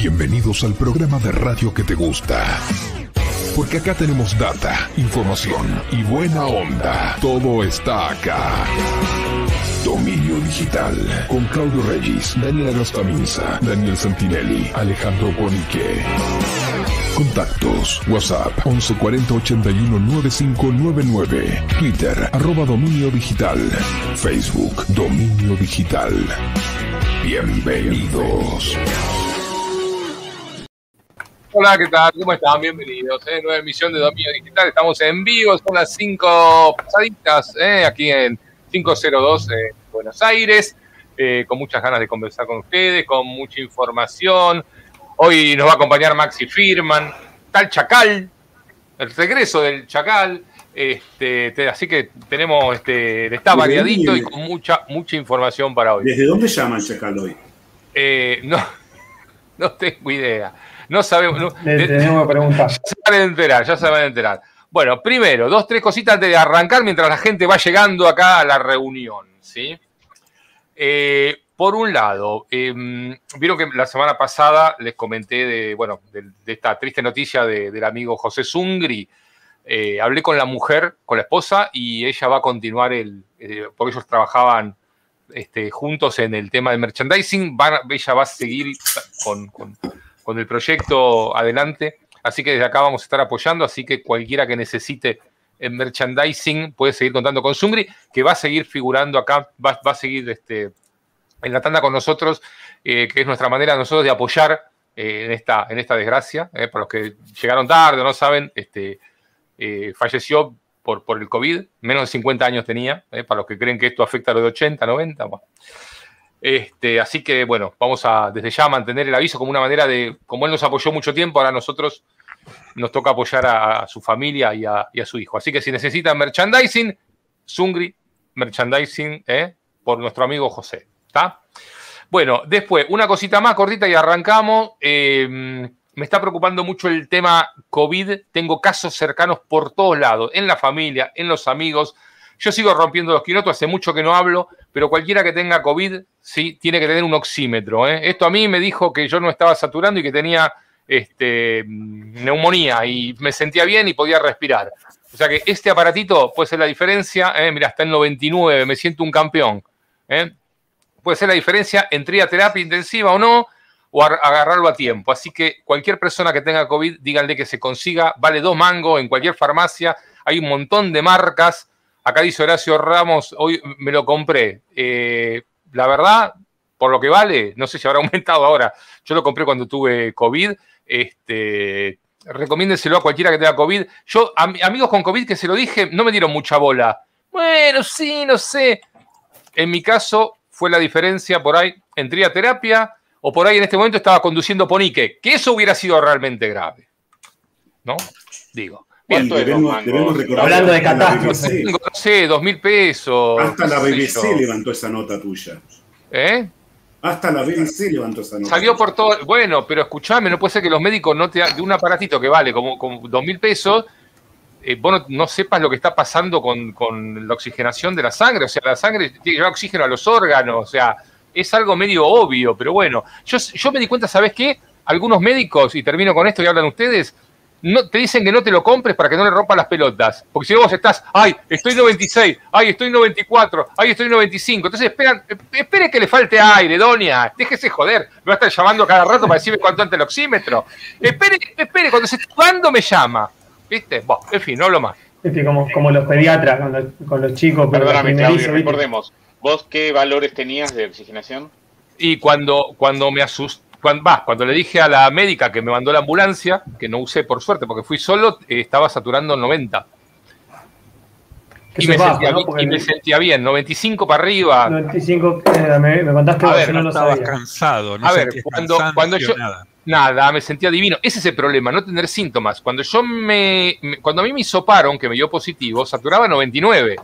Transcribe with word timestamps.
Bienvenidos 0.00 0.64
al 0.64 0.72
programa 0.72 1.18
de 1.18 1.30
radio 1.30 1.74
que 1.74 1.84
te 1.84 1.94
gusta. 1.94 2.58
Porque 3.54 3.76
acá 3.76 3.92
tenemos 3.92 4.36
data, 4.38 4.88
información 4.96 5.66
y 5.92 6.02
buena 6.04 6.46
onda. 6.46 7.18
Todo 7.20 7.62
está 7.62 8.08
acá. 8.08 8.64
Dominio 9.84 10.36
Digital. 10.36 10.96
Con 11.28 11.44
Claudio 11.48 11.82
Reyes, 11.82 12.34
Daniela 12.40 12.70
Gastaminza, 12.78 13.60
Daniel 13.60 13.94
Santinelli, 13.94 14.70
Alejandro 14.74 15.32
Bonique. 15.32 16.02
Contactos. 17.14 18.00
WhatsApp 18.08 18.56
1140 18.64 19.34
81 19.34 19.98
9599. 19.98 21.62
Twitter 21.78 22.30
arroba 22.32 22.64
Dominio 22.64 23.10
Digital. 23.10 23.58
Facebook 24.16 24.82
Dominio 24.94 25.56
Digital. 25.56 26.14
Bienvenidos. 27.22 28.78
Hola, 31.52 31.76
¿qué 31.76 31.86
tal? 31.88 32.12
¿Cómo 32.12 32.32
están? 32.32 32.60
Bienvenidos. 32.60 33.26
¿eh? 33.26 33.40
Nueva 33.42 33.58
emisión 33.58 33.92
de 33.92 33.98
Dominio 33.98 34.32
Digital. 34.32 34.68
Estamos 34.68 35.00
en 35.00 35.24
vivo, 35.24 35.56
son 35.58 35.74
las 35.74 35.92
5 35.94 36.76
pasaditas, 36.76 37.54
¿eh? 37.60 37.84
aquí 37.84 38.10
en 38.10 38.38
502 38.70 39.48
en 39.50 39.74
Buenos 39.92 40.22
Aires, 40.22 40.76
eh, 41.16 41.44
con 41.48 41.58
muchas 41.58 41.82
ganas 41.82 41.98
de 41.98 42.06
conversar 42.06 42.46
con 42.46 42.58
ustedes, 42.58 43.04
con 43.04 43.26
mucha 43.26 43.60
información. 43.60 44.64
Hoy 45.16 45.56
nos 45.56 45.66
va 45.66 45.72
a 45.72 45.74
acompañar 45.74 46.14
Maxi 46.14 46.46
Firman, 46.46 47.12
tal 47.50 47.68
Chacal, 47.68 48.28
el 48.98 49.10
regreso 49.14 49.60
del 49.60 49.86
Chacal. 49.86 50.44
Este, 50.72 51.50
te- 51.50 51.68
así 51.68 51.88
que 51.88 52.10
tenemos, 52.28 52.76
este, 52.76 53.34
está 53.34 53.56
variadito 53.56 54.14
y 54.14 54.22
con 54.22 54.40
mucha, 54.42 54.82
mucha 54.88 55.16
información 55.16 55.74
para 55.74 55.96
hoy. 55.96 56.04
¿Desde 56.04 56.24
dónde 56.26 56.46
llama 56.46 56.76
el 56.76 56.86
chacal 56.86 57.18
hoy? 57.18 57.36
Eh, 57.92 58.40
no, 58.44 58.64
no 59.58 59.72
tengo 59.72 60.10
idea. 60.12 60.54
No 60.90 61.02
sabemos. 61.02 61.40
no- 61.40 61.48
Le 61.64 61.76
de- 61.76 61.86
tenemos 61.86 62.26
ya 62.58 62.68
se 62.68 62.94
van 63.04 63.14
a 63.14 63.22
enterar, 63.22 63.64
ya 63.64 63.76
se 63.76 63.88
van 63.88 64.02
a 64.02 64.06
enterar. 64.06 64.40
Bueno, 64.70 65.00
primero, 65.02 65.48
dos, 65.48 65.66
tres 65.66 65.80
cositas 65.80 66.14
antes 66.14 66.28
de 66.28 66.36
arrancar 66.36 66.84
mientras 66.84 67.08
la 67.08 67.16
gente 67.16 67.46
va 67.46 67.56
llegando 67.56 68.06
acá 68.06 68.40
a 68.40 68.44
la 68.44 68.58
reunión, 68.58 69.26
¿sí? 69.40 69.78
Eh, 70.76 71.36
por 71.56 71.74
un 71.74 71.92
lado, 71.92 72.46
eh, 72.50 72.72
vieron 73.38 73.58
que 73.58 73.66
la 73.74 73.86
semana 73.86 74.16
pasada 74.16 74.76
les 74.78 74.94
comenté 74.94 75.44
de, 75.46 75.74
bueno, 75.74 76.00
de, 76.12 76.22
de 76.44 76.52
esta 76.52 76.78
triste 76.78 77.02
noticia 77.02 77.44
de- 77.44 77.70
del 77.70 77.84
amigo 77.84 78.16
José 78.16 78.44
Zungri. 78.44 79.08
Eh, 79.64 80.00
hablé 80.00 80.22
con 80.22 80.36
la 80.38 80.46
mujer, 80.46 80.96
con 81.04 81.18
la 81.18 81.22
esposa, 81.22 81.68
y 81.72 82.06
ella 82.06 82.28
va 82.28 82.38
a 82.38 82.40
continuar 82.40 82.92
el, 82.92 83.22
eh, 83.38 83.66
porque 83.76 83.92
ellos 83.92 84.06
trabajaban 84.06 84.74
este, 85.34 85.70
juntos 85.70 86.18
en 86.18 86.34
el 86.34 86.50
tema 86.50 86.70
de 86.72 86.78
merchandising, 86.78 87.56
van 87.56 87.74
ella 87.88 88.14
va 88.14 88.22
a 88.22 88.26
seguir 88.26 88.74
con, 89.22 89.46
con- 89.48 89.76
con 90.22 90.38
el 90.38 90.46
proyecto 90.46 91.36
adelante. 91.36 91.98
Así 92.22 92.44
que 92.44 92.52
desde 92.52 92.64
acá 92.64 92.82
vamos 92.82 93.02
a 93.02 93.04
estar 93.04 93.20
apoyando, 93.20 93.64
así 93.64 93.84
que 93.84 94.02
cualquiera 94.02 94.46
que 94.46 94.56
necesite 94.56 95.20
en 95.58 95.76
merchandising 95.76 96.72
puede 96.72 96.92
seguir 96.92 97.12
contando 97.12 97.42
con 97.42 97.54
Zungri, 97.54 97.86
que 98.12 98.22
va 98.22 98.32
a 98.32 98.34
seguir 98.34 98.64
figurando 98.64 99.18
acá, 99.18 99.50
va, 99.64 99.78
a 99.84 99.94
seguir 99.94 100.28
este, 100.30 100.72
en 101.42 101.52
la 101.52 101.60
tanda 101.60 101.80
con 101.80 101.92
nosotros, 101.92 102.42
eh, 102.82 103.08
que 103.08 103.20
es 103.20 103.26
nuestra 103.26 103.48
manera 103.48 103.76
nosotros 103.76 104.04
de 104.04 104.10
apoyar 104.10 104.70
eh, 104.96 105.26
en, 105.26 105.32
esta, 105.32 105.66
en 105.68 105.78
esta 105.78 105.96
desgracia. 105.96 106.50
eh, 106.54 106.68
para 106.68 106.80
los 106.80 106.88
que 106.88 107.16
llegaron 107.40 107.66
tarde 107.68 108.02
no 108.02 108.12
saben, 108.12 108.50
este, 108.54 108.98
eh, 109.58 109.92
falleció 109.94 110.56
por, 110.82 111.04
por 111.04 111.20
el 111.20 111.28
COVID, 111.28 111.62
menos 111.82 112.02
de 112.02 112.06
50 112.06 112.46
años 112.46 112.64
tenía, 112.64 113.04
eh, 113.10 113.24
para 113.24 113.38
los 113.40 113.46
que 113.46 113.58
creen 113.58 113.78
que 113.78 113.88
esto 113.88 114.02
afecta 114.02 114.30
a 114.30 114.34
los 114.34 114.42
de 114.42 114.48
80, 114.48 114.86
90. 114.86 115.24
bueno. 115.26 115.44
Este, 116.40 116.98
así 116.98 117.22
que 117.22 117.44
bueno, 117.44 117.74
vamos 117.78 118.02
a 118.04 118.30
desde 118.30 118.50
ya 118.50 118.68
mantener 118.68 119.08
el 119.08 119.14
aviso 119.14 119.38
como 119.38 119.50
una 119.50 119.60
manera 119.60 119.86
de, 119.86 120.16
como 120.26 120.46
él 120.46 120.52
nos 120.52 120.62
apoyó 120.62 120.90
mucho 120.90 121.12
tiempo, 121.12 121.38
ahora 121.38 121.52
nosotros 121.52 122.02
nos 122.74 122.90
toca 122.90 123.10
apoyar 123.10 123.44
a, 123.46 123.86
su 123.86 124.00
familia 124.00 124.54
y 124.54 124.64
a, 124.64 124.88
su 125.04 125.18
hijo. 125.18 125.36
Así 125.36 125.52
que 125.52 125.60
si 125.60 125.70
necesitan 125.70 126.16
merchandising, 126.16 126.96
Zungri 127.46 127.94
Merchandising, 128.34 129.24
¿eh? 129.26 129.54
por 129.82 129.98
nuestro 129.98 130.24
amigo 130.24 130.48
José. 130.48 130.88
¿Está? 131.06 131.40
Bueno, 132.08 132.42
después, 132.46 132.86
una 132.88 133.06
cosita 133.06 133.40
más 133.40 133.54
cortita 133.54 133.88
y 133.88 133.94
arrancamos. 133.94 134.72
Eh, 134.80 135.68
me 135.94 136.04
está 136.04 136.20
preocupando 136.20 136.64
mucho 136.64 136.88
el 136.88 137.08
tema 137.08 137.50
COVID. 137.68 138.20
Tengo 138.32 138.60
casos 138.60 138.94
cercanos 138.94 139.40
por 139.46 139.72
todos 139.72 139.98
lados, 139.98 140.30
en 140.34 140.46
la 140.46 140.56
familia, 140.56 141.12
en 141.14 141.28
los 141.28 141.46
amigos. 141.48 141.94
Yo 142.40 142.50
sigo 142.50 142.72
rompiendo 142.74 143.12
los 143.12 143.22
quinotos, 143.22 143.50
hace 143.54 143.66
mucho 143.66 143.92
que 143.92 144.02
no 144.02 144.14
hablo, 144.16 144.48
pero 144.72 144.88
cualquiera 144.88 145.22
que 145.22 145.32
tenga 145.32 145.60
COVID, 145.62 146.00
sí, 146.20 146.58
tiene 146.60 146.80
que 146.80 146.86
tener 146.86 147.04
un 147.04 147.12
oxímetro. 147.14 147.86
¿eh? 147.86 148.00
Esto 148.08 148.24
a 148.24 148.30
mí 148.30 148.48
me 148.48 148.58
dijo 148.58 148.92
que 148.92 149.06
yo 149.06 149.20
no 149.20 149.28
estaba 149.30 149.54
saturando 149.54 150.00
y 150.00 150.02
que 150.02 150.10
tenía 150.10 150.52
este, 150.88 151.62
neumonía 151.66 152.84
y 152.86 153.14
me 153.20 153.30
sentía 153.30 153.64
bien 153.64 153.86
y 153.88 153.94
podía 153.94 154.18
respirar. 154.18 154.72
O 155.12 155.16
sea 155.16 155.28
que 155.28 155.42
este 155.44 155.70
aparatito 155.70 156.32
puede 156.34 156.46
ser 156.48 156.58
la 156.60 156.66
diferencia. 156.66 157.32
¿eh? 157.36 157.52
Mira, 157.52 157.68
está 157.68 157.82
en 157.82 157.90
99, 157.90 158.64
me 158.64 158.74
siento 158.76 159.02
un 159.04 159.10
campeón. 159.10 159.62
¿eh? 160.08 160.32
Puede 161.02 161.16
ser 161.16 161.28
la 161.28 161.34
diferencia 161.34 161.88
entre 161.90 162.16
ir 162.16 162.22
a 162.22 162.26
terapia 162.26 162.62
intensiva 162.62 163.12
o 163.12 163.18
no, 163.18 163.46
o 163.90 164.02
ar- 164.02 164.18
agarrarlo 164.22 164.68
a 164.68 164.72
tiempo. 164.74 165.12
Así 165.12 165.30
que 165.30 165.56
cualquier 165.64 165.98
persona 165.98 166.32
que 166.32 166.40
tenga 166.40 166.66
COVID, 166.66 166.98
díganle 167.00 167.36
que 167.36 167.44
se 167.44 167.58
consiga, 167.58 168.14
vale 168.18 168.40
dos 168.40 168.56
mangos 168.56 169.00
en 169.00 169.08
cualquier 169.08 169.34
farmacia, 169.34 169.96
hay 170.24 170.38
un 170.38 170.48
montón 170.48 170.92
de 170.92 171.02
marcas. 171.02 171.66
Acá 172.04 172.22
dice 172.22 172.42
Horacio 172.42 172.78
Ramos, 172.78 173.34
hoy 173.38 173.60
me 173.78 173.92
lo 173.92 174.04
compré. 174.04 174.62
Eh, 174.74 175.42
la 175.72 175.86
verdad, 175.86 176.34
por 176.78 176.90
lo 176.90 176.98
que 176.98 177.08
vale, 177.08 177.52
no 177.56 177.66
sé 177.66 177.78
si 177.78 177.86
habrá 177.86 178.00
aumentado 178.02 178.44
ahora. 178.44 178.72
Yo 179.04 179.14
lo 179.14 179.22
compré 179.22 179.44
cuando 179.44 179.66
tuve 179.66 180.12
COVID. 180.14 180.52
Este, 180.86 181.98
recomiéndenselo 182.24 182.96
a 182.96 183.02
cualquiera 183.02 183.30
que 183.30 183.38
tenga 183.38 183.54
COVID. 183.56 183.84
Yo, 184.06 184.32
am- 184.36 184.56
amigos 184.62 184.88
con 184.88 185.02
COVID 185.02 185.26
que 185.26 185.36
se 185.36 185.46
lo 185.46 185.54
dije, 185.54 185.88
no 185.92 186.04
me 186.04 186.10
dieron 186.12 186.32
mucha 186.32 186.56
bola. 186.56 187.00
Bueno, 187.30 187.82
sí, 187.82 188.24
no 188.26 188.36
sé. 188.38 188.80
En 189.54 189.70
mi 189.70 189.82
caso, 189.82 190.38
fue 190.50 190.70
la 190.70 190.78
diferencia 190.78 191.42
por 191.42 191.56
ahí 191.56 191.74
entre 191.96 192.20
ir 192.20 192.26
a 192.26 192.32
terapia 192.32 192.94
o 193.20 193.32
por 193.32 193.46
ahí 193.46 193.58
en 193.58 193.64
este 193.64 193.76
momento 193.76 193.98
estaba 193.98 194.20
conduciendo 194.22 194.66
ponique, 194.66 195.18
que 195.22 195.34
eso 195.34 195.52
hubiera 195.52 195.74
sido 195.74 196.00
realmente 196.00 196.48
grave. 196.48 196.88
¿No? 197.84 197.96
Digo. 198.52 198.86
Bien, 199.10 199.28
Bueno, 199.28 199.44
debemos, 199.44 199.84
debemos 199.84 200.16
recordar 200.16 200.44
Hablando 200.44 200.72
de 200.72 200.82
catástrofe. 200.82 201.64
No 201.64 201.78
sé, 201.92 202.28
dos 202.28 202.40
mil 202.40 202.60
pesos. 202.60 203.40
Hasta 203.40 203.66
la 203.66 203.80
BBC 203.80 204.36
levantó 204.38 204.70
esa 204.70 204.88
nota 204.88 205.20
tuya. 205.20 205.60
¿Eh? 206.12 206.48
Hasta 207.02 207.32
la 207.32 207.42
BBC 207.42 207.90
levantó 207.90 208.20
esa 208.20 208.38
nota. 208.38 208.50
Salió 208.50 208.76
por 208.76 208.94
todo. 208.94 209.24
Bueno, 209.26 209.66
pero 209.66 209.82
escuchame, 209.82 210.30
no 210.30 210.38
puede 210.38 210.52
ser 210.52 210.62
que 210.62 210.70
los 210.70 210.80
médicos 210.80 211.16
no 211.16 211.28
te 211.28 211.40
de 211.40 211.60
un 211.60 211.72
aparatito 211.72 212.20
que 212.20 212.28
vale 212.28 212.52
como, 212.52 212.78
como 212.78 213.08
dos 213.08 213.24
mil 213.24 213.40
pesos, 213.40 213.84
eh, 214.62 214.76
vos 214.76 214.92
no, 214.92 215.06
no 215.08 215.26
sepas 215.26 215.60
lo 215.60 215.68
que 215.68 215.74
está 215.74 215.92
pasando 215.92 216.40
con, 216.40 216.70
con 216.70 217.26
la 217.26 217.34
oxigenación 217.34 217.96
de 217.96 218.04
la 218.04 218.12
sangre. 218.12 218.44
O 218.44 218.48
sea, 218.48 218.62
la 218.64 218.76
sangre 218.76 219.10
tiene 219.10 219.24
que 219.24 219.30
llevar 219.32 219.50
oxígeno 219.50 219.82
a 219.82 219.88
los 219.88 220.06
órganos. 220.06 220.68
O 220.68 220.70
sea, 220.70 220.94
es 221.34 221.52
algo 221.52 221.74
medio 221.74 222.06
obvio, 222.06 222.56
pero 222.56 222.72
bueno. 222.72 223.02
Yo, 223.24 223.38
yo 223.38 223.72
me 223.72 223.80
di 223.80 223.88
cuenta, 223.88 224.06
¿sabes 224.06 224.32
qué? 224.32 224.60
Algunos 224.84 225.20
médicos, 225.20 225.74
y 225.74 225.82
termino 225.82 226.14
con 226.14 226.28
esto 226.28 226.44
y 226.44 226.46
hablan 226.46 226.66
ustedes, 226.66 227.12
no, 227.62 227.88
te 227.88 227.98
dicen 227.98 228.24
que 228.24 228.32
no 228.32 228.42
te 228.42 228.50
lo 228.50 228.62
compres 228.62 228.96
para 228.96 229.08
que 229.08 229.16
no 229.16 229.24
le 229.24 229.30
rompas 229.30 229.56
las 229.56 229.66
pelotas. 229.66 230.24
Porque 230.32 230.46
si 230.46 230.54
vos 230.54 230.72
estás, 230.72 231.04
ay, 231.12 231.34
estoy 231.48 231.74
96, 231.74 232.38
ay, 232.52 232.68
estoy 232.70 232.90
94, 232.90 233.68
ay, 233.76 233.90
estoy 233.90 234.08
95. 234.08 234.68
Entonces 234.68 234.88
esperan, 234.88 235.22
espere 235.52 235.90
que 235.90 236.00
le 236.00 236.06
falte 236.06 236.40
aire, 236.40 236.78
doña. 236.78 237.32
Déjese 237.36 237.68
joder. 237.68 238.08
Me 238.24 238.30
va 238.30 238.32
a 238.32 238.34
estar 238.34 238.50
llamando 238.50 238.86
cada 238.86 239.04
rato 239.04 239.26
para 239.26 239.34
decirme 239.34 239.58
cuánto 239.58 239.82
ante 239.82 239.96
el 239.96 240.02
oxímetro. 240.02 240.64
Espere, 241.00 241.38
espere, 241.56 241.90
cuando 241.90 242.08
se 242.08 242.18
cuando 242.34 242.72
me 242.72 242.80
llama. 242.80 243.30
¿Viste? 243.68 244.00
Bueno, 244.00 244.22
en 244.32 244.40
fin, 244.40 244.58
no 244.58 244.64
hablo 244.66 244.80
más. 244.80 244.96
Como, 245.44 245.70
como 245.70 245.90
los 245.90 246.08
pediatras 246.08 246.60
con 246.60 246.72
los, 246.72 246.84
con 247.06 247.20
los 247.20 247.34
chicos. 247.34 247.68
Perdóname, 247.70 248.16
Claudio, 248.16 248.52
recordemos. 248.52 249.12
¿Vos 249.40 249.66
qué 249.68 249.92
valores 249.92 250.34
tenías 250.34 250.74
de 250.74 250.86
oxigenación? 250.86 251.50
Y 251.98 252.18
cuando, 252.18 252.74
cuando 252.76 253.10
me 253.10 253.22
asusté, 253.22 253.69
cuando, 253.80 254.02
va, 254.04 254.24
cuando 254.24 254.44
le 254.44 254.52
dije 254.54 254.80
a 254.80 254.88
la 254.88 255.10
médica 255.10 255.50
que 255.50 255.62
me 255.62 255.70
mandó 255.70 255.92
la 255.92 256.00
ambulancia, 256.00 256.62
que 256.78 256.88
no 256.88 256.98
usé 256.98 257.24
por 257.24 257.40
suerte 257.42 257.66
porque 257.66 257.82
fui 257.82 257.98
solo, 257.98 258.38
eh, 258.48 258.60
estaba 258.60 258.88
saturando 258.88 259.36
90. 259.36 259.86
Que 261.74 261.84
Y 261.84 261.88
me, 261.88 261.96
sentía, 261.98 262.32
¿no? 262.32 262.44
y 262.58 262.66
me 262.66 262.80
sentía 262.80 263.18
bien, 263.18 263.44
95 263.44 264.06
para 264.06 264.22
arriba. 264.24 264.68
95, 264.68 265.42
eh, 265.54 265.78
me, 265.78 266.02
me 266.02 266.12
contaste 266.12 266.46
A 266.46 266.52
ver, 266.54 266.66
yo 266.66 266.72
no 266.72 266.82
lo 266.82 266.88
estabas 266.88 267.18
sabía. 267.18 267.30
cansado, 267.32 267.96
no 267.98 268.06
A 268.08 268.12
ver, 268.12 268.28
cuando- 268.42 268.76
cansancio, 268.76 268.94
cuando 268.94 269.16
yo- 269.18 269.36
nada. 269.36 269.66
Nada, 269.86 270.30
me 270.30 270.40
sentía 270.42 270.70
divino. 270.70 270.98
Ese 271.02 271.20
es 271.20 271.26
el 271.26 271.34
problema, 271.34 271.72
no 271.72 271.82
tener 271.82 272.06
síntomas. 272.06 272.60
Cuando 272.60 272.82
yo 272.82 273.02
me, 273.02 273.78
me- 273.80 273.96
cuando 274.00 274.20
a 274.20 274.24
mí 274.24 274.32
me 274.32 274.40
hisoparon, 274.40 274.98
que 274.98 275.08
me 275.08 275.14
dio 275.14 275.30
positivo, 275.30 275.86
saturaba 275.86 276.28
99. 276.28 276.96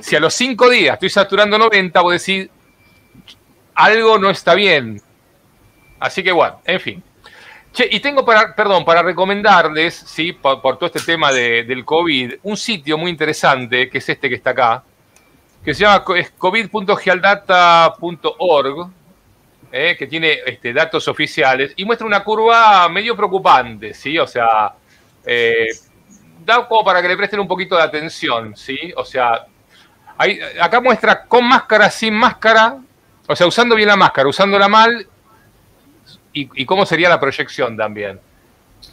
Si 0.00 0.16
a 0.16 0.20
los 0.20 0.32
5 0.32 0.70
días 0.70 0.94
estoy 0.94 1.10
saturando 1.10 1.58
90, 1.58 2.00
vos 2.00 2.12
decís, 2.12 2.48
algo 3.74 4.18
no 4.18 4.30
está 4.30 4.54
bien. 4.54 5.02
Así 6.02 6.22
que 6.22 6.32
bueno, 6.32 6.60
en 6.64 6.80
fin. 6.80 7.02
Che, 7.72 7.88
y 7.90 8.00
tengo 8.00 8.24
para, 8.24 8.54
perdón, 8.54 8.84
para 8.84 9.02
recomendarles, 9.02 9.94
sí, 9.94 10.32
por, 10.32 10.60
todo 10.60 10.86
este 10.86 11.00
tema 11.00 11.32
de- 11.32 11.64
del 11.64 11.84
COVID, 11.84 12.34
un 12.42 12.56
sitio 12.56 12.98
muy 12.98 13.10
interesante, 13.10 13.88
que 13.88 13.98
es 13.98 14.08
este 14.08 14.28
que 14.28 14.34
está 14.34 14.50
acá, 14.50 14.82
que 15.64 15.72
se 15.72 15.84
llama 15.84 16.04
covid.gealdata.org, 16.36 18.90
eh, 19.70 19.96
que 19.98 20.06
tiene 20.06 20.38
este, 20.44 20.72
datos 20.72 21.08
oficiales, 21.08 21.72
y 21.76 21.84
muestra 21.84 22.06
una 22.06 22.22
curva 22.22 22.88
medio 22.88 23.16
preocupante, 23.16 23.94
¿sí? 23.94 24.18
O 24.18 24.26
sea, 24.26 24.72
eh, 25.24 25.68
da 26.44 26.66
como 26.68 26.84
para 26.84 27.00
que 27.00 27.08
le 27.08 27.16
presten 27.16 27.40
un 27.40 27.48
poquito 27.48 27.76
de 27.76 27.82
atención, 27.84 28.54
¿sí? 28.56 28.92
O 28.96 29.04
sea, 29.04 29.46
acá 30.60 30.80
muestra 30.80 31.24
con 31.24 31.48
máscara, 31.48 31.90
sin 31.90 32.14
máscara, 32.14 32.76
o 33.26 33.36
sea, 33.36 33.46
usando 33.46 33.74
bien 33.74 33.88
la 33.88 33.96
máscara, 33.96 34.28
usándola 34.28 34.68
mal, 34.68 35.06
y, 36.32 36.64
cómo 36.64 36.86
sería 36.86 37.08
la 37.08 37.20
proyección 37.20 37.76
también. 37.76 38.18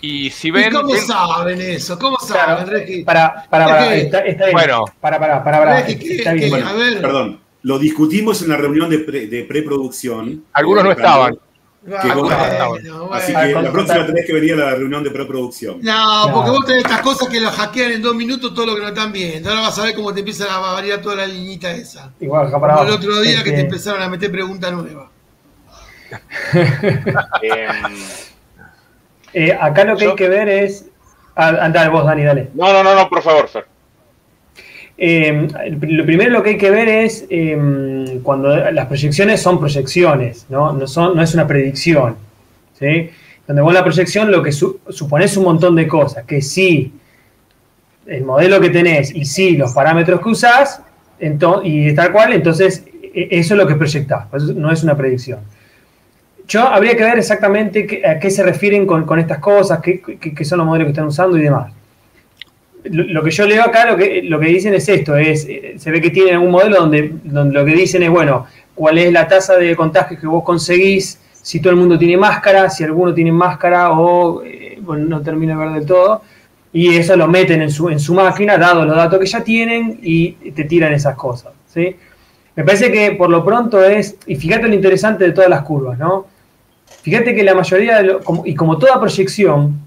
Y 0.01 0.30
si 0.30 0.51
ven. 0.51 0.74
¿Cómo 0.74 0.95
saben 0.95 1.59
eso? 1.62 1.97
¿Cómo 1.97 2.18
saben, 2.18 2.68
Requi? 2.68 3.03
Para, 3.03 3.45
para, 3.50 3.65
para, 3.65 3.95
está, 3.95 4.21
bien. 4.21 4.38
Bueno, 4.51 4.86
para, 5.00 5.19
para, 5.19 5.44
para, 5.44 5.59
para. 5.59 5.80
está 5.80 6.33
bien. 6.33 6.53
a 6.63 6.74
ver. 6.74 7.01
Perdón, 7.01 7.39
lo 7.63 7.80
discutimos 7.80 8.41
en 8.41 8.50
la 8.50 8.57
reunión 8.57 8.89
de, 8.89 8.97
de 8.97 9.44
preproducción. 9.44 10.45
Algunos 10.53 10.83
no 10.83 10.91
estaban. 10.91 11.38
Así 13.12 13.33
que 13.33 13.51
la 13.53 13.71
próxima 13.71 14.06
tenés 14.06 14.25
que 14.25 14.33
venir 14.33 14.53
a 14.53 14.71
la 14.71 14.75
reunión 14.75 15.03
de 15.03 15.12
preproducción. 15.12 15.80
No, 15.81 16.30
porque 16.33 16.50
vos 16.50 16.65
tenés 16.65 16.83
estas 16.83 17.01
cosas 17.01 17.30
que 17.30 17.39
lo 17.39 17.50
hackean 17.50 17.94
en 17.94 18.01
dos 18.01 18.15
minutos 18.15 18.53
todo 18.53 18.65
lo 18.65 18.75
que 18.75 18.81
no 18.81 18.88
están 18.89 19.12
viendo. 19.12 19.50
Ahora 19.50 19.62
vas 19.62 19.80
a 19.80 19.83
ver 19.83 19.95
cómo 19.95 20.13
te 20.13 20.19
empieza 20.19 20.53
a 20.53 20.59
variar 20.59 21.01
toda 21.01 21.15
la 21.15 21.27
liñita 21.27 21.71
esa. 21.71 22.12
Igual, 22.19 22.51
Como 22.51 22.65
el 22.83 22.89
otro 22.89 23.21
día 23.21 23.44
que 23.44 23.51
te 23.51 23.62
empezaron 23.62 24.01
a 24.01 24.09
meter 24.09 24.30
preguntas 24.31 24.71
nuevas. 24.74 25.09
eh, 29.33 29.57
acá 29.59 29.83
lo 29.83 29.97
que 29.97 30.06
hay 30.06 30.15
que 30.15 30.29
ver 30.29 30.50
es. 30.50 30.85
Andale 31.35 31.89
vos, 31.89 32.06
Dani, 32.06 32.23
dale. 32.23 32.50
No, 32.53 32.73
no, 32.73 32.83
no, 32.83 32.95
no, 32.95 33.09
por 33.09 33.21
favor, 33.21 33.47
Fer. 33.47 33.65
Eh, 35.01 35.47
lo 35.81 36.06
primero 36.06 36.31
lo 36.31 36.44
que 36.44 36.51
hay 36.51 36.57
que 36.57 36.69
ver 36.69 36.89
es 36.89 37.25
eh, 37.29 38.19
cuando 38.21 38.53
las 38.71 38.85
proyecciones 38.88 39.41
son 39.41 39.57
proyecciones, 39.57 40.45
¿no? 40.50 40.73
No, 40.73 40.88
son, 40.88 41.15
no 41.15 41.23
es 41.23 41.33
una 41.33 41.47
predicción. 41.47 42.17
¿sí? 42.77 43.09
Donde 43.47 43.61
vos 43.61 43.73
la 43.73 43.83
proyección 43.83 44.31
lo 44.31 44.44
que 44.44 44.51
supones 44.51 45.35
un 45.38 45.44
montón 45.44 45.75
de 45.75 45.88
cosas, 45.88 46.25
que 46.25 46.41
si 46.41 46.94
el 48.06 48.23
modelo 48.23 48.59
que 48.59 48.69
tenés 48.69 49.13
y 49.13 49.25
si 49.25 49.57
los 49.57 49.73
parámetros 49.73 50.21
que 50.21 50.29
usás, 50.29 50.81
y 51.63 51.94
tal 51.94 52.11
cual, 52.11 52.33
entonces 52.33 52.85
e, 53.13 53.27
eso 53.31 53.53
es 53.53 53.57
lo 53.57 53.67
que 53.67 53.75
proyectás, 53.75 54.27
no 54.56 54.71
es 54.71 54.83
una 54.83 54.95
predicción. 54.95 55.39
Yo 56.50 56.62
habría 56.68 56.98
que 56.98 57.04
ver 57.04 57.18
exactamente 57.18 58.01
a 58.06 58.19
qué 58.19 58.30
se 58.30 58.44
refieren 58.44 58.86
con, 58.86 59.19
estas 59.19 59.38
cosas, 59.40 59.80
qué, 59.81 60.44
son 60.44 60.57
los 60.57 60.68
modelos 60.68 60.88
que 60.88 60.92
están 60.92 61.06
usando 61.06 61.38
y 61.38 61.44
demás 61.44 61.72
lo, 62.84 63.24
que 63.24 63.31
yo 63.31 63.46
leo 63.46 63.63
acá, 63.63 63.90
lo 63.90 63.98
que, 63.98 64.22
lo 64.24 64.40
que 64.40 64.48
dicen 64.48 64.74
es 64.74 64.88
esto, 64.88 65.16
es, 65.16 65.46
eh, 65.46 65.75
se 65.78 65.92
ve 65.92 66.01
que 66.01 66.10
tienen 66.10 66.38
un 66.38 66.51
modelo 66.51 66.78
donde, 66.78 67.13
donde 67.24 67.54
lo 67.54 67.66
que 67.66 67.74
dicen 67.74 68.04
es, 68.04 68.10
bueno, 68.10 68.46
cuál 68.75 68.98
es 68.98 69.12
la 69.12 69.28
tasa 69.28 69.57
de 69.57 69.75
contagio 69.75 70.19
que 70.19 70.28
vos 70.28 70.44
conseguís, 70.44 71.19
si 71.42 71.60
todo 71.60 71.72
el 71.72 71.80
mundo 71.80 71.98
tiene 71.98 72.18
máscara, 72.18 72.69
si 72.69 72.84
alguno 72.84 73.13
tiene 73.13 73.31
máscara 73.31 73.92
o 73.92 74.44
eh, 74.44 74.80
no 74.81 75.22
termina 75.22 75.54
de 75.54 75.66
ver 75.66 75.74
del 75.74 75.86
todo, 75.86 76.22
y 76.72 76.95
eso 76.95 77.16
lo 77.16 77.28
meten 77.28 77.62
en 77.62 77.72
su, 77.72 77.90
en 77.90 78.00
su 78.00 78.13
máquina, 78.13 78.57
dado 78.57 78.86
los 78.86 78.95
datos 78.95 79.19
que 79.19 79.25
ya 79.25 79.44
tienen, 79.44 80.00
y 80.02 80.31
te 80.52 80.63
tiran 80.66 80.94
esas 80.94 81.16
cosas. 81.16 81.52
¿sí? 81.68 81.95
Me 82.56 82.63
parece 82.63 82.92
que 82.92 83.12
por 83.13 83.30
lo 83.30 83.44
pronto 83.44 83.84
es, 83.84 84.18
y 84.28 84.36
fíjate 84.36 84.68
lo 84.68 84.75
interesante 84.75 85.25
de 85.25 85.31
todas 85.31 85.50
las 85.50 85.63
curvas, 85.63 85.98
¿no? 85.98 86.28
Fíjate 87.01 87.34
que 87.34 87.44
la 87.44 87.56
mayoría, 87.56 88.01
de 88.01 88.18
y 88.46 88.56
como 88.56 88.78
toda 88.78 89.00
proyección, 89.00 89.80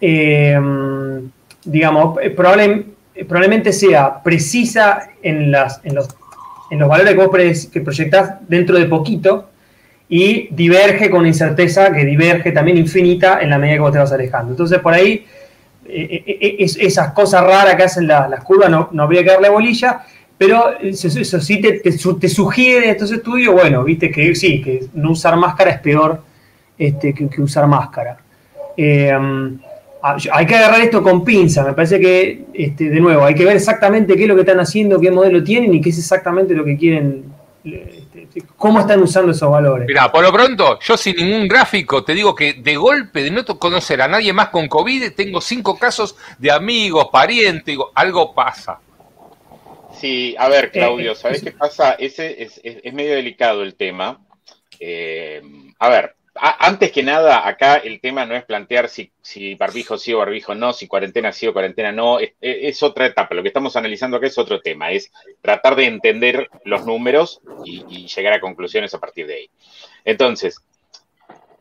eh, 0.00 0.58
digamos, 1.64 2.18
eh, 2.20 2.26
eh, 2.26 3.24
probablemente 3.24 3.72
sea 3.72 4.22
precisa 4.22 5.10
en, 5.22 5.50
los, 5.50 5.80
valores 6.70 7.14
que 7.14 7.26
vos 7.26 7.68
que 7.70 7.80
proyectás 7.80 8.34
dentro 8.48 8.78
de 8.78 8.86
poquito 8.86 9.48
y 10.08 10.48
diverge 10.54 11.10
con 11.10 11.26
incerteza 11.26 11.92
que 11.92 12.04
diverge 12.04 12.52
también 12.52 12.76
infinita 12.78 13.40
en 13.40 13.50
la 13.50 13.58
medida 13.58 13.76
que 13.76 13.80
vos 13.80 13.92
te 13.92 13.98
vas 13.98 14.12
alejando. 14.12 14.52
Entonces, 14.52 14.78
por 14.78 14.92
ahí, 14.92 15.24
esas 15.86 17.12
cosas 17.12 17.42
raras 17.42 17.74
que 17.76 17.82
hacen 17.82 18.06
las 18.06 18.44
curvas 18.44 18.70
no, 18.70 18.88
no, 18.92 19.02
habría 19.04 19.22
que 19.22 19.30
darle 19.30 19.48
bolilla, 19.48 20.02
pero 20.40 20.72
eso, 20.80 21.38
sí 21.38 21.60
te, 21.60 21.80
te, 21.80 22.28
sugiere 22.30 22.88
estos 22.88 23.12
estudios, 23.12 23.52
bueno, 23.52 23.84
viste 23.84 24.10
que 24.10 24.34
sí, 24.34 24.62
que 24.62 24.86
no 24.94 25.10
usar 25.10 25.36
máscara 25.36 25.72
es 25.72 25.80
peor 25.80 26.22
este, 26.78 27.12
que, 27.12 27.42
usar 27.42 27.66
máscara. 27.66 28.16
Ah, 30.02 30.16
hay 30.32 30.46
que 30.46 30.56
agarrar 30.56 30.80
esto 30.80 31.02
con 31.02 31.22
pinza, 31.22 31.62
me 31.62 31.74
parece 31.74 32.00
que, 32.00 32.46
este, 32.54 32.88
de 32.88 33.00
nuevo, 33.00 33.26
hay 33.26 33.34
que 33.34 33.44
ver 33.44 33.56
exactamente 33.56 34.16
qué 34.16 34.22
es 34.22 34.28
lo 34.28 34.34
que 34.34 34.40
están 34.40 34.60
haciendo, 34.60 34.98
qué 34.98 35.10
modelo 35.10 35.44
tienen 35.44 35.74
y 35.74 35.80
qué 35.82 35.90
es 35.90 35.98
exactamente 35.98 36.54
lo 36.54 36.64
que 36.64 36.78
quieren, 36.78 37.24
este, 37.62 38.42
cómo 38.56 38.80
están 38.80 39.02
usando 39.02 39.32
esos 39.32 39.50
valores. 39.50 39.86
Mira, 39.86 40.10
por 40.10 40.22
lo 40.22 40.32
pronto, 40.32 40.78
yo 40.80 40.96
sin 40.96 41.16
ningún 41.16 41.46
gráfico 41.46 42.02
te 42.02 42.14
digo 42.14 42.34
que 42.34 42.54
de 42.54 42.76
golpe, 42.76 43.22
de 43.22 43.30
no 43.30 43.44
conocer 43.44 44.00
a 44.00 44.08
nadie 44.08 44.32
más 44.32 44.48
con 44.48 44.68
COVID, 44.68 45.12
tengo 45.14 45.42
cinco 45.42 45.78
casos 45.78 46.16
de 46.38 46.50
amigos, 46.50 47.08
parientes, 47.12 47.76
algo 47.94 48.34
pasa. 48.34 48.78
Sí, 49.92 50.34
a 50.38 50.48
ver, 50.48 50.70
Claudio, 50.70 51.12
eh, 51.12 51.16
¿sabes 51.16 51.42
qué 51.42 51.52
pasa? 51.52 51.92
Ese 51.92 52.42
es, 52.42 52.60
medio 52.92 53.14
delicado 53.14 53.62
el 53.62 53.74
tema. 53.74 54.24
Eh, 54.78 55.42
a 55.78 55.88
ver, 55.88 56.16
antes 56.34 56.92
que 56.92 57.02
nada, 57.02 57.46
acá 57.46 57.76
el 57.76 58.00
tema 58.00 58.24
no 58.24 58.34
es 58.34 58.44
plantear 58.44 58.88
si, 58.88 59.10
barbijo 59.56 59.98
sí 59.98 60.12
o 60.12 60.18
barbijo 60.18 60.54
no, 60.54 60.72
si 60.72 60.86
cuarentena 60.86 61.32
sí 61.32 61.46
o 61.46 61.52
cuarentena 61.52 61.92
no, 61.92 62.18
es, 62.18 62.82
otra 62.82 63.06
etapa. 63.06 63.34
Lo 63.34 63.42
que 63.42 63.48
estamos 63.48 63.76
analizando 63.76 64.16
acá 64.16 64.26
es 64.26 64.38
otro 64.38 64.60
tema, 64.60 64.90
es 64.92 65.12
tratar 65.42 65.76
de 65.76 65.86
entender 65.86 66.48
los 66.64 66.86
números 66.86 67.40
y, 67.64 68.06
llegar 68.06 68.32
a 68.32 68.40
conclusiones 68.40 68.94
a 68.94 69.00
partir 69.00 69.26
de 69.26 69.34
ahí. 69.34 69.50
Entonces, 70.04 70.60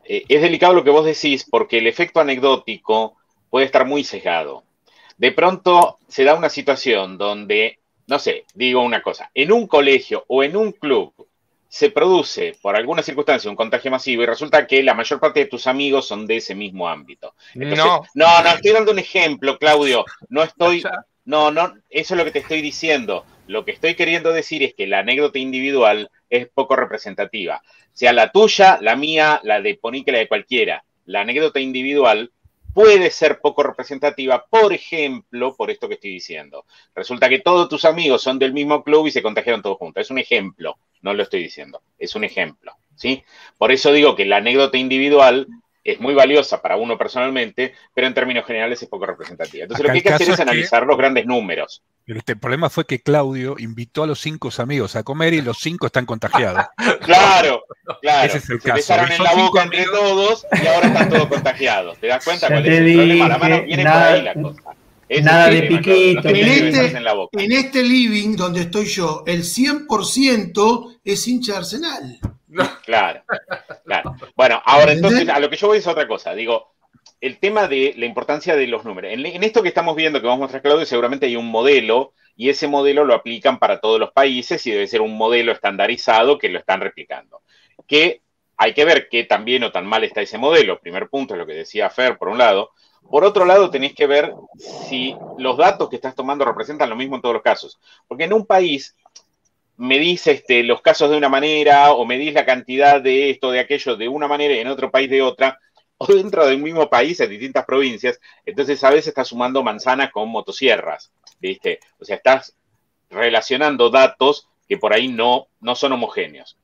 eh, 0.06 0.24
es 0.30 0.42
delicado 0.42 0.74
lo 0.74 0.84
que 0.84 0.92
vos 0.92 1.06
decís 1.06 1.46
porque 1.50 1.80
el 1.80 1.88
efecto 1.88 2.20
anecdótico 2.20 3.18
puede 3.50 3.66
estar 3.66 3.86
muy 3.86 4.04
sesgado. 4.04 4.64
De 5.18 5.31
pronto 5.31 6.00
se 6.08 6.24
da 6.24 6.36
una 6.36 6.50
situación 6.50 7.18
donde, 7.18 7.79
no 8.10 8.18
sé, 8.18 8.46
digo 8.56 8.82
una 8.82 9.02
cosa, 9.02 9.30
en 9.34 9.52
un 9.52 9.68
colegio 9.68 10.26
o 10.28 10.44
en 10.44 10.58
un 10.58 10.72
club 10.72 11.14
se 11.68 11.92
produce 11.92 12.56
por 12.60 12.76
alguna 12.76 13.04
circunstancia 13.04 13.52
un 13.52 13.56
contagio 13.56 13.92
masivo 13.92 14.24
y 14.24 14.26
resulta 14.26 14.66
que 14.66 14.82
la 14.82 14.96
mayor 14.96 15.20
parte 15.20 15.42
de 15.42 15.46
tus 15.46 15.68
amigos 15.68 16.08
son 16.08 16.26
de 16.26 16.38
ese 16.38 16.56
mismo 16.56 16.90
ámbito. 16.90 17.36
no. 17.54 18.02
no, 18.16 18.44
no, 18.44 18.50
estoy 18.50 18.72
dando 18.72 18.92
un 18.92 18.98
ejemplo, 18.98 19.60
Claudio. 19.60 20.04
No 20.30 20.42
estoy, 20.42 20.84
no, 21.26 21.52
no, 21.52 21.76
eso 21.92 22.14
es 22.16 22.18
lo 22.18 22.26
que 22.26 22.32
te 22.32 22.40
estoy 22.40 22.62
diciendo. 22.62 23.24
Lo 23.46 23.64
que 23.64 23.72
estoy 23.72 23.94
queriendo 23.94 24.34
decir 24.34 24.64
es 24.64 24.74
que 24.74 24.88
la 24.88 25.00
anécdota 25.00 25.38
individual 25.38 26.10
es 26.32 26.48
poco 26.50 26.76
representativa. 26.76 27.62
Sea 27.94 28.14
la 28.14 28.32
tuya, 28.32 28.80
la 28.82 28.96
mía, 28.96 29.40
la 29.44 29.62
de 29.62 29.76
Ponique, 29.76 30.12
la 30.12 30.20
de 30.20 30.28
cualquiera. 30.28 30.84
La 31.06 31.22
anécdota 31.22 31.60
individual 31.60 32.31
puede 32.73 33.11
ser 33.11 33.40
poco 33.42 33.64
representativa, 33.64 34.45
por 34.49 34.73
ejemplo, 34.73 35.56
por 35.56 35.71
esto 35.71 35.88
que 35.88 35.95
estoy 35.95 36.11
diciendo. 36.11 36.66
Resulta 36.95 37.30
que 37.30 37.40
todos 37.40 37.69
tus 37.69 37.85
amigos 37.85 38.21
son 38.21 38.40
del 38.40 38.54
mismo 38.54 38.83
club 38.83 39.07
y 39.07 39.11
se 39.11 39.21
contagiaron 39.21 39.61
todos 39.61 39.78
juntos. 39.78 40.02
Es 40.02 40.11
un 40.11 40.19
ejemplo, 40.19 40.78
no 41.02 41.14
lo 41.14 41.23
estoy 41.23 41.44
diciendo, 41.44 41.81
es 41.97 42.16
un 42.16 42.23
ejemplo. 42.23 42.73
¿sí? 42.95 43.23
Por 43.57 43.71
eso 43.71 43.92
digo 43.92 44.16
que 44.16 44.26
la 44.26 44.38
anécdota 44.38 44.78
individual 44.78 45.47
es 45.92 46.00
muy 46.00 46.14
valiosa 46.14 46.62
para 46.62 46.76
uno 46.76 46.98
personalmente, 46.98 47.74
pero 47.94 48.08
en 48.08 48.14
términos 48.14 48.46
generales 48.46 48.81
es 48.81 48.90
poco 48.90 49.06
representativa. 49.06 49.64
Entonces 49.64 49.86
lo 49.86 49.92
que 49.92 49.98
hay 49.98 50.04
que 50.04 50.14
hacer 50.14 50.30
es 50.30 50.40
analizar 50.40 50.86
los 50.86 50.98
grandes 50.98 51.26
números. 51.26 51.81
Este, 52.06 52.34
el 52.34 52.40
problema 52.40 52.69
fue 52.69 52.86
que 52.86 53.02
Claudio 53.02 53.56
invitó 53.60 54.04
a 54.04 54.08
los 54.08 54.19
cinco 54.19 54.50
amigos 54.58 54.96
a 54.96 55.04
comer 55.04 55.34
y 55.34 55.42
los 55.42 55.60
cinco 55.60 55.86
están 55.86 56.06
contagiados. 56.06 56.66
claro, 57.02 57.64
claro. 58.02 58.28
Ese 58.28 58.38
es 58.40 58.50
el 58.50 58.62
Se 58.62 58.74
besaron 58.74 59.12
en 59.12 59.24
la 59.24 59.34
boca 59.34 59.64
entre 59.64 59.86
todos 59.86 60.46
y 60.52 60.68
ahora 60.68 60.88
están 60.88 61.10
todos 61.10 61.28
contagiados. 61.28 61.98
¿Te 62.00 62.08
das 62.08 62.24
cuenta 62.26 62.48
cuál 62.48 62.66
es 62.66 62.80
el 62.80 62.96
problema? 62.96 63.28
La 63.28 63.38
mano 63.38 63.64
viene 63.64 63.84
por 63.84 63.94
ahí 63.94 64.22
la 64.24 64.34
cosa. 64.34 64.76
nada 65.22 65.50
de 65.50 65.62
piquito. 65.64 66.30
En 66.30 66.36
este, 66.36 66.98
en 67.34 67.52
este 67.52 67.84
living 67.84 68.36
donde 68.36 68.62
estoy 68.62 68.86
yo, 68.86 69.24
el 69.28 69.44
100% 69.44 71.00
es 71.04 71.28
hincha 71.28 71.60
de 71.60 72.19
Claro, 72.86 73.24
claro. 73.86 74.16
Bueno, 74.36 74.62
ahora 74.66 74.92
entonces 74.92 75.30
a 75.30 75.40
lo 75.40 75.50
que 75.50 75.56
yo 75.56 75.68
voy 75.68 75.78
es 75.78 75.88
otra 75.88 76.08
cosa. 76.08 76.34
Digo, 76.34 76.74
el 77.22 77.40
tema 77.40 77.68
de 77.68 77.94
la 77.98 78.06
importancia 78.06 78.56
de 78.56 78.68
los 78.68 78.86
números. 78.86 79.12
En, 79.14 79.44
esto 79.44 79.62
que 79.62 79.70
estamos 79.70 79.96
viendo, 79.96 80.22
que 80.22 80.28
vamos 80.28 80.40
a 80.40 80.44
mostrar, 80.44 80.62
Claudio, 80.62 80.86
seguramente 80.86 81.26
hay 81.26 81.36
un 81.36 81.48
modelo 81.48 82.14
y 82.36 82.50
ese 82.50 82.68
modelo 82.68 83.04
lo 83.04 83.14
aplican 83.14 83.60
para 83.60 83.80
todos 83.80 84.00
los 84.00 84.12
países 84.12 84.66
y 84.66 84.72
debe 84.72 84.88
ser 84.88 85.02
un 85.02 85.18
modelo 85.18 85.52
estandarizado 85.52 86.38
que 86.38 86.50
lo 86.50 86.60
están 86.60 86.82
replicando. 86.82 87.42
Que 87.86 88.22
hay 88.58 88.74
que 88.74 88.86
ver 88.86 89.10
qué 89.10 89.26
tan 89.26 89.46
bien 89.46 89.64
o 89.64 89.72
tan 89.72 89.86
mal 89.86 90.04
está 90.04 90.22
ese 90.22 90.38
modelo. 90.38 90.80
Primer 90.80 91.10
punto 91.10 91.34
es 91.34 91.40
lo 91.40 91.46
que 91.46 91.54
decía 91.54 91.90
Fer, 91.90 92.18
por 92.18 92.30
un 92.30 92.38
lado. 92.38 92.72
Por 93.10 93.24
otro 93.24 93.46
lado, 93.46 93.70
tenéis 93.70 93.96
que 93.96 94.08
ver 94.08 94.34
si 94.58 95.16
los 95.38 95.58
datos 95.58 95.90
que 95.90 95.96
estás 95.96 96.16
tomando 96.16 96.46
representan 96.46 96.90
lo 96.90 96.96
mismo 96.96 97.16
en 97.16 97.22
todos 97.22 97.34
los 97.34 97.44
casos. 97.44 97.80
Porque 98.08 98.26
en 98.26 98.34
un 98.34 98.46
país 98.46 98.96
medís 99.80 100.28
este, 100.28 100.62
los 100.64 100.81
casos 100.81 101.09
de 101.09 101.18
una 101.18 101.30
manera 101.30 101.94
o 101.94 102.06
medís 102.06 102.33
la 102.33 102.45
cantidad 102.45 103.02
de 103.02 103.30
esto, 103.30 103.50
de 103.50 103.62
aquello 103.62 103.95
de 103.95 104.09
una 104.09 104.28
manera 104.28 104.54
y 104.54 104.59
en 104.59 104.68
otro 104.68 104.92
país 104.92 105.09
de 105.09 105.21
otra, 105.21 105.57
o 105.98 106.06
dentro 106.07 106.45
del 106.45 106.59
mismo 106.59 106.90
país, 106.90 107.19
en 107.21 107.30
distintas 107.30 107.66
provincias, 107.66 108.19
entonces 108.45 108.83
a 108.83 108.90
veces 108.90 109.07
estás 109.07 109.30
sumando 109.30 109.64
manzanas 109.64 110.12
con 110.12 110.30
motosierras, 110.30 111.12
¿viste? 111.40 111.80
O 111.98 112.04
sea, 112.06 112.18
estás 112.18 112.56
relacionando 113.09 113.90
datos 113.90 114.50
que 114.68 114.78
por 114.78 114.94
ahí 114.94 115.07
no, 115.07 115.48
no 115.62 115.76
son 115.76 115.94
homogéneos. 115.94 116.57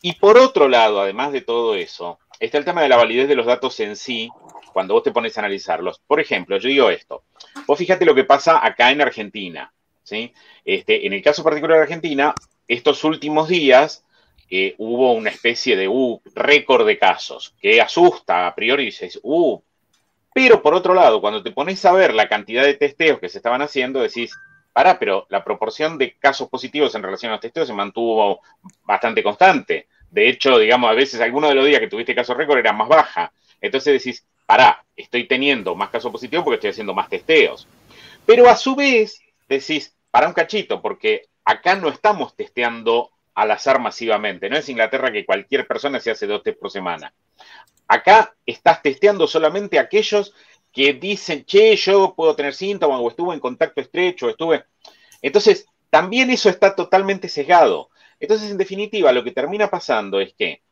Y 0.00 0.14
por 0.14 0.38
otro 0.38 0.68
lado, 0.68 1.00
además 1.00 1.32
de 1.32 1.40
todo 1.40 1.74
eso, 1.74 2.20
está 2.38 2.58
el 2.58 2.64
tema 2.64 2.82
de 2.82 2.88
la 2.88 2.96
validez 2.96 3.28
de 3.28 3.34
los 3.34 3.46
datos 3.46 3.78
en 3.80 3.96
sí, 3.96 4.30
cuando 4.72 4.94
vos 4.94 5.02
te 5.02 5.10
pones 5.10 5.36
a 5.36 5.40
analizarlos. 5.40 6.00
Por 6.06 6.20
ejemplo, 6.20 6.58
yo 6.58 6.68
digo 6.68 6.90
esto, 6.90 7.24
vos 7.66 7.76
fíjate 7.76 8.04
lo 8.04 8.14
que 8.14 8.24
pasa 8.24 8.64
acá 8.64 8.92
en 8.92 9.00
Argentina, 9.00 9.72
¿sí? 10.06 10.32
Este, 10.64 11.06
en 11.06 11.12
el 11.12 11.22
caso 11.22 11.42
particular 11.42 11.78
de 11.78 11.82
Argentina, 11.82 12.34
estos 12.68 13.02
últimos 13.04 13.48
días 13.48 14.04
eh, 14.48 14.74
hubo 14.78 15.12
una 15.12 15.30
especie 15.30 15.76
de 15.76 15.88
uh, 15.88 16.20
récord 16.34 16.86
de 16.86 16.96
casos 16.96 17.54
que 17.60 17.80
asusta 17.80 18.46
a 18.46 18.54
priori 18.54 18.84
y 18.84 18.86
dices, 18.86 19.18
uh, 19.22 19.60
pero 20.32 20.62
por 20.62 20.74
otro 20.74 20.94
lado, 20.94 21.20
cuando 21.20 21.42
te 21.42 21.50
pones 21.50 21.84
a 21.84 21.92
ver 21.92 22.14
la 22.14 22.28
cantidad 22.28 22.62
de 22.62 22.74
testeos 22.74 23.18
que 23.18 23.28
se 23.28 23.38
estaban 23.38 23.62
haciendo, 23.62 24.00
decís, 24.00 24.32
para, 24.72 24.98
pero 24.98 25.26
la 25.30 25.42
proporción 25.42 25.98
de 25.98 26.12
casos 26.12 26.48
positivos 26.48 26.94
en 26.94 27.02
relación 27.02 27.30
a 27.30 27.36
los 27.36 27.40
testeos 27.40 27.66
se 27.66 27.74
mantuvo 27.74 28.40
bastante 28.84 29.22
constante. 29.22 29.88
De 30.10 30.28
hecho, 30.28 30.58
digamos, 30.58 30.90
a 30.90 30.94
veces 30.94 31.20
algunos 31.20 31.50
de 31.50 31.56
los 31.56 31.66
días 31.66 31.80
que 31.80 31.88
tuviste 31.88 32.14
caso 32.14 32.34
récord 32.34 32.58
era 32.58 32.72
más 32.72 32.86
baja. 32.86 33.32
Entonces 33.60 34.04
decís, 34.04 34.24
pará, 34.44 34.84
estoy 34.94 35.26
teniendo 35.26 35.74
más 35.74 35.88
casos 35.88 36.12
positivos 36.12 36.44
porque 36.44 36.56
estoy 36.56 36.70
haciendo 36.70 36.94
más 36.94 37.08
testeos. 37.08 37.66
Pero 38.26 38.48
a 38.48 38.56
su 38.56 38.76
vez, 38.76 39.20
decís, 39.48 39.95
para 40.10 40.28
un 40.28 40.34
cachito, 40.34 40.80
porque 40.80 41.28
acá 41.44 41.76
no 41.76 41.88
estamos 41.88 42.34
testeando 42.34 43.10
al 43.34 43.50
azar 43.50 43.78
masivamente. 43.80 44.48
No 44.48 44.56
es 44.56 44.68
Inglaterra 44.68 45.12
que 45.12 45.26
cualquier 45.26 45.66
persona 45.66 46.00
se 46.00 46.10
hace 46.10 46.26
dos 46.26 46.42
test 46.42 46.58
por 46.58 46.70
semana. 46.70 47.12
Acá 47.86 48.34
estás 48.44 48.82
testeando 48.82 49.26
solamente 49.26 49.78
aquellos 49.78 50.34
que 50.72 50.94
dicen, 50.94 51.44
che, 51.44 51.76
yo 51.76 52.14
puedo 52.14 52.34
tener 52.34 52.54
síntomas 52.54 53.00
o 53.00 53.08
estuve 53.08 53.34
en 53.34 53.40
contacto 53.40 53.80
estrecho, 53.80 54.28
estuve... 54.28 54.64
Entonces, 55.22 55.66
también 55.90 56.30
eso 56.30 56.48
está 56.48 56.74
totalmente 56.74 57.28
sesgado. 57.28 57.90
Entonces, 58.18 58.50
en 58.50 58.58
definitiva, 58.58 59.12
lo 59.12 59.22
que 59.22 59.32
termina 59.32 59.68
pasando 59.70 60.20
es 60.20 60.34
que 60.34 60.62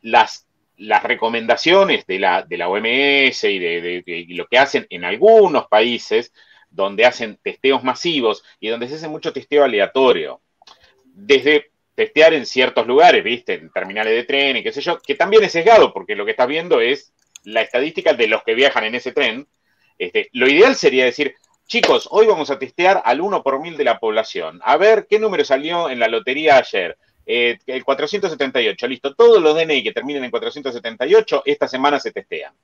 las, 0.00 0.46
las 0.76 1.02
recomendaciones 1.02 2.06
de 2.06 2.18
la, 2.18 2.42
de 2.42 2.56
la 2.56 2.68
OMS 2.68 3.44
y 3.44 3.58
de, 3.58 4.02
de 4.04 4.26
lo 4.30 4.46
que 4.46 4.58
hacen 4.58 4.86
en 4.90 5.04
algunos 5.04 5.66
países, 5.68 6.32
donde 6.72 7.04
hacen 7.04 7.38
testeos 7.42 7.84
masivos 7.84 8.42
y 8.58 8.68
donde 8.68 8.88
se 8.88 8.94
hace 8.94 9.08
mucho 9.08 9.32
testeo 9.32 9.64
aleatorio, 9.64 10.40
desde 11.04 11.70
testear 11.94 12.32
en 12.34 12.46
ciertos 12.46 12.86
lugares, 12.86 13.22
¿viste? 13.22 13.54
En 13.54 13.70
terminales 13.70 14.14
de 14.14 14.24
tren 14.24 14.56
y 14.56 14.62
qué 14.62 14.72
sé 14.72 14.80
yo, 14.80 14.98
que 14.98 15.14
también 15.14 15.44
es 15.44 15.52
sesgado, 15.52 15.92
porque 15.92 16.16
lo 16.16 16.24
que 16.24 16.30
estás 16.32 16.48
viendo 16.48 16.80
es 16.80 17.12
la 17.44 17.60
estadística 17.60 18.14
de 18.14 18.28
los 18.28 18.42
que 18.42 18.54
viajan 18.54 18.84
en 18.84 18.94
ese 18.94 19.12
tren. 19.12 19.46
Este, 19.98 20.30
lo 20.32 20.48
ideal 20.48 20.74
sería 20.74 21.04
decir, 21.04 21.34
chicos, 21.66 22.08
hoy 22.10 22.26
vamos 22.26 22.50
a 22.50 22.58
testear 22.58 23.02
al 23.04 23.20
1 23.20 23.42
por 23.42 23.60
mil 23.60 23.76
de 23.76 23.84
la 23.84 23.98
población. 23.98 24.60
A 24.64 24.76
ver 24.76 25.06
qué 25.08 25.18
número 25.18 25.44
salió 25.44 25.90
en 25.90 25.98
la 25.98 26.08
lotería 26.08 26.56
ayer. 26.56 26.96
Eh, 27.26 27.58
el 27.66 27.84
478, 27.84 28.88
listo. 28.88 29.14
Todos 29.14 29.40
los 29.40 29.54
DNI 29.54 29.82
que 29.82 29.92
terminen 29.92 30.24
en 30.24 30.30
478, 30.30 31.42
esta 31.44 31.68
semana 31.68 32.00
se 32.00 32.10
testean 32.10 32.54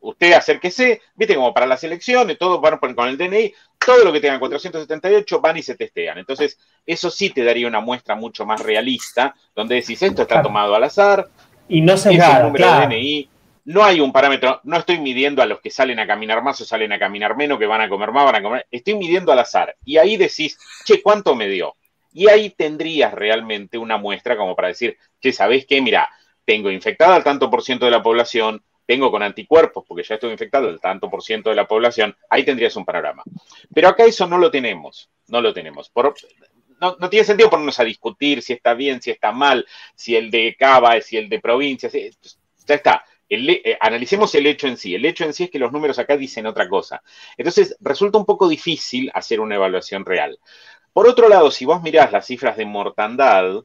usted 0.00 0.32
acérquese, 0.32 1.02
viste 1.14 1.34
como 1.34 1.52
para 1.52 1.66
las 1.66 1.82
elecciones, 1.84 2.38
todos 2.38 2.60
van 2.60 2.78
con 2.94 3.08
el 3.08 3.18
DNI, 3.18 3.52
todo 3.78 4.04
lo 4.04 4.12
que 4.12 4.20
tengan 4.20 4.40
478 4.40 5.40
van 5.40 5.56
y 5.56 5.62
se 5.62 5.76
testean. 5.76 6.18
Entonces, 6.18 6.58
eso 6.86 7.10
sí 7.10 7.30
te 7.30 7.44
daría 7.44 7.66
una 7.66 7.80
muestra 7.80 8.14
mucho 8.14 8.44
más 8.46 8.60
realista, 8.60 9.34
donde 9.54 9.76
decís, 9.76 10.02
esto 10.02 10.22
está 10.22 10.42
tomado 10.42 10.74
al 10.74 10.84
azar, 10.84 11.28
y 11.68 11.80
no 11.80 11.96
se 11.96 12.10
el 12.10 12.18
número 12.42 12.72
de 12.72 12.86
DNI, 12.86 13.28
no 13.66 13.84
hay 13.84 14.00
un 14.00 14.12
parámetro, 14.12 14.60
no 14.64 14.78
estoy 14.78 14.98
midiendo 14.98 15.42
a 15.42 15.46
los 15.46 15.60
que 15.60 15.70
salen 15.70 15.98
a 15.98 16.06
caminar 16.06 16.42
más 16.42 16.58
o 16.62 16.64
salen 16.64 16.92
a 16.92 16.98
caminar 16.98 17.36
menos, 17.36 17.58
que 17.58 17.66
van 17.66 17.82
a 17.82 17.88
comer 17.88 18.12
más, 18.12 18.24
van 18.24 18.36
a 18.36 18.42
comer, 18.42 18.66
estoy 18.70 18.94
midiendo 18.94 19.30
al 19.30 19.40
azar. 19.40 19.76
Y 19.84 19.98
ahí 19.98 20.16
decís, 20.16 20.58
che, 20.86 21.02
¿cuánto 21.02 21.34
me 21.34 21.48
dio? 21.48 21.76
Y 22.14 22.28
ahí 22.28 22.50
tendrías 22.50 23.12
realmente 23.12 23.76
una 23.76 23.98
muestra 23.98 24.36
como 24.38 24.56
para 24.56 24.68
decir, 24.68 24.96
che, 25.20 25.32
¿sabés 25.32 25.66
qué? 25.66 25.82
Mira, 25.82 26.08
tengo 26.46 26.70
infectada 26.70 27.14
al 27.14 27.24
tanto 27.24 27.50
por 27.50 27.62
ciento 27.62 27.84
de 27.84 27.90
la 27.90 28.02
población, 28.02 28.62
tengo 28.88 29.10
con 29.10 29.22
anticuerpos 29.22 29.84
porque 29.86 30.02
ya 30.02 30.14
estoy 30.14 30.32
infectado 30.32 30.70
el 30.70 30.80
tanto 30.80 31.10
por 31.10 31.22
ciento 31.22 31.50
de 31.50 31.56
la 31.56 31.68
población, 31.68 32.16
ahí 32.30 32.42
tendrías 32.42 32.74
un 32.74 32.86
panorama. 32.86 33.22
Pero 33.74 33.88
acá 33.88 34.06
eso 34.06 34.26
no 34.26 34.38
lo 34.38 34.50
tenemos, 34.50 35.10
no 35.26 35.42
lo 35.42 35.52
tenemos. 35.52 35.92
no, 36.80 37.10
tiene 37.10 37.26
sentido 37.26 37.50
ponernos 37.50 37.78
a 37.78 37.84
discutir 37.84 38.40
si 38.40 38.54
está 38.54 38.72
bien, 38.72 39.02
si 39.02 39.10
está 39.10 39.30
mal, 39.30 39.66
si 39.94 40.16
el 40.16 40.30
de 40.30 40.56
Cava, 40.58 40.98
si 41.02 41.18
el 41.18 41.28
de 41.28 41.38
provincia, 41.38 41.90
ya 41.90 42.74
está. 42.74 43.04
Eh, 43.28 43.76
analicemos 43.78 44.34
el 44.34 44.46
hecho 44.46 44.66
en 44.66 44.78
sí. 44.78 44.94
El 44.94 45.04
hecho 45.04 45.24
en 45.24 45.34
sí 45.34 45.44
es 45.44 45.50
que 45.50 45.58
los 45.58 45.70
números 45.70 45.98
acá 45.98 46.16
dicen 46.16 46.46
otra 46.46 46.66
cosa. 46.66 47.02
Entonces, 47.36 47.76
resulta 47.80 48.16
un 48.16 48.24
poco 48.24 48.48
difícil 48.48 49.10
hacer 49.12 49.40
una 49.40 49.56
evaluación 49.56 50.06
real. 50.06 50.38
Por 50.94 51.06
otro 51.06 51.28
lado, 51.28 51.50
si 51.50 51.66
vos 51.66 51.82
mirás 51.82 52.10
las 52.10 52.26
cifras 52.26 52.56
de 52.56 52.64
mortandad, 52.64 53.64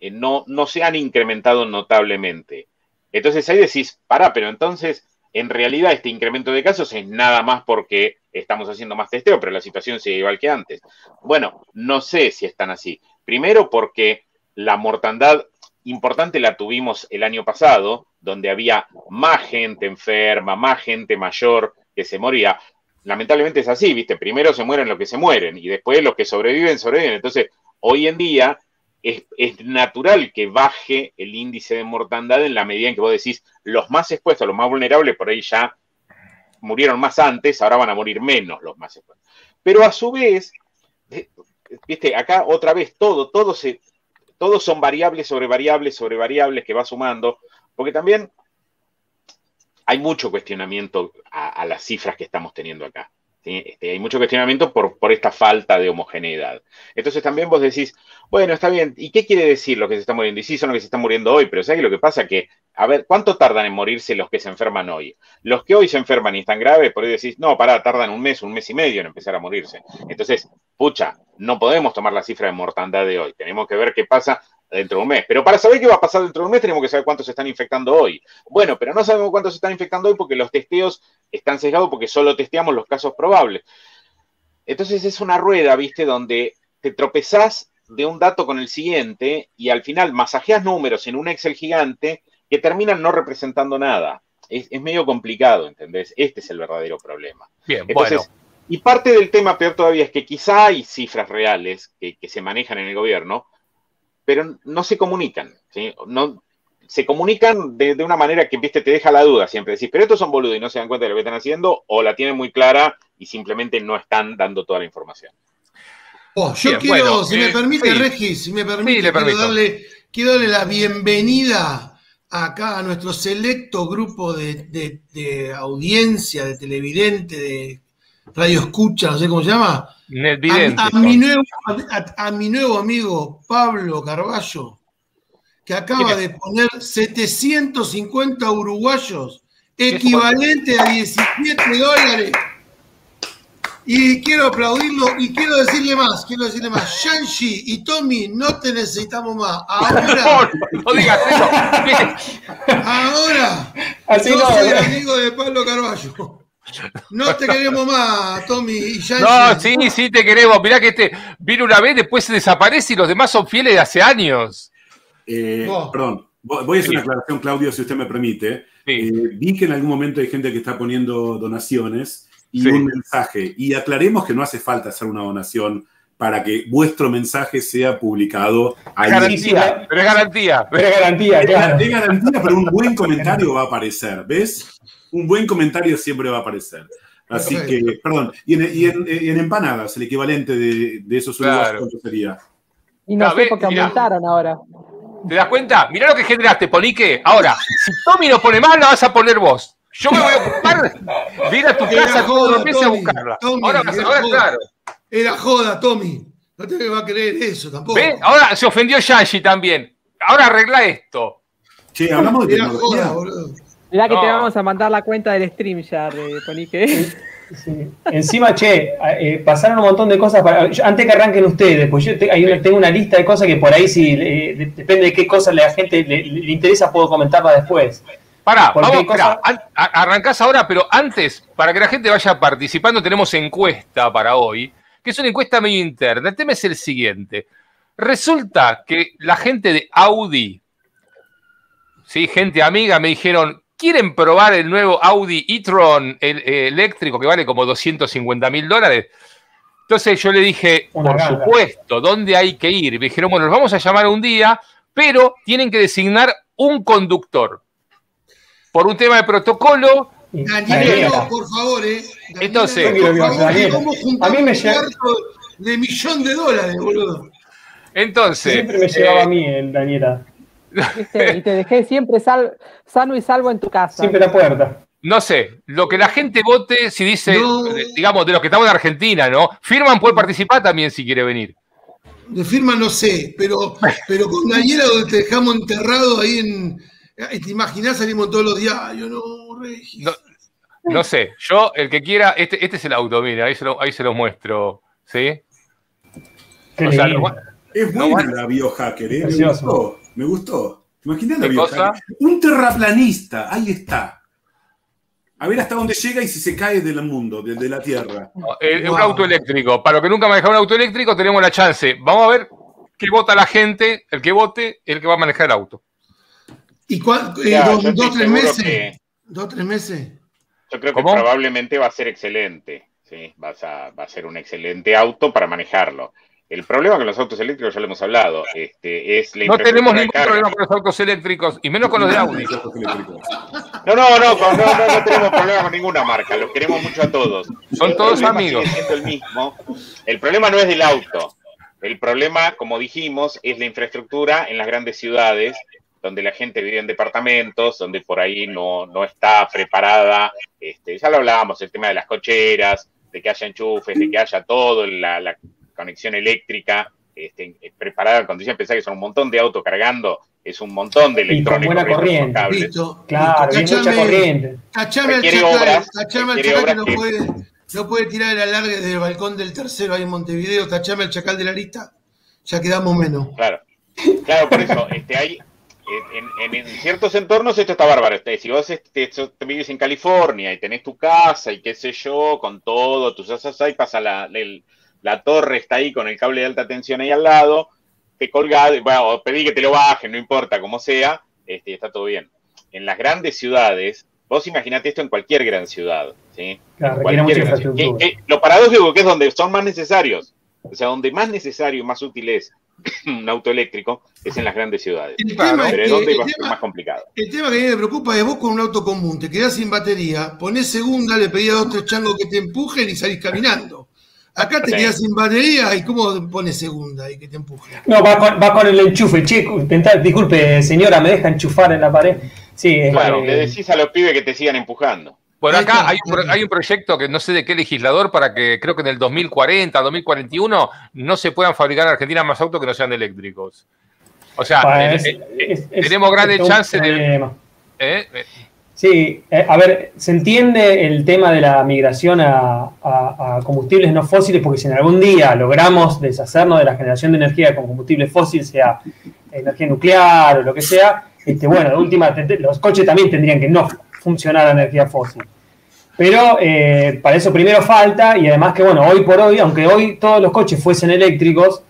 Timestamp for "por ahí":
35.16-35.40, 66.92-67.10, 223.56-223.88, 348.00-348.46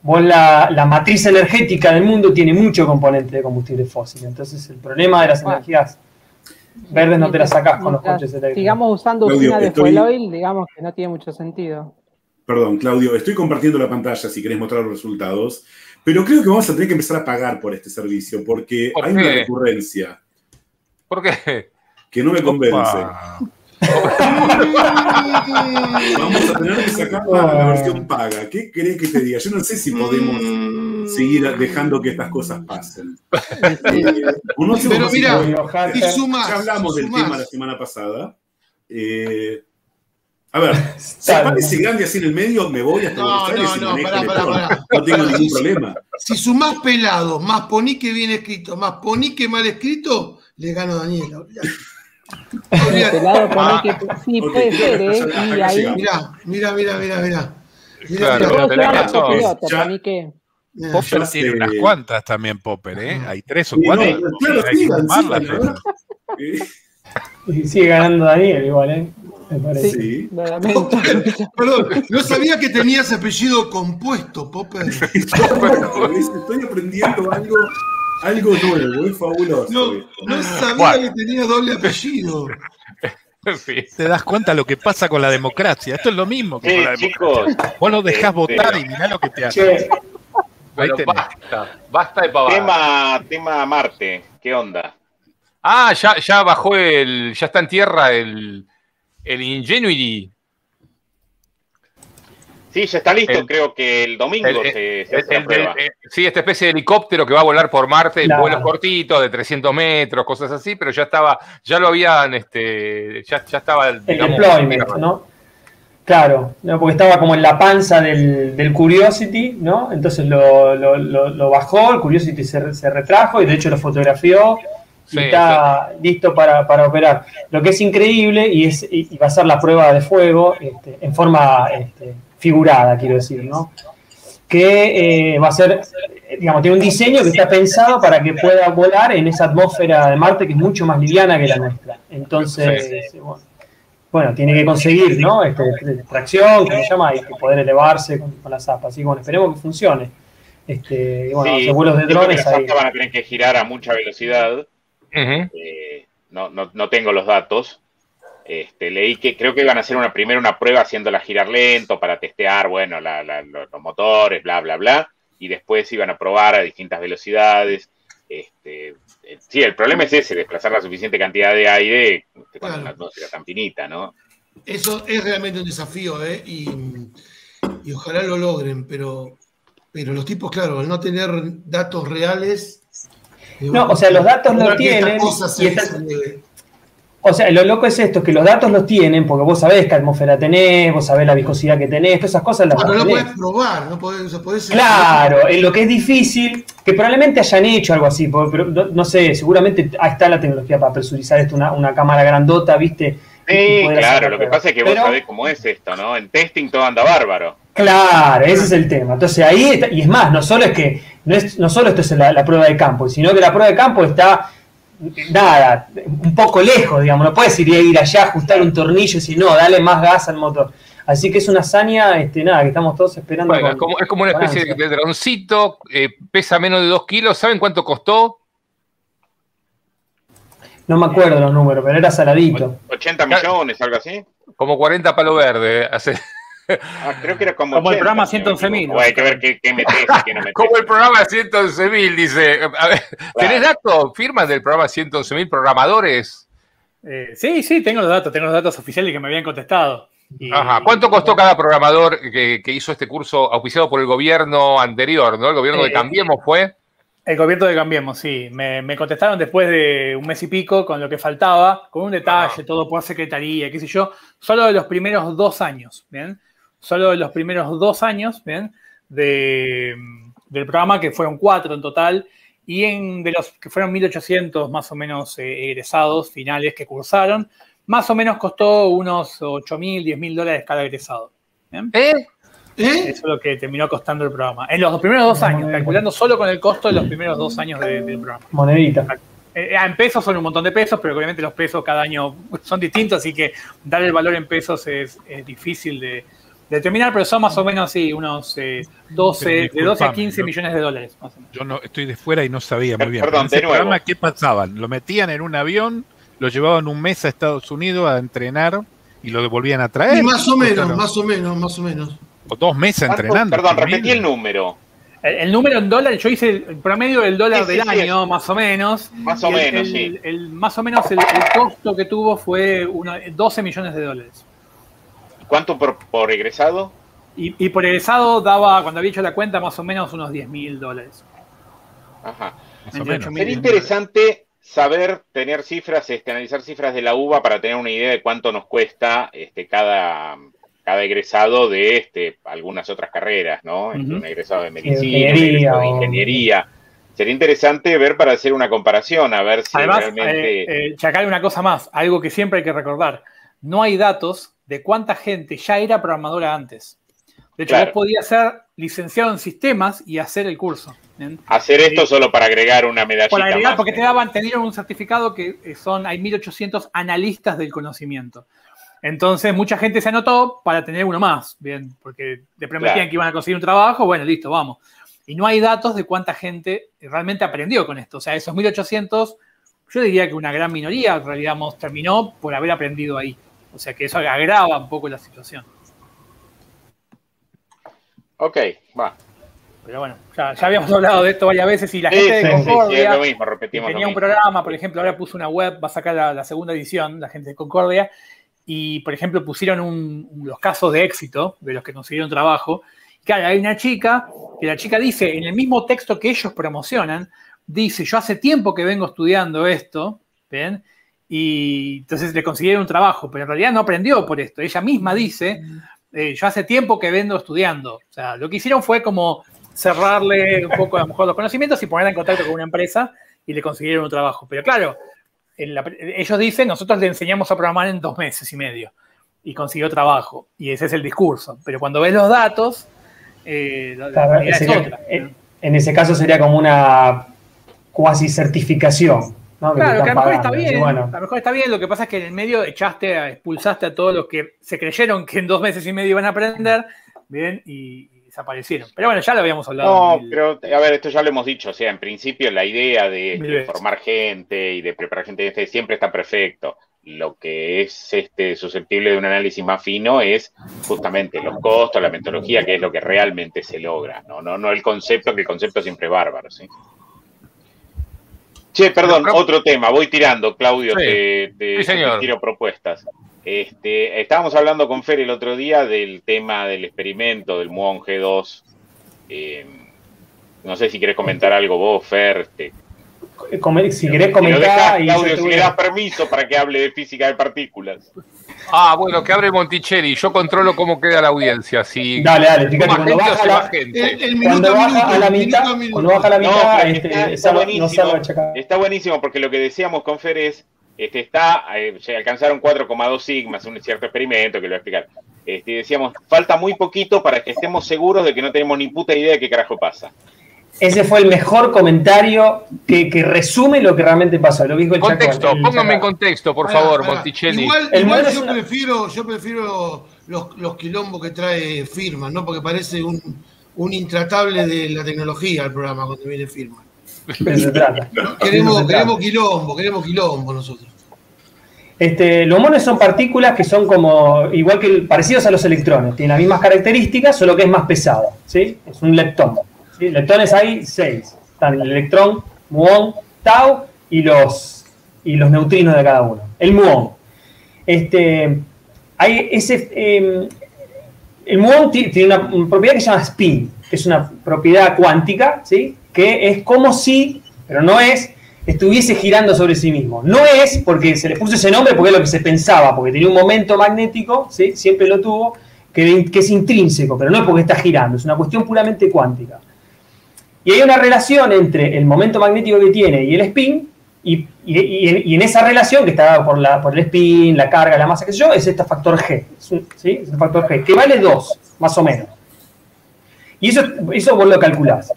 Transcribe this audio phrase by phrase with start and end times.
[0.00, 4.24] vos la, la matriz energética del mundo tiene mucho componente de combustible fósil.
[4.24, 5.98] Entonces el problema de las energías
[6.90, 8.56] verdes no te las sacas con los coches eléctricos.
[8.56, 11.94] Sigamos usando usina de fuel oil, digamos que no tiene mucho sentido.
[12.46, 15.64] Perdón, Claudio, estoy compartiendo la pantalla si querés mostrar los resultados,
[16.04, 19.12] pero creo que vamos a tener que empezar a pagar por este servicio porque hay
[19.12, 20.20] una recurrencia.
[21.08, 21.70] ¿Por qué?
[22.10, 22.98] Que no me convence.
[26.18, 28.48] Vamos a tener que sacar la, versión paga.
[28.48, 29.38] ¿Qué crees que te diga?
[29.38, 30.40] Yo no sé si podemos
[31.08, 33.18] seguir dejando que estas cosas pasen.
[33.32, 38.36] Eh, Pero mira, ya hablamos del tema la semana pasada.
[38.88, 39.64] Eh,
[40.52, 43.96] a ver, si aparece grande así en el medio, me voy hasta no, no, no,
[44.92, 45.94] no tengo ningún problema.
[46.16, 50.92] Si sumás pelado, más poní que bien escrito, más poní que mal escrito, le gano
[50.92, 51.44] a Daniela.
[52.70, 55.26] Pelado poní que sí, puede ser, ¿eh?
[55.56, 55.94] Y ahí...
[55.96, 57.54] Mira, mira, mira, mira, mira.
[58.16, 58.68] Claro,
[60.02, 60.32] que...
[60.92, 63.20] Popper tiene unas cuantas también, Popper, ¿eh?
[63.26, 64.04] Hay tres o cuatro.
[64.40, 65.74] claro,
[67.46, 69.08] Y sigue ganando Daniel igual, ¿eh?
[69.50, 69.90] Me parece.
[69.90, 70.30] Sí.
[71.56, 74.88] Perdón, no sabía que tenías apellido compuesto, Popper.
[74.88, 77.56] Estoy aprendiendo algo,
[78.22, 79.70] algo nuevo, es fabuloso.
[79.70, 79.92] No,
[80.26, 82.48] no sabía que tenía doble apellido.
[83.96, 85.96] Te das cuenta lo que pasa con la democracia.
[85.96, 87.76] Esto es lo mismo que con la democracia.
[87.78, 89.88] Vos lo dejás votar y mirá lo que te hace.
[90.74, 92.54] Basta, basta de pavadas.
[92.54, 94.94] Tema, tema Marte, ¿qué onda?
[95.62, 97.34] Ah, ya, ya bajó el.
[97.34, 98.66] Ya está en tierra el,
[99.24, 100.30] el Ingenuity.
[102.70, 105.76] Sí, ya está listo, creo que el domingo se, hace la prueba.
[106.10, 109.28] sí, esta especie de helicóptero que va a volar por Marte, en vuelos cortitos de
[109.28, 113.90] 300 metros, cosas así, pero ya estaba, ya lo habían, este, ya, ya estaba...
[113.90, 115.33] el deployment, ¿no?
[116.04, 119.90] Claro, porque estaba como en la panza del, Curiosity, ¿no?
[119.90, 124.58] Entonces lo, lo, bajó, el Curiosity se, se retrajo y de hecho lo fotografió
[125.10, 127.24] y está listo para, operar.
[127.50, 130.98] Lo que es increíble y, es, y va a ser la prueba de fuego este,
[131.00, 133.72] en forma este, figurada, quiero decir, ¿no?
[134.46, 135.80] Que eh, va a ser,
[136.38, 140.16] digamos, tiene un diseño que está pensado para que pueda volar en esa atmósfera de
[140.16, 141.98] Marte que es mucho más liviana que la nuestra.
[142.10, 143.40] Entonces, bueno,
[144.34, 145.42] tiene que conseguir, ¿no?
[145.42, 145.64] Este,
[146.08, 148.92] tracción, que se llama, y poder elevarse con, las aspas.
[148.92, 150.10] Así que bueno, esperemos que funcione.
[150.66, 152.66] Este, bueno, los vuelos de drones ahí.
[152.66, 154.66] van a tener que girar a mucha velocidad
[155.14, 157.80] eh, no, no, tengo los datos.
[158.44, 161.98] Este, leí que creo que iban a hacer una primera una prueba haciéndola girar lento
[161.98, 167.00] para testear, bueno, los, motores, bla, bla, bla, y después iban a probar a distintas
[167.00, 167.88] velocidades.
[168.28, 168.94] Este,
[169.48, 173.28] sí, el problema es ese, desplazar la suficiente cantidad de aire este, con una atmósfera
[173.28, 174.14] tan finita, ¿no?
[174.64, 176.42] Eso es realmente un desafío, ¿eh?
[176.46, 176.68] Y,
[177.84, 179.38] y ojalá lo logren, pero,
[179.90, 181.30] pero los tipos, claro, al no tener
[181.64, 182.82] datos reales,
[183.60, 185.18] no, o sea, los datos lo tienen.
[187.26, 189.94] O sea, lo loco es esto, que los datos los tienen, porque vos sabés qué
[189.94, 193.04] atmósfera tenés, vos sabés la viscosidad que tenés, todas esas cosas las no, Pero no
[193.06, 198.04] podés probar, no podés, Claro, en lo que es difícil, que probablemente hayan hecho algo
[198.04, 202.76] así, pero no, sé, seguramente ahí está la tecnología para presurizar esto, una, cámara grandota,
[202.76, 203.18] ¿viste?
[203.48, 206.18] Sí, claro, lo que pasa es que vos sabés cómo es esto, ¿no?
[206.18, 207.56] En testing todo anda bárbaro.
[207.72, 209.14] Claro, ese es el tema.
[209.14, 212.02] Entonces ahí está, y es más, no solo es que, no, es, no solo esto
[212.02, 214.50] es la, prueba de campo, sino que la prueba de campo está,
[215.30, 219.38] nada, un poco lejos, digamos, no puedes ir, ir allá, ajustar un tornillo y decir,
[219.38, 220.72] no, dale más gas al motor.
[221.06, 223.52] Así que es una hazaña, este, nada, que estamos todos esperando.
[223.52, 227.84] Bueno, es, como, una especie de, droncito, eh, pesa menos de 2 kilos, ¿saben cuánto
[227.84, 228.38] costó?
[230.86, 232.78] No me acuerdo los números, pero era saladito.
[232.88, 234.24] 80 millones, algo así.
[234.56, 235.88] Como 40 palos verdes.
[235.90, 236.18] Hace...
[236.68, 239.00] Ah, creo que era como, como el programa 111.000.
[239.00, 240.52] hay que ver qué, qué metes y qué no metes.
[240.54, 242.60] como el programa 111.000, dice.
[242.78, 243.02] A ver,
[243.34, 246.48] ¿Tenés datos, firmas del programa 111.000 programadores?
[247.02, 250.08] Eh, sí, sí, tengo los datos, tengo los datos oficiales que me habían contestado.
[250.52, 250.80] Ajá.
[250.82, 255.50] ¿Cuánto costó cada programador que, que, hizo este curso auspiciado por el gobierno anterior, ¿no?
[255.50, 256.74] El gobierno de eh, Cambiemos fue.
[257.24, 258.48] El gobierno de Cambiemos, sí.
[258.50, 262.10] Me, me, contestaron después de un mes y pico con lo que faltaba, con un
[262.10, 266.40] detalle, todo por secretaría, qué sé yo, solo de los primeros dos años, ¿bien?
[266.84, 268.72] Solo los primeros dos años ¿bien?
[269.08, 269.96] del
[270.50, 272.26] programa, que fueron cuatro en total,
[272.66, 277.48] y en, de los que fueron 1.800 más o menos eh, egresados finales que cursaron,
[277.86, 281.30] más o menos costó unos 8.000, 10.000 dólares cada egresado.
[281.70, 281.82] ¿Eh?
[281.92, 282.14] ¿Eh?
[282.76, 284.66] Eso es lo que terminó costando el programa.
[284.70, 287.80] En los primeros dos años, calculando solo con el costo de los primeros dos años
[287.80, 288.44] del programa.
[288.50, 289.06] Monedita.
[289.54, 292.80] Eh, en pesos son un montón de pesos, pero obviamente los pesos cada año son
[292.80, 293.52] distintos, así que
[293.84, 296.24] dar el valor en pesos es, difícil de,
[296.68, 298.56] determinar, pero son más o menos sí, unos
[299.10, 301.16] 12, eh, de 12 a 15 millones de dólares.
[301.52, 303.24] Yo no estoy de fuera y no sabía muy bien.
[303.24, 304.80] Perdón, programa, ¿qué pasaban?
[304.80, 306.04] ¿Lo metían en un avión,
[306.38, 308.80] lo llevaban un mes a Estados Unidos a entrenar
[309.22, 310.22] y lo devolvían a traer?
[310.22, 312.16] más o menos, más o menos, más o menos.
[312.48, 313.56] O dos meses entrenando.
[313.56, 314.76] Perdón, repetí el número.
[315.22, 319.10] El, número en dólares, yo hice el promedio del dólar del año, más o menos.
[319.14, 320.20] Más o menos, sí.
[320.50, 321.18] más o menos el,
[321.54, 322.86] costo que tuvo fue
[323.34, 324.44] 12 millones de dólares.
[325.48, 326.92] ¿Cuánto por, por egresado?
[327.36, 330.78] Y, por egresado daba, cuando había hecho la cuenta, más o menos unos 10 mil
[330.78, 331.24] dólares.
[332.22, 332.54] Ajá.
[332.92, 338.10] Sería interesante saber tener cifras, este, analizar cifras de la UVA para tener una idea
[338.10, 340.36] de cuánto nos cuesta este, cada,
[340.84, 343.88] cada egresado de este, algunas otras carreras, ¿no?
[343.88, 345.32] Un egresado de medicina,
[345.80, 346.68] de ingeniería.
[347.14, 350.62] Sería interesante ver para hacer una comparación, a ver si realmente.
[350.62, 353.22] Eh, eh, Chacal, una cosa más, algo que siempre hay que recordar:
[353.60, 356.98] no hay datos de cuánta gente ya era programadora antes.
[357.56, 360.96] De hecho, vos podías ser licenciado en sistemas y hacer el curso.
[361.46, 363.28] Hacer esto solo para agregar una medalla.
[363.28, 367.70] Para agregar, porque te daban, te dieron un certificado que son, hay 1800 analistas del
[367.70, 368.46] conocimiento.
[369.04, 373.28] Entonces, mucha gente se anotó para tener uno más, bien, porque le prometían que iban
[373.28, 374.78] a conseguir un trabajo, bueno, listo, vamos.
[375.26, 378.16] Y no hay datos de cuánta gente realmente aprendió con esto.
[378.16, 379.36] O sea, esos 1800,
[379.90, 383.36] yo diría que una gran minoría, en realidad, terminó por haber aprendido ahí.
[383.74, 385.64] O sea, que eso agrava un poco la situación.
[388.36, 388.56] Ok,
[388.98, 389.16] va.
[389.84, 393.18] Pero bueno, ya, habíamos hablado de esto varias veces y la gente de Concordia
[393.70, 397.20] tenía un programa, por ejemplo, ahora puso una web, va a sacar la, segunda edición,
[397.20, 398.10] la gente de Concordia,
[398.66, 402.82] y, por ejemplo, pusieron los casos de éxito de los que consiguieron trabajo.
[403.24, 404.28] Claro, hay una chica
[404.60, 407.30] que la chica dice, en el mismo texto que ellos promocionan,
[407.66, 410.82] dice, yo hace tiempo que vengo estudiando esto, ¿ven?
[411.28, 414.60] Y entonces le consiguieron un trabajo, pero en realidad no aprendió por esto.
[414.60, 415.62] Ella misma dice,
[416.12, 417.96] eh, yo hace tiempo que vengo estudiando.
[417.96, 421.82] O sea, lo que hicieron fue como cerrarle un poco a lo mejor los conocimientos
[421.82, 423.12] y ponerla en contacto con una empresa
[423.46, 424.46] y le consiguieron un trabajo.
[424.48, 424.96] Pero claro,
[425.56, 428.92] ellos dicen, nosotros le enseñamos a programar en dos meses y medio
[429.42, 430.48] y consiguió trabajo.
[430.58, 431.58] Y ese es el discurso.
[431.64, 432.86] Pero cuando ves los datos,
[433.44, 433.96] eh,
[435.60, 437.26] En ese caso sería como una
[437.92, 439.34] cuasi certificación.
[439.72, 440.84] Claro, que a lo mejor está bien.
[440.84, 441.70] A lo mejor está bien.
[441.70, 444.78] Lo que pasa es que en el medio echaste, expulsaste a todos los que se
[444.78, 446.84] creyeron que en dos meses y medio iban a aprender,
[447.28, 448.88] bien, y, desaparecieron.
[448.94, 450.18] Pero bueno, ya lo habíamos hablado.
[450.18, 451.70] No, pero a ver, esto ya lo hemos dicho.
[451.70, 455.94] O sea, en principio la idea de, formar gente y de preparar gente este siempre
[455.94, 456.76] está perfecto.
[457.04, 460.54] Lo que es este, susceptible de un análisis más fino es
[460.88, 464.72] justamente los costos, la metodología, que es lo que realmente se logra, no, no, no
[464.72, 466.50] el concepto, que el concepto siempre es bárbaro.
[466.50, 466.66] ¿sí?
[468.74, 471.54] Che, perdón, otro tema, voy tirando, Claudio, te,
[472.20, 473.06] tiro propuestas.
[473.44, 478.62] Este, estábamos hablando con Fer el otro día del tema del experimento del Muon G2.
[479.28, 479.64] Eh,
[480.64, 482.38] no sé si quieres comentar algo vos, Fer.
[482.38, 482.72] Este.
[483.92, 485.00] si querés comentar.
[485.00, 488.10] Claudio, si le das permiso para que hable de física de partículas.
[488.72, 490.14] Ah, bueno, que abre Monticelli.
[490.14, 491.84] Yo controlo cómo queda la audiencia.
[491.84, 493.70] Si dale, dale, fíjate, cuando baja, la,
[494.42, 498.12] cuando baja a la mitad, cuando baja a la mitad, este, está, buenísimo,
[498.54, 500.64] está buenísimo porque lo que decíamos con Fer es
[500.96, 505.08] este, está, eh, se alcanzaron 4,2 sigmas, un cierto experimento que lo voy a explicar.
[505.44, 509.14] Este, decíamos, falta muy poquito para que estemos seguros de que no tenemos ni puta
[509.14, 510.12] idea de qué carajo pasa.
[510.80, 514.66] Ese fue el mejor comentario que, resume lo que realmente pasa.
[514.66, 517.62] Lo dijo el contexto, póngame en contexto, por favor, Monticelli.
[517.62, 522.44] Igual, yo, prefiero, yo prefiero los, los, quilombos que trae firma, ¿no?
[522.44, 523.20] Porque parece un,
[523.76, 526.82] un intratable de la tecnología el programa cuando viene firma.
[528.40, 530.88] queremos, queremos quilombo, queremos quilombo nosotros.
[531.96, 536.30] Este, los monos son partículas que son como, igual que parecidos a los electrones, tienen
[536.30, 538.78] las mismas características, solo que es más pesado, ¿sí?
[538.84, 539.54] Es un leptón.
[539.98, 541.36] Leptones hay seis.
[541.52, 544.84] Están el electrón, muón, tau y los,
[545.24, 546.42] y los neutrinos de cada uno.
[546.58, 547.10] El muón.
[547.86, 548.58] Este,
[549.16, 550.48] hay ese, em,
[551.46, 555.96] el muón tiene una, propiedad que se llama spin, que es una propiedad cuántica, ¿sí?
[556.12, 558.30] que es como si, pero no es,
[558.66, 560.22] estuviese girando sobre sí mismo.
[560.24, 563.12] No es porque se le puso ese nombre porque es lo que se pensaba, porque
[563.12, 564.72] tenía un momento magnético, ¿sí?
[564.74, 565.54] siempre lo tuvo,
[565.92, 569.60] que, es intrínseco, pero no es porque está girando, es una cuestión puramente cuántica.
[570.64, 573.90] Y hay una relación entre el momento magnético que tiene y el spin,
[574.22, 578.06] y, en, esa relación que está dada por, la, por el spin, la carga, la
[578.06, 580.20] masa, que yo, es este factor G, ¿sí?
[580.22, 582.28] Es el factor G, que vale 2, más o menos.
[583.60, 585.12] Y eso, eso vos lo calculás.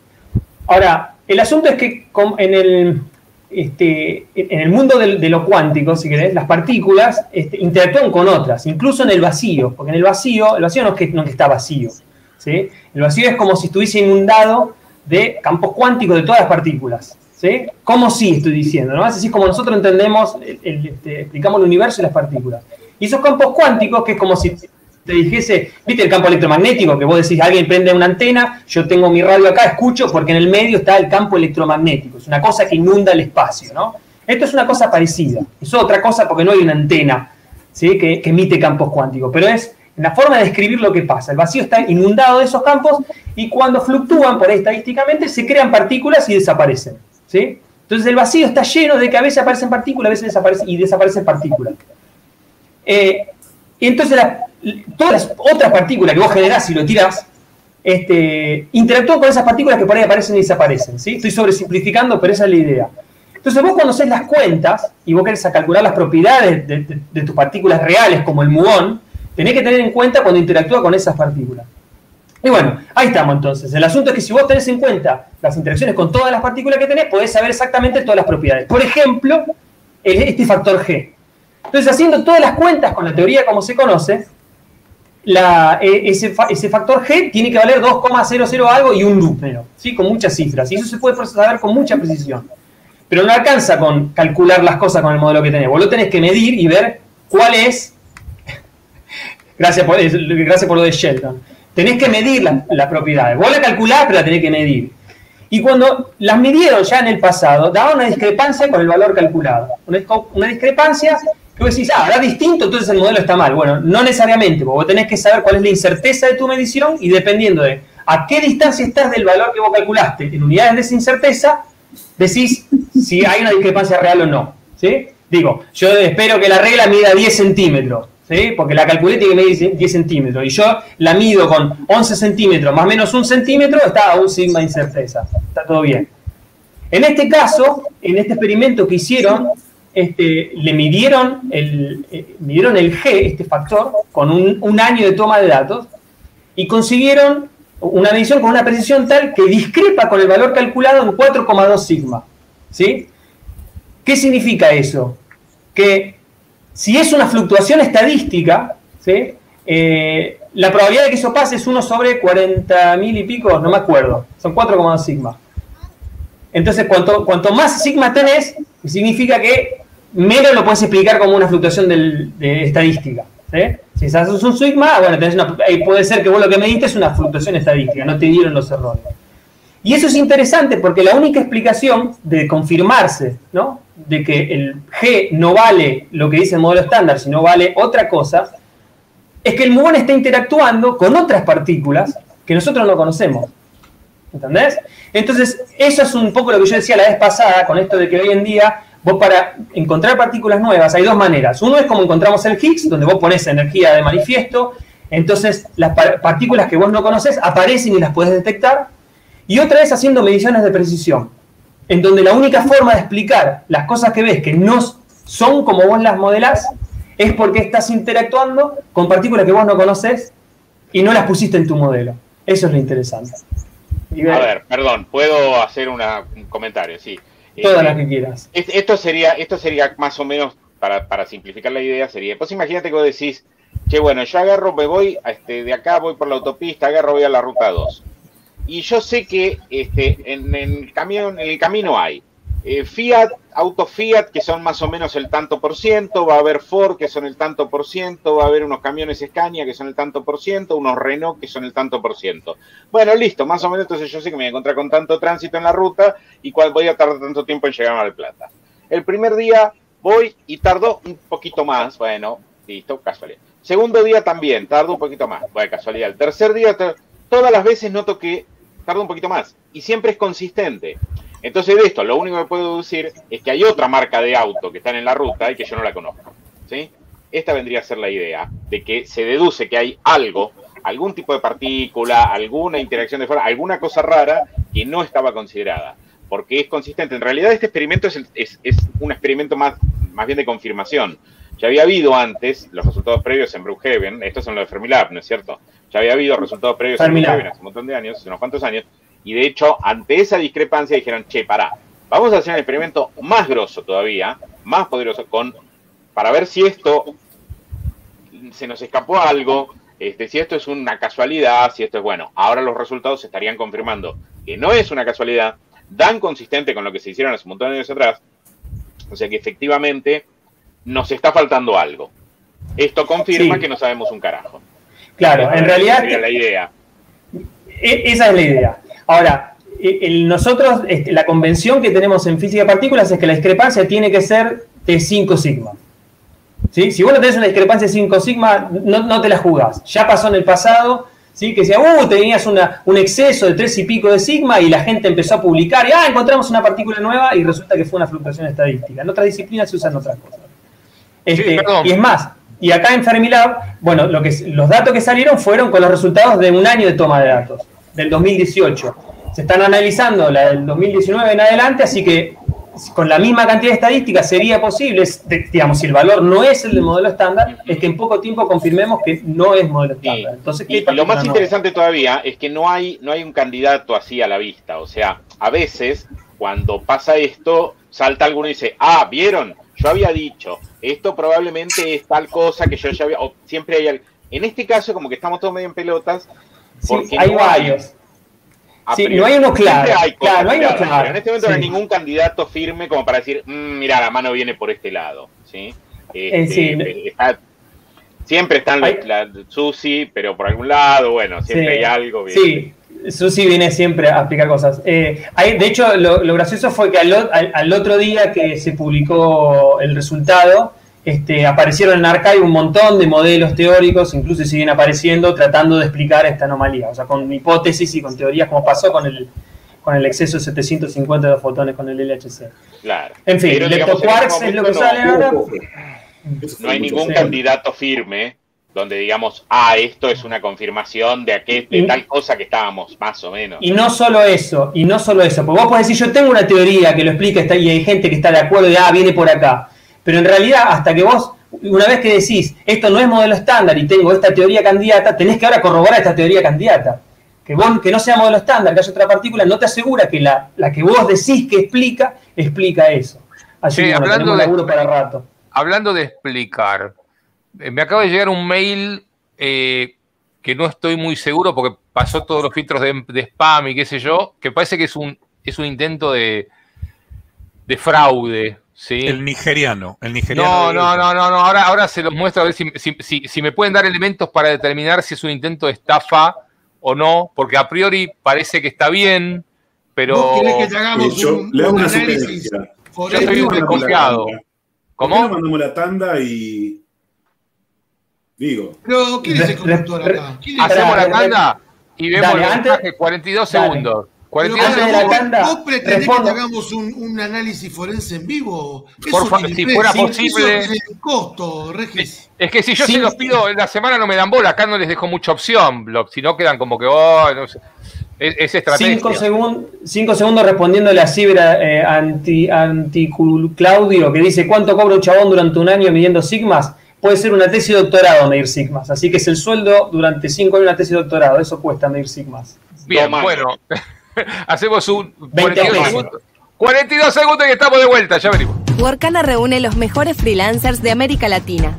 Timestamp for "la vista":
374.28-374.80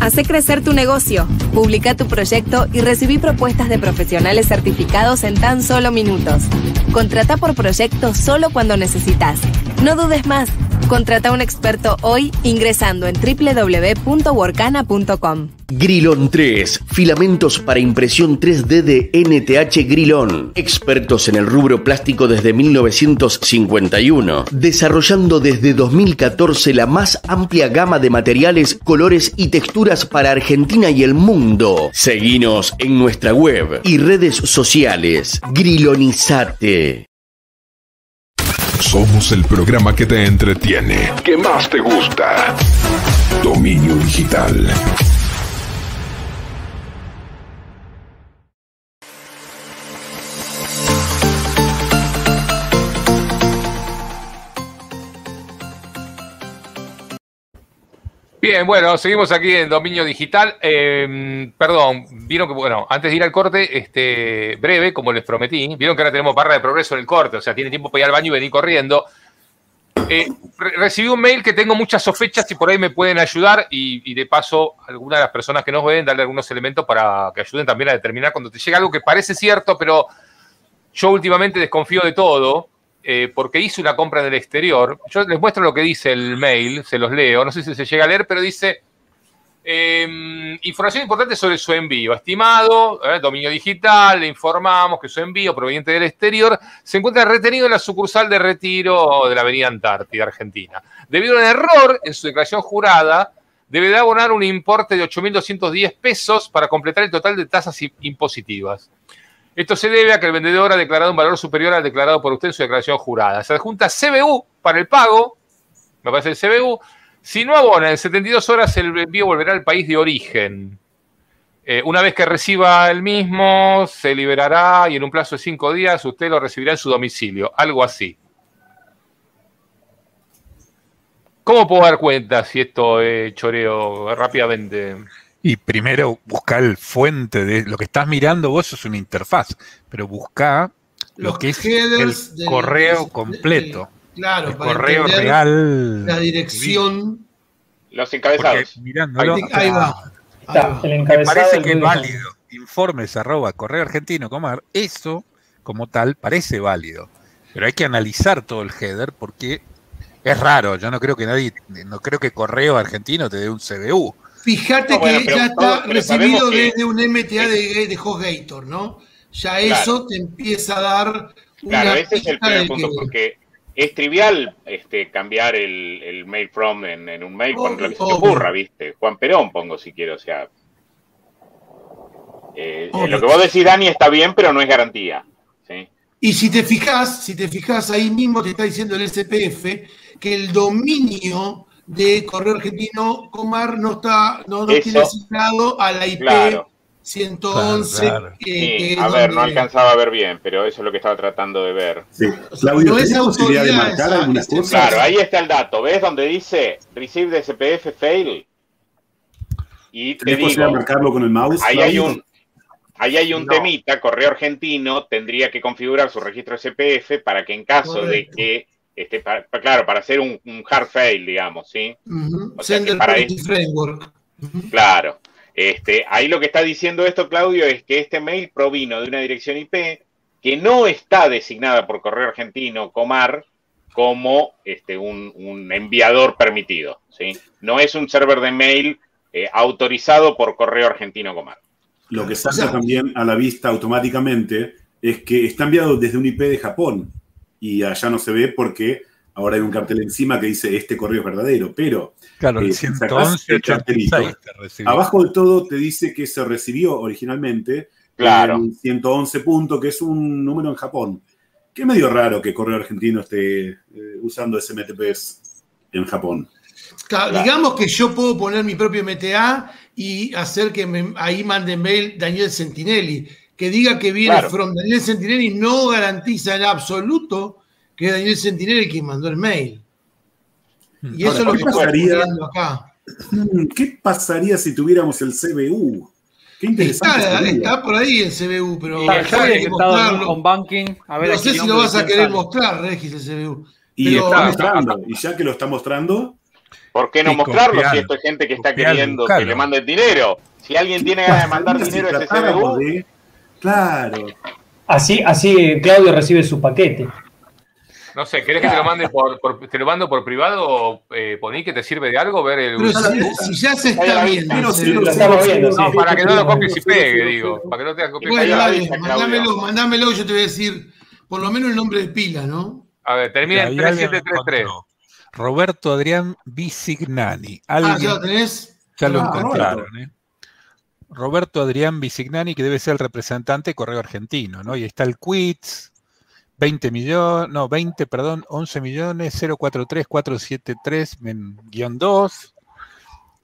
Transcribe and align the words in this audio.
Hace 0.00 0.24
crecer 0.24 0.64
tu 0.64 0.72
negocio, 0.72 1.28
publica 1.52 1.94
tu 1.94 2.06
proyecto 2.06 2.66
y 2.72 2.80
recibí 2.80 3.18
propuestas 3.18 3.68
de 3.68 3.78
profesionales 3.78 4.48
certificados 4.48 5.24
en 5.24 5.38
tan 5.38 5.62
solo 5.62 5.92
minutos. 5.92 6.44
Contrata 6.90 7.36
por 7.36 7.54
proyecto 7.54 8.14
solo 8.14 8.48
cuando 8.50 8.78
necesitas. 8.78 9.40
No 9.82 9.94
dudes 9.94 10.26
más. 10.26 10.48
Contrata 10.90 11.30
un 11.30 11.40
experto 11.40 11.96
hoy 12.02 12.32
ingresando 12.42 13.06
en 13.06 13.14
www.workana.com. 13.14 15.48
Grilon 15.68 16.28
3, 16.28 16.80
filamentos 16.92 17.60
para 17.60 17.78
impresión 17.78 18.40
3D 18.40 18.82
de 18.82 19.08
NTH 19.14 19.88
Grilon. 19.88 20.50
Expertos 20.56 21.28
en 21.28 21.36
el 21.36 21.46
rubro 21.46 21.84
plástico 21.84 22.26
desde 22.26 22.52
1951, 22.52 24.46
desarrollando 24.50 25.38
desde 25.38 25.74
2014 25.74 26.74
la 26.74 26.86
más 26.86 27.20
amplia 27.28 27.68
gama 27.68 28.00
de 28.00 28.10
materiales, 28.10 28.76
colores 28.82 29.32
y 29.36 29.46
texturas 29.46 30.06
para 30.06 30.32
Argentina 30.32 30.90
y 30.90 31.04
el 31.04 31.14
mundo. 31.14 31.90
Seguinos 31.92 32.74
en 32.80 32.98
nuestra 32.98 33.32
web 33.32 33.80
y 33.84 33.98
redes 33.98 34.34
sociales. 34.34 35.40
Grilonizate. 35.52 37.09
Somos 38.80 39.30
el 39.32 39.44
programa 39.44 39.94
que 39.94 40.06
te 40.06 40.24
entretiene, 40.24 41.12
que 41.22 41.36
más 41.36 41.68
te 41.68 41.78
gusta. 41.78 42.56
Dominio 43.42 43.94
Digital. 43.96 44.72
Bien, 58.40 58.66
bueno, 58.66 58.96
seguimos 58.96 59.30
aquí 59.32 59.54
en 59.54 59.68
Dominio 59.68 60.02
Digital. 60.02 60.56
Em, 60.62 61.52
perdón, 61.52 62.06
vieron 62.26 62.48
que, 62.48 62.54
bueno, 62.54 62.86
antes 62.88 63.10
de 63.10 63.16
ir 63.16 63.22
al 63.22 63.30
corte, 63.30 63.76
este, 63.76 64.56
breve, 64.56 64.94
como 64.94 65.12
les 65.12 65.24
prometí, 65.24 65.76
vieron 65.76 65.94
que 65.94 66.02
ahora 66.02 66.10
tenemos 66.10 66.34
barra 66.34 66.54
de 66.54 66.60
progreso 66.60 66.94
en 66.94 67.00
el 67.00 67.06
corte, 67.06 67.36
o 67.36 67.40
sea, 67.42 67.54
tiene 67.54 67.68
tiempo 67.68 67.90
para 67.90 68.00
ir 68.00 68.06
al 68.06 68.12
baño 68.12 68.28
y 68.28 68.30
venir 68.30 68.50
corriendo. 68.50 69.04
Eh, 70.08 70.26
recibí 70.76 71.08
un 71.08 71.20
mail 71.20 71.42
que 71.42 71.52
tengo 71.52 71.74
muchas 71.74 72.02
sospechas 72.02 72.50
y 72.50 72.54
por 72.54 72.70
ahí 72.70 72.78
me 72.78 72.88
pueden 72.88 73.18
ayudar 73.18 73.66
y, 73.70 74.14
de 74.14 74.24
paso 74.24 74.76
algunas 74.88 75.18
de 75.18 75.24
las 75.24 75.32
personas 75.32 75.62
que 75.62 75.70
nos 75.70 75.84
ven 75.84 76.06
darle 76.06 76.22
algunos 76.22 76.50
elementos 76.50 76.86
para 76.86 77.30
que 77.34 77.42
ayuden 77.42 77.66
también 77.66 77.90
a 77.90 77.92
determinar 77.92 78.32
cuando 78.32 78.50
te 78.50 78.58
llega 78.58 78.78
algo 78.78 78.90
que 78.90 79.02
parece 79.02 79.34
cierto, 79.34 79.76
pero 79.76 80.06
yo 80.94 81.10
últimamente 81.10 81.60
desconfío 81.60 82.00
de 82.00 82.12
todo 82.12 82.68
eh, 83.02 83.32
porque 83.34 83.58
hice 83.58 83.80
una 83.80 83.96
compra 83.96 84.20
en 84.20 84.26
el 84.26 84.34
exterior. 84.34 85.00
Yo 85.10 85.22
les 85.24 85.40
muestro 85.40 85.62
lo 85.62 85.72
que 85.72 85.80
dice 85.80 86.12
el 86.12 86.36
mail, 86.36 86.84
se 86.84 86.98
los 86.98 87.10
leo, 87.10 87.44
no 87.44 87.52
sé 87.52 87.62
si 87.62 87.74
se 87.74 87.84
llega 87.84 88.04
a 88.04 88.06
leer, 88.06 88.26
pero 88.26 88.42
dice 88.42 88.82
em, 89.64 90.58
información 90.62 91.02
importante 91.04 91.34
sobre 91.34 91.56
su 91.56 91.72
envío. 91.72 92.12
Estimado, 92.12 93.00
eh, 93.02 93.18
dominio 93.20 93.48
digital, 93.48 94.20
le 94.20 94.26
informamos 94.26 95.00
que 95.00 95.08
su 95.08 95.20
envío 95.20 95.54
proveniente 95.54 95.92
del 95.92 96.02
exterior 96.02 96.58
se 96.82 96.98
encuentra 96.98 97.24
retenido 97.24 97.66
en 97.66 97.72
la 97.72 97.78
sucursal 97.78 98.28
de 98.28 98.38
retiro 98.38 99.28
de 99.28 99.34
la 99.34 99.40
Avenida 99.40 99.68
Antártida, 99.68 100.24
Argentina. 100.24 100.82
Debido 101.08 101.36
a 101.36 101.40
un 101.40 101.46
error 101.46 102.00
en 102.04 102.12
su 102.12 102.26
declaración 102.26 102.60
jurada, 102.60 103.32
debe 103.70 103.88
de 103.88 103.96
abonar 103.96 104.30
un 104.32 104.42
importe 104.42 104.96
de 104.96 105.04
8.210 105.04 105.96
pesos 105.98 106.50
para 106.50 106.68
completar 106.68 107.04
el 107.04 107.10
total 107.10 107.36
de 107.36 107.46
tasas 107.46 107.80
impositivas. 108.00 108.90
Esto 109.60 109.76
se 109.76 109.90
debe 109.90 110.10
a 110.10 110.18
que 110.18 110.24
el 110.24 110.32
vendedor 110.32 110.72
ha 110.72 110.76
declarado 110.78 111.10
un 111.10 111.18
valor 111.18 111.36
superior 111.36 111.74
al 111.74 111.82
declarado 111.82 112.22
por 112.22 112.32
usted 112.32 112.48
en 112.48 112.54
su 112.54 112.62
declaración 112.62 112.96
jurada. 112.96 113.44
Se 113.44 113.52
adjunta 113.52 113.90
CBU 113.90 114.46
para 114.62 114.78
el 114.78 114.88
pago, 114.88 115.36
me 116.02 116.10
parece 116.10 116.30
el 116.30 116.62
CBU. 116.62 116.80
Si 117.20 117.44
no 117.44 117.54
abona 117.54 117.90
en 117.90 117.98
72 117.98 118.48
horas, 118.48 118.74
el 118.78 118.96
envío 118.96 119.26
volverá 119.26 119.52
al 119.52 119.62
país 119.62 119.86
de 119.86 119.98
origen. 119.98 120.78
Eh, 121.62 121.82
una 121.84 122.00
vez 122.00 122.14
que 122.14 122.24
reciba 122.24 122.90
el 122.90 123.02
mismo, 123.02 123.86
se 123.86 124.14
liberará 124.14 124.88
y 124.88 124.96
en 124.96 125.04
un 125.04 125.10
plazo 125.10 125.34
de 125.34 125.42
cinco 125.42 125.74
días 125.74 126.02
usted 126.06 126.30
lo 126.30 126.40
recibirá 126.40 126.72
en 126.72 126.78
su 126.78 126.88
domicilio. 126.88 127.52
Algo 127.54 127.84
así. 127.84 128.16
¿Cómo 131.44 131.68
puedo 131.68 131.82
dar 131.82 131.98
cuenta 131.98 132.46
si 132.46 132.62
esto 132.62 133.02
es 133.02 133.34
choreo 133.34 134.14
rápidamente? 134.14 134.96
Y 135.42 135.56
primero 135.56 136.18
busca 136.26 136.58
el 136.58 136.76
fuente 136.76 137.44
de 137.44 137.62
lo 137.64 137.76
que 137.78 137.84
estás 137.84 138.06
mirando 138.06 138.50
vos 138.50 138.72
es 138.72 138.84
una 138.84 138.98
interfaz, 138.98 139.56
pero 139.88 140.06
busca 140.06 140.70
lo 141.16 141.38
que 141.38 141.50
es 141.50 141.64
el 141.64 142.14
correo 142.46 143.08
completo. 143.08 143.88
claro, 144.14 144.48
el 144.48 144.56
correo 144.56 145.06
real. 145.06 146.06
La 146.06 146.18
dirección. 146.18 147.26
Los 147.90 148.12
encabezados. 148.14 148.76
Mirándolo, 148.78 149.36
ahí, 149.52 149.70
va. 149.70 150.12
el 150.84 151.02
me 151.02 151.24
parece 151.24 151.60
que 151.62 151.72
es 151.72 151.80
válido. 151.80 152.30
Informes 152.50 153.16
arroba 153.16 153.52
correo 153.52 153.82
argentino 153.82 154.28
comar, 154.28 154.62
eso 154.72 155.24
como 155.62 155.86
tal 155.86 156.16
parece 156.16 156.60
válido. 156.60 157.08
Pero 157.52 157.66
hay 157.66 157.72
que 157.72 157.84
analizar 157.84 158.42
todo 158.42 158.62
el 158.62 158.70
header 158.70 159.12
porque 159.12 159.62
es 160.22 160.38
raro. 160.38 160.76
Yo 160.76 160.90
no 160.90 161.00
creo 161.00 161.16
que 161.16 161.26
nadie, 161.26 161.52
no 161.86 162.00
creo 162.00 162.18
que 162.18 162.32
correo 162.32 162.76
argentino 162.76 163.28
te 163.28 163.38
dé 163.38 163.50
un 163.50 163.58
CBU. 163.58 164.14
Fíjate 164.42 164.98
que 164.98 165.24
ya 165.24 165.46
está 165.46 165.82
recibido 165.86 166.50
desde 166.50 166.84
un 166.84 166.96
MTA 166.96 167.48
de, 167.48 167.86
de 167.86 167.98
HostGator, 168.02 168.66
¿no? 168.66 168.98
Ya 169.32 169.60
eso 169.60 170.06
te 170.06 170.16
empieza 170.16 170.78
a 170.78 170.80
dar 170.80 171.34
una 171.62 171.82
Claro, 171.82 172.00
ese 172.00 172.16
es 172.16 172.26
el 172.26 172.38
primer 172.38 172.66
punto, 172.66 172.90
porque 172.94 173.38
es 173.74 173.94
trivial 173.94 174.56
este, 174.64 175.10
cambiar 175.10 175.54
el, 175.54 176.24
mail 176.26 176.48
from 176.48 176.84
en, 176.84 177.22
un 177.22 177.36
mail 177.36 177.54
con 177.54 177.72
lo 177.72 177.88
que 177.88 177.94
se 177.94 178.04
te 178.04 178.12
ocurra, 178.12 178.50
¿viste? 178.50 178.94
Juan 178.98 179.18
Perón 179.18 179.52
pongo 179.52 179.78
si 179.78 179.92
quiero, 179.92 180.14
o 180.14 180.18
sea. 180.18 180.48
Eh, 182.56 182.90
lo 182.92 183.20
que 183.20 183.26
vos 183.26 183.40
decís, 183.40 183.64
Dani, 183.64 183.86
está 183.86 184.08
bien, 184.08 184.34
pero 184.34 184.52
no 184.52 184.60
es 184.60 184.68
garantía. 184.68 185.24
¿sí? 185.66 185.88
Y 186.18 186.32
si 186.32 186.50
te 186.50 186.64
fijas, 186.64 187.24
si 187.24 187.36
te 187.36 187.48
fijas 187.48 187.90
ahí 187.90 188.10
mismo 188.10 188.42
te 188.42 188.50
está 188.50 188.64
diciendo 188.64 188.96
el 188.96 189.08
SPF 189.08 189.64
que 190.18 190.34
el 190.34 190.52
dominio 190.52 191.66
de 191.90 192.24
Correo 192.24 192.54
Argentino, 192.54 193.28
Comar 193.32 193.76
no 193.76 193.92
está, 193.92 194.44
no, 194.46 194.64
tiene 194.64 195.00
asignado 195.00 195.80
a 195.80 195.90
la 195.90 196.06
IP 196.06 196.22
111. 197.02 198.08
a 198.98 199.08
ver, 199.08 199.32
no 199.32 199.40
alcanzaba 199.40 199.90
a 199.90 199.96
ver 199.96 200.10
bien, 200.10 200.38
pero 200.40 200.64
eso 200.64 200.82
es 200.82 200.84
lo 200.84 200.92
que 200.92 200.98
estaba 200.98 201.16
tratando 201.16 201.64
de 201.64 201.72
ver. 201.72 202.04
Sí. 202.12 202.26
Claudio, 202.60 202.92
no 202.92 202.98
es 202.98 203.12
posibilidad 203.12 203.64
de 203.64 203.72
marcar 203.72 204.12
algunas 204.12 204.46
cosas? 204.46 204.70
Claro, 204.70 205.00
ahí 205.00 205.16
está 205.16 205.40
el 205.40 205.48
dato. 205.48 205.82
¿Ves 205.82 206.00
donde 206.00 206.26
dice 206.26 206.78
receive 206.94 207.32
de 207.32 207.42
SPF 207.42 207.98
fail? 207.98 208.46
Y 209.90 210.14
te 210.14 210.36
digo, 210.36 210.70
marcarlo 210.70 211.12
con 211.12 211.24
el 211.24 211.30
mouse? 211.30 211.60
Ahí 211.64 211.80
hay 211.80 211.98
un, 211.98 212.22
Ahí 212.98 213.16
hay 213.16 213.32
un 213.32 213.46
temita, 213.46 213.98
Correo 213.98 214.28
Argentino 214.28 215.06
tendría 215.06 215.50
que 215.50 215.60
configurar 215.60 216.10
su 216.10 216.20
registro 216.20 216.56
SPF 216.56 217.22
para 217.24 217.44
que 217.44 217.54
en 217.54 217.64
caso 217.64 218.04
de 218.04 218.28
que 218.28 218.68
este, 219.02 219.22
claro, 219.22 219.86
para 219.86 220.00
hacer 220.00 220.20
un, 220.20 220.38
hard 220.68 220.88
fail, 220.88 221.24
digamos, 221.24 221.70
¿sí? 221.70 221.96
para 222.98 223.14
framework. 223.44 224.12
Claro. 224.70 225.20
Este, 225.54 226.04
ahí 226.08 226.28
lo 226.28 226.38
que 226.38 226.46
está 226.46 226.62
diciendo 226.62 227.06
esto, 227.06 227.28
Claudio, 227.28 227.64
es 227.64 227.82
que 227.82 227.98
este 227.98 228.20
mail 228.20 228.50
provino 228.52 229.00
de 229.00 229.08
una 229.08 229.20
dirección 229.20 229.56
IP 229.56 230.02
que 230.42 230.56
no 230.56 230.86
está 230.86 231.28
designada 231.28 231.86
por 231.86 232.02
correo 232.02 232.28
argentino, 232.28 232.92
Comar, 232.92 233.44
como 233.92 234.52
este, 234.64 234.98
un, 234.98 235.70
enviador 235.72 236.36
permitido. 236.36 237.00
¿sí? 237.08 237.38
No 237.60 237.80
es 237.80 237.94
un 237.94 238.08
server 238.08 238.40
de 238.40 238.52
mail 238.52 239.00
eh, 239.32 239.48
autorizado 239.52 240.36
por 240.36 240.56
correo 240.56 240.86
argentino, 240.88 241.34
Comar. 241.34 241.58
Lo 242.10 242.26
que 242.26 242.34
salta 242.34 242.70
también 242.70 243.12
a 243.14 243.24
la 243.24 243.34
vista 243.34 243.68
automáticamente 243.68 244.74
es 245.00 245.22
que 245.22 245.46
está 245.46 245.64
enviado 245.64 245.96
desde 245.96 246.18
un 246.18 246.26
IP 246.26 246.40
de 246.40 246.58
Japón 246.58 247.12
y 247.60 247.82
allá 247.82 248.10
no 248.10 248.18
se 248.18 248.32
ve 248.32 248.48
porque 248.48 249.02
ahora 249.34 249.56
hay 249.56 249.62
un 249.62 249.70
cartel 249.70 250.02
encima 250.02 250.40
que 250.40 250.46
dice 250.46 250.74
este 250.74 250.96
correo 250.96 251.20
es 251.20 251.24
verdadero, 251.24 251.72
pero 251.74 252.14
claro, 252.38 252.60
el 252.60 252.74
111, 252.74 253.54
eh, 253.54 254.34
abajo 254.86 255.22
de 255.24 255.30
todo 255.30 255.66
te 255.66 255.76
dice 255.76 256.12
que 256.12 256.26
se 256.26 256.44
recibió 256.44 256.98
originalmente 256.98 257.90
claro. 258.16 258.56
el 258.56 258.74
111 258.74 259.40
punto, 259.40 259.78
que 259.78 259.88
es 259.88 260.02
un 260.02 260.44
número 260.44 260.70
en 260.70 260.74
Japón. 260.74 261.22
Que 261.72 261.86
medio 261.86 262.10
raro 262.10 262.42
que 262.42 262.52
Correo 262.52 262.76
Argentino 262.76 263.20
esté 263.20 263.68
eh, 263.68 263.78
usando 264.22 264.60
SMTPs 264.60 265.62
en 265.92 266.04
Japón. 266.04 266.48
Digamos 267.08 267.74
que 267.74 267.86
yo 267.86 268.14
puedo 268.14 268.36
poner 268.36 268.64
mi 268.64 268.74
propio 268.74 269.04
MTA 269.04 269.72
y 269.94 270.34
hacer 270.34 270.72
que 270.72 271.12
ahí 271.16 271.44
mande 271.44 271.76
mail 271.76 272.16
Daniel 272.18 272.50
Sentinelli 272.50 273.28
que 273.60 273.68
diga 273.68 273.98
que 273.98 274.10
viene 274.10 274.40
from 274.48 274.74
Daniel 274.74 275.02
Sentinelli 275.02 275.50
no 275.50 275.88
garantiza 275.88 276.56
en 276.56 276.62
absoluto 276.62 277.58
que 277.94 278.10
Daniel 278.10 278.34
Sentinelli 278.34 278.88
quien 278.88 279.04
mandó 279.04 279.28
el 279.28 279.36
mail. 279.36 279.82
Y 281.02 281.24
eso 281.24 281.40
es 281.40 281.44
lo 281.44 281.52
que 281.52 281.64
pasaría 281.64 282.20
acá. 282.20 282.94
¿Qué 283.76 283.98
pasaría 284.02 284.56
si 284.56 284.74
tuviéramos 284.74 285.20
el 285.20 285.34
CBU? 285.34 286.10
Qué 286.58 286.68
interesante. 286.68 287.50
Está, 287.50 287.82
por 287.82 287.96
ahí 287.96 288.20
el 288.20 288.32
CBU, 288.32 288.78
pero 288.78 289.02
con 290.24 290.42
banking. 290.42 290.96
A 291.06 291.18
ver, 291.18 291.32
no 291.32 291.36
sé 291.36 291.52
si 291.52 291.66
lo 291.66 291.76
vas 291.76 291.94
a 291.94 292.06
querer 292.06 292.30
mostrar, 292.30 292.80
Regis, 292.80 293.12
el 293.12 293.20
CBU. 293.20 293.66
Y 293.94 294.16
está 294.16 294.46
mostrando. 294.46 295.00
Y 295.06 295.14
ya 295.18 295.36
que 295.36 295.44
lo 295.44 295.50
está 295.50 295.66
mostrando. 295.66 296.34
¿Por 296.92 297.10
qué 297.10 297.22
no 297.22 297.34
mostrarlo 297.34 297.82
si 297.90 297.98
esto 297.98 298.14
es 298.14 298.22
gente 298.22 298.48
que 298.48 298.54
está 298.54 298.74
queriendo 298.74 299.26
que 299.26 299.44
le 299.44 299.54
mande 299.54 299.82
dinero? 299.82 300.38
Si 300.62 300.76
alguien 300.76 301.04
tiene 301.04 301.24
ganas 301.24 301.42
de 301.42 301.48
mandar 301.48 301.78
dinero 301.84 302.08
a 302.08 302.22
ese 302.22 302.26
CBU. 302.26 303.04
Claro. 303.60 304.26
Así, 304.86 305.22
así 305.24 305.80
Claudio 305.80 306.12
recibe 306.12 306.42
su 306.42 306.60
paquete. 306.60 307.06
No 308.16 308.26
sé, 308.26 308.42
¿querés 308.42 308.62
que 308.62 308.68
te 308.68 308.76
lo 308.76 308.84
mande 308.84 309.08
por, 309.08 309.38
te 309.68 309.78
lo 309.78 309.86
mando 309.86 310.08
por 310.08 310.24
privado 310.24 310.66
o 310.68 311.02
eh, 311.10 311.38
poní 311.40 311.62
que 311.62 311.72
te 311.72 311.82
sirve 311.82 312.10
de 312.10 312.18
algo 312.18 312.42
ver 312.42 312.58
el 312.58 312.76
Pero 312.76 312.92
si, 313.38 313.54
ya 313.54 313.76
se 313.76 313.90
está 313.90 314.24
viendo. 314.24 314.54
no, 315.70 315.92
para 315.92 316.16
que 316.16 316.24
no 316.24 316.34
lo 316.34 316.46
copies 316.46 316.76
y 316.76 316.80
pegue, 316.80 317.24
digo. 317.24 317.62
Para 317.70 317.82
que 317.82 317.90
no 317.90 317.94
te 317.94 318.10
copies 318.10 318.32
y 318.32 318.36
pegue. 318.36 318.98
Mándamelo, 318.98 319.56
mándamelo, 319.58 320.12
yo 320.12 320.26
te 320.26 320.32
voy 320.32 320.40
a 320.40 320.44
decir 320.44 320.92
por 321.28 321.40
lo 321.40 321.52
menos 321.52 321.70
el 321.70 321.76
nombre 321.76 322.00
de 322.00 322.08
pila, 322.08 322.42
¿no? 322.42 322.88
A 323.04 323.14
ver, 323.14 323.32
termina 323.32 323.68
en 323.68 323.76
3733. 323.76 324.66
Roberto 325.32 325.92
Adrián 325.92 326.36
Bisignani. 326.44 327.62
Ah, 327.68 327.96
¿ya 328.00 328.08
lo 328.10 328.20
tenés? 328.20 328.76
Ya 328.98 329.08
lo 329.08 329.22
ah, 329.22 329.32
encontraron, 329.32 329.98
¿eh? 329.98 330.10
Roberto 331.10 331.62
Adrián 331.62 332.00
Bisignani, 332.00 332.54
que 332.54 332.62
debe 332.62 332.78
ser 332.78 332.92
el 332.92 332.98
representante 332.98 333.70
de 333.70 333.74
Correo 333.74 333.98
Argentino, 333.98 334.62
¿no? 334.62 334.76
Y 334.76 334.84
está 334.84 335.04
el 335.04 335.18
Quits, 335.18 335.92
20 336.58 336.90
millones, 336.90 337.48
no, 337.50 337.68
20, 337.68 338.06
perdón, 338.06 338.44
11 338.48 338.80
millones, 338.80 339.34
043 339.58 340.06
473 340.06 341.18
guion 341.70 341.98
2. 341.98 342.54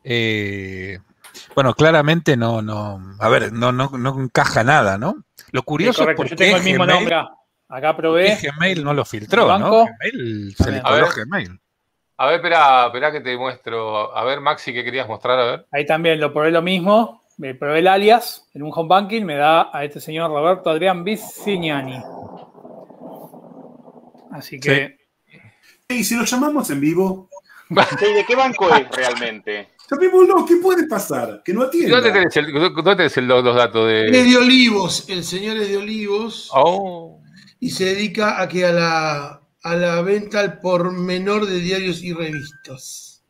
Eh, 0.05 0.99
bueno, 1.55 1.75
claramente 1.75 2.37
no, 2.37 2.63
no, 2.63 3.17
a 3.19 3.29
ver, 3.29 3.53
no, 3.53 3.73
no, 3.73 3.91
no 3.91 4.23
encaja 4.23 4.63
nada, 4.63 4.99
¿no? 4.99 5.25
Lo 5.51 5.63
curioso 5.63 6.09
es 6.09 6.17
porque 6.17 6.31
yo 6.31 6.37
tengo 6.37 6.57
el 6.57 6.63
mismo 6.63 6.87
nombre. 6.87 7.17
Acá 7.69 7.97
probé. 7.97 8.39
Gmail 8.41 8.85
no 8.85 8.95
lo 8.95 9.05
filtró, 9.05 9.59
¿no? 9.59 9.87
Gmail 9.87 10.55
se 10.57 10.71
le 10.71 10.83
coló 10.83 11.09
Gmail. 11.09 11.61
A 12.19 12.27
ver, 12.27 12.37
espera, 12.37 12.87
espera 12.87 13.13
que 13.13 13.21
te 13.21 13.37
muestro. 13.37 14.17
A 14.17 14.25
ver, 14.25 14.41
Maxi, 14.41 14.73
¿qué 14.73 14.85
querías 14.85 15.09
mostrar? 15.09 15.39
A 15.39 15.45
ver. 15.45 15.67
Ahí 15.73 15.85
también 15.85 16.21
lo 16.21 16.33
probé 16.33 16.51
lo 16.51 16.63
mismo. 16.63 17.23
Me 17.39 17.55
probé 17.55 17.81
el 17.81 17.89
alias 17.89 18.49
en 18.55 18.63
un 18.63 18.73
home 18.75 18.89
banking, 18.89 19.23
me 19.23 19.37
da 19.37 19.71
a 19.73 19.85
este 19.85 20.01
señor 20.01 20.31
Roberto 20.31 20.71
Adrián 20.71 21.05
Vicignani. 21.05 22.03
Así 24.33 24.59
que. 24.59 24.99
¿Y 25.89 26.03
si 26.03 26.17
lo 26.17 26.25
llamamos 26.25 26.71
en 26.71 26.81
vivo? 26.81 27.29
¿De 27.69 28.25
qué 28.27 28.37
banco 28.37 28.75
es 28.75 28.89
realmente? 28.91 29.69
no, 29.91 30.47
¿qué 30.47 30.57
puede 30.57 30.87
pasar? 30.87 31.43
Que 31.45 31.53
no 31.53 31.63
atienda. 31.63 31.97
¿Dónde 31.97 32.11
tenés, 32.11 32.37
el, 32.37 32.53
dónde 32.53 33.11
los, 33.23 33.57
datos 33.57 33.87
de.? 33.87 34.07
Es 34.07 34.31
de 34.31 34.37
Olivos, 34.37 35.09
el 35.09 35.23
señor 35.23 35.59
es 35.59 35.69
de 35.69 35.77
Olivos. 35.77 36.51
Oh. 36.55 37.21
Y 37.61 37.71
se 37.71 37.85
dedica 37.85 38.41
a 38.41 38.49
que 38.49 38.65
a 38.65 38.73
la, 38.73 39.43
a 39.63 39.77
la 39.77 40.01
venta 40.03 40.41
al 40.41 40.59
por 40.61 40.93
menor 40.93 41.47
de 41.47 41.59
diarios 41.59 42.03
y 42.03 42.13
revistas. 42.13 43.25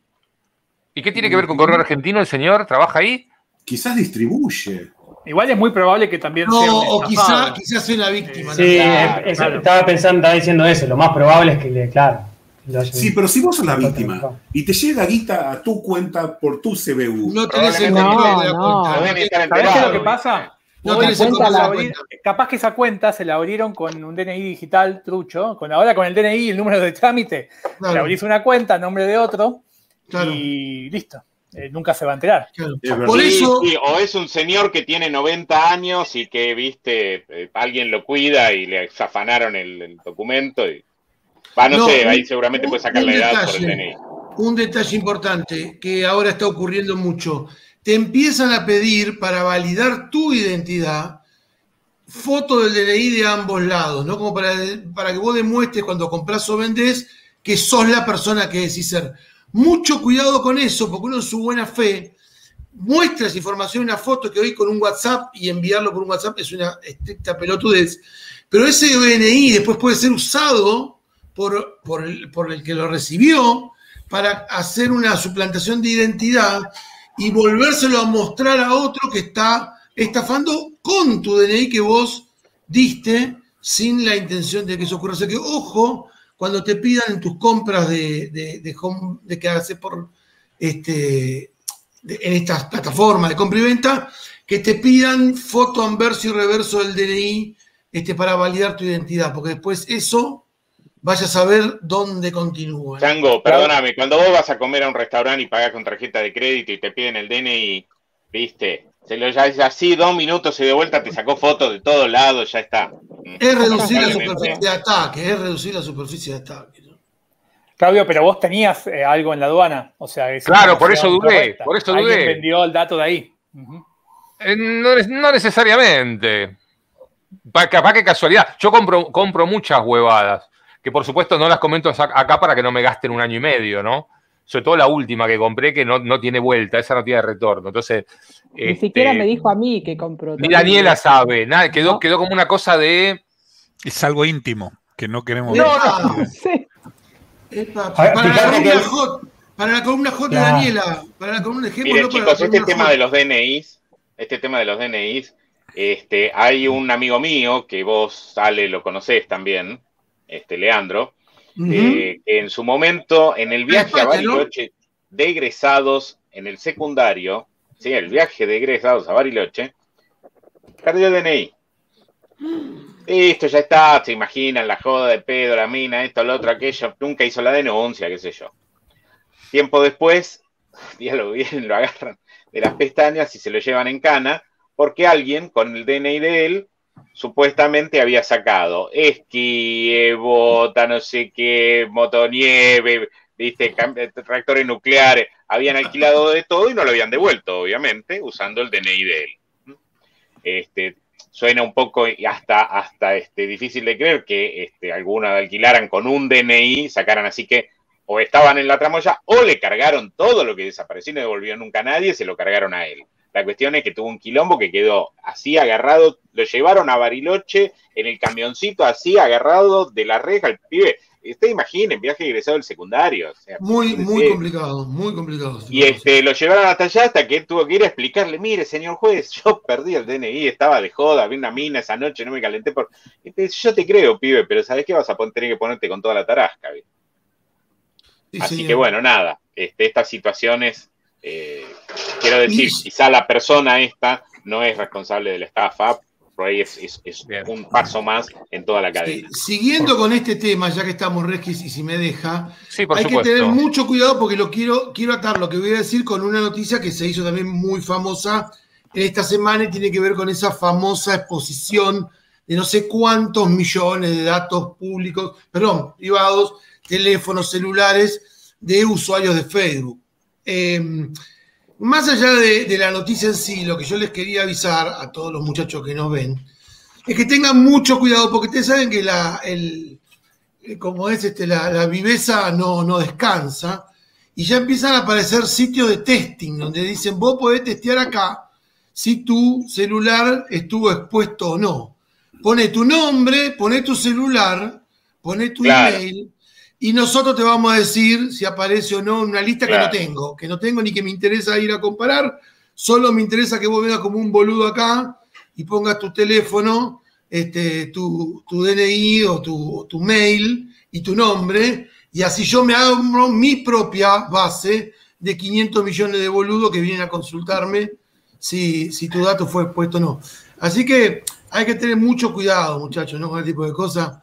¿Y 0.93 1.01
qué 1.01 1.11
tiene 1.11 1.29
que 1.29 1.35
ver 1.35 1.47
con 1.47 1.57
Correo 1.57 1.79
Argentino 1.79 2.19
el 2.19 2.25
señor? 2.25 2.65
¿Trabaja 2.65 2.99
ahí? 2.99 3.29
Quizás 3.67 3.97
distribuye. 3.97 4.91
Igual 5.25 5.51
es 5.51 5.57
muy 5.57 5.71
probable 5.71 6.09
que 6.09 6.17
también 6.17 6.47
no, 6.47 6.61
sea. 6.61 6.71
o 6.71 7.01
quizás 7.01 7.51
quizá 7.51 7.81
sea 7.81 7.95
una 7.95 8.09
víctima. 8.09 8.53
Sí, 8.53 8.77
estaba 9.25 9.85
pensando, 9.85 10.19
estaba 10.19 10.35
diciendo 10.35 10.65
eso. 10.65 10.87
Lo 10.87 10.95
más 10.95 11.09
probable 11.09 11.51
es 11.51 11.59
que 11.59 11.69
le, 11.69 11.89
claro, 11.89 12.21
Sí, 12.93 13.11
pero 13.11 13.27
si 13.27 13.41
vos 13.41 13.57
sos 13.57 13.65
la 13.65 13.75
víctima 13.75 14.39
y 14.53 14.63
te 14.63 14.71
llega 14.71 15.05
guita 15.05 15.51
a 15.51 15.61
tu 15.61 15.83
cuenta 15.83 16.39
por 16.39 16.61
tu 16.61 16.75
CBU. 16.75 17.33
No 17.33 17.45
tenés 17.49 17.77
el 17.81 17.91
control 17.91 18.39
de 18.39 18.45
la 18.45 18.53
cuenta. 18.53 18.93
¿Sabés 18.93 19.29
qué 19.29 19.79
es 19.79 19.85
lo 19.85 19.91
que 19.91 19.99
pasa? 19.99 20.53
No 20.83 20.97
tenés 20.97 21.19
el 21.19 21.31
control 21.31 21.93
Capaz 22.23 22.47
que 22.47 22.55
esa 22.55 22.73
cuenta 22.73 23.11
se 23.11 23.25
la 23.25 23.35
abrieron 23.35 23.73
con 23.73 24.01
un 24.01 24.15
DNI 24.15 24.41
digital 24.41 25.01
trucho, 25.03 25.57
con 25.57 25.73
ahora 25.73 25.93
con 25.93 26.05
el 26.05 26.15
DNI 26.15 26.35
y 26.35 26.49
el 26.51 26.57
número 26.57 26.79
de 26.79 26.93
trámite. 26.93 27.49
Le 27.81 27.99
abrís 27.99 28.23
una 28.23 28.41
cuenta 28.41 28.79
nombre 28.79 29.05
de 29.05 29.17
otro 29.17 29.63
y 30.09 30.89
listo. 30.89 31.21
Eh, 31.57 31.69
nunca 31.71 31.93
se 31.93 32.05
va 32.05 32.11
a 32.11 32.15
enterar. 32.15 32.49
Por 33.05 33.19
eso... 33.19 33.59
o 33.59 33.99
es 33.99 34.13
un 34.15 34.29
señor 34.29 34.71
que 34.71 34.83
tiene 34.83 35.09
90 35.09 35.71
años 35.71 36.15
y 36.15 36.27
que, 36.27 36.53
viste, 36.53 37.25
eh, 37.29 37.49
alguien 37.53 37.89
lo 37.89 38.05
cuida 38.05 38.53
y 38.53 38.67
le 38.67 38.89
zafanaron 38.89 39.55
el 39.55 39.97
documento 40.05 40.69
y 40.69 40.83
no, 41.69 41.87
sé, 41.87 42.07
ahí 42.07 42.25
seguramente 42.25 42.67
puede 42.67 42.81
sacar 42.81 43.03
la 43.03 43.13
edad 43.13 43.45
por 43.45 43.55
el 43.55 43.61
DNI. 43.63 43.95
Un 44.37 44.55
detalle 44.55 44.95
importante 44.95 45.79
que 45.79 46.05
ahora 46.05 46.29
está 46.29 46.47
ocurriendo 46.47 46.95
mucho. 46.95 47.47
Te 47.81 47.95
empiezan 47.95 48.51
a 48.51 48.65
pedir 48.65 49.17
para 49.19 49.43
validar 49.43 50.09
tu 50.11 50.33
identidad 50.33 51.21
foto 52.07 52.61
del 52.61 52.73
DNI 52.73 53.09
de 53.09 53.27
ambos 53.27 53.61
lados, 53.61 54.05
¿no? 54.05 54.17
Como 54.17 54.33
para, 54.33 54.53
para 54.93 55.11
que 55.11 55.17
vos 55.17 55.35
demuestres 55.35 55.83
cuando 55.83 56.09
compras 56.09 56.47
o 56.49 56.57
vendés 56.57 57.09
que 57.41 57.57
sos 57.57 57.89
la 57.89 58.05
persona 58.05 58.49
que 58.49 58.59
decís 58.59 58.89
ser. 58.89 59.13
Mucho 59.51 60.01
cuidado 60.01 60.41
con 60.41 60.57
eso, 60.57 60.89
porque 60.89 61.05
uno 61.05 61.15
en 61.17 61.21
su 61.21 61.39
buena 61.39 61.65
fe 61.65 62.15
muestra 62.73 63.27
esa 63.27 63.37
información, 63.37 63.83
una 63.83 63.97
foto 63.97 64.31
que 64.31 64.39
hoy 64.39 64.53
con 64.53 64.69
un 64.69 64.81
WhatsApp 64.81 65.29
y 65.33 65.49
enviarlo 65.49 65.91
por 65.91 66.03
un 66.03 66.09
WhatsApp 66.09 66.39
es 66.39 66.51
una 66.51 66.77
estricta 66.83 67.37
pelotudez. 67.37 67.99
Pero 68.49 68.67
ese 68.67 68.87
DNI 68.87 69.51
después 69.51 69.77
puede 69.77 69.95
ser 69.95 70.11
usado 70.11 70.99
por, 71.33 72.03
el, 72.05 72.63
que 72.63 72.73
lo 72.73 72.87
recibió 72.87 73.71
para 74.09 74.47
hacer 74.49 74.91
una 74.91 75.17
suplantación 75.17 75.81
de 75.81 75.89
identidad 75.89 76.61
y 77.17 77.31
volvérselo 77.31 77.99
a 77.99 78.05
mostrar 78.05 78.59
a 78.59 78.73
otro 78.73 79.09
que 79.09 79.19
está 79.19 79.73
estafando 79.95 80.73
con 80.81 81.21
tu 81.21 81.35
DNI 81.37 81.69
que 81.69 81.79
vos 81.79 82.27
diste 82.67 83.37
sin 83.59 84.05
la 84.05 84.15
intención 84.15 84.65
de 84.65 84.77
que 84.77 84.83
eso 84.83 84.95
ocurra. 84.95 85.13
O 85.13 85.17
sea 85.17 85.27
que, 85.27 85.37
ojo, 85.37 86.09
cuando 86.37 86.63
te 86.63 86.75
pidan 86.75 87.15
en 87.15 87.19
tus 87.19 87.37
compras 87.37 87.89
de, 87.89 88.29
de, 88.29 88.75
home, 88.79 89.19
de 89.23 89.39
que 89.39 89.49
haces 89.49 89.77
por 89.77 90.09
este, 90.59 91.51
en 92.07 92.33
estas 92.33 92.65
plataformas 92.65 93.29
de 93.29 93.35
compra 93.35 93.59
y 93.59 93.63
venta, 93.63 94.09
que 94.45 94.59
te 94.59 94.75
pidan 94.75 95.35
foto 95.35 95.81
anverso 95.81 96.27
y 96.27 96.31
reverso 96.31 96.83
del 96.83 96.95
DNI 96.95 97.57
este, 97.91 98.15
para 98.15 98.35
validar 98.35 98.77
tu 98.77 98.85
identidad, 98.85 99.33
porque 99.33 99.49
después 99.49 99.85
eso 99.89 100.45
vaya 101.01 101.25
a 101.25 101.29
saber 101.29 101.79
dónde 101.81 102.31
continúa. 102.31 102.99
Chango, 102.99 103.41
perdóname, 103.41 103.95
cuando 103.95 104.17
vos 104.17 104.31
vas 104.31 104.49
a 104.49 104.57
comer 104.57 104.83
a 104.83 104.89
un 104.89 104.93
restaurante 104.93 105.41
y 105.41 105.47
pagas 105.47 105.71
con 105.71 105.83
tarjeta 105.83 106.21
de 106.21 106.33
crédito 106.33 106.71
y 106.71 106.79
te 106.79 106.91
piden 106.91 107.15
el 107.15 107.27
DNI, 107.27 107.87
viste, 108.31 108.87
se 109.07 109.17
lo 109.17 109.29
ya 109.29 109.45
es 109.45 109.59
así, 109.59 109.95
dos 109.95 110.15
minutos 110.15 110.59
y 110.59 110.65
de 110.65 110.73
vuelta 110.73 111.01
te 111.01 111.11
sacó 111.11 111.37
fotos 111.37 111.71
de 111.71 111.81
todos 111.81 112.09
lados, 112.09 112.51
ya 112.51 112.59
está. 112.59 112.91
Es 113.39 113.57
reducir 113.57 114.01
la 114.01 114.11
superficie 114.11 114.57
de 114.59 114.69
ataque, 114.69 115.31
es 115.31 115.39
reducir 115.39 115.75
la 115.75 115.81
superficie 115.81 116.33
de 116.33 116.39
ataque. 116.39 116.83
Claudio, 117.77 118.07
pero 118.07 118.23
vos 118.23 118.39
tenías 118.39 118.87
eh, 118.87 119.05
algo 119.05 119.33
en 119.33 119.39
la 119.39 119.45
aduana, 119.45 119.93
o 119.99 120.07
sea, 120.07 120.27
claro, 120.39 120.79
por 120.79 120.91
eso 120.91 121.09
dudé, 121.09 121.55
por 121.63 121.77
eso 121.77 121.93
dudé. 121.93 122.13
Alguien 122.13 122.27
vendió 122.27 122.63
el 122.63 122.73
dato 122.73 122.97
de 122.97 123.03
ahí. 123.03 123.33
Eh, 124.39 124.55
no, 124.55 125.31
necesariamente. 125.31 126.57
Capaz 127.69 127.93
que 127.93 128.03
casualidad. 128.03 128.55
Yo 128.59 128.71
compro, 128.71 129.11
compro 129.11 129.45
muchas 129.45 129.79
huevadas 129.83 130.49
que 130.87 130.91
por 130.91 131.03
supuesto 131.03 131.37
no 131.37 131.49
las 131.49 131.59
comento 131.59 131.89
acá 131.89 132.39
para 132.39 132.55
que 132.55 132.63
no 132.63 132.71
me 132.71 132.81
gasten 132.81 133.11
un 133.11 133.19
año 133.19 133.35
y 133.35 133.39
medio, 133.41 133.83
¿no? 133.83 134.07
Sobre 134.47 134.63
todo 134.63 134.77
la 134.77 134.87
última 134.87 135.27
que 135.27 135.37
compré 135.37 135.73
que 135.73 135.83
no, 135.83 136.19
tiene 136.21 136.39
vuelta, 136.39 136.79
esa 136.79 136.95
no 136.95 137.03
tiene 137.03 137.21
retorno. 137.21 137.67
Entonces. 137.67 138.05
Ni 138.53 138.77
siquiera 138.77 139.11
este, 139.11 139.19
me 139.21 139.27
dijo 139.27 139.49
a 139.49 139.55
mí 139.55 139.83
que 139.83 139.97
compró. 139.97 140.37
Ni 140.37 140.47
Daniela 140.47 140.95
sabe, 140.95 141.45
nada, 141.45 141.69
quedó, 141.69 141.99
quedó 141.99 142.17
como 142.17 142.31
una 142.31 142.47
cosa 142.47 142.77
de. 142.77 143.25
Es 143.83 144.03
algo 144.05 144.23
íntimo 144.23 144.71
que 144.95 145.09
no 145.09 145.23
queremos 145.23 145.55
no, 145.57 145.65
No, 145.65 146.25
sí. 146.31 146.65
para, 147.93 148.13
la 148.13 148.51
columna 148.51 148.79
J, 148.79 149.27
para 149.57 149.71
la 149.73 149.83
columna 149.83 150.11
J 150.11 150.29
de 150.29 150.35
Daniela, 150.37 151.03
para 151.19 151.33
la 151.33 151.43
columna 151.43 151.67
ejemplo. 151.67 151.93
Miren, 151.93 152.09
chicos, 152.09 152.39
este 152.39 152.61
tema 152.61 152.89
de 152.89 152.97
los 152.97 153.11
DNIs, 153.11 153.81
este 154.15 154.37
tema 154.37 154.59
de 154.59 154.65
los 154.65 154.79
DNIs, 154.79 155.35
este, 155.75 156.31
hay 156.33 156.69
un 156.69 156.89
amigo 156.89 157.19
mío 157.19 157.67
que 157.67 157.83
vos, 157.83 158.31
sale 158.33 158.69
lo 158.69 158.81
conocés 158.81 159.27
también, 159.27 159.81
este, 160.25 160.57
Leandro, 160.57 161.13
eh, 161.59 162.21
que 162.25 162.39
en 162.39 162.49
su 162.49 162.63
momento, 162.63 163.35
en 163.35 163.51
el 163.51 163.65
viaje 163.65 163.99
a 163.99 164.05
Bariloche 164.05 164.73
de 165.09 165.29
egresados 165.29 166.19
en 166.31 166.47
el 166.47 166.57
secundario, 166.57 167.47
¿sí? 167.79 167.93
el 167.93 168.09
viaje 168.09 168.45
de 168.45 168.57
egresados 168.57 169.07
a 169.07 169.13
Bariloche, 169.13 169.73
perdió 170.83 171.07
el 171.07 171.23
DNI. 171.23 171.53
Esto 173.07 173.47
ya 173.47 173.59
está, 173.59 174.03
se 174.03 174.11
imaginan 174.11 174.67
la 174.67 174.75
joda 174.75 175.07
de 175.07 175.21
pedo, 175.21 175.55
la 175.55 175.67
mina, 175.67 176.03
esto, 176.03 176.23
lo 176.23 176.35
otro, 176.35 176.51
aquello, 176.51 176.95
nunca 176.99 177.23
hizo 177.23 177.41
la 177.41 177.51
denuncia, 177.51 178.07
qué 178.07 178.17
sé 178.17 178.31
yo. 178.31 178.51
Tiempo 179.49 179.81
después, 179.81 180.43
lo 180.99 181.31
bien, 181.31 181.67
lo 181.67 181.75
agarran 181.75 182.19
de 182.51 182.61
las 182.61 182.73
pestañas 182.73 183.33
y 183.35 183.39
se 183.39 183.49
lo 183.49 183.59
llevan 183.59 183.87
en 183.87 183.99
cana, 183.99 184.43
porque 184.75 185.07
alguien 185.07 185.49
con 185.49 185.75
el 185.75 185.85
DNI 185.85 186.19
de 186.19 186.45
él 186.45 186.67
supuestamente 187.13 188.01
había 188.01 188.23
sacado 188.23 188.89
esquí, 188.93 190.11
bota, 190.13 190.87
no 190.87 190.99
sé 190.99 191.31
qué, 191.31 191.87
motonieve, 191.89 193.09
viste, 193.37 193.75
tractores 194.25 194.65
nucleares, 194.65 195.27
habían 195.47 195.77
alquilado 195.77 196.29
de 196.31 196.43
todo 196.43 196.69
y 196.69 196.73
no 196.73 196.83
lo 196.83 196.91
habían 196.91 197.09
devuelto, 197.09 197.61
obviamente, 197.61 198.21
usando 198.21 198.61
el 198.61 198.69
DNI 198.69 199.03
de 199.03 199.23
él. 199.23 199.29
Este, 200.43 200.95
suena 201.31 201.63
un 201.63 201.73
poco 201.73 202.05
hasta, 202.27 202.61
hasta 202.61 203.15
este, 203.15 203.47
difícil 203.47 203.85
de 203.85 203.97
creer 203.97 204.25
que 204.25 204.63
este, 204.63 204.91
alguna 204.93 205.35
alquilaran 205.37 205.87
con 205.87 206.07
un 206.07 206.29
DNI, 206.29 206.89
sacaran 206.89 207.25
así 207.25 207.45
que 207.45 207.69
o 208.05 208.19
estaban 208.19 208.57
en 208.57 208.67
la 208.67 208.79
tramoya 208.79 209.21
o 209.25 209.43
le 209.43 209.59
cargaron 209.59 210.11
todo 210.11 210.43
lo 210.43 210.55
que 210.55 210.63
desapareció 210.63 211.11
y 211.11 211.15
no 211.15 211.21
devolvió 211.21 211.57
nunca 211.57 211.81
a 211.81 211.83
nadie, 211.83 212.13
se 212.13 212.25
lo 212.25 212.37
cargaron 212.37 212.73
a 212.73 212.87
él. 212.87 213.03
La 213.33 213.43
cuestión 213.43 213.75
es 213.75 213.83
que 213.83 213.91
tuvo 213.91 214.07
un 214.07 214.19
quilombo 214.19 214.57
que 214.57 214.71
quedó 214.71 215.11
así 215.23 215.57
agarrado, 215.57 216.19
lo 216.33 216.43
llevaron 216.43 216.89
a 216.89 216.97
Bariloche 216.97 217.73
en 217.95 218.07
el 218.07 218.19
camioncito 218.19 218.83
así 218.83 219.17
agarrado 219.17 219.89
de 219.89 220.05
la 220.05 220.19
reja, 220.19 220.47
el 220.47 220.59
pibe. 220.69 220.97
Usted 221.29 221.49
imaginen, 221.49 221.99
viaje 221.99 222.25
egresado 222.25 222.55
del 222.55 222.63
secundario. 222.63 223.33
muy, 223.59 223.95
muy 223.97 224.29
complicado, 224.29 224.85
muy 224.85 225.13
complicado. 225.13 225.59
Y 225.69 225.83
este, 225.83 226.23
lo 226.23 226.31
llevaron 226.31 226.65
hasta 226.65 226.85
allá 226.85 227.03
hasta 227.03 227.27
que 227.27 227.37
él 227.37 227.45
tuvo 227.45 227.67
que 227.67 227.75
ir 227.75 227.83
a 227.83 227.87
explicarle, 227.87 228.39
mire, 228.39 228.63
señor 228.63 228.95
juez, 228.95 229.31
yo 229.31 229.61
perdí 229.61 229.95
el 229.95 230.05
DNI, 230.05 230.47
estaba 230.47 230.81
de 230.81 230.89
joda, 230.89 231.27
vi 231.27 231.35
una 231.35 231.51
mina 231.51 231.79
esa 231.79 231.97
noche, 231.97 232.23
no 232.23 232.31
me 232.31 232.41
calenté 232.41 232.71
por... 232.71 232.89
Yo 233.23 233.73
te 233.75 233.85
creo, 233.85 234.17
pibe, 234.17 234.45
pero 234.45 234.63
¿sabes 234.63 234.85
qué 234.85 234.93
vas 234.93 235.09
a 235.09 235.17
tener 235.17 235.51
que 235.51 235.57
ponerte 235.57 235.89
con 235.89 236.01
toda 236.01 236.13
la 236.13 236.25
tarasca? 236.25 236.69
Así 238.39 238.65
que 238.65 238.73
bueno, 238.73 239.01
nada, 239.01 239.39
este, 239.55 239.85
estas 239.85 240.09
situaciones 240.09 240.89
eh, 241.27 241.65
quiero 242.21 242.39
decir, 242.39 242.71
quizá 242.83 243.09
la 243.09 243.27
persona 243.27 243.81
esta 243.81 244.23
no 244.45 244.63
es 244.63 244.77
responsable 244.77 245.31
de 245.31 245.39
la 245.39 245.45
estafa, 245.45 245.99
por 246.35 246.45
ahí 246.45 246.61
es, 246.61 247.01
un 247.47 247.67
paso 247.67 248.01
más 248.01 248.27
en 248.51 248.63
toda 248.63 248.81
la 248.81 248.93
cadena. 248.93 249.27
siguiendo 249.31 249.97
con 249.97 250.13
este 250.13 250.35
tema, 250.35 250.69
ya 250.69 250.83
que 250.83 250.91
estamos 250.91 251.25
Regis 251.25 251.63
y 251.63 251.69
si 251.69 251.83
me 251.83 251.97
deja, 251.97 252.55
hay 252.95 253.05
que 253.05 253.17
tener 253.23 253.43
mucho 253.45 253.87
cuidado 253.87 254.19
porque 254.19 254.37
lo 254.37 254.49
quiero, 254.51 254.93
quiero 254.93 255.13
atar 255.13 255.39
lo 255.39 255.49
que 255.49 255.57
voy 255.57 255.71
a 255.71 255.79
decir 255.79 256.05
con 256.05 256.21
una 256.21 256.39
noticia 256.39 256.79
que 256.79 256.91
se 256.91 257.07
hizo 257.07 257.23
también 257.23 257.47
muy 257.47 257.81
famosa 257.81 258.51
en 258.93 259.01
esta 259.01 259.23
semana 259.23 259.65
y 259.65 259.71
tiene 259.71 259.91
que 259.91 259.99
ver 259.99 260.13
con 260.13 260.29
esa 260.29 260.51
famosa 260.51 261.15
exposición 261.15 262.07
de 262.45 262.55
no 262.55 262.63
sé 262.63 262.87
cuántos 262.87 263.49
millones 263.49 264.15
de 264.15 264.23
datos 264.23 264.77
públicos, 264.77 265.35
perdón, 265.51 265.95
privados, 265.97 266.53
teléfonos 266.87 267.49
celulares, 267.49 268.55
de 268.59 268.85
usuarios 268.85 269.35
de 269.35 269.43
Facebook. 269.43 269.99
Em, 270.49 271.11
más 271.79 272.07
allá 272.07 272.31
de, 272.35 272.77
la 272.77 272.89
noticia 272.89 273.27
en 273.27 273.35
sí, 273.35 273.65
lo 273.65 273.77
que 273.77 273.83
yo 273.83 273.97
les 273.97 274.11
quería 274.11 274.43
avisar 274.43 274.87
a 274.87 275.11
todos 275.11 275.33
los 275.33 275.43
muchachos 275.43 275.85
que 275.85 275.93
nos 275.93 276.09
ven, 276.09 276.41
es 277.05 277.15
que 277.17 277.25
tengan 277.25 277.61
mucho 277.61 277.99
cuidado, 277.99 278.31
porque 278.31 278.47
ustedes 278.47 278.67
saben 278.67 278.89
que 278.89 279.03
la, 279.03 279.41
el, 279.43 279.99
como 280.79 281.09
es 281.09 281.25
este, 281.25 281.45
la, 281.45 281.85
viveza 281.87 282.49
no, 282.51 282.81
no 282.85 282.97
descansa, 282.99 283.87
y 284.35 284.45
ya 284.45 284.57
empiezan 284.57 284.93
a 284.93 284.99
aparecer 284.99 285.45
sitios 285.45 285.89
de 285.89 285.97
testing 285.97 286.57
donde 286.57 286.81
dicen, 286.81 287.19
vos 287.19 287.37
podés 287.37 287.65
testear 287.65 287.97
acá 287.97 288.49
si 288.93 289.25
tu 289.25 289.65
celular 289.67 290.45
estuvo 290.49 290.89
expuesto 290.91 291.51
o 291.51 291.57
no. 291.57 291.97
Pone 292.41 292.69
tu 292.69 292.85
nombre, 292.85 293.51
pone 293.51 293.81
tu 293.81 293.95
celular, 293.95 294.81
pone 295.21 295.49
tu 295.49 295.65
email, 295.65 296.31
y 296.79 296.93
nosotros 296.93 297.35
te 297.35 297.43
vamos 297.43 297.73
a 297.73 297.79
decir 297.79 298.31
si 298.31 298.45
aparece 298.45 298.95
o 298.95 299.01
no 299.01 299.23
en 299.23 299.29
una 299.29 299.41
lista 299.41 299.65
que 299.65 299.77
no 299.77 299.89
tengo, 299.89 300.35
que 300.35 300.47
no 300.47 300.59
tengo 300.59 300.81
ni 300.81 300.93
que 300.93 301.01
me 301.01 301.09
interesa 301.09 301.57
ir 301.57 301.71
a 301.71 301.81
comparar, 301.81 302.39
solo 302.73 303.11
me 303.11 303.21
interesa 303.21 303.59
que 303.59 303.67
vos 303.67 303.83
vengas 303.83 303.99
como 303.99 304.19
un 304.19 304.31
boludo 304.31 304.67
acá 304.67 305.19
y 305.55 305.63
pongas 305.63 305.97
tu 305.97 306.13
teléfono, 306.13 307.01
este, 307.29 307.87
tu, 307.87 308.43
DNI 308.49 309.23
o 309.23 309.41
tu, 309.41 309.99
mail 309.99 310.71
y 310.91 311.01
tu 311.01 311.15
nombre, 311.15 311.89
y 312.11 312.21
así 312.21 312.43
yo 312.43 312.63
me 312.63 312.75
hago 312.75 313.01
mi 313.29 313.57
propia 313.57 314.27
base 314.29 314.93
de 315.19 315.35
500 315.35 315.83
millones 315.83 316.21
de 316.21 316.29
boludos 316.29 316.69
que 316.69 316.79
vienen 316.79 317.01
a 317.01 317.09
consultarme 317.09 317.91
si, 318.37 318.91
si 318.91 319.09
tu 319.09 319.23
dato 319.23 319.47
fue 319.47 319.63
expuesto 319.63 319.97
o 319.97 320.01
no. 320.01 320.21
Así 320.59 320.85
que 320.85 321.23
hay 321.49 321.65
que 321.65 321.73
tener 321.73 321.97
mucho 321.97 322.31
cuidado, 322.31 322.79
muchachos, 322.79 323.19
¿no? 323.19 323.29
con 323.29 323.39
este 323.39 323.51
tipo 323.51 323.65
de 323.65 323.73
cosas, 323.73 324.19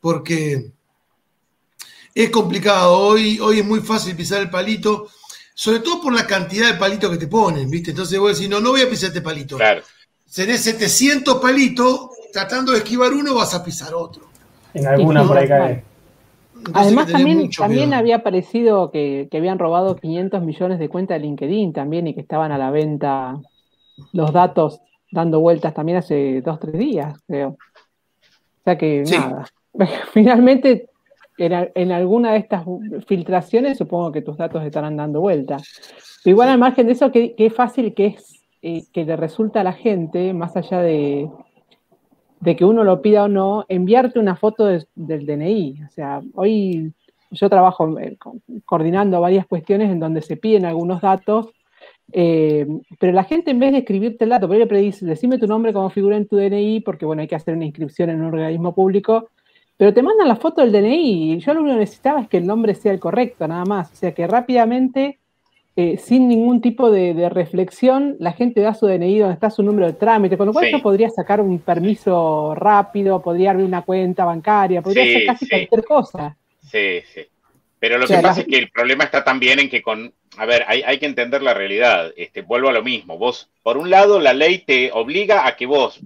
porque 0.00 0.73
es 2.14 2.30
complicado. 2.30 2.96
Hoy, 2.96 3.38
hoy 3.40 3.60
es 3.60 3.66
muy 3.66 3.80
fácil 3.80 4.14
pisar 4.14 4.40
el 4.40 4.50
palito, 4.50 5.08
sobre 5.54 5.80
todo 5.80 6.00
por 6.00 6.14
la 6.14 6.26
cantidad 6.26 6.70
de 6.70 6.78
palitos 6.78 7.10
que 7.10 7.18
te 7.18 7.26
ponen, 7.26 7.68
¿viste? 7.68 7.90
Entonces 7.90 8.18
vos 8.18 8.34
decís, 8.34 8.48
no, 8.48 8.60
no 8.60 8.70
voy 8.70 8.82
a 8.82 8.88
pisar 8.88 9.08
este 9.08 9.20
palito. 9.20 9.56
Claro. 9.56 9.82
Tenés 10.34 10.62
700 10.62 11.36
palitos, 11.40 12.10
tratando 12.32 12.72
de 12.72 12.78
esquivar 12.78 13.12
uno 13.12 13.34
vas 13.34 13.54
a 13.54 13.64
pisar 13.64 13.94
otro. 13.94 14.24
En 14.72 14.86
alguna 14.86 15.24
por 15.26 15.38
ahí 15.38 15.48
cae. 15.48 15.84
Además, 16.72 17.10
también, 17.10 17.50
también 17.50 17.92
había 17.92 18.22
parecido 18.22 18.90
que, 18.90 19.28
que, 19.30 19.36
habían 19.36 19.58
robado 19.58 19.96
500 19.96 20.42
millones 20.42 20.78
de 20.78 20.88
cuentas 20.88 21.20
de 21.20 21.26
LinkedIn 21.26 21.72
también 21.74 22.06
y 22.06 22.14
que 22.14 22.22
estaban 22.22 22.52
a 22.52 22.58
la 22.58 22.70
venta 22.70 23.38
los 24.12 24.32
datos 24.32 24.80
dando 25.10 25.40
vueltas 25.40 25.74
también 25.74 25.98
hace 25.98 26.40
dos, 26.40 26.58
tres 26.58 26.72
días, 26.72 27.18
creo. 27.26 27.50
O 27.50 28.64
sea 28.64 28.78
que 28.78 29.02
nada. 29.02 29.46
Finalmente 30.12 30.88
en, 31.36 31.92
alguna 31.92 32.32
de 32.32 32.38
estas 32.38 32.64
filtraciones 33.06 33.78
supongo 33.78 34.12
que 34.12 34.22
tus 34.22 34.36
datos 34.36 34.64
estarán 34.64 34.96
dando 34.96 35.20
vuelta. 35.20 35.58
Pero 36.22 36.34
igual 36.34 36.48
al 36.48 36.58
margen 36.58 36.86
de 36.86 36.92
eso, 36.92 37.10
qué, 37.10 37.52
fácil 37.54 37.94
que 37.94 38.06
es 38.06 38.44
eh, 38.62 38.84
que 38.92 39.04
le 39.04 39.16
resulta 39.16 39.60
a 39.60 39.64
la 39.64 39.72
gente, 39.72 40.32
más 40.32 40.56
allá 40.56 40.80
de, 40.80 41.28
de, 42.40 42.56
que 42.56 42.64
uno 42.64 42.84
lo 42.84 43.02
pida 43.02 43.24
o 43.24 43.28
no, 43.28 43.64
enviarte 43.68 44.18
una 44.18 44.36
foto 44.36 44.66
del 44.66 45.26
DNI. 45.26 45.82
O 45.86 45.90
sea, 45.90 46.22
hoy 46.34 46.92
yo 47.30 47.50
trabajo 47.50 47.98
eh, 47.98 48.16
coordinando 48.64 49.20
varias 49.20 49.46
cuestiones 49.46 49.90
en 49.90 50.00
donde 50.00 50.22
se 50.22 50.36
piden 50.36 50.64
algunos 50.64 51.00
datos, 51.00 51.48
eh, 52.12 52.66
pero 52.98 53.12
la 53.12 53.24
gente 53.24 53.50
en 53.50 53.58
vez 53.58 53.72
de 53.72 53.78
escribirte 53.78 54.24
el 54.24 54.30
dato, 54.30 54.48
pero 54.48 54.64
le 54.64 54.80
dice, 54.80 55.04
decime 55.06 55.38
tu 55.38 55.46
nombre 55.46 55.72
como 55.72 55.90
figura 55.90 56.16
en 56.16 56.28
tu 56.28 56.36
DNI, 56.36 56.80
porque 56.80 57.06
bueno, 57.06 57.22
hay 57.22 57.28
que 57.28 57.34
hacer 57.34 57.54
una 57.54 57.64
inscripción 57.64 58.10
en 58.10 58.20
un 58.20 58.26
organismo 58.26 58.74
público, 58.74 59.30
pero 59.84 59.92
te 59.92 60.02
mandan 60.02 60.28
la 60.28 60.36
foto 60.36 60.62
del 60.62 60.72
DNI 60.72 61.34
y 61.34 61.38
yo 61.40 61.52
lo 61.52 61.60
único 61.60 61.74
que 61.74 61.80
necesitaba 61.80 62.22
es 62.22 62.28
que 62.28 62.38
el 62.38 62.46
nombre 62.46 62.74
sea 62.74 62.90
el 62.90 62.98
correcto, 62.98 63.46
nada 63.46 63.66
más. 63.66 63.92
O 63.92 63.94
sea 63.94 64.14
que 64.14 64.26
rápidamente, 64.26 65.18
eh, 65.76 65.98
sin 65.98 66.26
ningún 66.26 66.62
tipo 66.62 66.90
de, 66.90 67.28
reflexión, 67.28 68.16
la 68.18 68.32
gente 68.32 68.62
da 68.62 68.72
su 68.72 68.86
DNI 68.86 69.18
donde 69.18 69.34
está 69.34 69.50
su 69.50 69.62
número 69.62 69.86
de 69.86 69.92
trámite, 69.92 70.38
con 70.38 70.46
lo 70.46 70.54
cual 70.54 70.70
yo 70.70 70.80
podría 70.80 71.10
sacar 71.10 71.42
un 71.42 71.58
permiso 71.58 72.54
rápido, 72.54 73.20
podría 73.20 73.50
abrir 73.50 73.66
una 73.66 73.82
cuenta 73.82 74.24
bancaria, 74.24 74.80
podría 74.80 75.02
hacer 75.02 75.26
casi 75.26 75.48
cualquier 75.50 75.84
cosa. 75.84 76.34
Sí, 76.62 77.02
sí. 77.12 77.20
Pero 77.78 77.98
lo 77.98 78.06
que 78.06 78.16
pasa 78.22 78.40
es 78.40 78.46
que 78.46 78.56
el 78.56 78.70
problema 78.70 79.04
está 79.04 79.22
también 79.22 79.58
en 79.58 79.68
que 79.68 79.82
con, 79.82 80.14
a 80.38 80.46
ver, 80.46 80.64
hay, 80.66 80.80
hay, 80.80 80.98
que 80.98 81.04
entender 81.04 81.42
la 81.42 81.52
realidad. 81.52 82.10
Este, 82.16 82.40
vuelvo 82.40 82.70
a 82.70 82.72
lo 82.72 82.82
mismo. 82.82 83.18
Vos, 83.18 83.50
por 83.62 83.76
un 83.76 83.90
lado, 83.90 84.18
la 84.18 84.32
ley 84.32 84.60
te 84.60 84.90
obliga 84.92 85.46
a 85.46 85.56
que 85.56 85.66
vos 85.66 86.00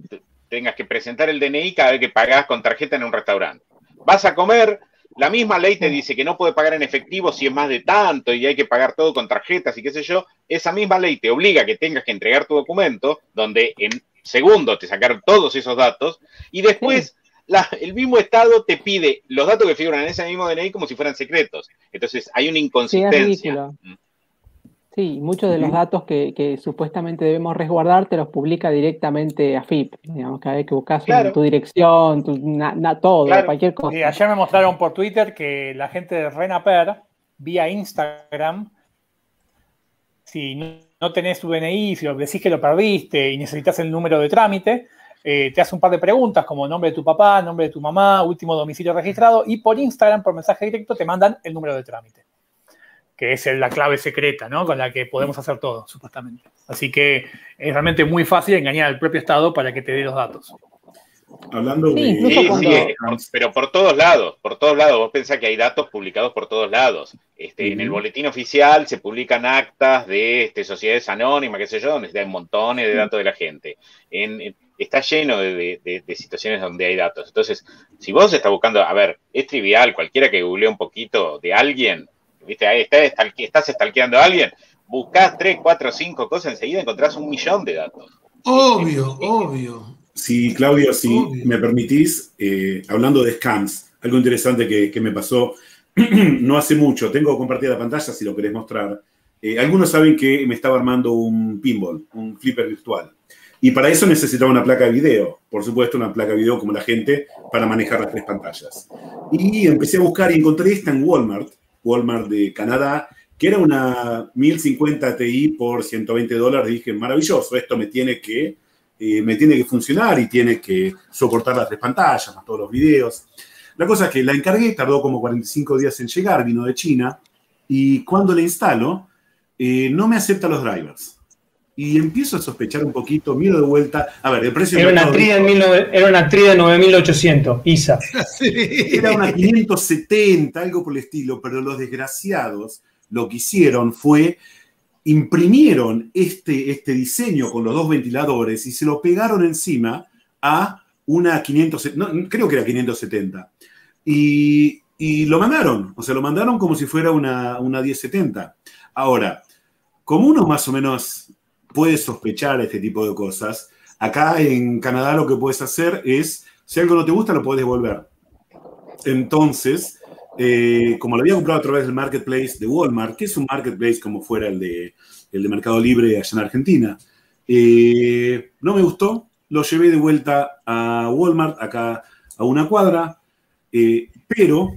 tengas 0.49 0.75
que 0.75 0.85
presentar 0.85 1.29
el 1.29 1.39
DNI 1.39 1.73
cada 1.73 1.91
vez 1.91 1.99
que 1.99 2.09
pagás 2.09 2.45
con 2.45 2.61
tarjeta 2.61 2.95
en 2.95 3.03
un 3.03 3.13
restaurante. 3.13 3.63
Vas 4.05 4.25
a 4.25 4.35
comer, 4.35 4.79
la 5.17 5.29
misma 5.29 5.59
ley 5.59 5.77
te 5.77 5.89
dice 5.89 6.15
que 6.15 6.23
no 6.23 6.37
puede 6.37 6.53
pagar 6.53 6.73
en 6.73 6.83
efectivo 6.83 7.31
si 7.31 7.47
es 7.47 7.53
más 7.53 7.69
de 7.69 7.81
tanto 7.81 8.33
y 8.33 8.45
hay 8.45 8.55
que 8.55 8.65
pagar 8.65 8.93
todo 8.93 9.13
con 9.13 9.27
tarjetas 9.27 9.77
y 9.77 9.83
qué 9.83 9.91
sé 9.91 10.03
yo. 10.03 10.25
Esa 10.47 10.71
misma 10.71 10.99
ley 10.99 11.17
te 11.17 11.29
obliga 11.29 11.61
a 11.61 11.65
que 11.65 11.77
tengas 11.77 12.03
que 12.03 12.11
entregar 12.11 12.45
tu 12.45 12.55
documento, 12.55 13.19
donde 13.33 13.73
en 13.77 13.91
segundos 14.23 14.79
te 14.79 14.87
sacaron 14.87 15.21
todos 15.25 15.55
esos 15.55 15.75
datos, 15.77 16.19
y 16.51 16.61
después 16.61 17.15
el 17.79 17.93
mismo 17.93 18.17
Estado 18.17 18.63
te 18.63 18.77
pide 18.77 19.23
los 19.27 19.47
datos 19.47 19.67
que 19.67 19.75
figuran 19.75 20.03
en 20.03 20.09
ese 20.09 20.25
mismo 20.25 20.47
DNI 20.47 20.71
como 20.71 20.87
si 20.87 20.95
fueran 20.95 21.15
secretos. 21.15 21.69
Entonces 21.91 22.29
hay 22.33 22.47
una 22.49 22.59
inconsistencia. 22.59 23.71
Mm. 23.81 23.93
Sí, 24.95 25.19
muchos 25.21 25.51
de 25.51 25.59
los 25.59 25.71
datos 25.71 26.03
que, 26.03 26.59
supuestamente 26.61 27.23
debemos 27.23 27.55
resguardar 27.55 28.07
te 28.07 28.17
los 28.17 28.29
publica 28.29 28.71
directamente 28.71 29.55
a 29.55 29.63
FIP. 29.63 29.95
Digamos, 30.01 30.39
cada 30.39 30.55
vez 30.55 30.65
que 30.65 30.73
buscas 30.73 31.05
tu 31.31 31.41
dirección, 31.43 32.23
tu, 32.23 32.35
todo, 32.99 33.27
cualquier 33.45 33.73
cosa. 33.75 34.07
ayer 34.07 34.27
me 34.27 34.35
mostraron 34.35 34.77
por 34.77 34.93
Twitter 34.93 35.35
que 35.35 35.73
la 35.75 35.89
gente 35.89 36.15
de 36.15 36.29
Renaper, 36.31 37.03
vía 37.37 37.69
Instagram, 37.69 38.71
si 40.23 40.55
no, 40.99 41.13
tenés 41.13 41.39
tu 41.39 41.49
DNI, 41.49 41.95
si 41.95 42.05
lo 42.05 42.15
decís 42.15 42.41
que 42.41 42.49
lo 42.49 42.59
perdiste 42.59 43.31
y 43.31 43.37
necesitas 43.37 43.77
el 43.79 43.91
número 43.91 44.19
de 44.19 44.27
trámite, 44.27 44.87
eh, 45.23 45.51
te 45.53 45.61
hace 45.61 45.75
un 45.75 45.81
par 45.81 45.91
de 45.91 45.99
preguntas 45.99 46.45
como 46.45 46.67
nombre 46.67 46.89
de 46.89 46.95
tu 46.95 47.03
papá, 47.03 47.43
nombre 47.43 47.67
de 47.67 47.71
tu 47.71 47.79
mamá, 47.79 48.23
último 48.23 48.55
domicilio 48.55 48.93
registrado 48.93 49.43
y 49.45 49.57
por 49.57 49.77
Instagram, 49.77 50.23
por 50.23 50.33
mensaje 50.33 50.65
directo, 50.65 50.95
te 50.95 51.05
mandan 51.05 51.37
el 51.43 51.53
número 51.53 51.75
de 51.75 51.83
trámite 51.83 52.28
que 53.19 53.33
es 53.33 53.45
la 53.47 53.69
clave 53.69 53.97
secreta, 53.97 54.47
¿no? 54.47 54.65
Con 54.65 54.77
la 54.77 54.93
que 54.93 55.05
podemos 55.05 55.37
hacer 55.37 55.57
todo, 55.57 55.85
supuestamente. 55.85 56.41
Así 56.69 56.89
que 56.89 57.25
es 57.57 57.73
realmente 57.73 58.05
muy 58.05 58.23
fácil 58.23 58.55
engañar 58.55 58.87
al 58.87 58.97
propio 58.97 59.19
Estado 59.19 59.53
para 59.53 59.73
que 59.73 59.81
te 59.81 59.91
dé 59.91 60.05
los 60.05 60.15
datos. 60.15 60.55
Hablando 61.51 61.91
de... 61.91 62.01
Sí, 62.01 62.49
sí, 63.17 63.27
pero 63.29 63.51
por 63.51 63.73
todos 63.73 63.97
lados, 63.97 64.37
por 64.41 64.57
todos 64.57 64.77
lados. 64.77 64.97
Vos 64.99 65.11
pensás 65.11 65.37
que 65.37 65.47
hay 65.47 65.57
datos 65.57 65.89
publicados 65.89 66.31
por 66.31 66.47
todos 66.47 66.71
lados. 66.71 67.17
Este, 67.35 67.73
En 67.73 67.81
el 67.81 67.89
boletín 67.89 68.25
oficial 68.25 68.87
se 68.87 68.99
publican 68.99 69.45
actas 69.45 70.07
de 70.07 70.45
este, 70.45 70.63
sociedades 70.63 71.09
anónimas, 71.09 71.59
qué 71.59 71.67
sé 71.67 71.81
yo, 71.81 71.91
donde 71.91 72.17
hay 72.17 72.25
montones 72.25 72.87
de 72.87 72.95
datos 72.95 73.17
de 73.17 73.25
la 73.25 73.33
gente. 73.33 73.77
está 74.77 75.01
lleno 75.01 75.39
de, 75.39 75.81
de, 75.83 76.15
situaciones 76.15 76.61
donde 76.61 76.85
hay 76.85 76.95
datos. 76.95 77.27
Entonces, 77.27 77.65
si 77.99 78.13
vos 78.13 78.31
estás 78.31 78.49
buscando, 78.49 78.81
a 78.81 78.93
ver, 78.93 79.19
es 79.33 79.45
trivial, 79.45 79.93
cualquiera 79.93 80.31
que 80.31 80.41
googlee 80.41 80.69
un 80.69 80.77
poquito 80.77 81.37
de 81.39 81.53
alguien, 81.53 82.07
¿viste? 82.49 82.67
Ahí 82.67 82.81
estás, 82.81 83.13
estás 83.37 83.69
estalqueando 83.69 84.17
a 84.17 84.25
alguien, 84.25 84.51
buscás 84.87 85.37
tres, 85.37 85.57
cuatro, 85.61 85.91
cinco 85.91 86.27
cosas, 86.27 86.53
enseguida 86.53 86.81
encontrás 86.81 87.15
un 87.15 87.29
millón 87.29 87.63
de 87.63 87.75
datos. 87.75 88.11
Obvio, 88.43 89.17
obvio. 89.21 89.97
Sí, 90.13 90.53
Claudio, 90.53 90.93
si 90.93 91.09
me 91.45 91.57
permitís, 91.59 92.33
eh, 92.37 92.81
hablando 92.89 93.23
de 93.23 93.33
scams, 93.33 93.91
algo 94.01 94.17
interesante 94.17 94.67
que, 94.67 94.99
me 94.99 95.11
pasó 95.11 95.53
no 95.95 96.57
hace 96.57 96.75
mucho, 96.75 97.11
tengo 97.11 97.37
compartida 97.37 97.71
la 97.71 97.79
pantalla 97.79 98.11
si 98.11 98.25
lo 98.25 98.35
querés 98.35 98.51
mostrar. 98.51 99.01
Eh, 99.41 99.57
algunos 99.57 99.89
saben 99.89 100.17
que 100.17 100.45
me 100.45 100.55
estaba 100.55 100.77
armando 100.77 101.13
un 101.13 101.61
pinball, 101.61 102.05
un 102.13 102.37
flipper 102.37 102.67
virtual. 102.67 103.11
Y 103.61 103.71
para 103.71 103.89
eso 103.89 104.05
necesitaba 104.05 104.51
una 104.51 104.63
placa 104.63 104.85
de 104.85 104.91
video, 104.91 105.39
por 105.49 105.63
supuesto, 105.63 105.97
una 105.97 106.13
placa 106.13 106.31
de 106.31 106.37
video 106.37 106.57
como 106.57 106.71
la 106.71 106.81
gente 106.81 107.27
para 107.51 107.65
manejar 107.65 107.99
las 107.99 108.11
tres 108.11 108.23
pantallas. 108.25 108.87
Y 109.31 109.67
empecé 109.67 109.97
a 109.97 110.01
buscar 110.01 110.31
y 110.31 110.35
encontré 110.35 110.73
esta 110.73 110.91
en 110.91 111.03
Walmart, 111.03 111.49
Walmart 111.83 112.27
de 112.27 112.53
Canadá, 112.53 113.07
que 113.37 113.47
era 113.47 113.57
una 113.57 114.29
1050 114.33 115.15
Ti 115.15 115.49
por 115.49 115.83
120 115.83 116.35
dólares. 116.35 116.71
Dije, 116.71 116.93
maravilloso, 116.93 117.55
esto 117.55 117.77
me 117.77 117.87
tiene 117.87 118.19
que, 118.19 118.57
eh, 118.99 119.21
me 119.21 119.35
tiene 119.35 119.55
que 119.55 119.65
funcionar 119.65 120.19
y 120.19 120.27
tiene 120.27 120.59
que 120.59 120.93
soportar 121.11 121.55
las 121.55 121.67
tres 121.67 121.79
pantallas, 121.79 122.35
más 122.35 122.45
todos 122.45 122.61
los 122.61 122.71
videos. 122.71 123.25
La 123.77 123.85
cosa 123.85 124.05
es 124.05 124.11
que 124.11 124.23
la 124.23 124.33
encargué, 124.33 124.73
tardó 124.73 125.01
como 125.01 125.21
45 125.21 125.77
días 125.77 125.99
en 125.99 126.07
llegar, 126.07 126.45
vino 126.45 126.65
de 126.65 126.73
China, 126.73 127.19
y 127.67 128.03
cuando 128.03 128.33
la 128.33 128.41
instalo, 128.41 129.07
eh, 129.57 129.89
no 129.89 130.07
me 130.07 130.17
acepta 130.17 130.47
los 130.47 130.63
drivers 130.63 131.18
y 131.81 131.95
empiezo 131.95 132.35
a 132.35 132.41
sospechar 132.41 132.83
un 132.83 132.91
poquito, 132.91 133.35
miro 133.35 133.61
de 133.61 133.65
vuelta. 133.65 134.05
A 134.21 134.31
ver, 134.31 134.43
el 134.43 134.51
precio. 134.51 134.77
Era 134.77 134.91
una 134.91 135.09
Trida 135.09 135.37
era 135.37 136.09
una 136.09 136.27
de 136.27 136.57
9800, 136.57 137.61
ISA. 137.63 137.97
Era 138.41 139.13
una 139.13 139.31
570, 139.31 140.59
algo 140.59 140.83
por 140.83 140.91
el 140.91 140.99
estilo, 140.99 141.39
pero 141.39 141.61
los 141.61 141.77
desgraciados 141.77 142.81
lo 143.11 143.29
que 143.29 143.37
hicieron 143.37 143.93
fue 143.93 144.37
imprimieron 145.05 146.11
este, 146.13 146.69
este 146.69 146.91
diseño 146.91 147.49
con 147.49 147.63
los 147.63 147.73
dos 147.73 147.87
ventiladores 147.87 148.65
y 148.65 148.73
se 148.73 148.83
lo 148.83 149.01
pegaron 149.01 149.45
encima 149.45 150.05
a 150.41 150.83
una 151.05 151.41
570, 151.41 151.97
no, 151.97 152.27
creo 152.27 152.49
que 152.49 152.55
era 152.57 152.65
570. 152.65 153.51
Y 154.03 154.81
y 155.01 155.27
lo 155.27 155.39
mandaron, 155.39 155.93
o 155.95 156.03
sea, 156.03 156.13
lo 156.13 156.21
mandaron 156.21 156.59
como 156.59 156.75
si 156.75 156.85
fuera 156.85 157.11
una, 157.11 157.57
una 157.61 157.81
1070. 157.81 158.53
Ahora, 158.95 159.43
como 160.03 160.25
uno 160.27 160.47
más 160.47 160.67
o 160.67 160.71
menos 160.71 161.28
puede 161.73 161.97
sospechar 161.97 162.61
este 162.61 162.79
tipo 162.79 163.07
de 163.07 163.15
cosas, 163.15 163.69
acá 163.97 164.41
en 164.41 164.79
Canadá 164.79 165.13
lo 165.13 165.27
que 165.27 165.35
puedes 165.35 165.61
hacer 165.61 166.01
es, 166.05 166.45
si 166.65 166.79
algo 166.79 166.95
no 166.95 167.05
te 167.05 167.11
gusta, 167.11 167.33
lo 167.33 167.43
puedes 167.43 167.61
devolver. 167.61 168.07
Entonces, 169.05 169.99
eh, 170.37 170.97
como 170.99 171.15
lo 171.15 171.21
había 171.21 171.35
comprado 171.35 171.59
a 171.59 171.63
través 171.63 171.83
del 171.83 171.93
marketplace 171.93 172.57
de 172.59 172.67
Walmart, 172.67 173.15
que 173.15 173.25
es 173.25 173.37
un 173.37 173.45
marketplace 173.49 173.99
como 173.99 174.21
fuera 174.21 174.47
el 174.47 174.59
de, 174.59 174.95
el 175.31 175.43
de 175.43 175.49
Mercado 175.49 175.79
Libre 175.79 176.17
allá 176.17 176.29
en 176.31 176.39
Argentina, 176.39 176.97
eh, 177.47 178.51
no 178.61 178.75
me 178.75 178.81
gustó, 178.81 179.27
lo 179.49 179.63
llevé 179.63 179.89
de 179.89 179.97
vuelta 179.97 180.61
a 180.65 181.09
Walmart, 181.11 181.61
acá 181.61 182.03
a 182.37 182.43
una 182.45 182.67
cuadra, 182.67 183.19
eh, 183.71 184.09
pero, 184.27 184.69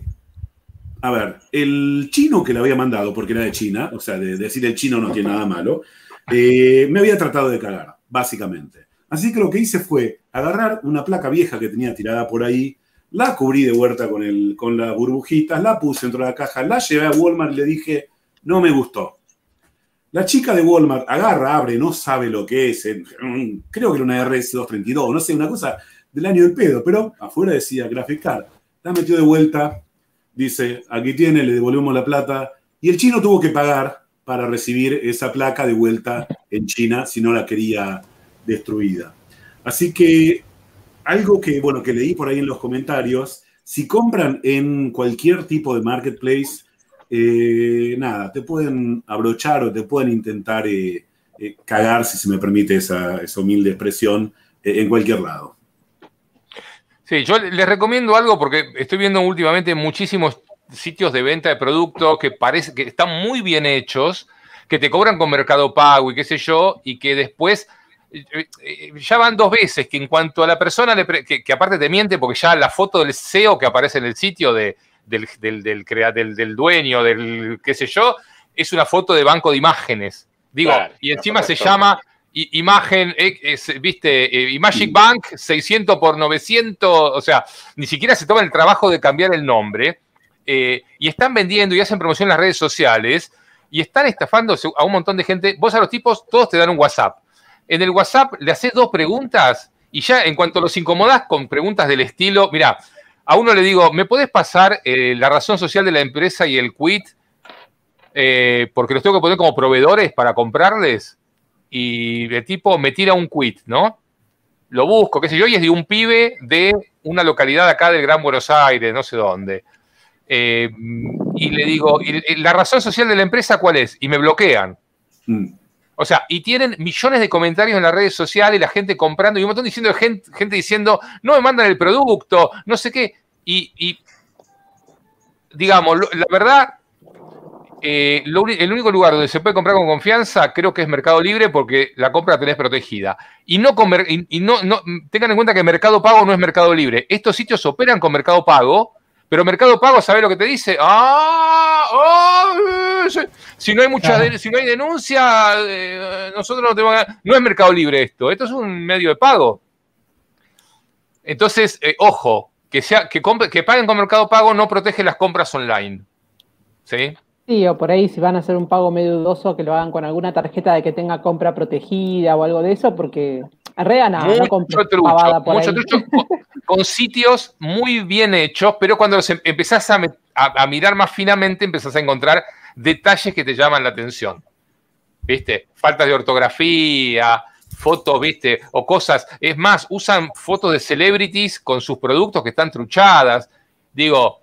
a 1.01 1.11
ver, 1.11 1.37
el 1.53 2.09
chino 2.11 2.43
que 2.43 2.53
le 2.53 2.59
había 2.59 2.75
mandado, 2.75 3.13
porque 3.13 3.33
era 3.33 3.43
de 3.43 3.53
China, 3.53 3.91
o 3.93 4.01
sea, 4.01 4.19
de, 4.19 4.37
decir 4.37 4.65
el 4.67 4.75
chino 4.75 4.99
no 4.99 5.13
tiene 5.13 5.29
nada 5.29 5.47
malo, 5.47 5.83
me 6.29 7.01
había 7.01 7.19
tratado 7.19 7.49
de 7.49 7.59
cagar, 7.59 7.97
básicamente. 8.09 8.87
Así 9.09 9.33
que 9.33 9.41
lo 9.41 9.51
que 9.51 9.59
hice 9.59 9.81
fue 9.81 10.21
agarrar 10.33 10.81
una 10.85 11.05
placa 11.05 11.29
vieja 11.29 11.59
que 11.59 11.69
tenía 11.69 11.95
tirada 11.95 12.27
por 12.27 12.43
ahí, 12.43 12.77
la 13.11 13.37
cubrí 13.37 13.65
de 13.65 13.73
huerta 13.73 14.09
con, 14.09 14.23
el, 14.23 14.55
con 14.57 14.77
las 14.77 14.95
burbujitas, 14.97 15.63
la 15.63 15.79
puse 15.79 16.07
dentro 16.07 16.25
de 16.25 16.31
la 16.31 16.35
caja, 16.35 16.63
la 16.63 16.79
llevé 16.79 17.07
a 17.07 17.11
Walmart 17.11 17.53
y 17.53 17.57
le 17.57 17.65
dije, 17.65 18.09
no 18.45 18.61
me 18.61 18.71
gustó. 18.71 19.19
La 20.13 20.25
chica 20.25 20.55
de 20.55 20.63
Walmart 20.63 21.05
agarra, 21.09 21.57
abre, 21.57 21.79
no 21.79 21.93
sabe 21.93 22.29
lo 22.29 22.45
que 22.47 22.71
es, 22.71 22.83
creo 23.71 23.93
que 23.93 23.97
era 23.97 24.05
una 24.05 24.27
RS232, 24.27 25.13
no 25.13 25.21
sé, 25.21 25.35
una 25.35 25.49
cosa 25.49 25.77
del 26.11 26.27
año 26.27 26.43
del 26.43 26.55
pedo, 26.55 26.83
pero 26.85 27.15
afuera 27.19 27.53
decía 27.53 27.89
Graphic 27.89 28.23
Card. 28.23 28.45
La 28.83 28.93
metió 28.93 29.17
de 29.17 29.23
vuelta, 29.23 29.83
dice, 30.35 30.83
aquí 30.89 31.15
tiene, 31.15 31.43
le 31.43 31.55
devolvemos 31.55 31.95
la 31.95 32.05
plata, 32.05 32.53
y 32.81 32.91
el 32.91 32.97
chino 32.97 33.21
tuvo 33.21 33.41
que 33.41 33.51
pagar 33.51 34.02
para 34.25 34.47
recibir 34.47 35.01
esa 35.03 35.33
placa 35.33 35.67
de 35.67 35.73
vuelta 35.73 36.27
en 36.51 36.67
China 36.67 37.07
si 37.07 37.21
no 37.21 37.33
la 37.33 37.47
quería 37.47 38.03
destruida. 38.47 39.15
Así 39.65 39.93
que 39.93 40.45
algo 41.05 41.41
que, 41.41 41.61
bueno, 41.61 41.83
que 41.83 41.93
leí 41.93 42.15
por 42.15 42.29
ahí 42.29 42.39
en 42.39 42.47
los 42.47 42.59
comentarios, 42.59 43.43
si 43.65 43.87
compran 43.87 44.41
en 44.43 44.91
cualquier 44.91 45.45
tipo 45.45 45.75
de 45.75 45.83
marketplace, 45.83 46.65
eh, 47.11 47.95
nada, 47.99 48.33
te 48.33 48.43
pueden 48.43 49.03
abrochar 49.07 49.65
o 49.65 49.73
te 49.73 49.83
pueden 49.83 50.13
intentar 50.13 50.67
eh, 50.67 51.05
eh, 51.39 51.57
cagar, 51.65 52.05
si 52.05 52.19
se 52.19 52.29
me 52.29 52.39
permite 52.39 52.77
esa, 52.77 53.21
humilde 53.37 53.71
expresión, 53.71 54.33
en 54.65 54.89
cualquier 54.89 55.21
lado. 55.21 55.57
Sí, 57.05 57.25
yo 57.25 57.37
les 57.39 57.67
recomiendo 57.67 58.15
algo 58.15 58.39
porque 58.39 58.73
estoy 58.77 58.97
viendo 58.97 59.21
últimamente 59.21 59.75
muchísimos 59.75 60.41
sitios 60.73 61.13
de 61.13 61.23
venta 61.23 61.49
de 61.49 61.57
productos 61.57 62.19
que 62.19 62.31
parece 62.31 62.75
que 62.75 62.83
están 62.83 63.23
muy 63.23 63.43
bien 63.43 63.67
hechos, 63.67 64.29
que 64.69 64.79
te 64.79 64.91
cobran 64.91 65.19
con 65.19 65.31
Mercado 65.31 65.75
Pago 65.75 66.11
y 66.11 66.15
qué 66.15 66.25
sé 66.25 66.39
yo, 66.39 66.81
y 66.85 66.99
que 66.99 67.15
después 67.15 67.69
ya 68.97 69.19
van 69.19 69.37
dos 69.37 69.51
veces 69.51 69.89
que 69.89 69.97
en 69.97 70.07
cuanto 70.07 70.43
a 70.43 70.47
la 70.47 70.59
persona 70.59 70.95
que, 71.07 71.53
aparte 71.53 71.79
te 71.79 71.89
miente, 71.89 72.19
porque 72.19 72.39
ya 72.39 72.55
la 72.55 72.69
foto 72.69 72.99
del 72.99 73.15
SEO 73.15 73.59
que 73.59 73.67
aparece 73.67 73.99
en 73.99 74.05
el 74.05 74.17
sitio 74.17 74.53
de, 74.53 74.77
del, 75.07 75.29
del, 75.39 75.85
del, 76.35 76.57
dueño, 76.57 77.03
del 77.03 77.59
qué 77.63 77.75
sé 77.75 77.87
yo, 77.87 78.17
es 78.55 78.73
una 78.73 78.85
foto 78.85 79.15
de 79.15 79.25
banco 79.25 79.51
de 79.51 79.57
imágenes. 79.57 80.29
Digo, 80.53 80.73
y 81.01 81.13
encima 81.13 81.43
se 81.43 81.55
llama 81.55 81.99
imagen, 82.35 83.15
eh, 83.17 83.59
viste, 83.81 84.55
eh, 84.55 84.59
Magic 84.59 84.93
Bank 84.93 85.27
600 85.35 85.97
por 85.99 86.17
900, 86.17 87.13
o 87.15 87.21
sea, 87.21 87.45
ni 87.77 87.87
siquiera 87.87 88.15
se 88.15 88.27
toman 88.27 88.45
el 88.45 88.51
trabajo 88.51 88.91
de 88.91 89.01
cambiar 89.01 89.35
el 89.35 89.45
nombre. 89.45 90.01
Eh, 90.47 90.83
y 90.99 91.09
están 91.09 91.35
vendiendo 91.35 91.75
y 91.75 91.81
hacen 91.81 91.99
promoción 91.99 92.27
en 92.27 92.31
las 92.31 92.39
redes 92.39 92.57
sociales 92.57 93.33
y 93.71 93.81
están 93.81 94.07
estafando 94.07 94.57
a 94.77 94.85
un 94.85 94.93
montón 94.93 95.17
de 95.17 95.25
gente. 95.25 95.57
Vos 95.59 95.75
a 95.75 95.81
los 95.81 95.89
tipos, 95.89 96.27
todos 96.27 96.49
te 96.49 96.59
dan 96.59 96.71
un 96.71 96.79
WhatsApp 96.79 97.23
en 97.69 97.83
el 97.83 97.91
WhatsApp 97.91 98.35
le 98.39 98.53
haces 98.53 98.73
dos 98.75 98.89
preguntas 98.91 99.71
y 99.91 100.01
ya 100.01 100.25
en 100.25 100.35
cuanto 100.35 100.61
los 100.61 100.77
incomodás 100.77 101.25
con 101.29 101.49
preguntas 101.49 101.89
del 101.89 102.01
estilo, 102.01 102.51
mira, 102.53 102.79
a 103.25 103.37
uno 103.37 103.55
le 103.55 103.63
digo, 103.63 103.93
¿me 103.93 104.05
puedes 104.05 104.31
pasar 104.31 104.81
eh, 104.85 105.15
la 105.17 105.29
razón 105.29 105.59
social 105.59 105.85
de 105.85 105.93
la 105.93 106.01
empresa 106.01 106.47
y 106.47 106.59
el 106.59 106.75
quit? 106.75 107.05
Eh, 108.15 108.71
porque 108.75 108.95
los 108.95 109.03
tengo 109.03 109.17
que 109.17 109.23
poner 109.23 109.39
como 109.39 109.55
proveedores 109.55 110.13
para 110.13 110.35
comprarles. 110.35 111.19
Y 111.71 112.27
de 112.29 112.43
tipo, 112.43 112.77
me 112.77 112.93
tira 112.93 113.15
un 113.15 113.29
quit, 113.29 113.61
¿no? 113.65 113.99
Lo 114.69 114.87
busco, 114.87 115.21
qué 115.21 115.31
sé 115.31 115.39
yo, 115.39 115.47
y 115.47 115.55
es 115.55 115.63
de 115.63 115.71
un 115.71 115.85
pibe 115.85 116.37
de 116.43 116.73
una 117.05 117.23
localidad 117.23 117.69
acá 117.69 117.91
del 117.91 118.03
Gran 118.03 118.23
Buenos 118.23 118.51
Aires, 118.51 118.93
no 118.93 119.03
sé 119.03 119.17
dónde. 119.17 119.65
Eh, 120.27 120.71
y 121.37 121.51
le 121.51 121.65
digo, 121.65 121.99
¿la 122.37 122.53
razón 122.53 122.81
social 122.81 123.09
de 123.09 123.17
la 123.17 123.23
empresa 123.23 123.59
cuál 123.59 123.77
es? 123.77 123.97
Y 124.01 124.09
me 124.09 124.19
bloquean. 124.19 124.79
Mm. 125.27 125.55
O 125.95 126.05
sea, 126.05 126.25
y 126.29 126.41
tienen 126.41 126.75
millones 126.79 127.21
de 127.21 127.29
comentarios 127.29 127.77
en 127.77 127.83
las 127.83 127.95
redes 127.95 128.15
sociales, 128.15 128.61
la 128.61 128.69
gente 128.69 128.97
comprando 128.97 129.39
y 129.39 129.45
un 129.45 129.49
montón 129.49 129.65
diciendo 129.65 129.93
gente, 129.95 130.31
gente 130.35 130.57
diciendo, 130.57 131.01
no 131.23 131.35
me 131.35 131.41
mandan 131.41 131.67
el 131.67 131.79
producto, 131.79 132.51
no 132.67 132.77
sé 132.77 132.91
qué. 132.91 133.15
Y, 133.45 133.99
digamos, 135.55 135.99
la 136.13 136.27
verdad, 136.31 136.75
eh, 137.83 138.23
el 138.25 138.73
único 138.73 138.91
lugar 138.91 139.13
donde 139.13 139.29
se 139.29 139.41
puede 139.41 139.55
comprar 139.55 139.77
con 139.77 139.87
confianza 139.87 140.53
creo 140.53 140.73
que 140.73 140.83
es 140.83 140.89
Mercado 140.89 141.21
Libre 141.21 141.49
porque 141.51 141.93
la 141.97 142.11
compra 142.11 142.35
la 142.35 142.41
tenés 142.41 142.57
protegida. 142.57 143.19
Y 143.45 143.59
no, 143.59 143.75
y, 144.09 144.41
no, 144.41 144.63
no 144.63 144.81
tengan 145.11 145.31
en 145.31 145.37
cuenta 145.37 145.53
que 145.53 145.63
Mercado 145.63 146.01
Pago 146.01 146.25
no 146.25 146.33
es 146.33 146.39
Mercado 146.39 146.75
Libre. 146.75 147.07
Estos 147.09 147.37
sitios 147.37 147.65
operan 147.67 148.01
con 148.01 148.13
Mercado 148.13 148.45
Pago 148.45 148.95
pero 149.33 149.47
Mercado 149.47 149.81
Pago, 149.81 150.03
¿sabe 150.03 150.21
lo 150.21 150.29
que 150.29 150.37
te 150.37 150.45
dice? 150.45 150.77
¡Ah! 150.79 151.87
¡Oh! 151.91 153.09
Si 153.57 153.75
no 153.75 153.81
hay 153.81 153.89
mucha, 153.89 154.39
si 154.39 154.51
no 154.51 154.59
hay 154.59 154.67
denuncia, 154.67 155.55
eh, 155.59 156.31
nosotros 156.37 156.69
no 156.69 156.75
tenemos. 156.75 157.03
No 157.25 157.35
es 157.35 157.41
Mercado 157.41 157.73
Libre 157.73 158.03
esto, 158.03 158.31
esto 158.31 158.45
es 158.45 158.51
un 158.51 158.85
medio 158.85 159.09
de 159.09 159.17
pago. 159.17 159.63
Entonces, 161.25 161.79
eh, 161.81 161.95
ojo, 161.99 162.51
que, 162.69 162.83
sea, 162.83 163.09
que, 163.09 163.23
que 163.51 163.63
paguen 163.63 163.87
con 163.87 163.97
Mercado 163.97 164.29
Pago 164.29 164.53
no 164.53 164.69
protege 164.69 165.03
las 165.03 165.17
compras 165.17 165.55
online. 165.55 166.03
¿Sí? 166.85 167.17
Sí, 167.49 167.67
o 167.67 167.79
por 167.79 167.91
ahí 167.91 168.11
si 168.11 168.21
van 168.21 168.37
a 168.37 168.41
hacer 168.41 168.55
un 168.55 168.69
pago 168.69 168.91
medio 168.91 169.17
dudoso, 169.17 169.57
que 169.57 169.63
lo 169.63 169.73
hagan 169.73 169.93
con 169.93 170.05
alguna 170.05 170.35
tarjeta 170.35 170.75
de 170.75 170.83
que 170.83 170.93
tenga 170.93 171.23
compra 171.23 171.55
protegida 171.55 172.37
o 172.37 172.45
algo 172.45 172.61
de 172.61 172.73
eso, 172.73 172.95
porque 172.95 173.45
realidad 173.77 174.11
nada, 174.11 174.37
no 174.37 174.47
por 174.47 174.61
mucho 174.61 174.79
con 176.65 176.85
sitios 176.85 177.55
muy 177.59 178.01
bien 178.01 178.35
hechos, 178.35 178.77
pero 178.79 178.97
cuando 178.97 179.17
los 179.17 179.29
em, 179.31 179.41
empezás 179.45 179.91
a, 179.91 180.67
mirar 180.67 180.95
más 180.95 181.11
finamente, 181.11 181.65
empezás 181.65 181.97
a 181.97 182.01
encontrar 182.01 182.45
detalles 182.75 183.35
que 183.35 183.45
te 183.45 183.55
llaman 183.55 183.83
la 183.83 183.91
atención. 183.91 184.43
¿Viste? 185.23 185.69
Faltas 185.75 186.07
de 186.07 186.15
ortografía, 186.15 187.45
fotos, 187.77 188.21
¿viste? 188.21 188.61
O 188.73 188.85
cosas. 188.87 189.27
Es 189.41 189.57
más, 189.57 189.87
usan 189.91 190.31
fotos 190.35 190.73
de 190.73 190.81
celebrities 190.81 191.61
con 191.61 191.81
sus 191.81 191.99
productos 191.99 192.43
que 192.43 192.51
están 192.51 192.71
truchadas. 192.71 193.49
Digo, 193.93 194.41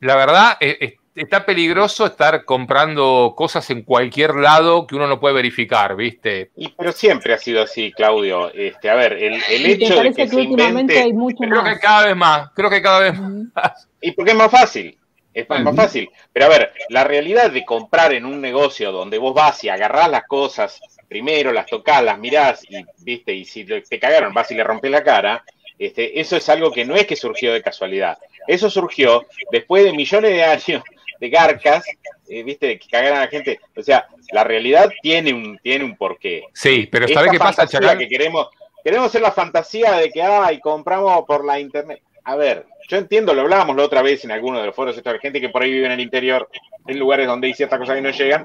la 0.00 0.16
verdad, 0.16 0.56
es, 0.60 0.94
está 1.16 1.46
peligroso 1.46 2.06
estar 2.06 2.44
comprando 2.44 3.34
cosas 3.36 3.68
en 3.70 3.82
cualquier 3.82 4.34
lado 4.34 4.86
que 4.86 4.94
uno 4.94 5.06
no 5.06 5.18
puede 5.18 5.34
verificar, 5.34 5.96
¿viste? 5.96 6.50
Y, 6.56 6.68
pero 6.68 6.92
siempre 6.92 7.32
ha 7.32 7.38
sido 7.38 7.62
así, 7.62 7.90
Claudio. 7.92 8.52
Este, 8.52 8.90
a 8.90 8.94
ver, 8.94 9.14
el, 9.14 9.42
hecho 9.48 10.02
de 10.02 10.12
que, 10.12 10.28
se 10.28 10.42
invente... 10.42 10.98
Hay 11.00 11.12
mucho 11.12 11.38
creo 11.38 11.64
que 11.64 11.78
cada 11.78 12.06
vez 12.06 12.16
más, 12.16 12.50
creo 12.54 12.70
que 12.70 12.82
cada 12.82 13.00
vez 13.00 13.18
más. 13.18 13.88
Y 14.00 14.12
porque 14.12 14.32
es 14.32 14.36
más 14.36 14.50
fácil. 14.50 14.98
Es 15.32 15.48
más, 15.48 15.76
fácil. 15.76 16.08
Pero 16.32 16.46
a 16.46 16.48
ver, 16.48 16.72
la 16.88 17.04
realidad 17.04 17.50
de 17.50 17.64
comprar 17.64 18.14
en 18.14 18.24
un 18.24 18.40
negocio 18.40 18.90
donde 18.90 19.18
vos 19.18 19.34
vas 19.34 19.62
y 19.64 19.68
agarrás 19.68 20.10
las 20.10 20.26
cosas, 20.26 20.80
primero 21.08 21.52
las 21.52 21.66
tocás, 21.66 22.02
las 22.02 22.18
mirás 22.18 22.64
y, 22.70 22.82
viste, 23.04 23.34
y 23.34 23.44
si 23.44 23.64
te 23.64 23.98
cagaron, 23.98 24.32
vas 24.32 24.50
y 24.50 24.54
le 24.54 24.64
rompes 24.64 24.90
la 24.90 25.04
cara, 25.04 25.44
este, 25.78 26.18
eso 26.20 26.36
es 26.36 26.48
algo 26.48 26.72
que 26.72 26.86
no 26.86 26.94
es 26.94 27.06
que 27.06 27.16
surgió 27.16 27.52
de 27.52 27.60
casualidad. 27.60 28.16
Eso 28.46 28.70
surgió 28.70 29.26
después 29.50 29.84
de 29.84 29.92
millones 29.92 30.30
de 30.30 30.44
años 30.44 30.82
de 31.20 31.30
garcas, 31.30 31.84
eh, 32.28 32.42
viste, 32.42 32.78
que 32.78 32.88
cagan 32.88 33.14
a 33.14 33.20
la 33.20 33.28
gente. 33.28 33.60
O 33.76 33.82
sea, 33.82 34.06
la 34.32 34.44
realidad 34.44 34.90
tiene 35.02 35.32
un, 35.32 35.58
tiene 35.58 35.84
un 35.84 35.96
porqué. 35.96 36.44
Sí, 36.52 36.88
pero 36.90 37.08
¿sabe 37.08 37.30
qué 37.30 37.38
pasa, 37.38 37.66
Chacal? 37.66 37.98
Que 37.98 38.08
queremos, 38.08 38.48
queremos 38.82 39.10
ser 39.10 39.22
la 39.22 39.32
fantasía 39.32 39.92
de 39.92 40.10
que, 40.10 40.22
ay, 40.22 40.60
compramos 40.60 41.24
por 41.26 41.44
la 41.44 41.58
internet. 41.60 42.02
A 42.24 42.34
ver, 42.34 42.66
yo 42.88 42.96
entiendo, 42.96 43.34
lo 43.34 43.42
hablábamos 43.42 43.76
la 43.76 43.84
otra 43.84 44.02
vez 44.02 44.24
en 44.24 44.32
alguno 44.32 44.60
de 44.60 44.66
los 44.66 44.74
foros, 44.74 44.96
de 44.96 45.18
gente 45.20 45.40
que 45.40 45.48
por 45.48 45.62
ahí 45.62 45.70
vive 45.70 45.86
en 45.86 45.92
el 45.92 46.00
interior, 46.00 46.48
en 46.86 46.98
lugares 46.98 47.26
donde 47.26 47.46
hay 47.46 47.54
ciertas 47.54 47.78
cosas 47.78 47.94
que 47.94 48.02
no 48.02 48.10
llegan. 48.10 48.44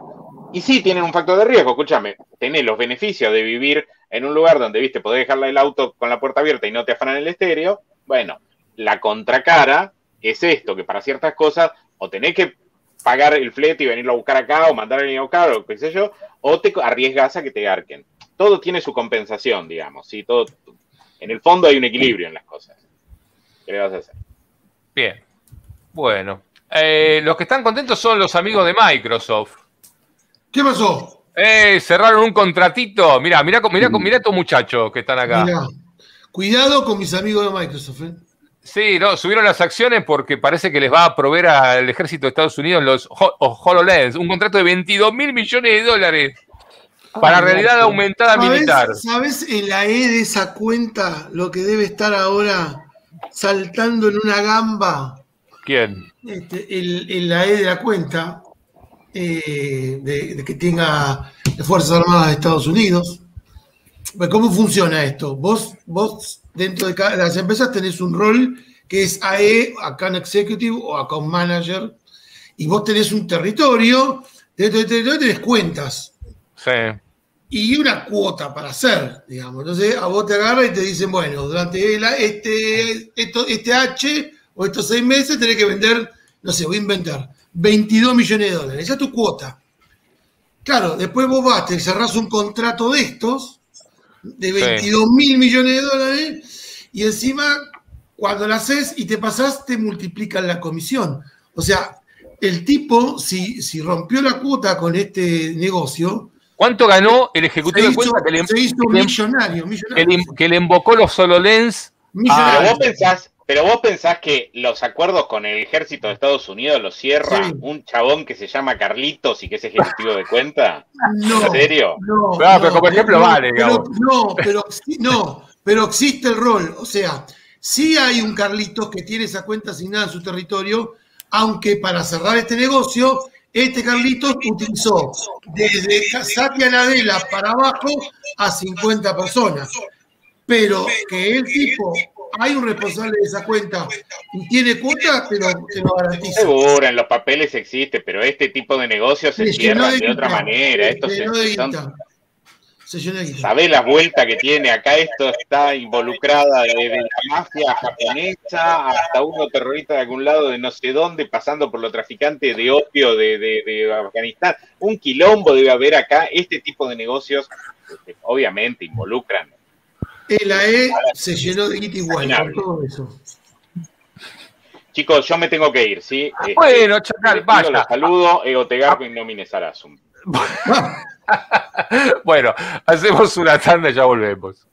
Y 0.54 0.62
sí, 0.62 0.84
tienen 0.84 1.04
un 1.04 1.14
factor 1.14 1.40
de 1.40 1.46
riesgo, 1.46 1.72
escúchame, 1.72 2.16
tenés 2.38 2.64
los 2.64 2.78
beneficios 2.78 3.32
de 3.32 3.42
vivir 3.42 3.88
en 4.10 4.26
un 4.26 4.34
lugar 4.34 4.60
donde, 4.60 4.80
viste, 4.80 5.00
podés 5.00 5.26
dejarle 5.26 5.50
el 5.50 5.58
auto 5.58 5.94
con 5.98 6.10
la 6.10 6.20
puerta 6.20 6.42
abierta 6.42 6.68
y 6.68 6.72
no 6.72 6.86
te 6.86 6.92
afanan 6.92 7.18
el 7.18 7.28
estéreo. 7.28 7.82
Bueno, 8.06 8.40
la 8.76 9.00
contracara 9.00 9.94
es 10.22 10.44
esto, 10.44 10.76
que 10.76 10.84
para 10.84 11.02
ciertas 11.02 11.34
cosas 11.34 11.72
o 11.98 12.10
tenés 12.10 12.36
que 12.36 12.54
pagar 13.04 13.34
el 13.34 13.52
flete 13.52 13.84
y 13.84 13.88
venirlo 13.88 14.14
a 14.14 14.16
buscar 14.16 14.38
acá 14.38 14.68
o 14.68 14.74
mandar 14.74 15.00
a 15.00 15.02
alguien 15.02 15.20
a 15.20 15.24
buscar 15.24 15.52
o 15.52 15.66
qué 15.66 15.78
sé 15.78 15.92
yo, 15.92 16.12
o 16.42 16.60
te 16.60 16.74
arriesgas 16.82 17.36
a 17.36 17.44
que 17.44 17.52
te 17.52 17.62
garquen. 17.62 18.06
Todo 18.38 18.60
tiene 18.60 18.82
su 18.82 18.94
compensación, 18.94 19.68
digamos, 19.68 20.08
¿sí? 20.08 20.24
Todo, 20.24 20.46
en 21.20 21.32
el 21.32 21.42
fondo 21.42 21.68
hay 21.68 21.78
un 21.78 21.84
equilibrio 21.84 22.28
en 22.28 22.34
las 22.34 22.44
cosas. 22.44 22.78
¿Qué 23.66 23.72
le 23.72 23.80
vas 23.80 23.94
a 23.94 23.98
hacer? 23.98 24.16
Bien. 24.96 25.22
Bueno, 25.94 26.42
eh, 26.70 27.22
los 27.24 27.36
que 27.36 27.44
están 27.44 27.64
contentos 27.64 28.00
son 28.00 28.18
los 28.18 28.34
amigos 28.36 28.66
de 28.66 28.74
Microsoft. 28.74 29.58
¿Qué 30.52 30.64
pasó? 30.64 31.26
Eh, 31.36 31.80
cerraron 31.80 32.24
un 32.24 32.34
contratito. 32.34 33.20
Mira, 33.20 33.44
mira, 33.44 33.62
mira, 33.72 33.90
mira 33.90 34.18
estos 34.18 34.34
muchachos 34.34 34.92
que 34.92 35.00
están 35.00 35.20
acá. 35.20 35.46
Cuidado 36.32 36.84
con 36.86 36.98
mis 36.98 37.14
amigos 37.14 37.46
de 37.46 37.60
Microsoft. 37.60 38.02
¿eh? 38.02 38.14
Sí, 38.64 39.00
no, 39.00 39.18
subieron 39.18 39.44
las 39.44 39.60
acciones 39.60 40.04
porque 40.06 40.38
parece 40.38 40.72
que 40.72 40.80
les 40.80 40.92
va 40.92 41.06
a 41.06 41.16
proveer 41.16 41.48
al 41.48 41.90
ejército 41.90 42.26
de 42.26 42.30
Estados 42.30 42.58
Unidos 42.58 42.84
los 42.84 43.08
HoloLens, 43.10 44.16
un 44.16 44.28
contrato 44.28 44.58
de 44.58 44.64
22 44.64 45.14
mil 45.14 45.34
millones 45.34 45.72
de 45.72 45.84
dólares 45.84 46.36
para 47.20 47.42
realidad 47.42 47.82
aumentada 47.82 48.38
militar. 48.38 48.96
¿Sabes 48.96 49.46
en 49.50 49.68
la 49.68 49.86
E 49.86 50.08
de 50.08 50.22
esa 50.22 50.54
cuenta 50.54 51.30
lo 51.34 51.50
que 51.50 51.62
debe 51.62 51.86
estar 51.86 52.14
ahora 52.14 52.86
saltando 53.32 54.10
en 54.10 54.20
una 54.24 54.42
gamba? 54.42 55.24
¿Quién? 55.66 56.12
Este, 56.26 56.68
en 56.70 57.30
la 57.30 57.46
E 57.46 57.58
de 57.58 57.64
la 57.64 57.80
cuenta 57.80 58.44
eh, 59.14 60.00
de, 60.02 60.44
que 60.46 60.54
tenga 60.54 61.32
las 61.58 61.68
Fuerzas 61.68 62.00
Armadas 62.00 62.28
de 62.28 62.34
Estados 62.34 62.68
Unidos. 62.68 63.22
¿Cómo 64.30 64.52
funciona 64.52 65.04
esto? 65.04 65.36
Vos, 65.36 65.76
vos 65.86 66.41
dentro 66.54 66.88
de 66.88 66.96
cada, 66.96 67.16
las 67.16 67.38
empresas 67.38 67.72
tenés 67.72 68.02
un 68.02 68.14
rol 68.14 68.64
que 68.88 69.04
es 69.04 69.20
AE, 69.22 69.74
Account 69.82 70.18
Executive 70.18 70.78
o 70.82 70.98
Account 70.98 71.28
Manager, 71.28 71.96
y 72.58 72.68
vos 72.68 72.84
tenés 72.84 73.12
un 73.14 73.26
territorio, 73.26 74.24
dentro 74.56 74.80
del 74.80 74.88
territorio 74.88 75.20
tenés 75.20 75.40
cuentas. 75.40 76.14
Sí. 76.56 76.72
Y 77.50 77.78
una 77.78 78.06
cuota 78.06 78.54
para 78.54 78.70
hacer, 78.70 79.24
digamos. 79.28 79.62
Entonces 79.62 79.96
a 79.96 80.08
vos 80.08 80.26
te 80.26 80.34
agarra 80.34 80.66
y 80.66 80.74
te 80.74 80.82
dicen, 80.82 81.10
bueno, 81.10 81.44
durante 81.44 81.96
este, 81.96 83.12
esto, 83.16 83.48
este 83.48 83.74
H 83.74 84.34
o 84.56 84.66
estos 84.66 84.90
seis 84.90 85.04
meses 85.04 85.40
tenés 85.40 85.56
que 85.56 85.66
vender, 85.66 86.12
no 86.42 86.52
sé, 86.52 86.66
voy 86.66 86.76
a 86.76 86.82
inventar, 86.82 87.30
22 87.54 88.14
millones 88.14 88.52
de 88.52 88.56
dólares. 88.58 88.84
Esa 88.84 88.94
es 88.94 89.00
tu 89.00 89.12
cuota. 89.12 89.58
Claro, 90.64 90.98
después 90.98 91.28
vos 91.28 91.44
vas, 91.44 91.66
te 91.66 91.80
cerrás 91.80 92.16
un 92.16 92.28
contrato 92.28 92.92
de 92.92 93.02
estos, 93.02 93.61
de 94.24 94.52
22 94.52 95.10
mil 95.12 95.38
millones 95.38 95.76
de 95.76 95.82
dólares, 95.82 96.90
y 96.92 97.04
encima, 97.04 97.58
cuando 98.16 98.48
lo 98.48 98.56
haces 98.56 98.94
y 98.98 99.06
te 99.06 99.18
pasás, 99.18 99.66
te 99.66 99.78
multiplican 99.78 100.48
la 100.48 100.60
comisión. 100.60 101.24
O 101.56 101.62
sea, 101.62 102.02
el 102.42 102.66
tipo, 102.66 103.20
si, 103.20 103.62
si 103.62 103.82
rompió 103.82 104.22
la 104.22 104.40
cuota 104.40 104.78
con 104.78 104.96
este 104.96 105.54
negocio. 105.56 106.32
¿Cuánto 106.56 106.88
ganó 106.88 107.32
el 107.34 107.46
ejecutivo 107.46 107.88
de 107.88 107.96
cuenta 107.96 108.22
que 108.24 108.32
le, 108.32 108.46
se 108.46 108.60
hizo 108.60 108.76
millonario, 108.88 109.66
millonario. 109.66 110.24
Que, 110.36 110.50
le, 110.50 110.58
invocó 110.58 110.96
los 110.96 111.12
SoloLens? 111.14 111.94
Pero 112.14 112.70
vos 112.70 112.80
pensás, 112.80 113.31
pero 113.46 113.64
vos 113.64 113.80
pensás 113.82 114.20
que 114.20 114.50
los 114.54 114.84
acuerdos 114.84 115.28
con 115.28 115.46
el 115.46 115.58
ejército 115.58 116.08
de 116.08 116.14
Estados 116.14 116.48
Unidos 116.48 116.82
los 116.82 116.96
cierra 116.96 117.52
un 117.62 117.84
chabón 117.84 118.26
que 118.26 118.36
se 118.36 118.48
llama 118.48 118.78
Carlitos 118.78 119.44
y 119.44 119.50
que 119.50 119.56
es 119.56 119.64
ejecutivo 119.64 120.14
de 120.14 120.26
cuenta? 120.26 120.86
No, 121.16 121.46
¿En 121.46 121.52
serio? 121.52 121.96
No, 122.00 122.38
pero 122.38 122.74
como 122.74 122.90
ejemplo 122.90 123.20
vale, 123.20 123.52
pero, 123.54 123.84
No, 124.00 124.36
pero, 124.36 124.64
no, 125.00 125.48
pero 125.64 125.86
existe 125.86 126.30
el 126.30 126.38
rol. 126.38 126.76
O 126.80 126.86
sea, 126.86 127.26
sí 127.60 127.98
hay 127.98 128.22
un 128.22 128.36
Carlitos 128.36 128.90
que 128.90 129.04
tiene 129.04 129.26
esa 129.26 129.44
cuenta 129.44 129.72
asignada 129.72 130.06
en 130.06 130.12
su 130.12 130.22
territorio, 130.22 130.96
aunque 131.32 131.78
para 131.78 132.04
cerrar 132.04 132.38
este 132.38 132.56
negocio, 132.56 133.32
este 133.54 133.84
Carlitos 133.84 134.38
utilizó 134.46 135.12
desde 135.54 136.04
Satya 136.24 136.70
Nadella 136.70 137.20
para 137.30 137.52
abajo 137.52 137.90
a 138.38 138.50
50 138.50 139.16
personas. 139.16 139.70
Pero 140.46 140.86
que 141.10 141.38
el 141.38 141.44
tipo 141.46 141.94
hay 142.40 142.56
un 142.56 142.66
responsable 142.66 143.18
de 143.20 143.28
esa 143.28 143.46
cuenta 143.46 143.88
y 144.34 144.48
tiene 144.48 144.80
cuota, 144.80 145.28
pero 145.30 145.48
te 145.74 145.82
lo 145.82 145.96
garantizo. 145.96 146.42
Seguro, 146.42 146.86
en 146.86 146.96
los 146.96 147.06
papeles 147.06 147.54
existe, 147.56 148.02
pero 148.02 148.22
este 148.22 148.50
tipo 148.50 148.78
de 148.78 148.88
negocios 148.88 149.36
se 149.36 149.52
cierran 149.54 149.98
de, 150.00 150.10
otra 150.10 150.30
manera. 150.30 150.88
Esto 150.88 151.10
se, 151.10 151.26
¿Sabés 153.40 153.70
la 153.70 153.82
vuelta 153.82 154.26
que 154.26 154.36
tiene? 154.36 154.70
Acá 154.70 154.98
esto 154.98 155.30
está 155.30 155.74
involucrada 155.74 156.64
desde 156.64 156.98
la 156.98 157.08
mafia 157.30 157.74
japonesa 157.76 158.90
hasta 158.90 159.24
uno 159.24 159.48
terrorista 159.48 159.94
de 159.94 160.02
algún 160.02 160.26
lado 160.26 160.50
de 160.50 160.58
no 160.58 160.72
sé 160.72 160.92
dónde, 160.92 161.26
pasando 161.26 161.72
por 161.72 161.80
los 161.80 161.94
traficantes 161.94 162.58
de 162.58 162.70
opio 162.70 163.16
de, 163.16 163.38
de 163.38 163.94
Afganistán. 163.94 164.56
Un 164.80 164.98
quilombo 164.98 165.56
debe 165.56 165.72
haber 165.72 165.96
acá. 165.96 166.26
Este 166.26 166.60
tipo 166.60 166.90
de 166.90 166.98
negocios, 166.98 167.48
este, 167.90 168.18
obviamente, 168.24 168.84
involucran 168.84 169.50
el 170.28 170.52
AE 170.52 170.92
se 171.14 171.36
llenó 171.36 171.70
de 171.70 171.80
guita 171.80 171.98
igual 171.98 172.30
por 172.54 172.64
todo 172.64 172.84
eso. 172.84 173.20
Chicos, 174.94 175.26
yo 175.26 175.38
me 175.38 175.48
tengo 175.48 175.72
que 175.72 175.88
ir, 175.88 176.02
¿sí? 176.02 176.32
Este, 176.42 176.54
bueno, 176.54 177.00
Chacal, 177.00 177.42
vaya. 177.42 177.70
Los 177.70 177.86
saludo, 177.88 178.44
Egotegarco 178.44 179.06
y 179.06 179.10
nomine 179.10 179.46
Sarasum. 179.46 179.98
bueno, 182.24 182.54
hacemos 182.86 183.38
una 183.38 183.58
tanda 183.58 183.90
y 183.90 183.94
ya 183.94 184.04
volvemos. 184.04 184.68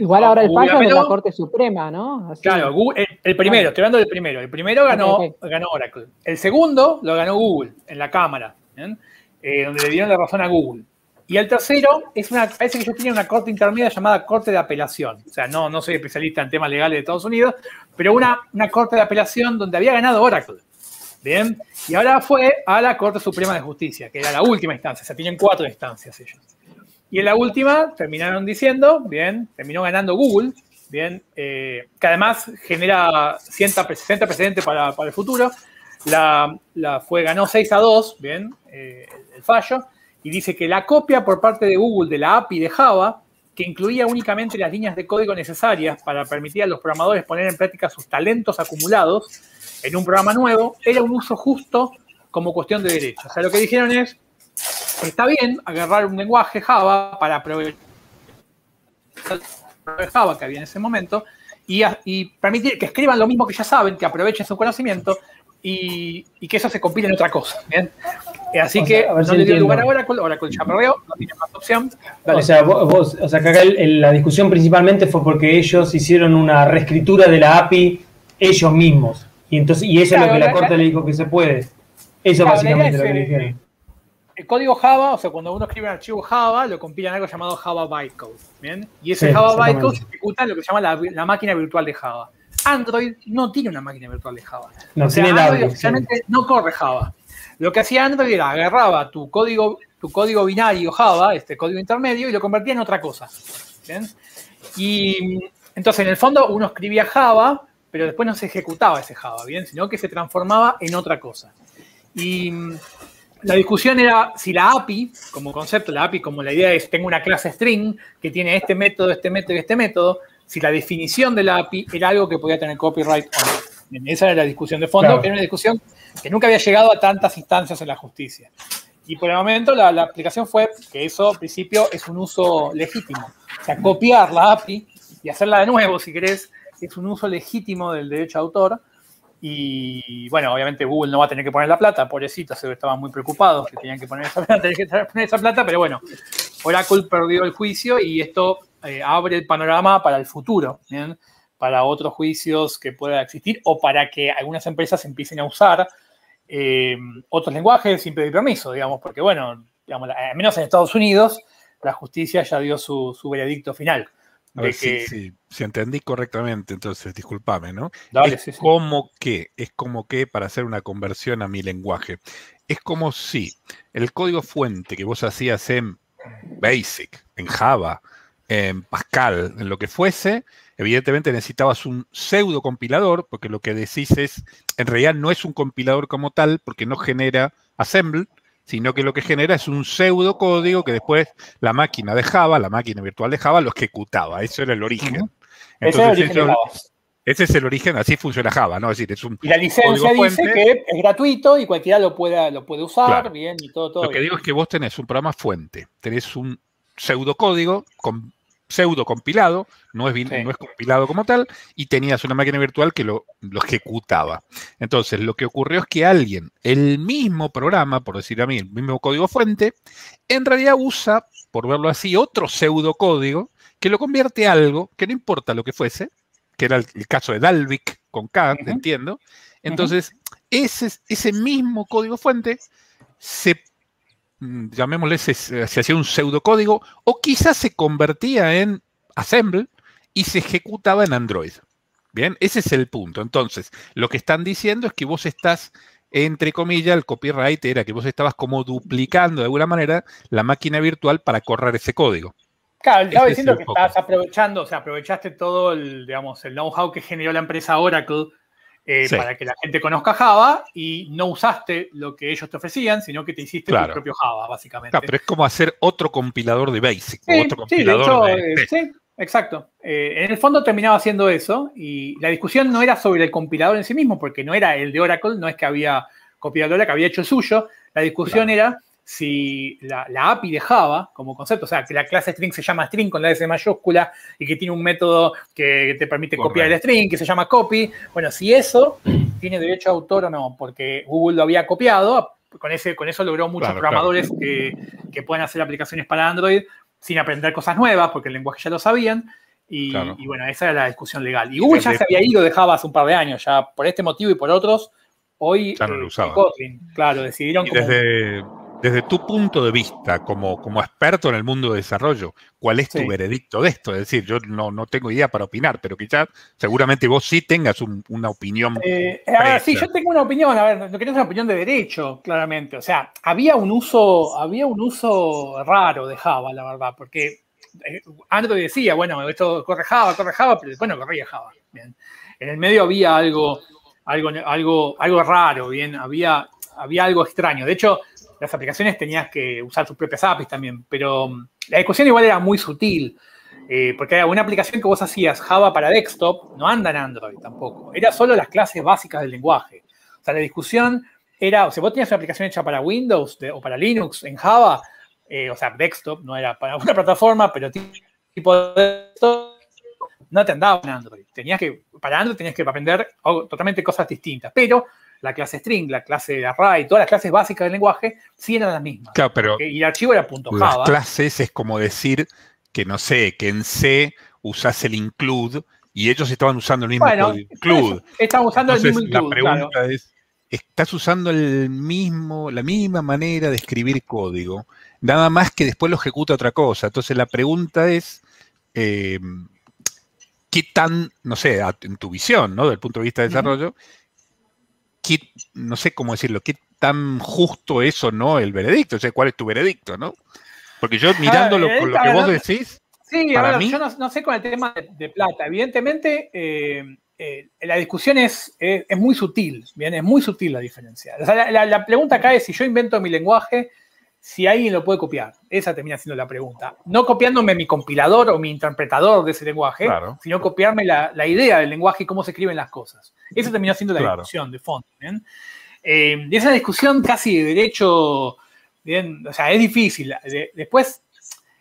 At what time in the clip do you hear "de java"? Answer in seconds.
42.60-43.22, 91.84-92.30, 94.34-94.70, 192.14-192.58, 193.30-193.60, 280.52-281.10, 302.42-302.74, 326.08-326.52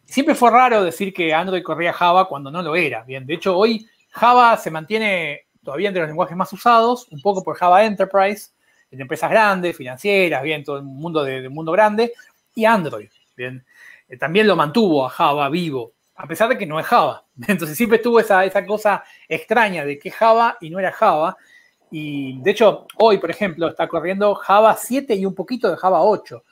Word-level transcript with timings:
siempre 0.06 0.36
fue 0.36 0.52
raro 0.52 0.84
decir 0.84 1.12
que 1.12 1.34
Android 1.34 1.64
corría 1.64 1.94
Java 1.94 2.28
cuando 2.28 2.52
no 2.52 2.62
lo 2.62 2.76
era. 2.76 3.02
Bien, 3.04 3.26
de 3.26 3.34
hecho, 3.34 3.58
hoy 3.58 3.88
Java 4.12 4.56
se 4.58 4.70
mantiene 4.70 5.48
todavía 5.64 5.88
entre 5.88 6.02
los 6.02 6.10
lenguajes 6.10 6.38
más 6.38 6.54
usados, 6.54 7.08
un 7.10 7.24
poco 7.24 7.44
por 7.44 7.58
Java 7.58 7.84
Enterprise, 7.84 8.52
en 8.92 9.02
empresas 9.02 9.32
grandes, 9.32 9.76
financieras, 9.76 10.44
bien, 10.44 10.64
todo 10.64 10.78
el 10.78 10.84
mundo 10.84 11.24
de, 11.24 11.42
del 11.42 11.50
mundo 11.50 11.72
grande, 11.72 12.12
y 12.56 12.66
Android. 12.66 13.10
Bien. 13.36 13.66
Eh, 14.08 14.18
también 14.18 14.48
lo 14.48 14.56
mantuvo 14.56 15.06
a 15.06 15.10
Java 15.10 15.50
vivo, 15.50 15.94
a 16.16 16.28
pesar 16.28 16.50
de 16.50 16.58
que 16.58 16.66
no 16.66 16.80
es 16.80 16.86
Java. 16.86 17.26
Entonces 17.48 17.78
siempre 17.78 18.00
tuvo 18.00 18.20
esa, 18.20 18.46
esa 18.46 18.66
cosa 18.66 19.04
extraña 19.28 19.86
de 19.86 19.98
que 19.98 20.12
Java 20.12 20.58
y 20.62 20.70
no 20.70 20.80
era 20.80 20.92
Java. 20.92 21.38
Y 21.90 22.42
de 22.42 22.52
hecho, 22.52 22.88
hoy, 22.98 23.18
por 23.18 23.30
ejemplo, 23.30 23.68
está 23.68 23.88
corriendo 23.88 24.36
Java 24.36 24.76
7 24.76 25.14
y 25.16 25.26
un 25.26 25.36
poquito 25.36 25.70
de 25.70 25.78
Java 25.78 26.02
8. 26.04 26.44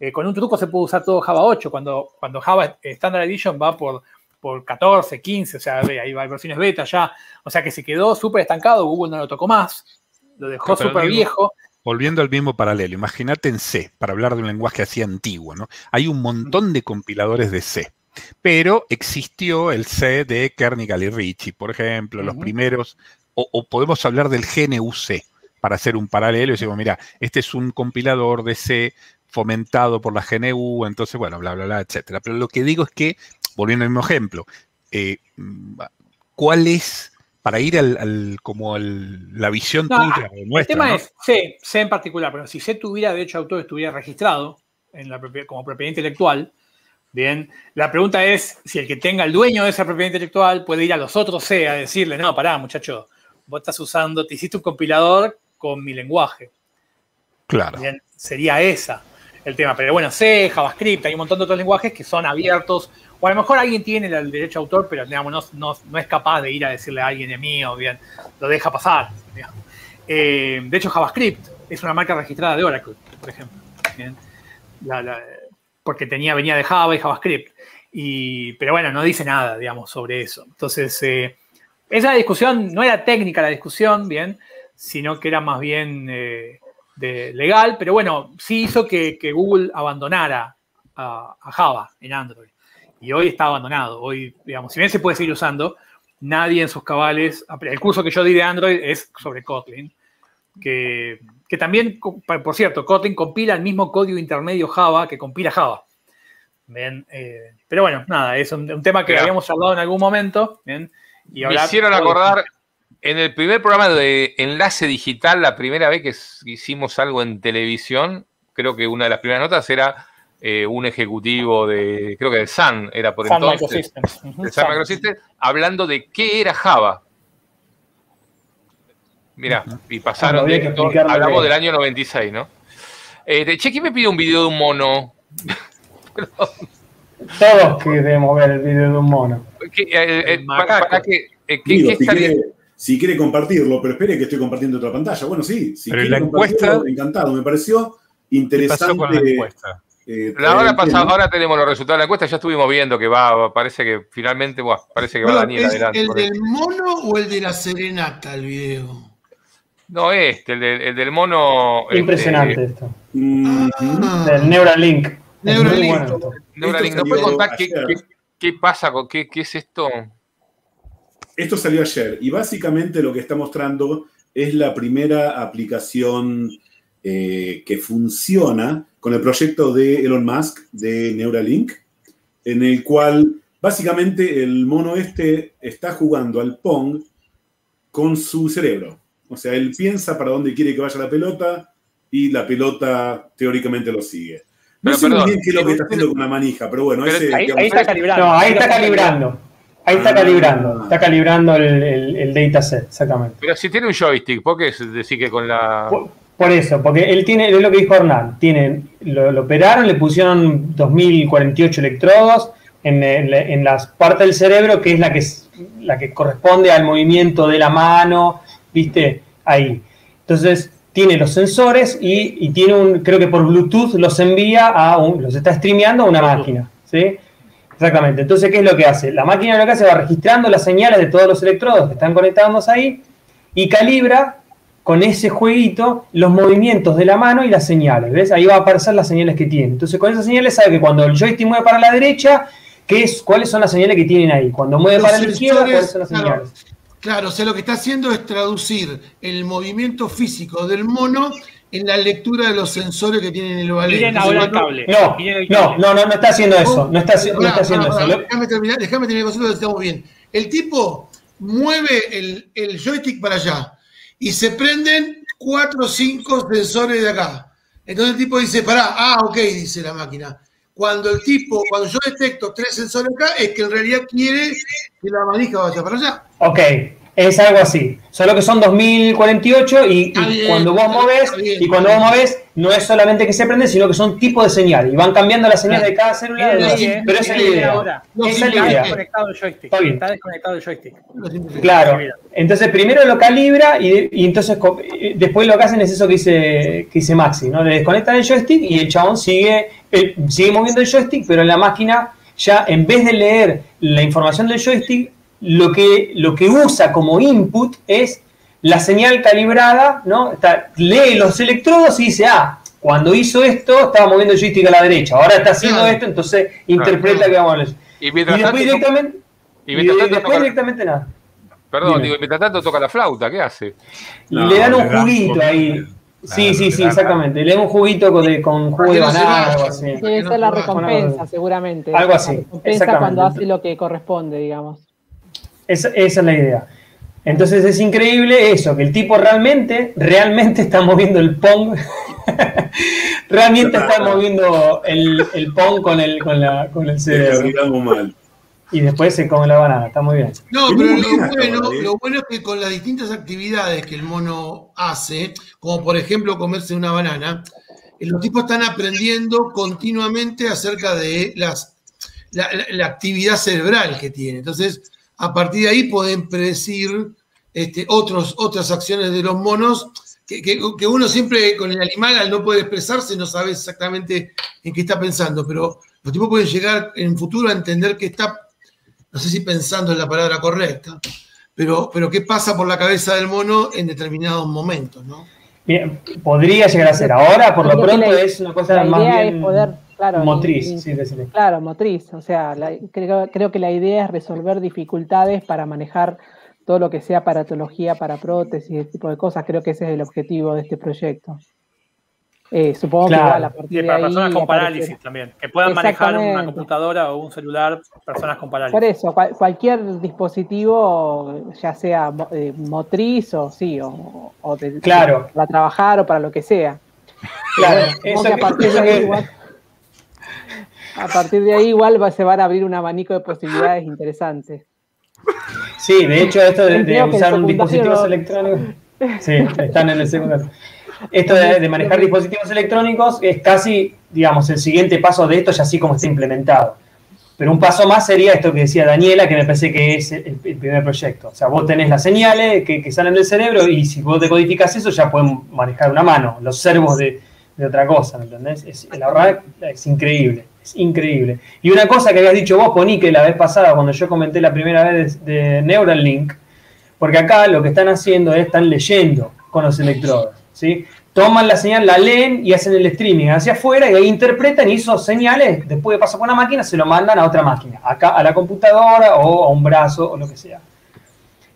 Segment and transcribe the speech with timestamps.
[0.00, 1.70] Eh, con un truco se puede usar todo Java 8.
[1.70, 4.02] Cuando, cuando Java Standard Edition va por,
[4.44, 7.10] por 14, 15, o sea, hay, hay versiones beta ya,
[7.44, 10.02] o sea que se quedó súper estancado, Google no lo tocó más,
[10.36, 11.54] lo dejó súper viejo.
[11.84, 15.68] Volviendo al mismo paralelo, imagínate en C, para hablar de un lenguaje así antiguo, ¿no?
[15.92, 17.92] Hay un montón de compiladores de C,
[18.40, 22.96] pero existió el C de Kernighan y Ritchie, por ejemplo, los primeros,
[23.34, 25.24] o, podemos hablar del GNU-C,
[25.60, 28.94] para hacer un paralelo y decimos, mira, este es un compilador de C
[29.26, 32.20] fomentado por la GNU, entonces, bueno, bla, bla, bla, etcétera.
[32.20, 33.16] Pero lo que digo es que,
[33.56, 34.44] volviendo al mismo ejemplo,
[34.90, 35.18] eh,
[36.34, 37.13] ¿cuál es,
[37.44, 40.60] para ir al, como la visión tuya nuestra?
[40.60, 43.92] El tema es C, C en particular, pero si C tuviera derecho de autor, estuviera
[43.92, 44.56] registrado
[44.94, 46.50] en la como propiedad intelectual,
[47.12, 50.86] bien, la pregunta es si el que tenga el dueño de esa propiedad intelectual puede
[50.86, 53.08] ir a los otros C a decirle, no, pará, muchacho,
[53.44, 56.50] vos estás usando, te hiciste un compilador con mi lenguaje.
[57.46, 57.78] Claro.
[57.78, 59.04] Bien, sería esa
[59.44, 59.76] el tema.
[59.76, 62.90] Pero bueno, C, JavaScript, hay un montón de otros lenguajes que son abiertos.
[63.20, 66.42] O a lo mejor alguien tiene el derecho a autor, pero digamos, no, es capaz
[66.42, 67.98] de ir a decirle a alguien de mío, bien,
[68.40, 69.10] lo deja pasar.
[70.06, 73.58] Eh, de hecho, JavaScript es una marca registrada de Oracle, por ejemplo.
[75.82, 77.54] porque venía de Java y JavaScript.
[77.92, 80.44] Y, pero bueno, no dice nada, digamos, sobre eso.
[80.44, 81.36] Entonces, eh,
[81.88, 84.38] esa discusión no era técnica la discusión, bien,
[84.74, 86.58] sino que era más bien eh,
[86.96, 90.56] de legal, pero bueno, sí hizo que, Google abandonara
[90.96, 92.50] a, Java en Android.
[93.04, 94.00] Y hoy está abandonado.
[94.00, 95.76] Hoy, digamos, si bien se puede seguir usando,
[96.20, 97.44] nadie en sus cabales.
[97.60, 99.92] El curso que yo di de Android es sobre Kotlin,
[100.60, 101.20] que,
[101.58, 105.84] también, por cierto, Kotlin compila el mismo código intermedio Java que compila Java.
[106.74, 110.62] Eh, pero bueno, nada, es un, tema que habíamos hablado en algún momento.
[110.64, 112.44] Y Me hicieron acordar
[113.02, 118.26] en el primer programa de Enlace Digital, la primera vez que hicimos algo en televisión,
[118.54, 120.06] creo que una de las primeras notas era
[120.46, 123.94] eh, un ejecutivo de, creo que de Sun, era por entonces.
[123.94, 127.02] De Sun Microsystems, hablando de qué era Java.
[129.36, 130.74] Mira, y pasaron de
[131.08, 132.46] hablamos del año 96, ¿no?
[133.24, 135.14] Eh, che, ¿quién me pide un video de un mono?
[137.38, 139.46] Todos queremos ver el video de un mono.
[139.72, 142.38] ¿Qué, eh, para, qué, ¿qué,
[142.76, 145.26] si quiere compartirlo, pero espere que estoy compartiendo otra pantalla.
[145.26, 147.32] Bueno, sí, si quiere compartirlo, encantado.
[147.32, 147.96] Me pareció
[148.28, 149.22] interesante.
[149.22, 149.82] la encuesta?
[150.06, 153.84] Eh, ahora, ahora, tenemos los resultados de la encuesta, ya estuvimos viendo que va, parece
[153.84, 154.62] que finalmente,
[154.94, 156.00] parece que va Daniel adelante.
[156.00, 159.10] ¿El del mono o el de la serenata el video?
[159.88, 161.82] No, este, el, del mono.
[161.88, 162.86] Este, Impresionante esto.
[162.86, 164.26] Ah.
[164.32, 165.08] El Neuralink.
[165.42, 166.10] Neuralink.
[166.54, 166.94] Neuralink.
[166.96, 169.88] ¿Nos puede contar qué, pasa con qué, qué es esto?
[171.36, 176.50] Esto salió ayer y básicamente lo que está mostrando es la primera aplicación
[177.02, 181.72] eh, que funciona con el proyecto de Elon Musk de Neuralink,
[182.42, 187.02] en el cual básicamente el mono este está jugando al Pong
[187.90, 188.98] con su cerebro.
[189.28, 191.74] O sea, él piensa para dónde quiere que vaya la pelota
[192.10, 194.44] y la pelota teóricamente lo sigue.
[194.80, 197.04] No sé muy bien qué es lo que está haciendo con la manija, pero bueno,
[197.04, 198.24] ese, ahí, está calibrando.
[198.24, 199.38] No, ahí está calibrando.
[199.84, 203.36] Ahí está calibrando, está calibrando el, el, dataset, exactamente.
[203.38, 205.90] Pero si tiene un joystick, ¿por qué decir que con la.
[206.36, 210.74] Por, eso, porque él tiene, es lo que dijo Hernán, tiene, lo, operaron, le pusieron
[210.74, 212.50] 2048 electrodos
[212.82, 215.22] en, en, las partes del cerebro que es la que,
[215.80, 218.42] la que corresponde al movimiento de la mano,
[218.72, 219.22] ¿viste?
[219.44, 219.80] Ahí.
[220.20, 224.98] Entonces, tiene los sensores y, y, tiene un, creo que por Bluetooth los envía a
[224.98, 227.16] un, los está streameando a una máquina, ¿sí?
[227.72, 228.22] Exactamente.
[228.22, 229.12] Entonces, ¿qué es lo que hace?
[229.12, 232.14] La máquina lo que hace va registrando las señales de todos los electrodos que están
[232.14, 233.02] conectados ahí
[233.54, 234.38] y calibra
[234.84, 238.12] con ese jueguito los movimientos de la mano y las señales.
[238.12, 238.30] ¿Ves?
[238.30, 239.72] Ahí va a aparecer las señales que tiene.
[239.72, 242.46] Entonces, con esas señales sabe que cuando el joystick mueve para la derecha,
[242.86, 244.50] ¿qué es, ¿cuáles son las señales que tienen ahí?
[244.50, 246.66] Cuando mueve para la izquierda, ¿cuáles son las señales?
[247.00, 251.32] Claro, o sea, lo que está haciendo es traducir el movimiento físico del mono
[251.72, 253.96] en la lectura de los sensores que tienen el ballet.
[253.96, 254.86] Miren ahora el cable.
[254.86, 255.16] No,
[255.48, 256.88] no, no, no, no está haciendo eso.
[256.92, 258.18] No está, no está haciendo eso.
[258.18, 260.04] Déjame terminar, déjame terminar que estamos bien.
[260.30, 263.73] El tipo mueve el, el joystick para allá
[264.18, 267.52] y se prenden cuatro o cinco sensores de acá.
[267.86, 270.40] Entonces el tipo dice, pará, ah, ok, dice la máquina.
[270.72, 274.52] Cuando el tipo, cuando yo detecto tres sensores acá, es que en realidad quiere
[275.00, 276.24] que la manija vaya para allá.
[276.38, 276.58] Ok,
[277.16, 277.98] es algo así.
[278.10, 282.84] Solo que son 2048 y, y cuando vos moves, y cuando vos moves, no es
[282.84, 284.92] solamente que se prende, sino que son tipos de señales.
[284.92, 286.56] Y van cambiando las señales de cada célula.
[287.04, 288.02] pero esa es la idea.
[288.26, 288.82] esa es la idea.
[288.82, 289.72] Desconectado el joystick.
[289.72, 290.94] Está, desconectado el joystick.
[291.60, 291.98] Claro.
[292.32, 294.58] Entonces primero lo calibra y, y, entonces
[295.16, 297.62] después lo que hacen es eso que dice, que dice Maxi, ¿no?
[297.62, 299.68] Le desconectan el joystick y el chabón sigue,
[300.28, 304.48] sigue moviendo el joystick, pero en la máquina ya en vez de leer la información
[304.48, 305.12] del joystick,
[305.44, 308.22] lo que, lo que usa como input es
[308.62, 310.32] la señal calibrada, ¿no?
[310.76, 314.82] lee los electrodos y dice, ah, cuando hizo esto estaba moviendo el joystick a la
[314.82, 317.68] derecha, ahora está haciendo esto, entonces interpreta que vamos a leer.
[318.00, 319.18] Y, después directamente,
[319.66, 321.06] y, después directamente nada.
[321.70, 323.74] Perdón, digo, mientras tanto toca la flauta, ¿qué hace?
[324.30, 325.84] le dan un juguito ahí.
[326.22, 327.44] Sí, sí, sí, exactamente.
[327.44, 329.96] Le dan un juguito con, con jugo de banana, algo así.
[329.96, 331.94] Sí, esa es la recompensa, seguramente.
[331.94, 332.32] Algo así.
[332.32, 334.93] La recompensa cuando hace lo que corresponde, digamos.
[335.66, 336.66] Esa, esa es la idea.
[337.24, 341.74] Entonces es increíble eso, que el tipo realmente, realmente está moviendo el Pong.
[343.30, 348.12] realmente está moviendo el, el Pong con el, con la, con el cerebro.
[348.70, 350.32] Y después se come la banana, está muy bien.
[350.50, 354.72] No, pero lo bueno, lo bueno es que con las distintas actividades que el mono
[354.76, 357.44] hace, como por ejemplo comerse una banana,
[358.00, 361.76] eh, los tipos están aprendiendo continuamente acerca de las,
[362.32, 364.40] la, la actividad cerebral que tiene.
[364.40, 367.14] Entonces, a partir de ahí pueden predecir
[367.52, 369.88] este, otros, otras acciones de los monos,
[370.26, 374.32] que, uno siempre con el animal al no poder expresarse no sabe exactamente
[374.62, 378.40] en qué está pensando, pero los tipos pueden llegar en futuro a entender que está,
[379.12, 380.98] no sé si pensando en la palabra correcta,
[381.54, 385.26] pero, pero qué pasa por la cabeza del mono en determinados momentos, ¿no?
[385.66, 387.10] Bien, podría llegar a ser.
[387.10, 389.40] Ahora, por lo pronto, es una cosa más bien
[390.24, 390.84] motriz.
[391.32, 392.12] Claro, motriz.
[392.14, 392.54] O sea,
[392.92, 396.18] creo, creo, que la idea es resolver dificultades para manejar
[396.64, 399.44] todo lo que sea paratología para prótesis, ese tipo de cosas.
[399.44, 401.38] Creo que ese es el objetivo de este proyecto.
[402.50, 406.44] Eh, supongo que a partir de para personas con parálisis también, que puedan manejar una
[406.44, 408.72] computadora o un celular, personas con parálisis.
[408.72, 414.32] Por eso, cualquier dispositivo, ya sea eh, motriz o sí, o,
[414.82, 415.30] claro.
[415.34, 416.78] para trabajar o para lo que sea.
[417.56, 417.80] Claro,
[418.34, 419.28] a, partir de ahí, igual,
[420.96, 424.62] a partir de ahí igual se van a abrir un abanico de posibilidades interesantes.
[425.78, 428.74] Sí, de hecho, esto de, usar un dispositivo electrónico.
[429.20, 430.50] Sí, están en el segundo.
[431.10, 435.78] Esto de, manejar dispositivos electrónicos es casi, digamos, el siguiente paso de esto, ya así
[435.78, 436.76] como está implementado.
[437.36, 440.36] Pero un paso más sería esto que decía Daniela, que me parece que es el,
[440.36, 441.28] primer proyecto.
[441.28, 444.90] O sea, vos tenés las señales que, salen del cerebro y si vos decodificas eso,
[444.90, 447.20] ya pueden manejar una mano, los servos de,
[447.64, 448.64] otra cosa, ¿me entendés?
[448.64, 450.44] Es, la verdad es increíble.
[450.64, 451.38] Es increíble.
[451.60, 454.52] Y una cosa que habías dicho vos, Ponique, la vez pasada, cuando yo comenté la
[454.52, 456.32] primera vez de, Neuralink,
[456.98, 460.34] porque acá lo que están haciendo es están leyendo con los electrodos.
[460.54, 460.86] ¿sí?
[461.12, 464.76] Toman la señal, la leen y hacen el streaming hacia afuera y ahí interpretan y
[464.76, 468.08] esos señales, después de pasar por una máquina, se lo mandan a otra máquina, acá
[468.08, 470.60] a la computadora o a un brazo o lo que sea.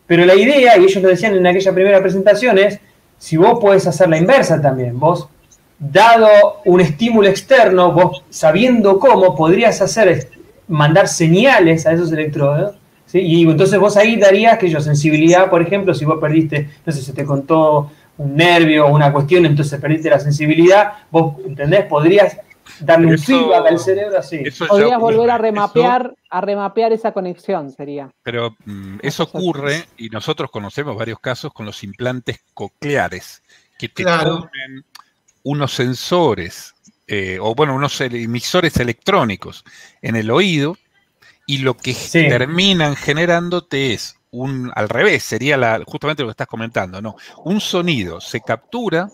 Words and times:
Pero 0.07 0.27
la 0.27 0.35
idea, 0.35 0.77
y 0.77 0.85
ellos 0.85 1.03
lo 1.03 1.09
decían 1.09 1.35
en 1.35 1.47
aquella 1.47 1.73
primera 1.73 2.01
presentación, 2.01 2.59
es 2.59 2.79
si 3.17 3.39
vos 3.39 3.59
podés 3.59 3.87
hacer 3.87 4.09
la 4.09 4.19
inversa 4.19 4.61
también, 4.61 4.99
vos 4.99 5.29
dado 5.79 6.61
un 6.65 6.81
estímulo 6.81 7.29
externo, 7.29 7.93
vos 7.93 8.25
sabiendo 8.31 8.99
cómo, 8.99 9.37
podrías 9.37 9.81
hacer 9.81 10.29
mandar 10.67 11.09
señales 11.09 11.87
a 11.87 11.93
esos 11.93 12.13
electrodos. 12.13 12.77
Y 13.13 13.49
entonces 13.49 13.79
vos 13.79 13.97
ahí 13.97 14.17
darías 14.17 14.59
que 14.59 14.69
yo, 14.69 14.81
sensibilidad, 14.81 15.49
por 15.49 15.63
ejemplo, 15.63 15.95
si 15.95 16.05
vos 16.05 16.19
perdiste, 16.21 16.69
no 16.85 16.93
sé, 16.93 17.01
se 17.01 17.15
te 17.15 17.25
contó 17.25 17.91
un 18.19 18.37
nervio 18.37 18.87
o 18.87 18.95
una 18.95 19.13
cuestión, 19.13 19.47
entonces 19.47 19.81
perdiste 19.81 20.11
la 20.11 20.19
sensibilidad, 20.19 20.93
vos, 21.11 21.37
¿entendés? 21.47 21.87
Podrías 21.87 22.37
darle 22.81 23.07
un 23.07 23.19
feedback 23.19 23.67
al 23.67 23.79
cerebro 23.79 24.19
así. 24.19 24.43
Podrías 24.69 25.01
volver 25.01 25.31
a 25.31 25.39
remapear, 25.39 26.15
a 26.29 26.41
remapear 26.41 26.93
esa 26.93 27.13
conexión, 27.13 27.71
sería. 27.71 28.11
Pero 28.23 28.57
mm, 28.67 28.99
eso 29.03 29.23
ocurre, 29.23 29.87
y 29.97 30.11
nosotros 30.11 30.51
conocemos 30.51 30.97
varios 30.97 31.21
casos 31.21 31.53
con 31.55 31.65
los 31.65 31.83
implantes 31.85 32.41
cocleares, 32.53 33.43
que 33.79 33.89
te 33.89 34.05
ponen 34.05 34.85
unos 35.49 35.73
sensores, 35.73 36.75
eh, 37.07 37.39
o 37.41 37.55
bueno, 37.55 37.75
unos 37.75 37.99
emisores 38.03 38.77
electrónicos 38.77 39.65
en 40.03 40.15
el 40.15 40.31
oído, 40.31 40.77
y 41.47 41.59
lo 41.59 41.75
que 41.75 41.95
terminan 42.13 42.95
generándote 42.97 43.95
es 43.95 44.17
un, 44.31 44.71
al 44.75 44.91
revés, 44.91 45.23
sería 45.23 45.57
la, 45.57 45.83
justamente 45.87 46.23
lo 46.23 46.29
que 46.29 46.33
estás 46.33 46.49
comentando, 46.49 47.01
¿no? 47.01 47.17
Un 47.45 47.63
sonido 47.63 48.21
se 48.21 48.43
captura 48.43 49.09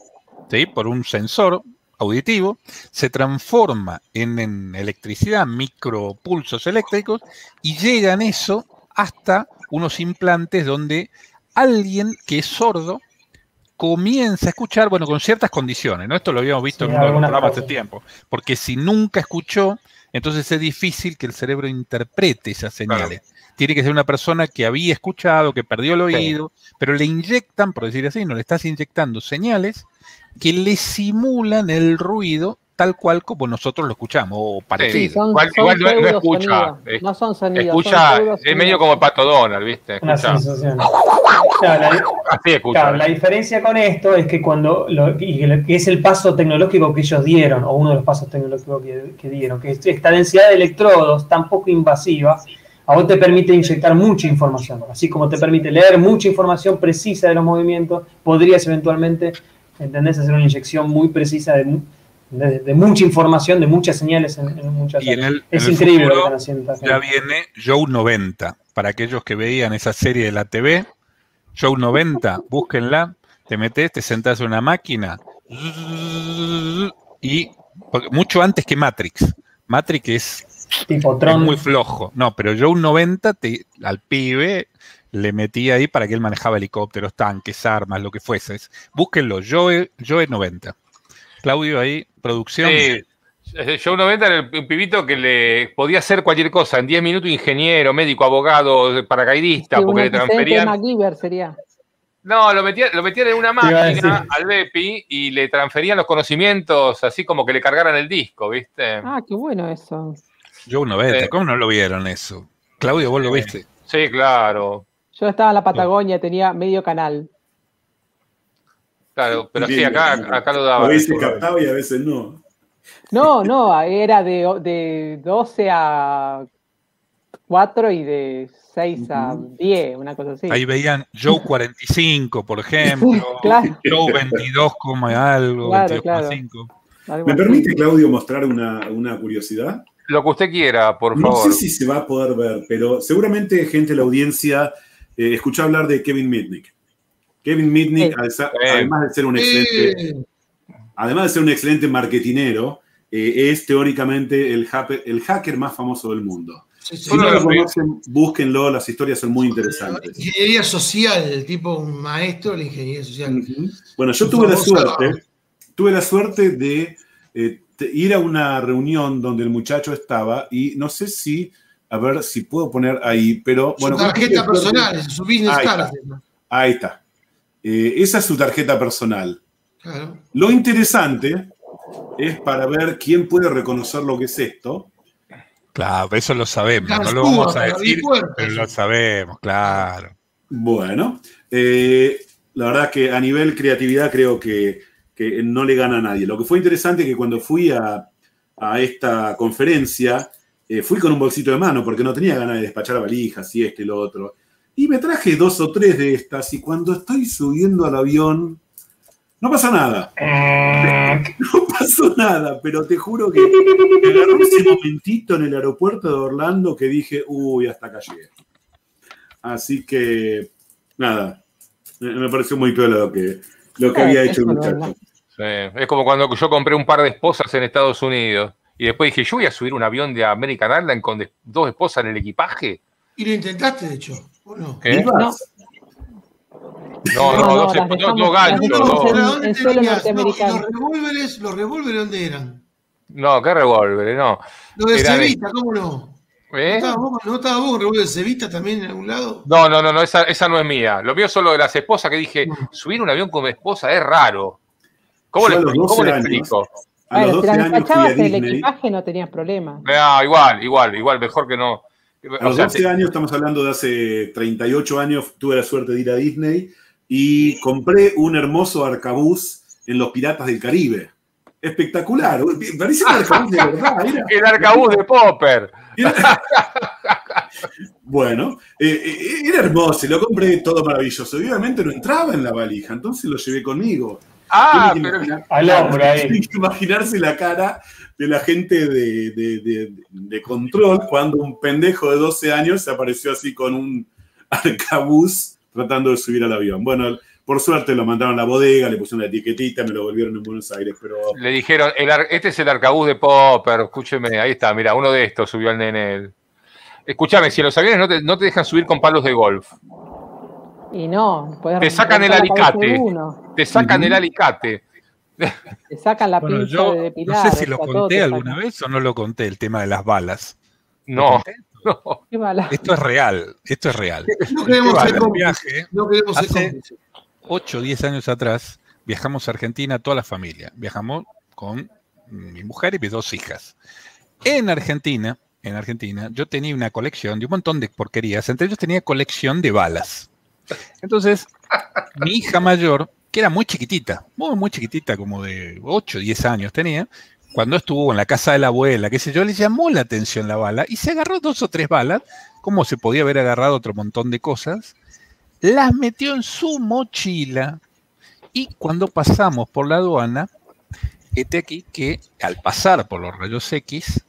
por 0.75 0.89
un 0.89 1.05
sensor 1.05 1.63
auditivo, 1.99 2.59
se 2.91 3.11
transforma 3.11 4.03
en, 4.13 4.41
en 4.41 4.75
electricidad, 4.75 5.47
micropulsos 5.47 6.67
eléctricos, 6.67 7.21
y 7.63 7.77
llegan 7.77 8.23
eso 8.23 8.67
hasta 8.97 9.47
unos 9.71 10.01
implantes 10.01 10.67
donde 10.67 11.11
alguien 11.55 12.17
que 12.27 12.41
es 12.41 12.47
sordo 12.47 13.01
comienza 13.77 14.47
a 14.47 14.51
escuchar, 14.51 14.89
bueno, 14.89 15.07
con 15.07 15.21
ciertas 15.21 15.51
condiciones, 15.51 16.09
¿no? 16.09 16.17
Esto 16.17 16.33
lo 16.33 16.41
habíamos 16.41 16.63
visto 16.63 16.85
en 16.85 16.93
uno 16.93 17.07
de 17.07 17.13
los 17.13 17.21
programas 17.21 17.53
hace 17.53 17.63
tiempo, 17.63 18.03
porque 18.29 18.57
si 18.57 18.77
nunca 18.77 19.21
escuchó, 19.21 19.79
entonces 20.13 20.51
es 20.51 20.61
difícil 20.61 21.17
que 21.17 21.27
el 21.27 21.33
cerebro 21.33 21.67
interprete 21.67 22.53
esas 22.53 22.73
señales. 22.75 23.23
Tiene 23.57 23.75
que 23.75 23.83
ser 23.83 23.93
una 23.93 24.05
persona 24.05 24.47
que 24.47 24.67
había 24.67 24.93
escuchado, 24.93 25.53
que 25.53 25.65
perdió 25.65 25.95
el 25.95 26.01
oído, 26.01 26.53
pero 26.79 26.95
le 26.95 27.05
inyectan, 27.05 27.73
por 27.73 27.85
decir 27.87 28.07
así, 28.07 28.25
no 28.25 28.35
le 28.35 28.41
estás 28.41 28.65
inyectando 28.65 29.21
señales 29.21 29.87
que 30.41 30.53
le 30.53 30.77
simulan 30.77 31.71
el 31.71 31.99
ruido 31.99 32.59
tal 32.77 32.97
cual 32.97 33.23
como 33.23 33.47
nosotros 33.47 33.87
lo 33.87 33.93
escuchamos, 33.93 34.39
o 34.41 34.61
parecido. 34.67 35.29
igual, 35.29 35.51
no, 35.57 36.09
escucha. 36.09 36.77
no 37.01 37.15
son 37.15 37.35
sonidos. 37.35 37.67
Escucha, 37.67 38.21
es 38.43 38.57
medio 38.57 38.79
como 38.79 38.99
Pato 38.99 39.25
Donald, 39.25 39.65
¿viste? 39.65 39.99
Una 40.03 40.17
sensación. 40.17 40.79
la, 41.63 42.93
la 42.93 43.07
diferencia 43.07 43.63
con 43.63 43.77
esto 43.77 44.15
es 44.15 44.27
que 44.27 44.43
cuando, 44.43 44.87
lo, 44.89 45.17
que 45.17 45.63
es 45.69 45.89
el 45.89 46.03
paso 46.03 46.35
tecnológico 46.35 46.93
que 46.93 47.03
ellos 47.03 47.25
dieron, 47.25 47.65
o 47.65 47.73
uno 47.75 47.91
de 47.91 47.97
los 47.97 48.05
pasos 48.05 48.29
tecnológicos 48.29 48.83
que, 49.17 49.29
dieron, 49.29 49.61
que 49.61 49.71
esta 49.71 50.11
densidad 50.11 50.49
de 50.49 50.55
electrodos 50.57 51.29
tan 51.29 51.49
poco 51.49 51.71
invasiva, 51.71 52.41
a 52.87 52.95
vos 52.95 53.07
te 53.07 53.17
permite 53.17 53.55
inyectar 53.55 53.95
mucha 53.95 54.27
información, 54.27 54.85
así 54.91 55.09
como 55.09 55.29
te 55.29 55.39
permite 55.39 55.71
leer 55.71 55.97
mucha 55.97 56.29
información 56.29 56.77
precisa 56.79 57.29
de 57.29 57.35
los 57.35 57.45
movimientos, 57.45 58.03
podrías 58.23 58.67
eventualmente, 58.67 59.33
¿entendés?, 59.79 60.19
hacer 60.19 60.35
una 60.35 60.43
inyección 60.43 60.91
muy 60.91 61.09
precisa 61.09 61.55
de 61.55 61.65
de, 62.39 62.75
mucha 62.75 63.05
información, 63.05 63.61
de 63.61 63.67
muchas 63.67 63.99
señales 63.99 64.39
en, 64.39 64.73
muchas 64.73 65.03
y 65.03 65.11
Es 65.51 65.69
increíble 65.69 66.07
lo 66.07 66.15
que 66.15 66.21
están 66.21 66.35
haciendo. 66.35 66.75
Ya 66.83 66.99
viene 66.99 67.47
Show 67.57 67.87
90. 67.87 68.57
Para 68.75 68.89
aquellos 68.89 69.23
que 69.23 69.35
veían 69.35 69.73
esa 69.73 69.93
serie 69.93 70.25
de 70.25 70.33
la 70.33 70.45
TV, 70.45 70.85
Show 71.55 71.77
90, 71.77 72.41
búsquenla, 72.51 73.15
te 73.47 73.57
metes, 73.57 73.93
te 73.93 74.03
sentás 74.03 74.41
en 74.41 74.47
una 74.47 74.61
máquina 74.61 75.19
y 77.21 77.51
mucho 78.11 78.43
antes 78.43 78.65
que 78.65 78.77
Matrix. 78.77 79.35
Matrix 79.67 80.09
es 80.09 80.47
Tipo 80.87 81.17
Tron. 81.19 81.41
Es 81.41 81.47
muy 81.47 81.57
flojo. 81.57 82.13
No, 82.15 82.35
pero 82.35 82.71
un 82.71 82.83
90 82.83 83.37
al 83.83 84.01
pibe 84.01 84.69
le 85.13 85.33
metí 85.33 85.71
ahí 85.71 85.87
para 85.87 86.09
que 86.09 86.15
él 86.15 86.21
manejaba 86.21 86.57
helicópteros, 86.57 87.15
tanques, 87.15 87.65
armas, 87.65 88.03
lo 88.03 88.11
que 88.11 88.21
fuese. 88.21 88.59
Búsquenlo, 88.93 89.41
Joe, 89.49 89.91
Joe 90.05 90.27
90. 90.27 90.75
Claudio 91.45 91.79
ahí, 91.79 92.07
producción. 92.23 92.71
Sí. 92.71 93.03
Joe 93.85 93.99
90 93.99 94.27
era 94.27 94.51
un 94.51 94.67
pibito 94.67 95.05
que 95.05 95.15
le 95.15 95.69
podía 95.77 95.99
hacer 95.99 96.23
cualquier 96.23 96.51
cosa. 96.51 96.79
En 96.79 96.87
10 96.87 97.03
minutos, 97.03 97.29
ingeniero, 97.29 97.93
médico, 97.93 98.25
abogado, 98.25 99.07
paracaidista, 99.07 99.83
porque 99.83 100.05
le 100.05 100.11
transferían. 100.11 100.81
sería. 101.15 101.55
No, 102.23 102.55
lo 102.55 102.63
metían, 102.63 102.89
lo 102.95 103.03
metían 103.03 103.29
en 103.29 103.35
una 103.35 103.53
máquina 103.53 104.27
al 104.31 104.47
Bepi 104.47 105.05
y 105.07 105.33
le 105.33 105.49
transferían 105.49 105.99
los 105.99 106.07
conocimientos 106.07 107.05
así 107.05 107.27
como 107.27 107.45
que 107.45 107.53
le 107.53 107.61
cargaran 107.61 107.95
el 107.95 108.09
disco, 108.09 108.49
¿viste? 108.49 109.03
Ah, 109.05 109.21
qué 109.29 109.35
bueno 109.35 109.69
eso. 109.69 110.15
Joe 110.71 110.87
90, 110.87 111.29
¿cómo 111.29 111.45
no 111.45 111.57
lo 111.57 111.69
vieron 111.69 112.07
eso? 112.07 112.49
Claudio, 112.79 113.11
vos 113.11 113.23
lo 113.23 113.31
viste. 113.31 113.67
Sí, 113.85 114.09
claro. 114.09 114.87
Yo 115.13 115.29
estaba 115.29 115.51
en 115.51 115.57
la 115.57 115.63
Patagonia, 115.63 116.19
tenía 116.19 116.55
medio 116.55 116.83
canal. 116.83 117.29
Claro, 119.15 119.49
pero 119.53 119.67
sí, 119.67 119.83
acá, 119.85 120.13
acá 120.37 120.53
lo 120.53 120.65
daba. 120.65 120.87
A 120.87 120.89
veces 120.89 121.17
captaba 121.19 121.63
y 121.63 121.67
a 121.67 121.73
veces 121.73 122.01
no. 122.01 122.43
No, 123.11 123.45
no, 123.45 123.81
era 123.81 124.23
de, 124.23 124.61
de 124.61 125.21
12 125.23 125.69
a 125.71 126.45
4 127.47 127.91
y 127.91 128.03
de 128.03 128.51
6 128.75 129.11
a 129.11 129.37
10, 129.59 129.97
una 129.97 130.17
cosa 130.17 130.33
así. 130.33 130.49
Ahí 130.51 130.65
veían 130.65 131.07
Joe 131.15 131.41
45, 131.41 132.45
por 132.45 132.59
ejemplo, 132.59 133.09
Joe 133.43 134.13
22, 134.13 134.73
algo, 135.15 135.71
claro, 135.71 135.97
22,5. 135.97 137.25
¿Me 137.27 137.35
permite, 137.35 137.75
Claudio, 137.75 138.09
mostrar 138.09 138.45
una, 138.45 138.89
una, 138.89 139.21
curiosidad? 139.21 139.85
Lo 140.09 140.23
que 140.23 140.29
usted 140.31 140.51
quiera, 140.51 140.99
por 140.99 141.21
favor. 141.21 141.47
No 141.47 141.53
sé 141.53 141.53
si 141.53 141.69
se 141.69 141.87
va 141.87 141.99
a 141.99 142.07
poder 142.07 142.35
ver, 142.35 142.65
pero 142.69 143.01
seguramente 143.01 143.65
gente 143.67 143.93
de 143.93 143.97
la 143.97 144.03
audiencia 144.03 144.73
eh, 145.17 145.35
escuchó 145.35 145.63
hablar 145.63 145.87
de 145.87 146.03
Kevin 146.03 146.29
Mitnick. 146.29 146.75
Kevin 147.45 147.71
Mitnick, 147.71 148.17
además 148.19 149.03
de 149.03 149.15
ser 149.15 149.27
un 149.27 149.37
excelente, 149.37 150.17
además 150.97 151.25
de 151.25 151.29
ser 151.29 151.43
un 151.43 151.51
excelente 151.51 151.87
marketinero, 151.87 152.81
eh, 153.11 153.51
es 153.51 153.67
teóricamente 153.67 154.53
el, 154.55 154.67
el 155.05 155.21
hacker 155.21 155.57
más 155.59 155.77
famoso 155.77 156.11
del 156.11 156.23
mundo. 156.23 156.65
si 156.81 157.15
no 157.15 157.31
lo 157.31 157.43
conocen, 157.43 158.01
búsquenlo, 158.07 158.71
las 158.71 158.89
historias 158.89 159.21
son 159.21 159.31
muy 159.31 159.49
interesantes. 159.49 160.19
Ingeniería 160.19 160.63
social, 160.63 161.23
el 161.23 161.45
tipo 161.45 161.79
un 161.79 162.01
maestro 162.01 162.53
de 162.53 162.59
la 162.59 162.65
ingeniería 162.65 163.05
social. 163.05 163.45
Bueno, 163.99 164.13
yo 164.13 164.29
tuve 164.31 164.49
la 164.49 164.57
suerte, 164.57 165.25
tuve 165.75 165.93
la 165.93 166.01
suerte 166.01 166.51
de 166.51 166.97
eh, 167.35 167.61
ir 167.93 168.15
a 168.15 168.19
una 168.19 168.59
reunión 168.63 169.21
donde 169.21 169.43
el 169.43 169.51
muchacho 169.51 169.93
estaba 169.93 170.49
y 170.51 170.77
no 170.77 170.89
sé 170.89 171.09
si, 171.09 171.53
a 171.91 171.99
ver 171.99 172.23
si 172.23 172.45
puedo 172.45 172.71
poner 172.71 173.01
ahí, 173.03 173.43
pero 173.45 173.77
bueno. 173.79 173.99
Su 173.99 174.05
tarjeta 174.05 174.47
personal, 174.47 175.11
su 175.11 175.25
business 175.25 175.59
card. 175.63 175.91
Ahí 176.49 176.73
está. 176.73 177.04
Eh, 177.67 177.95
esa 177.97 178.19
es 178.19 178.27
su 178.27 178.37
tarjeta 178.37 178.79
personal. 178.79 179.41
Lo 180.35 180.51
interesante 180.51 181.49
es 182.19 182.39
para 182.41 182.67
ver 182.67 182.99
quién 182.99 183.27
puede 183.27 183.49
reconocer 183.49 184.03
lo 184.03 184.19
que 184.19 184.27
es 184.27 184.39
esto. 184.39 184.91
Claro, 185.73 186.09
eso 186.13 186.35
lo 186.35 186.47
sabemos, 186.47 186.91
no 186.91 187.13
lo 187.13 187.23
vamos 187.23 187.57
a 187.57 187.65
decir, 187.65 188.01
pero 188.37 188.53
lo 188.53 188.69
sabemos, 188.69 189.39
claro. 189.41 190.15
Bueno, 190.51 191.21
eh, 191.51 192.25
la 192.55 192.67
verdad 192.67 192.91
que 192.91 193.11
a 193.11 193.19
nivel 193.19 193.57
creatividad 193.57 194.13
creo 194.13 194.39
que, 194.39 194.83
no 195.43 195.65
le 195.65 195.75
gana 195.75 195.99
a 195.99 196.03
nadie. 196.03 196.27
Lo 196.27 196.37
que 196.37 196.45
fue 196.45 196.59
interesante 196.59 197.03
es 197.03 197.09
que 197.09 197.17
cuando 197.17 197.41
fui 197.41 197.71
a, 197.71 198.09
esta 198.79 199.37
conferencia, 199.37 200.31
eh, 200.69 200.83
fui 200.83 200.99
con 200.99 201.13
un 201.13 201.19
bolsito 201.19 201.51
de 201.51 201.59
mano 201.59 201.83
porque 201.83 202.05
no 202.05 202.13
tenía 202.13 202.39
ganas 202.39 202.57
de 202.57 202.63
despachar 202.63 203.01
valijas 203.01 203.53
y 203.55 203.65
este 203.65 203.83
y 203.83 203.87
lo 203.87 203.99
otro. 203.99 204.37
Y 204.77 204.89
me 204.89 204.99
traje 204.99 205.37
dos 205.37 205.61
o 205.61 205.71
tres 205.71 205.99
de 205.99 206.15
estas 206.15 206.53
y 206.53 206.61
cuando 206.61 206.93
estoy 206.93 207.27
subiendo 207.27 207.85
al 207.85 207.97
avión, 207.97 208.61
no 209.41 209.51
pasa 209.51 209.71
nada. 209.71 210.13
No 211.39 211.67
pasó 211.69 212.15
nada, 212.17 212.61
pero 212.61 212.87
te 212.87 212.97
juro 212.97 213.31
que 213.31 213.41
me 213.41 214.09
agarró 214.09 214.43
ese 214.43 214.65
momentito 214.65 215.37
en 215.37 215.45
el 215.45 215.55
aeropuerto 215.55 216.09
de 216.09 216.15
Orlando 216.15 216.75
que 216.75 216.87
dije, 216.87 217.23
uy, 217.27 217.67
hasta 217.67 217.87
acá 217.87 218.01
llegué. 218.01 218.31
Así 219.43 219.85
que, 219.85 220.51
nada, 220.97 221.45
me 222.01 222.29
pareció 222.29 222.57
muy 222.57 222.73
peor 222.73 222.91
lo 222.91 223.13
que, 223.13 223.41
lo 223.79 223.93
que 223.93 224.03
había 224.03 224.25
hecho 224.25 224.41
el 224.41 224.47
muchacho. 224.49 224.97
es 225.39 225.87
como 225.87 226.05
cuando 226.05 226.35
yo 226.35 226.49
compré 226.49 226.75
un 226.75 226.87
par 226.87 227.03
de 227.03 227.09
esposas 227.09 227.53
en 227.55 227.63
Estados 227.63 228.03
Unidos 228.03 228.53
y 228.77 228.87
después 228.87 229.09
dije, 229.09 229.29
yo 229.29 229.37
voy 229.37 229.47
a 229.47 229.51
subir 229.51 229.75
un 229.75 229.83
avión 229.83 230.15
de 230.15 230.25
American 230.25 230.73
Airlines 230.73 231.03
con 231.03 231.29
dos 231.43 231.69
esposas 231.69 232.05
en 232.05 232.11
el 232.11 232.17
equipaje. 232.17 232.81
Y 233.17 233.25
lo 233.25 233.33
intentaste, 233.33 233.89
de 233.89 233.95
hecho, 233.95 234.15
¿o 234.45 234.57
no? 234.57 234.81
No, 237.15 237.37
no, 237.37 237.57
dos, 237.57 237.73
ganchos. 238.33 238.79
¿Los 238.79 240.63
revólveres, 240.71 241.39
los 241.39 241.55
revólveres 241.55 242.01
dónde 242.01 242.27
eran? 242.27 242.65
No, 243.09 243.43
¿qué 243.43 243.55
revólveres? 243.55 244.17
No. 244.17 244.39
Lo 244.77 244.87
de 244.87 244.99
Cevita, 244.99 245.51
¿cómo 245.53 245.73
no? 245.73 246.15
¿Eh? 246.57 246.81
¿No 246.81 247.35
estaba 247.35 247.59
vos, 247.59 247.73
un 247.73 247.81
revólver 247.81 248.03
de 248.03 248.07
Cevita 248.07 248.49
también 248.49 248.85
en 248.85 248.91
algún 248.91 249.07
lado? 249.07 249.43
No, 249.47 249.69
no, 249.69 249.83
no, 249.83 249.93
no 249.93 250.03
esa, 250.03 250.23
esa 250.23 250.49
no 250.49 250.59
es 250.59 250.65
mía. 250.65 251.03
Lo 251.03 251.15
mío 251.15 251.27
es 251.27 251.33
solo 251.33 251.53
de 251.53 251.59
las 251.59 251.75
esposas 251.75 252.11
que 252.11 252.17
dije, 252.17 252.47
subir 252.71 253.03
un 253.03 253.11
avión 253.11 253.29
con 253.29 253.45
mi 253.45 253.51
esposa 253.51 253.93
es 253.93 254.03
raro. 254.03 254.61
¿Cómo, 255.31 255.49
le, 255.49 255.57
¿cómo 255.57 256.05
le, 256.05 256.11
explico? 256.13 256.69
A 257.11 257.27
los 257.27 257.37
12 257.37 257.51
años 257.51 257.87
fui 258.15 258.23
a 258.23 258.27
el 258.27 258.35
equipaje 258.37 258.91
no 258.91 259.03
tenías 259.03 259.29
problema. 259.29 259.81
No, 259.83 260.23
igual, 260.23 260.63
igual, 260.63 260.95
igual, 260.95 261.19
mejor 261.19 261.49
que 261.49 261.57
no. 261.57 261.83
A 262.41 262.45
los 262.45 262.57
12 262.57 262.87
años, 262.87 263.09
estamos 263.09 263.33
hablando 263.33 263.63
de 263.65 263.71
hace 263.71 264.33
38 264.35 264.99
años, 264.99 265.35
tuve 265.39 265.57
la 265.57 265.63
suerte 265.63 265.93
de 265.93 266.01
ir 266.01 266.11
a 266.11 266.17
Disney 266.17 266.71
y 267.07 267.61
compré 267.61 268.15
un 268.17 268.35
hermoso 268.37 268.85
arcabuz 268.85 269.63
en 269.87 269.99
los 269.99 270.11
Piratas 270.11 270.47
del 270.47 270.59
Caribe. 270.59 271.11
Espectacular, 271.61 272.43
parece 272.79 273.05
un 273.05 273.11
arcabuz 273.11 273.51
de 273.51 273.57
verdad. 273.57 274.07
El 274.29 274.45
arcabuz 274.45 274.97
de 274.97 275.05
Popper. 275.05 275.71
bueno, 278.03 278.59
eh, 278.79 279.03
eh, 279.05 279.43
era 279.47 279.61
hermoso, 279.61 280.07
lo 280.07 280.21
compré 280.21 280.59
todo 280.59 280.85
maravilloso. 280.85 281.37
obviamente 281.37 281.85
no 281.85 281.91
entraba 281.91 282.35
en 282.35 282.45
la 282.45 282.53
valija, 282.53 282.95
entonces 282.95 283.25
lo 283.31 283.37
llevé 283.37 283.63
conmigo. 283.63 284.21
Ah, 284.57 284.95
pero 284.95 285.21
imaginarse 286.55 287.19
la 287.19 287.37
cara 287.37 287.81
de 288.17 288.29
la 288.29 288.39
gente 288.39 288.87
de, 288.87 289.31
de, 289.33 289.93
de, 290.11 290.43
control 290.43 291.01
cuando 291.09 291.39
un 291.39 291.59
pendejo 291.59 292.11
de 292.11 292.19
12 292.19 292.53
años 292.53 292.83
se 292.83 292.91
apareció 292.91 293.33
así 293.33 293.53
con 293.53 293.75
un 293.75 294.07
arcabuz 294.51 295.57
tratando 295.73 296.11
de 296.11 296.17
subir 296.17 296.45
al 296.45 296.53
avión. 296.53 296.85
Bueno, 296.85 297.19
por 297.45 297.61
suerte 297.61 297.95
lo 297.95 298.07
mandaron 298.07 298.35
a 298.35 298.43
la 298.43 298.45
bodega, 298.45 298.89
le 298.89 298.97
pusieron 298.97 299.21
una 299.21 299.29
etiquetita, 299.29 299.83
me 299.83 299.91
lo 299.91 300.05
volvieron 300.05 300.37
en 300.37 300.43
Buenos 300.43 300.71
Aires, 300.71 300.95
pero... 301.01 301.17
Le 301.37 301.51
dijeron, 301.51 301.91
este 302.31 302.49
es 302.49 302.59
el 302.61 302.69
arcabuz 302.69 303.09
de 303.09 303.17
Popper, 303.17 303.81
escúcheme, 303.81 304.39
ahí 304.39 304.53
está, 304.53 304.73
mira, 304.73 304.95
uno 304.95 305.11
de 305.11 305.25
estos 305.25 305.51
subió 305.51 305.71
al 305.71 305.79
nene. 305.79 306.31
Escúchame, 307.05 307.51
si 307.51 307.63
los 307.63 307.77
aviones 307.77 307.99
no 307.99 308.09
te, 308.09 308.23
no 308.23 308.39
te 308.39 308.47
dejan 308.47 308.65
subir 308.65 308.87
con 308.87 309.01
palos 309.01 309.25
de 309.25 309.33
golf. 309.33 309.67
Y 310.95 311.09
no, 311.09 311.61
te 311.81 311.91
sacan 311.91 312.23
el 312.23 312.33
alicate. 312.33 313.01
Te 313.57 313.67
sacan 313.67 314.05
el 314.05 314.13
alicate. 314.13 314.85
Te 315.37 315.97
sacan 315.97 316.31
la 316.31 316.41
pinza 316.41 316.93
de 316.93 317.01
depilar. 317.01 317.45
No 317.45 317.51
sé 317.51 317.57
si 317.57 317.67
lo 317.67 317.79
conté 317.79 318.23
alguna 318.23 318.57
vez 318.57 318.81
o 318.83 318.89
no 318.89 319.01
lo 319.01 319.15
conté, 319.15 319.47
el 319.49 319.59
tema 319.59 319.81
de 319.81 319.89
las 319.89 320.05
balas. 320.05 320.57
No. 321.07 321.43
Esto 322.71 322.95
es 322.95 322.99
real, 322.99 323.57
esto 323.65 323.91
es 323.91 323.97
real. 323.97 324.25
No 324.53 324.65
queremos 324.65 325.03
ser 325.03 325.21
viaje, 325.33 325.87
no 325.91 326.09
queremos 326.09 326.39
hace 326.39 326.81
8 327.43 327.79
o 327.79 327.81
10 327.83 328.05
años 328.05 328.29
atrás 328.29 328.81
viajamos 329.05 329.49
a 329.49 329.51
Argentina, 329.51 329.99
toda 329.99 330.17
la 330.17 330.23
familia. 330.23 330.73
Viajamos 330.77 331.25
con 331.55 331.91
mi 332.29 332.65
mujer 332.65 332.95
y 332.95 332.99
mis 332.99 333.11
dos 333.11 333.33
hijas. 333.35 333.77
En 334.45 334.71
Argentina, 334.71 335.39
en 335.63 335.75
Argentina, 335.75 336.31
yo 336.33 336.47
tenía 336.47 336.75
una 336.75 336.91
colección 336.91 337.39
de 337.39 337.47
un 337.47 337.51
montón 337.51 337.81
de 337.81 337.89
porquerías. 337.89 338.49
Entre 338.49 338.67
ellos 338.67 338.79
tenía 338.79 339.01
colección 339.01 339.61
de 339.61 339.73
balas. 339.73 340.31
Entonces, 341.03 341.47
mi 342.17 342.33
hija 342.33 342.61
mayor, 342.61 343.11
que 343.31 343.41
era 343.41 343.51
muy 343.51 343.65
chiquitita, 343.65 344.27
muy, 344.37 344.57
muy 344.57 344.71
chiquitita, 344.71 345.17
como 345.17 345.43
de 345.43 345.81
8 345.83 346.19
o 346.19 346.21
10 346.21 346.45
años 346.47 346.73
tenía, 346.73 347.09
cuando 347.55 347.77
estuvo 347.77 348.11
en 348.11 348.17
la 348.17 348.27
casa 348.27 348.53
de 348.53 348.59
la 348.59 348.67
abuela, 348.67 349.11
qué 349.11 349.19
sé 349.19 349.33
yo, 349.33 349.45
le 349.45 349.55
llamó 349.55 349.89
la 349.89 350.01
atención 350.01 350.49
la 350.49 350.57
bala 350.57 350.85
y 350.89 350.97
se 350.97 351.13
agarró 351.13 351.39
dos 351.39 351.63
o 351.63 351.69
tres 351.69 351.89
balas, 351.89 352.23
como 352.61 352.85
se 352.85 352.97
podía 352.97 353.23
haber 353.23 353.39
agarrado 353.39 353.77
otro 353.77 353.95
montón 353.95 354.31
de 354.31 354.41
cosas, 354.41 354.97
las 355.61 355.95
metió 355.95 356.35
en 356.35 356.43
su 356.43 356.79
mochila 356.81 357.81
y 358.53 358.69
cuando 358.79 359.07
pasamos 359.07 359.69
por 359.71 359.89
la 359.89 359.97
aduana, 359.97 360.49
este 361.35 361.59
aquí 361.59 361.85
que 361.93 362.21
al 362.41 362.61
pasar 362.61 363.07
por 363.09 363.21
los 363.21 363.37
rayos 363.37 363.73
X, 363.73 364.25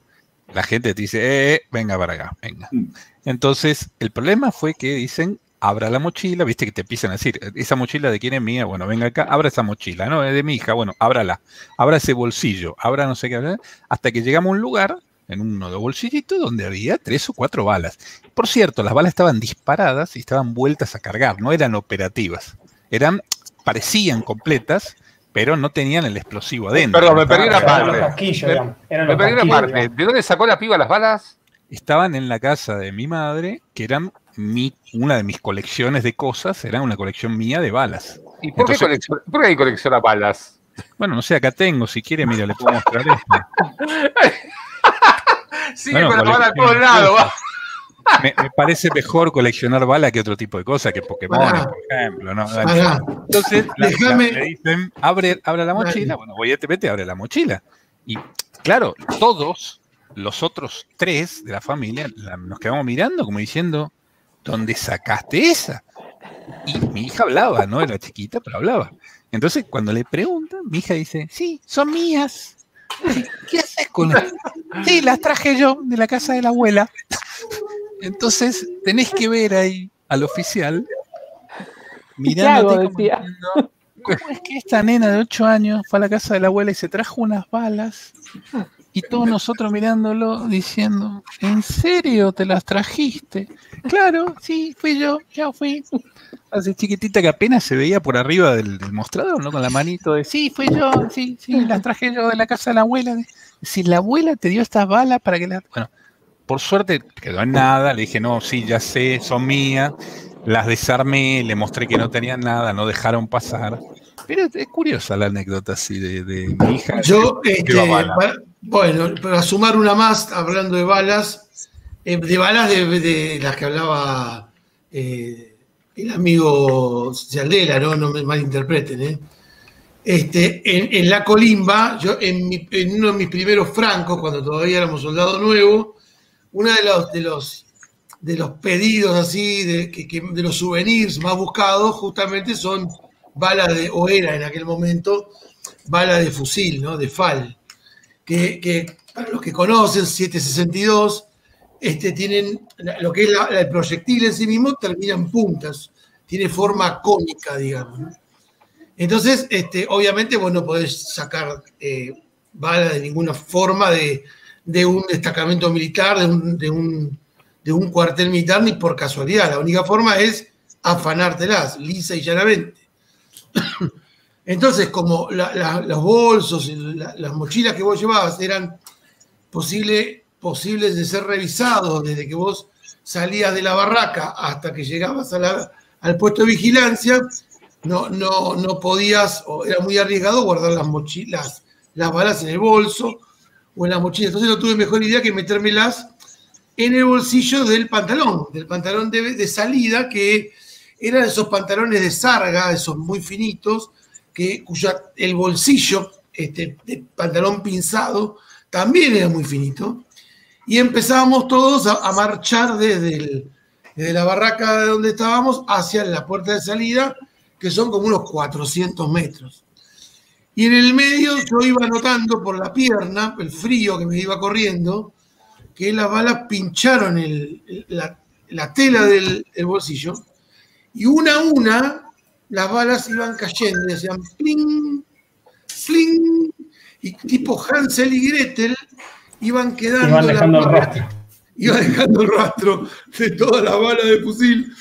la 0.53 0.63
gente 0.63 0.93
te 0.93 1.01
dice, 1.01 1.55
eh, 1.55 1.61
venga 1.71 1.97
para 1.97 2.13
acá, 2.13 2.37
venga. 2.41 2.69
Mm. 2.71 2.85
Entonces, 3.25 3.89
el 3.99 4.11
problema 4.11 4.51
fue 4.51 4.73
que 4.73 4.95
dicen, 4.95 5.39
abra 5.67 5.89
la 5.89 5.99
mochila, 5.99 6.43
viste 6.43 6.65
que 6.65 6.71
te 6.71 6.81
empiezan 6.81 7.11
a 7.11 7.13
decir, 7.13 7.39
esa 7.55 7.75
mochila 7.75 8.11
de 8.11 8.19
quién 8.19 8.33
es 8.33 8.41
mía, 8.41 8.65
bueno, 8.65 8.85
venga 8.85 9.07
acá, 9.07 9.23
abra 9.23 9.47
esa 9.47 9.63
mochila, 9.63 10.05
no, 10.07 10.23
es 10.23 10.33
de 10.33 10.43
mi 10.43 10.55
hija, 10.55 10.73
bueno, 10.73 10.93
ábrala, 10.99 11.41
abra 11.77 11.97
ese 11.97 12.13
bolsillo, 12.13 12.75
abra 12.77 13.07
no 13.07 13.15
sé 13.15 13.29
qué, 13.29 13.57
hasta 13.89 14.11
que 14.11 14.21
llegamos 14.21 14.49
a 14.49 14.51
un 14.51 14.61
lugar 14.61 14.97
en 15.27 15.41
uno 15.41 15.71
de 15.71 15.77
bolsillito 15.77 16.37
donde 16.37 16.65
había 16.65 16.97
tres 16.97 17.29
o 17.29 17.33
cuatro 17.33 17.65
balas. 17.65 17.97
Por 18.33 18.47
cierto, 18.47 18.83
las 18.83 18.93
balas 18.93 19.09
estaban 19.09 19.39
disparadas 19.39 20.15
y 20.15 20.19
estaban 20.19 20.53
vueltas 20.53 20.93
a 20.95 20.99
cargar, 20.99 21.41
no 21.41 21.51
eran 21.51 21.73
operativas. 21.73 22.57
Eran, 22.91 23.21
parecían 23.63 24.21
completas, 24.21 24.95
pero 25.33 25.57
no 25.57 25.71
tenían 25.71 26.05
el 26.05 26.15
explosivo 26.15 26.69
adentro. 26.69 27.01
Perdón, 27.01 27.17
me 27.17 27.27
perdí 27.27 27.47
una 27.47 27.61
parte. 27.61 27.91
Me, 28.89 29.17
perdí 29.17 29.33
una 29.33 29.45
parte. 29.45 29.89
¿De 29.89 30.05
dónde 30.05 30.23
sacó 30.23 30.45
la 30.45 30.59
piba 30.59 30.77
las 30.77 30.87
balas? 30.87 31.39
Estaban 31.69 32.15
en 32.15 32.29
la 32.29 32.39
casa 32.39 32.77
de 32.77 32.91
mi 32.91 33.07
madre, 33.07 33.61
que 33.73 33.83
eran 33.83 34.13
mi, 34.37 34.73
una 34.93 35.17
de 35.17 35.23
mis 35.23 35.39
colecciones 35.39 36.03
de 36.03 36.13
cosas, 36.13 36.63
era 36.65 36.81
una 36.81 36.97
colección 36.97 37.37
mía 37.37 37.59
de 37.59 37.71
balas. 37.71 38.21
¿Y 38.41 38.51
por, 38.51 38.67
qué, 38.67 38.77
colecciona, 38.77 39.21
por 39.29 39.41
qué 39.41 39.47
hay 39.47 39.55
colecciona 39.55 39.99
balas? 39.99 40.59
Bueno, 40.97 41.15
no 41.15 41.21
sé, 41.21 41.35
acá 41.35 41.51
tengo, 41.51 41.87
si 41.87 42.01
quiere, 42.01 42.25
mira, 42.25 42.45
le 42.45 42.53
puedo 42.55 42.73
mostrar 42.73 43.05
esto. 43.07 43.35
Sigue 45.75 46.05
con 46.05 46.17
la 46.17 46.23
bala 46.23 46.47
a 46.47 46.53
todos 46.53 46.77
lados, 46.77 47.21
me, 48.21 48.33
parece 48.55 48.89
mejor 48.93 49.31
coleccionar 49.31 49.85
balas 49.85 50.11
que 50.11 50.19
otro 50.19 50.37
tipo 50.37 50.57
de 50.57 50.63
cosas, 50.63 50.93
que 50.93 51.01
Pokémon, 51.01 51.39
por 51.39 51.77
ejemplo. 51.89 52.35
¿no? 52.35 52.45
Entonces, 53.27 53.65
le 53.77 53.89
dicen, 54.45 54.93
abre, 55.01 55.41
abre 55.43 55.65
la 55.65 55.73
mochila. 55.73 56.15
Bueno, 56.15 56.33
voy 56.35 56.51
a 56.51 56.57
te 56.57 56.89
abre 56.89 57.05
la 57.05 57.15
mochila. 57.15 57.63
Y 58.05 58.17
claro, 58.63 58.93
todos 59.19 59.81
los 60.13 60.43
otros 60.43 60.87
tres 60.97 61.43
de 61.43 61.51
la 61.51 61.61
familia 61.61 62.07
nos 62.37 62.59
quedamos 62.59 62.85
mirando 62.85 63.25
como 63.25 63.39
diciendo, 63.39 63.91
¿dónde 64.45 64.75
sacaste 64.75 65.49
esa? 65.49 65.83
Y 66.65 66.77
mi 66.79 67.07
hija 67.07 67.23
hablaba, 67.23 67.65
¿no? 67.65 67.81
Era 67.81 67.99
chiquita, 67.99 68.39
pero 68.39 68.57
hablaba. 68.57 68.91
Entonces, 69.31 69.65
cuando 69.69 69.91
le 69.91 70.05
preguntan, 70.05 70.61
mi 70.65 70.77
hija 70.77 70.93
dice, 70.93 71.27
sí, 71.29 71.59
son 71.65 71.91
mías. 71.91 72.55
¿Qué 73.49 73.59
haces 73.59 73.89
con 73.89 74.11
ellas? 74.11 74.31
Sí, 74.85 75.01
las 75.01 75.19
traje 75.19 75.57
yo 75.57 75.79
de 75.83 75.97
la 75.97 76.07
casa 76.07 76.33
de 76.33 76.41
la 76.41 76.49
abuela. 76.49 76.89
Entonces, 78.01 78.67
tenés 78.85 79.11
que 79.11 79.27
ver 79.27 79.53
ahí 79.55 79.89
al 80.07 80.23
oficial 80.23 80.87
mirándote 82.17 82.85
como 82.85 82.97
¿cómo 84.03 84.29
es 84.29 84.39
que 84.41 84.57
esta 84.57 84.83
nena 84.83 85.07
de 85.09 85.17
8 85.17 85.45
años 85.45 85.81
fue 85.89 85.97
a 85.97 86.01
la 86.01 86.09
casa 86.09 86.35
de 86.35 86.39
la 86.39 86.47
abuela 86.47 86.71
y 86.71 86.75
se 86.75 86.87
trajo 86.87 87.21
unas 87.21 87.49
balas? 87.49 88.13
Y 88.95 89.01
todos 89.01 89.27
nosotros 89.27 89.73
mirándolo 89.73 90.47
diciendo, 90.47 91.21
¿en 91.41 91.61
serio 91.61 92.31
te 92.31 92.45
las 92.45 92.63
trajiste? 92.63 93.49
Claro, 93.89 94.33
sí, 94.39 94.73
fui 94.77 94.97
yo, 94.97 95.19
ya 95.33 95.51
fui. 95.51 95.83
Así 96.49 96.73
chiquitita 96.73 97.21
que 97.21 97.27
apenas 97.27 97.65
se 97.65 97.75
veía 97.75 97.99
por 97.99 98.15
arriba 98.15 98.55
del, 98.55 98.79
mostrador, 98.93 99.43
¿no? 99.43 99.51
Con 99.51 99.61
la 99.61 99.69
manito 99.69 100.13
de, 100.13 100.23
sí, 100.23 100.49
fui 100.49 100.69
yo, 100.73 100.93
sí, 101.11 101.37
sí, 101.37 101.65
las 101.65 101.81
traje 101.81 102.13
yo 102.15 102.29
de 102.29 102.37
la 102.37 102.47
casa 102.47 102.69
de 102.69 102.75
la 102.75 102.81
abuela. 102.81 103.17
Si 103.61 103.83
la 103.83 103.97
abuela 103.97 104.37
te 104.37 104.47
dio 104.47 104.61
estas 104.61 104.87
balas 104.87 105.19
para 105.19 105.39
que 105.39 105.47
las... 105.47 105.61
Bueno, 105.73 105.89
por 106.45 106.61
suerte 106.61 107.01
quedó 107.21 107.41
en 107.41 107.51
nada, 107.51 107.93
le 107.93 108.03
dije, 108.03 108.21
no, 108.21 108.39
sí, 108.39 108.63
ya 108.63 108.79
sé, 108.79 109.19
son 109.21 109.45
mías. 109.45 109.91
Las 110.45 110.67
desarmé, 110.67 111.43
le 111.43 111.55
mostré 111.55 111.85
que 111.85 111.97
no 111.97 112.09
tenían 112.09 112.39
nada, 112.39 112.71
no 112.71 112.87
dejaron 112.87 113.27
pasar. 113.27 113.77
Pero 114.25 114.47
es 114.53 114.67
curiosa 114.67 115.17
la 115.17 115.25
anécdota 115.25 115.73
así 115.73 115.99
de, 115.99 116.55
mi 116.57 116.75
hija. 116.75 117.01
Yo, 117.01 117.41
este, 117.43 117.73
bueno, 118.67 119.13
para 119.21 119.43
sumar 119.43 119.77
una 119.77 119.93
más, 119.93 120.31
hablando 120.31 120.75
de 120.75 120.83
balas, 120.83 121.69
eh, 122.03 122.17
de 122.17 122.37
balas 122.37 122.69
de, 122.69 123.39
las 123.41 123.55
que 123.55 123.65
hablaba 123.65 124.51
eh, 124.91 125.55
el 125.95 126.11
amigo 126.11 127.13
Cialdela, 127.13 127.79
¿no? 127.79 127.95
No 127.95 128.09
me 128.09 128.23
malinterpreten, 128.23 129.01
¿eh? 129.01 129.19
Este, 130.03 130.61
en, 130.99 131.09
la 131.09 131.23
colimba, 131.23 131.97
yo 131.99 132.17
en, 132.21 132.47
uno 132.95 133.07
de 133.07 133.13
mis 133.13 133.29
primeros 133.29 133.69
francos, 133.69 134.19
cuando 134.19 134.43
todavía 134.43 134.77
éramos 134.77 135.01
soldado 135.01 135.39
nuevo, 135.39 135.95
uno 136.51 136.71
de 136.71 136.83
los, 136.83 137.11
de 137.11 137.21
los, 137.21 137.65
de 138.21 138.35
los 138.35 138.51
pedidos 138.61 139.15
así, 139.15 139.63
de, 139.63 139.87
de 139.87 140.43
los 140.43 140.57
souvenirs 140.57 141.19
más 141.19 141.35
buscados, 141.35 141.95
justamente 141.95 142.55
son 142.55 142.87
balas 143.33 143.75
de, 143.75 143.89
o 143.91 144.07
era 144.07 144.35
en 144.35 144.43
aquel 144.43 144.65
momento, 144.65 145.29
bala 145.87 146.19
de 146.19 146.29
fusil, 146.29 146.81
¿no? 146.81 146.97
De 146.97 147.09
FAL 147.09 147.57
que, 148.25 148.97
para 149.13 149.29
los 149.29 149.41
que 149.41 149.53
conocen, 149.53 150.05
762, 150.05 151.27
este, 151.79 152.11
tienen 152.13 152.67
lo 152.99 153.13
que 153.13 153.23
es 153.23 153.29
el 153.51 153.69
proyectil 153.69 154.25
en 154.25 154.33
sí 154.33 154.47
mismo, 154.47 154.73
termina 154.73 155.13
en 155.13 155.29
puntas, 155.29 155.91
tiene 156.25 156.49
forma 156.49 157.01
cónica, 157.01 157.55
digamos. 157.55 157.99
Entonces, 158.97 159.45
este, 159.49 159.85
obviamente 159.89 160.37
vos 160.37 160.51
no 160.51 160.65
podés 160.65 161.13
sacar 161.13 161.61
eh, 161.79 162.13
balas 162.53 162.93
de 162.93 163.01
ninguna 163.01 163.33
forma 163.33 163.91
de, 163.91 164.23
un 164.85 165.05
destacamento 165.07 165.69
militar, 165.69 166.19
de 166.19 166.25
un, 166.25 166.57
de, 166.57 166.69
un, 166.69 167.19
de 167.63 167.71
un 167.71 167.91
cuartel 167.91 168.29
militar, 168.29 168.63
ni 168.63 168.73
por 168.73 168.95
casualidad. 168.95 169.51
La 169.51 169.59
única 169.59 169.83
forma 169.83 170.17
es 170.17 170.47
afanártelas, 170.81 171.77
lisa 171.77 172.15
y 172.15 172.21
llanamente. 172.21 172.81
Entonces, 174.45 174.89
como 174.89 175.29
los 175.31 176.03
bolsos, 176.03 176.67
y 176.67 176.75
las 176.75 177.33
mochilas 177.33 177.73
que 177.73 177.83
vos 177.83 177.99
llevabas 177.99 178.39
eran 178.39 178.77
posibles 179.49 180.21
de 180.95 181.05
ser 181.05 181.23
revisados 181.23 182.03
desde 182.03 182.27
que 182.27 182.35
vos 182.35 182.67
salías 183.01 183.53
de 183.55 183.61
la 183.61 183.73
barraca 183.73 184.35
hasta 184.37 184.73
que 184.73 184.83
llegabas 184.83 185.33
al 185.33 186.17
puesto 186.17 186.43
de 186.43 186.49
vigilancia, 186.49 187.21
no, 187.83 188.09
no, 188.09 188.55
no 188.55 188.79
podías, 188.79 189.43
o 189.47 189.65
era 189.65 189.79
muy 189.79 189.97
arriesgado 189.97 190.43
guardar 190.43 190.71
las 190.71 190.87
mochilas, 190.87 191.63
las 191.95 192.11
balas 192.11 192.43
en 192.43 192.49
el 192.49 192.59
bolso 192.59 193.19
o 193.75 193.85
en 193.85 193.91
la 193.91 193.99
mochila. 193.99 194.27
Entonces 194.27 194.49
no 194.49 194.59
tuve 194.59 194.75
mejor 194.75 195.03
idea 195.03 195.21
que 195.21 195.33
metérmelas 195.33 196.07
en 196.77 196.93
el 196.93 197.05
bolsillo 197.05 197.63
del 197.63 197.87
pantalón, 197.87 198.47
del 198.53 198.67
pantalón 198.67 199.09
de, 199.09 199.33
de 199.33 199.47
salida, 199.47 200.09
que 200.09 200.51
eran 200.99 201.23
esos 201.23 201.47
pantalones 201.47 202.01
de 202.01 202.11
sarga, 202.11 202.71
esos 202.71 202.97
muy 202.97 203.21
finitos, 203.21 203.91
que, 204.35 204.63
cuya 204.63 205.01
el 205.15 205.33
bolsillo 205.33 206.11
este, 206.31 206.77
de 206.85 207.03
pantalón 207.15 207.63
pinzado 207.63 208.37
también 208.69 209.15
era 209.15 209.29
muy 209.29 209.45
finito. 209.45 210.03
Y 210.67 210.77
empezábamos 210.77 211.47
todos 211.47 211.87
a, 211.87 212.11
marchar 212.11 212.77
desde, 212.77 213.47
la 213.95 214.25
barraca 214.25 214.81
de 214.81 214.87
donde 214.87 215.09
estábamos 215.09 215.63
hacia 215.67 216.03
la 216.03 216.25
puerta 216.27 216.53
de 216.53 216.61
salida, 216.61 217.15
que 217.57 217.71
son 217.71 217.89
como 217.89 218.07
unos 218.07 218.29
400 218.29 219.09
metros. 219.09 219.63
Y 220.53 220.65
en 220.65 220.73
el 220.73 220.93
medio 220.93 221.37
yo 221.37 221.65
iba 221.65 221.87
notando 221.87 222.43
por 222.43 222.57
la 222.57 222.73
pierna, 222.73 223.35
el 223.39 223.51
frío 223.51 223.97
que 223.97 224.05
me 224.05 224.17
iba 224.17 224.39
corriendo, 224.39 225.13
que 225.73 225.93
las 225.93 226.09
balas 226.09 226.41
pincharon 226.49 227.21
la, 227.87 228.73
tela 228.73 229.05
del 229.05 229.45
bolsillo 229.63 230.13
y 230.93 231.05
una 231.05 231.35
a 231.35 231.43
una 231.43 232.04
las 232.55 232.71
balas 232.71 233.09
iban 233.09 233.35
cayendo 233.35 233.81
y 233.89 233.91
hacían 233.91 234.21
pling, 234.37 235.03
pling, 235.85 236.53
y 237.01 237.11
tipo 237.11 237.61
Hansel 237.61 238.13
y 238.13 238.29
Gretel 238.29 238.73
iban 239.41 239.75
quedando. 239.75 240.07
Iban 240.07 240.27
dejando 240.27 240.59
el 240.59 240.65
rastro. 240.65 241.09
Iban 241.57 241.89
dejando 241.89 242.21
el 242.21 242.27
rastro 242.29 242.89
de 243.17 243.31
todas 243.31 243.61
las 243.61 243.77
balas 243.77 244.05
de 244.05 244.21
fusil, 244.21 244.73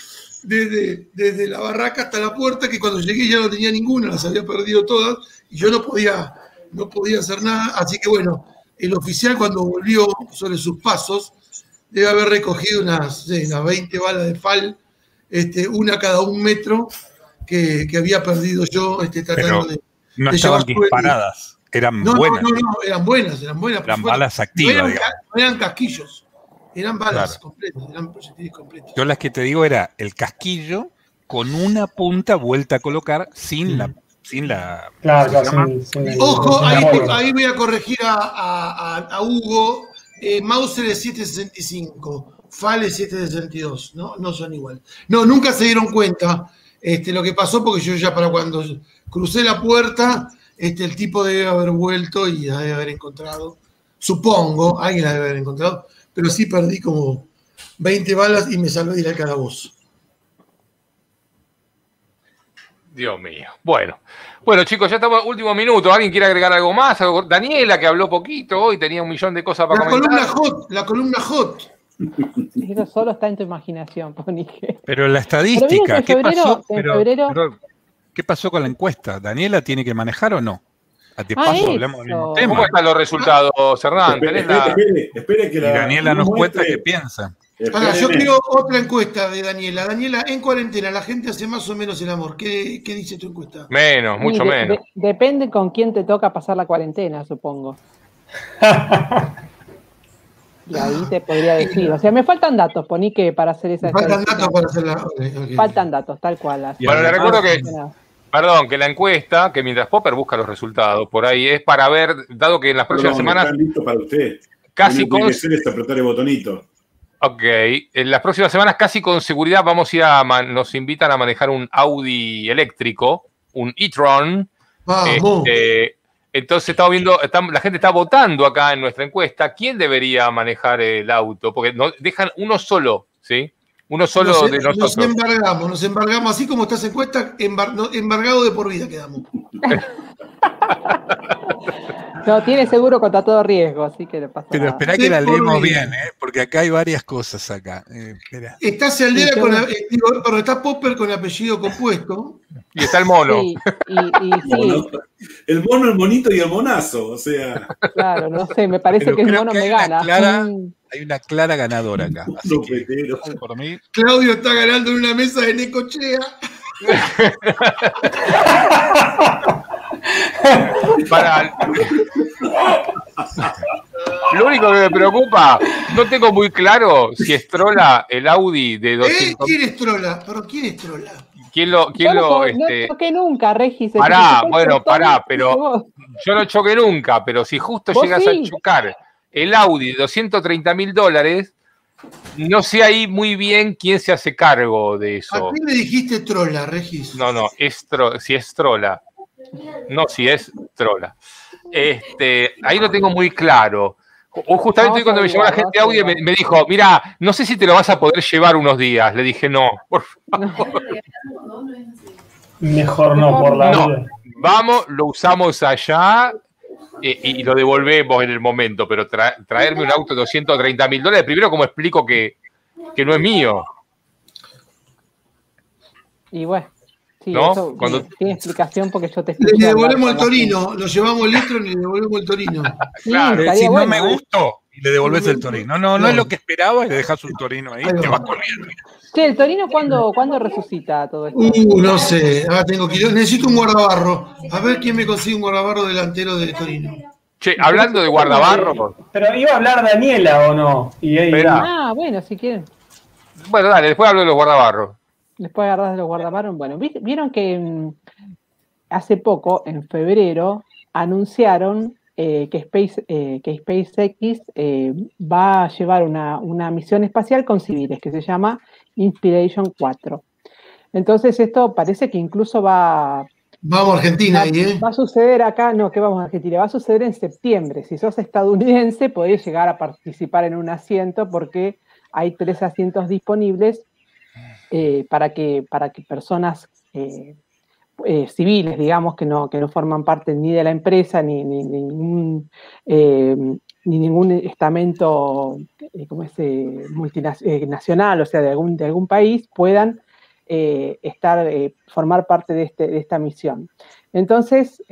desde, 0.44 1.08
desde 1.14 1.48
la 1.48 1.58
barraca 1.58 2.02
hasta 2.02 2.20
la 2.20 2.32
puerta, 2.32 2.68
que 2.68 2.78
cuando 2.78 3.00
llegué 3.00 3.28
ya 3.28 3.40
no 3.40 3.50
tenía 3.50 3.72
ninguna, 3.72 4.06
las 4.06 4.24
había 4.24 4.46
perdido 4.46 4.86
todas, 4.86 5.16
y 5.50 5.56
yo 5.56 5.68
no 5.68 5.82
podía, 5.82 6.32
no 6.70 6.88
podía 6.88 7.18
hacer 7.18 7.42
nada. 7.42 7.74
Así 7.76 7.98
que 7.98 8.08
bueno, 8.08 8.46
el 8.78 8.94
oficial 8.94 9.36
cuando 9.36 9.64
volvió 9.64 10.06
sobre 10.30 10.58
sus 10.58 10.80
pasos, 10.80 11.32
debe 11.90 12.08
haber 12.08 12.28
recogido 12.28 12.82
unas, 12.82 13.26
unas 13.26 13.64
20 13.64 13.98
balas 13.98 14.26
de 14.26 14.34
FAL, 14.36 14.78
este, 15.28 15.66
una 15.66 15.98
cada 15.98 16.20
un 16.20 16.40
metro, 16.40 16.88
que, 17.46 17.88
había 17.96 18.22
perdido 18.22 18.64
yo 18.70 19.02
este, 19.02 19.22
tratando 19.22 19.66
de. 19.66 19.80
No 20.16 20.30
estaban 20.30 20.64
disparadas, 20.64 21.58
eran 21.72 22.04
buenas. 22.04 22.42
No, 22.42 22.48
no, 22.50 22.56
no, 22.56 22.72
eran 22.86 23.04
buenas, 23.04 23.42
eran 23.42 23.60
buenas. 23.60 23.82
Eran 23.82 24.02
balas 24.02 24.38
activas. 24.40 24.74
No 24.74 24.88
eran, 24.88 25.02
eran, 25.34 25.58
casquillos, 25.58 26.26
eran 26.74 26.98
balas 26.98 27.38
completas, 27.38 27.82
eran 27.90 28.12
proyectiles 28.12 28.52
completos. 28.52 28.92
Yo 28.96 29.04
las 29.04 29.18
que 29.18 29.30
te 29.30 29.42
digo 29.42 29.64
era 29.64 29.94
el 29.98 30.14
casquillo 30.14 30.90
con 31.26 31.54
una 31.54 31.86
punta 31.86 32.36
vuelta 32.36 32.76
a 32.76 32.80
colocar 32.80 33.28
sin 33.34 33.78
la 33.78 33.92
sin 34.24 34.48
la. 34.48 34.90
Claro, 35.02 35.42
Ojo, 36.18 36.64
ahí, 36.64 36.84
ahí, 37.10 37.32
voy 37.32 37.44
a 37.44 37.54
corregir 37.54 37.98
a, 38.02 38.14
a, 38.14 38.98
a 38.98 39.22
Hugo. 39.22 39.88
Eh, 40.20 40.40
Mauser 40.40 40.86
es 40.86 41.02
765, 41.02 42.46
Fale 42.48 42.90
762, 42.90 43.94
¿no? 43.94 44.16
No 44.16 44.32
son 44.32 44.54
igual. 44.54 44.80
No, 45.08 45.26
nunca 45.26 45.52
se 45.52 45.64
dieron 45.64 45.86
cuenta 45.92 46.50
este, 46.86 47.14
lo 47.14 47.22
que 47.22 47.32
pasó, 47.32 47.64
porque 47.64 47.80
yo 47.80 47.94
ya 47.94 48.14
para 48.14 48.28
cuando 48.28 48.62
crucé 49.08 49.42
la 49.42 49.58
puerta, 49.58 50.28
este, 50.54 50.84
el 50.84 50.94
tipo 50.94 51.24
debe 51.24 51.46
haber 51.46 51.70
vuelto 51.70 52.28
y 52.28 52.44
la 52.44 52.58
debe 52.58 52.74
haber 52.74 52.90
encontrado. 52.90 53.56
Supongo, 53.98 54.78
alguien 54.78 55.06
la 55.06 55.14
debe 55.14 55.24
haber 55.24 55.38
encontrado, 55.38 55.86
pero 56.12 56.28
sí 56.28 56.44
perdí 56.44 56.82
como 56.82 57.26
20 57.78 58.14
balas 58.14 58.52
y 58.52 58.58
me 58.58 58.68
salvé 58.68 58.96
de 58.96 59.00
ir 59.00 59.08
al 59.08 59.16
calabozo. 59.16 59.70
Dios 62.92 63.18
mío. 63.18 63.48
Bueno, 63.62 63.98
bueno, 64.44 64.62
chicos, 64.64 64.90
ya 64.90 64.96
estamos 64.96 65.24
último 65.24 65.54
minuto. 65.54 65.90
¿Alguien 65.90 66.12
quiere 66.12 66.26
agregar 66.26 66.52
algo 66.52 66.74
más? 66.74 66.98
Daniela, 67.26 67.80
que 67.80 67.86
habló 67.86 68.10
poquito 68.10 68.62
hoy, 68.62 68.76
tenía 68.76 69.02
un 69.02 69.08
millón 69.08 69.32
de 69.32 69.42
cosas 69.42 69.66
para 69.66 69.86
la 69.86 69.90
Columna 69.90 70.28
hot, 70.28 70.70
la 70.70 70.84
columna 70.84 71.18
hot. 71.18 71.73
Eso 72.68 72.86
solo 72.86 73.12
está 73.12 73.28
en 73.28 73.36
tu 73.36 73.42
imaginación, 73.42 74.14
Ponige. 74.14 74.78
Pero 74.84 75.08
la 75.08 75.20
estadística, 75.20 76.02
¿qué 76.02 76.16
pasó? 76.16 76.62
¿Qué 78.12 78.22
pasó 78.22 78.50
con 78.50 78.62
la 78.62 78.68
encuesta? 78.68 79.18
¿Daniela 79.18 79.62
tiene 79.62 79.84
que 79.84 79.94
manejar 79.94 80.34
o 80.34 80.40
no? 80.40 80.62
A 81.16 81.22
ti 81.22 81.34
ah, 81.36 81.44
paso, 81.44 81.70
hablemos 81.70 81.98
del 82.00 82.08
mismo 82.08 82.32
tema. 82.32 82.54
¿Cómo 82.54 82.64
están 82.64 82.84
los 82.84 82.96
resultados, 82.96 83.84
Hernán? 83.84 84.24
Espere, 84.24 85.10
espere, 85.14 85.50
que 85.50 85.60
la, 85.60 85.70
y 85.70 85.72
Daniela 85.74 86.14
nos 86.14 86.28
cuenta 86.28 86.62
qué 86.64 86.78
piensa. 86.78 87.34
Ahora, 87.72 87.94
yo 87.94 88.08
quiero 88.08 88.40
otra 88.50 88.78
encuesta 88.78 89.30
de 89.30 89.42
Daniela. 89.42 89.86
Daniela, 89.86 90.24
en 90.26 90.40
cuarentena, 90.40 90.90
¿la 90.90 91.02
gente 91.02 91.30
hace 91.30 91.46
más 91.46 91.68
o 91.68 91.76
menos 91.76 92.02
el 92.02 92.10
amor? 92.10 92.36
¿Qué, 92.36 92.82
qué 92.84 92.94
dice 92.96 93.16
tu 93.16 93.28
encuesta? 93.28 93.68
Menos, 93.70 94.18
mucho 94.18 94.44
menos. 94.44 94.78
depende 94.94 95.50
con 95.50 95.70
quién 95.70 95.94
te 95.94 96.02
toca 96.02 96.32
pasar 96.32 96.56
la 96.56 96.66
cuarentena, 96.66 97.24
supongo. 97.24 97.76
y 100.66 100.76
ahí 100.76 101.02
te 101.10 101.20
podría 101.20 101.54
decir. 101.54 101.90
O 101.90 101.98
sea, 101.98 102.10
me 102.10 102.22
faltan 102.22 102.56
datos, 102.56 102.86
poní 102.86 103.12
que 103.12 103.32
para 103.32 103.52
hacer 103.52 103.72
esa. 103.72 103.90
Faltan 103.90 104.24
datos 104.24 104.48
para 104.48 104.66
hacerla. 104.66 105.06
Faltan 105.56 105.90
datos, 105.90 106.20
tal 106.20 106.38
cual. 106.38 106.76
Bueno, 106.80 107.02
le 107.02 107.10
recuerdo 107.10 107.42
que. 107.42 107.60
Perdón, 108.30 108.68
que 108.68 108.76
la 108.76 108.86
encuesta, 108.86 109.52
que 109.52 109.62
mientras 109.62 109.86
Popper 109.86 110.14
busca 110.14 110.36
los 110.36 110.46
resultados 110.46 111.08
por 111.08 111.24
ahí, 111.24 111.46
es 111.46 111.62
para 111.62 111.88
ver, 111.88 112.16
dado 112.28 112.58
que 112.58 112.70
en 112.70 112.76
las 112.76 112.86
próximas 112.86 113.16
semanas. 113.16 113.44
Están 113.44 113.58
listos 113.58 113.84
para 113.84 113.98
usted. 113.98 114.40
Casi 114.74 115.08
con. 115.08 115.22
apretar 115.22 115.96
el 115.96 116.02
botonito. 116.02 116.64
Ok, 117.20 117.42
en 117.42 118.10
las 118.10 118.20
próximas 118.20 118.52
semanas 118.52 118.74
casi 118.76 119.00
con 119.00 119.20
seguridad 119.20 119.64
vamos 119.64 119.90
a 119.92 119.96
ir 119.96 120.02
a, 120.02 120.24
nos 120.42 120.74
invitan 120.74 121.10
a 121.10 121.16
manejar 121.16 121.48
un 121.48 121.68
Audi 121.72 122.50
eléctrico, 122.50 123.28
un 123.52 123.72
e-tron. 123.76 124.48
Este, 125.06 125.96
entonces 126.34 126.70
estamos 126.70 126.90
viendo, 126.90 127.16
la 127.52 127.60
gente 127.60 127.76
está 127.76 127.90
votando 127.90 128.44
acá 128.44 128.72
en 128.72 128.80
nuestra 128.80 129.04
encuesta 129.04 129.54
quién 129.54 129.78
debería 129.78 130.28
manejar 130.32 130.80
el 130.80 131.08
auto, 131.08 131.54
porque 131.54 131.72
no, 131.72 131.92
dejan 132.00 132.28
uno 132.36 132.58
solo, 132.58 133.06
¿sí? 133.20 133.52
Uno 133.88 134.08
solo 134.08 134.48
de 134.48 134.58
nosotros. 134.58 134.96
Nos 134.96 135.06
embargamos, 135.06 135.70
nos 135.70 135.82
embargamos, 135.84 136.32
así 136.32 136.48
como 136.48 136.64
estás 136.64 136.82
encuesta, 136.82 137.36
embargado 137.38 138.42
de 138.42 138.50
por 138.50 138.68
vida 138.68 138.88
quedamos. 138.88 139.20
No, 142.26 142.42
tiene 142.42 142.66
seguro 142.66 143.00
contra 143.00 143.22
todo 143.22 143.42
riesgo, 143.42 143.84
así 143.84 144.06
que 144.06 144.20
le 144.20 144.28
pasa 144.28 144.48
Pero 144.50 144.68
espera 144.68 144.96
que 144.96 145.10
la 145.10 145.20
leemos 145.20 145.60
bien, 145.60 145.92
¿eh? 145.92 146.12
porque 146.18 146.42
acá 146.42 146.60
hay 146.60 146.70
varias 146.70 147.04
cosas 147.04 147.50
acá. 147.50 147.84
Eh, 147.92 148.14
está 148.60 148.90
Celdera 148.90 149.40
con, 149.40 149.54
eh, 149.54 149.86
digo, 149.90 150.08
pero 150.24 150.38
está 150.38 150.62
Popper 150.62 150.96
con 150.96 151.10
apellido 151.10 151.60
compuesto. 151.60 152.40
Y 152.72 152.84
está 152.84 152.98
el 152.98 153.04
mono. 153.04 153.40
Sí, 153.40 153.56
y, 153.88 153.96
sí. 154.42 154.84
El 155.46 155.64
mono, 155.64 155.90
el 155.90 155.96
monito 155.96 156.32
y 156.32 156.40
el 156.40 156.48
monazo, 156.48 157.10
o 157.10 157.18
sea. 157.18 157.68
Claro, 157.94 158.28
no 158.28 158.46
sé, 158.46 158.68
me 158.68 158.80
parece 158.80 159.14
que 159.14 159.22
el 159.22 159.32
mono 159.32 159.52
me 159.52 159.68
gana. 159.68 160.44
Mm. 160.44 160.72
hay 160.92 161.02
una 161.02 161.18
clara 161.18 161.56
ganadora 161.56 162.06
acá. 162.06 162.26
Así 162.38 162.56
que, 162.66 162.86
por 163.38 163.56
mí... 163.56 163.78
Claudio 163.90 164.32
está 164.32 164.54
ganando 164.54 164.90
en 164.90 164.96
una 164.98 165.14
mesa 165.14 165.42
de 165.42 165.54
Necochea. 165.54 166.20
Para... 171.08 171.54
Lo 174.34 174.46
único 174.46 174.72
que 174.72 174.78
me 174.78 174.90
preocupa, 174.90 175.58
no 175.94 176.08
tengo 176.08 176.32
muy 176.32 176.50
claro 176.50 177.10
si 177.14 177.32
es 177.32 177.46
trola 177.48 178.06
el 178.08 178.26
Audi 178.26 178.78
de 178.78 178.96
200. 178.96 179.30
¿Eh? 179.30 179.36
¿Quién 179.44 179.62
es 179.62 179.76
trola? 179.76 180.22
¿Pero 180.26 180.46
quién 180.46 180.64
es 180.66 180.76
trola? 180.76 181.12
¿Quién 181.52 181.70
lo, 181.70 181.92
quién 181.92 182.16
lo, 182.16 182.20
no, 182.20 182.44
este... 182.44 182.88
choqué 182.88 183.12
nunca, 183.12 183.54
Regis. 183.54 183.92
Pará, 183.92 184.42
bueno, 184.50 184.82
pará, 184.82 185.24
pero 185.24 185.86
yo 186.26 186.34
no 186.34 186.44
choqué 186.46 186.74
nunca, 186.74 187.24
pero 187.24 187.44
si 187.44 187.60
justo 187.60 187.92
llegas 187.92 188.26
a 188.26 188.32
chocar 188.42 188.96
el 189.30 189.54
Audi 189.54 189.92
de 189.92 189.98
230 189.98 190.74
mil 190.74 190.92
dólares, 190.92 191.54
no 192.36 192.60
sé 192.60 192.82
ahí 192.82 193.06
muy 193.06 193.36
bien 193.36 193.76
quién 193.78 194.00
se 194.00 194.10
hace 194.10 194.34
cargo 194.34 194.98
de 194.98 195.18
eso. 195.18 195.48
¿A 195.48 195.52
quién 195.52 195.66
le 195.66 195.74
dijiste 195.74 196.20
trola, 196.20 196.66
Regis? 196.66 197.14
No, 197.14 197.32
no, 197.32 197.48
es 197.56 197.86
si 198.18 198.34
es 198.34 198.52
trola. 198.52 199.00
No, 199.88 200.04
si 200.08 200.28
es 200.28 200.52
trola. 200.74 201.14
Este, 201.70 202.54
ahí 202.62 202.78
lo 202.78 202.90
tengo 202.90 203.10
muy 203.10 203.30
claro. 203.30 203.96
Justamente 204.30 205.04
cuando 205.04 205.22
me 205.22 205.28
llamó 205.28 205.44
la 205.44 205.52
gente 205.52 205.70
de 205.72 205.80
audio 205.80 206.04
me, 206.04 206.32
dijo, 206.32 206.66
mira, 206.68 207.16
no 207.20 207.32
sé 207.32 207.46
si 207.46 207.56
te 207.56 207.66
lo 207.66 207.74
vas 207.74 207.88
a 207.88 208.00
poder 208.00 208.22
llevar 208.22 208.56
unos 208.56 208.76
días. 208.76 209.14
Le 209.14 209.22
dije, 209.22 209.48
no, 209.48 209.70
por 209.88 210.02
favor. 210.02 210.82
Mejor 212.60 213.16
no, 213.16 213.40
por 213.40 213.56
la 213.56 213.70
no, 213.72 214.06
Vamos, 214.36 214.86
lo 214.88 215.06
usamos 215.06 215.62
allá 215.62 216.32
eh, 217.00 217.20
y, 217.22 217.42
lo 217.42 217.54
devolvemos 217.54 218.22
en 218.24 218.30
el 218.30 218.40
momento, 218.40 218.88
pero 218.88 219.06
traerme 219.06 219.82
un 219.82 219.92
auto 219.92 220.14
de 220.14 220.20
230 220.20 220.88
mil 220.88 221.02
dólares, 221.02 221.24
primero 221.24 221.50
como 221.50 221.64
explico 221.64 222.04
que, 222.04 222.38
que 222.94 223.04
no 223.04 223.14
es 223.14 223.20
mío. 223.20 223.64
Y 226.30 226.44
bueno. 226.44 226.73
Sí, 227.24 227.32
¿no? 227.32 227.74
Cuando... 227.78 228.02
tiene 228.18 228.34
explicación 228.34 228.90
porque 228.90 229.10
yo 229.14 229.24
te 229.24 229.32
explico. 229.32 229.58
Le 229.58 229.68
devolvemos 229.68 230.10
el 230.10 230.16
torino, 230.18 230.74
lo 230.74 230.86
llevamos 230.86 231.26
litro 231.26 231.56
y 231.56 231.70
le 231.70 231.80
devolvemos 231.80 232.20
el 232.20 232.26
torino. 232.26 232.62
claro, 233.02 233.54
si 233.54 233.66
no 233.66 233.86
me 233.86 233.96
¿eh? 233.96 234.00
gustó 234.00 234.60
y 234.70 234.82
le 234.82 234.90
devolves 234.90 235.26
el 235.26 235.40
torino. 235.40 235.78
No, 235.78 235.98
no 235.98 236.06
es 236.06 236.14
lo 236.14 236.28
que 236.28 236.34
esperaba 236.34 236.84
y 236.84 236.90
le 236.90 236.96
dejas 236.96 237.24
un 237.24 237.32
torino 237.32 237.72
ahí, 237.72 237.84
te 237.84 238.08
vas 238.08 238.20
corriendo. 238.20 238.68
Che, 239.14 239.24
¿el 239.24 239.36
torino 239.36 239.68
cuándo, 239.68 240.12
cuándo 240.14 240.38
resucita 240.38 241.08
todo 241.08 241.28
esto? 241.28 241.38
Uh, 241.38 241.80
no 241.80 241.96
sé, 241.96 242.44
ahora 242.46 242.64
tengo 242.64 242.88
que 242.88 242.98
Necesito 242.98 243.48
un 243.48 243.56
guardabarro. 243.56 244.34
A 244.50 244.60
ver 244.60 244.80
quién 244.80 244.96
me 244.96 245.06
consigue 245.06 245.36
un 245.36 245.42
guardabarro 245.42 245.84
delantero 245.84 246.36
de 246.36 246.52
torino. 246.52 246.94
Che, 247.40 247.56
hablando 247.58 248.02
de 248.02 248.08
guardabarro. 248.08 248.96
Pero 249.12 249.34
iba 249.34 249.52
a 249.52 249.56
hablar 249.56 249.82
Daniela 249.82 250.50
o 250.50 250.54
no. 250.54 250.90
Y 251.00 251.16
Ah, 251.46 251.92
bueno, 251.94 252.20
si 252.20 252.36
quieren. 252.36 252.64
Bueno, 253.48 253.68
dale, 253.68 253.88
después 253.88 254.10
hablo 254.10 254.20
de 254.20 254.26
los 254.26 254.34
guardabarros. 254.34 254.96
Después 255.38 255.66
agarrar 255.66 255.92
de 255.92 255.96
los 255.98 256.06
guardabarros. 256.06 256.56
Bueno, 256.56 256.78
vieron 256.78 257.30
que 257.30 257.58
mm, 257.58 257.90
hace 258.88 259.16
poco, 259.16 259.62
en 259.66 259.88
febrero, 259.88 260.64
anunciaron 260.92 261.94
eh, 262.16 262.48
que, 262.48 262.58
Space, 262.58 263.04
eh, 263.08 263.40
que 263.42 263.58
SpaceX 263.58 264.40
eh, 264.54 264.92
va 265.20 265.64
a 265.64 265.68
llevar 265.68 266.04
una, 266.04 266.70
misión 266.70 267.02
espacial 267.02 267.44
con 267.44 267.58
civiles 267.58 267.98
que 268.00 268.12
se 268.12 268.20
llama 268.20 268.60
Inspiration 268.94 269.72
4. 269.76 270.22
Entonces 270.92 271.40
esto 271.40 271.74
parece 271.74 272.08
que 272.10 272.18
incluso 272.18 272.62
va... 272.62 273.26
Vamos 273.60 273.94
a 273.94 273.98
Argentina, 273.98 274.44
va, 274.80 274.90
a 274.90 274.92
suceder 274.92 275.42
acá, 275.42 275.72
no, 275.72 275.90
que 275.90 275.98
vamos 275.98 276.20
a 276.20 276.26
Argentina, 276.26 276.58
va 276.58 276.66
a 276.66 276.68
suceder 276.68 277.02
en 277.02 277.14
septiembre. 277.14 277.82
Si 277.82 277.98
sos 277.98 278.16
estadounidense, 278.18 279.08
podés 279.08 279.44
llegar 279.44 279.68
a 279.68 279.78
participar 279.78 280.44
en 280.44 280.54
un 280.54 280.68
asiento 280.68 281.28
porque 281.28 281.80
hay 282.12 282.36
tres 282.36 282.62
asientos 282.62 283.08
disponibles 283.08 283.84
eh, 284.70 285.06
para, 285.08 285.32
que, 285.32 285.64
para 285.68 285.90
que 285.90 286.02
personas 286.02 286.68
eh, 286.92 287.36
eh, 288.04 288.26
civiles, 288.28 288.78
digamos, 288.78 289.14
que 289.14 289.26
no, 289.26 289.48
que 289.48 289.58
no 289.58 289.68
forman 289.68 290.04
parte 290.04 290.34
ni 290.34 290.52
de 290.52 290.64
la 290.64 290.70
empresa 290.70 291.22
ni, 291.22 291.44
ni, 291.44 291.62
ningún, 291.64 292.50
ni 292.86 293.98
ningún 293.98 294.32
estamento 294.32 295.58
como 296.08 296.24
multinacional, 296.90 298.20
o 298.20 298.26
sea, 298.26 298.40
de 298.40 298.50
algún, 298.50 298.76
de 298.76 298.86
algún 298.86 299.06
país, 299.06 299.48
puedan 299.54 300.00
estar, 300.46 301.48
formar 301.86 302.26
parte 302.26 302.52
de, 302.52 302.64
este, 302.64 302.88
de 302.88 302.98
esta 302.98 303.18
misión. 303.18 303.68
Entonces, 304.12 304.82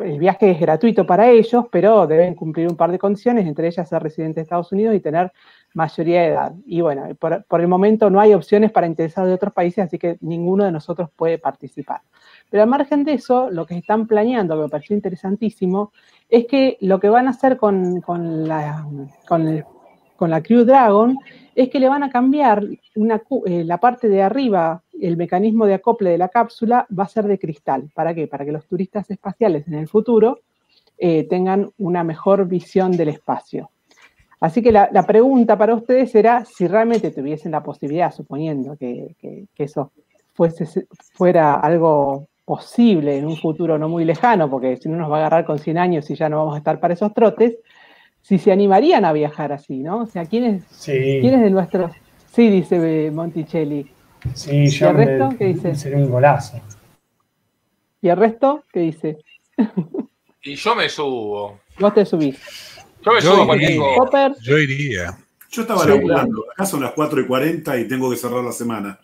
el 0.00 0.18
viaje 0.18 0.50
es 0.50 0.60
gratuito 0.60 1.06
para 1.06 1.30
ellos, 1.30 1.66
pero 1.70 2.06
deben 2.06 2.34
cumplir 2.34 2.68
un 2.68 2.76
par 2.76 2.90
de 2.90 2.98
condiciones, 2.98 3.46
entre 3.46 3.68
ellas 3.68 3.88
ser 3.88 4.02
residente 4.02 4.40
de 4.40 4.42
Estados 4.42 4.72
Unidos 4.72 4.94
y 4.94 5.00
tener 5.00 5.32
mayoría 5.74 6.22
de 6.22 6.28
edad. 6.28 6.52
Y 6.66 6.80
bueno, 6.80 7.04
por, 7.16 7.60
el 7.60 7.68
momento 7.68 8.10
no 8.10 8.20
hay 8.20 8.34
opciones 8.34 8.70
para 8.72 8.86
interesados 8.86 9.28
de 9.28 9.34
otros 9.34 9.52
países, 9.52 9.84
así 9.84 9.98
que 9.98 10.18
ninguno 10.20 10.64
de 10.64 10.72
nosotros 10.72 11.10
puede 11.14 11.38
participar. 11.38 12.00
Pero 12.50 12.62
al 12.62 12.68
margen 12.68 13.04
de 13.04 13.14
eso, 13.14 13.50
lo 13.50 13.66
que 13.66 13.76
están 13.76 14.06
planeando, 14.06 14.56
que 14.56 14.62
me 14.62 14.68
pareció 14.68 14.96
interesantísimo, 14.96 15.92
es 16.28 16.46
que 16.46 16.78
lo 16.80 16.98
que 16.98 17.08
van 17.08 17.26
a 17.26 17.30
hacer 17.30 17.56
con, 17.56 18.02
la, 18.46 18.86
con, 19.26 20.30
la 20.30 20.42
Crew 20.42 20.64
Dragon 20.64 21.16
es 21.54 21.68
que 21.68 21.80
le 21.80 21.88
van 21.88 22.02
a 22.02 22.10
cambiar 22.10 22.64
una, 22.96 23.22
eh, 23.46 23.64
la 23.64 23.78
parte 23.78 24.08
de 24.08 24.22
arriba, 24.22 24.82
el 25.00 25.16
mecanismo 25.16 25.66
de 25.66 25.74
acople 25.74 26.10
de 26.10 26.18
la 26.18 26.28
cápsula 26.28 26.86
va 26.96 27.04
a 27.04 27.08
ser 27.08 27.26
de 27.26 27.38
cristal. 27.38 27.90
¿Para 27.94 28.14
qué? 28.14 28.26
Para 28.26 28.44
que 28.44 28.52
los 28.52 28.66
turistas 28.66 29.10
espaciales 29.10 29.66
en 29.68 29.74
el 29.74 29.88
futuro 29.88 30.40
eh, 30.96 31.24
tengan 31.28 31.70
una 31.78 32.02
mejor 32.02 32.48
visión 32.48 32.92
del 32.92 33.10
espacio. 33.10 33.70
Así 34.40 34.62
que 34.62 34.70
la, 34.70 34.88
pregunta 35.06 35.58
para 35.58 35.74
ustedes 35.74 36.12
será 36.12 36.44
si 36.44 36.68
realmente 36.68 37.10
tuviesen 37.10 37.52
la 37.52 37.62
posibilidad, 37.62 38.12
suponiendo 38.12 38.76
que, 38.76 39.14
eso 39.56 39.90
fuese, 40.34 40.86
fuera 41.14 41.54
algo 41.54 42.28
posible 42.44 43.18
en 43.18 43.26
un 43.26 43.36
futuro 43.36 43.78
no 43.78 43.88
muy 43.88 44.04
lejano, 44.04 44.48
porque 44.48 44.76
si 44.76 44.88
no 44.88 44.96
nos 44.96 45.10
va 45.10 45.16
a 45.16 45.20
agarrar 45.20 45.44
con 45.44 45.58
100 45.58 45.76
años 45.76 46.08
y 46.10 46.14
ya 46.14 46.28
no 46.28 46.38
vamos 46.38 46.54
a 46.54 46.58
estar 46.58 46.78
para 46.78 46.94
esos 46.94 47.12
trotes, 47.12 47.56
si 48.22 48.38
se 48.38 48.52
animarían 48.52 49.04
a 49.04 49.12
viajar 49.12 49.52
así, 49.52 49.78
¿no? 49.78 50.02
O 50.02 50.06
sea, 50.06 50.24
¿quiénes, 50.24 50.64
¿quiénes 50.84 51.40
de 51.40 51.50
nuestros... 51.50 51.92
Sí, 52.32 52.48
dice 52.48 53.10
Monticelli. 53.10 53.90
Sí, 54.34 54.68
yo 54.68 54.90
el 54.90 54.96
resto? 54.96 55.28
¿Qué 55.36 55.44
dice? 55.46 55.74
Sería 55.74 55.98
un 55.98 56.10
golazo. 56.10 56.60
¿Y 58.00 58.08
el 58.08 58.16
resto 58.16 58.64
qué 58.72 58.80
dice? 58.80 59.18
y 60.42 60.54
yo 60.54 60.74
me 60.76 60.88
subo. 60.88 61.58
Vos 61.78 61.94
te 61.94 62.04
subís. 62.04 62.77
Yo 63.08 63.14
me 63.14 63.20
subo 63.20 63.54
iría. 63.54 64.34
Yo 64.42 64.58
iría. 64.58 65.18
Yo 65.50 65.62
estaba 65.62 65.86
laburando. 65.86 66.44
Acá 66.52 66.66
son 66.66 66.82
las 66.82 66.92
4 66.92 67.20
y 67.22 67.26
40 67.26 67.78
y 67.78 67.88
tengo 67.88 68.10
que 68.10 68.16
cerrar 68.16 68.44
la 68.44 68.52
semana. 68.52 68.98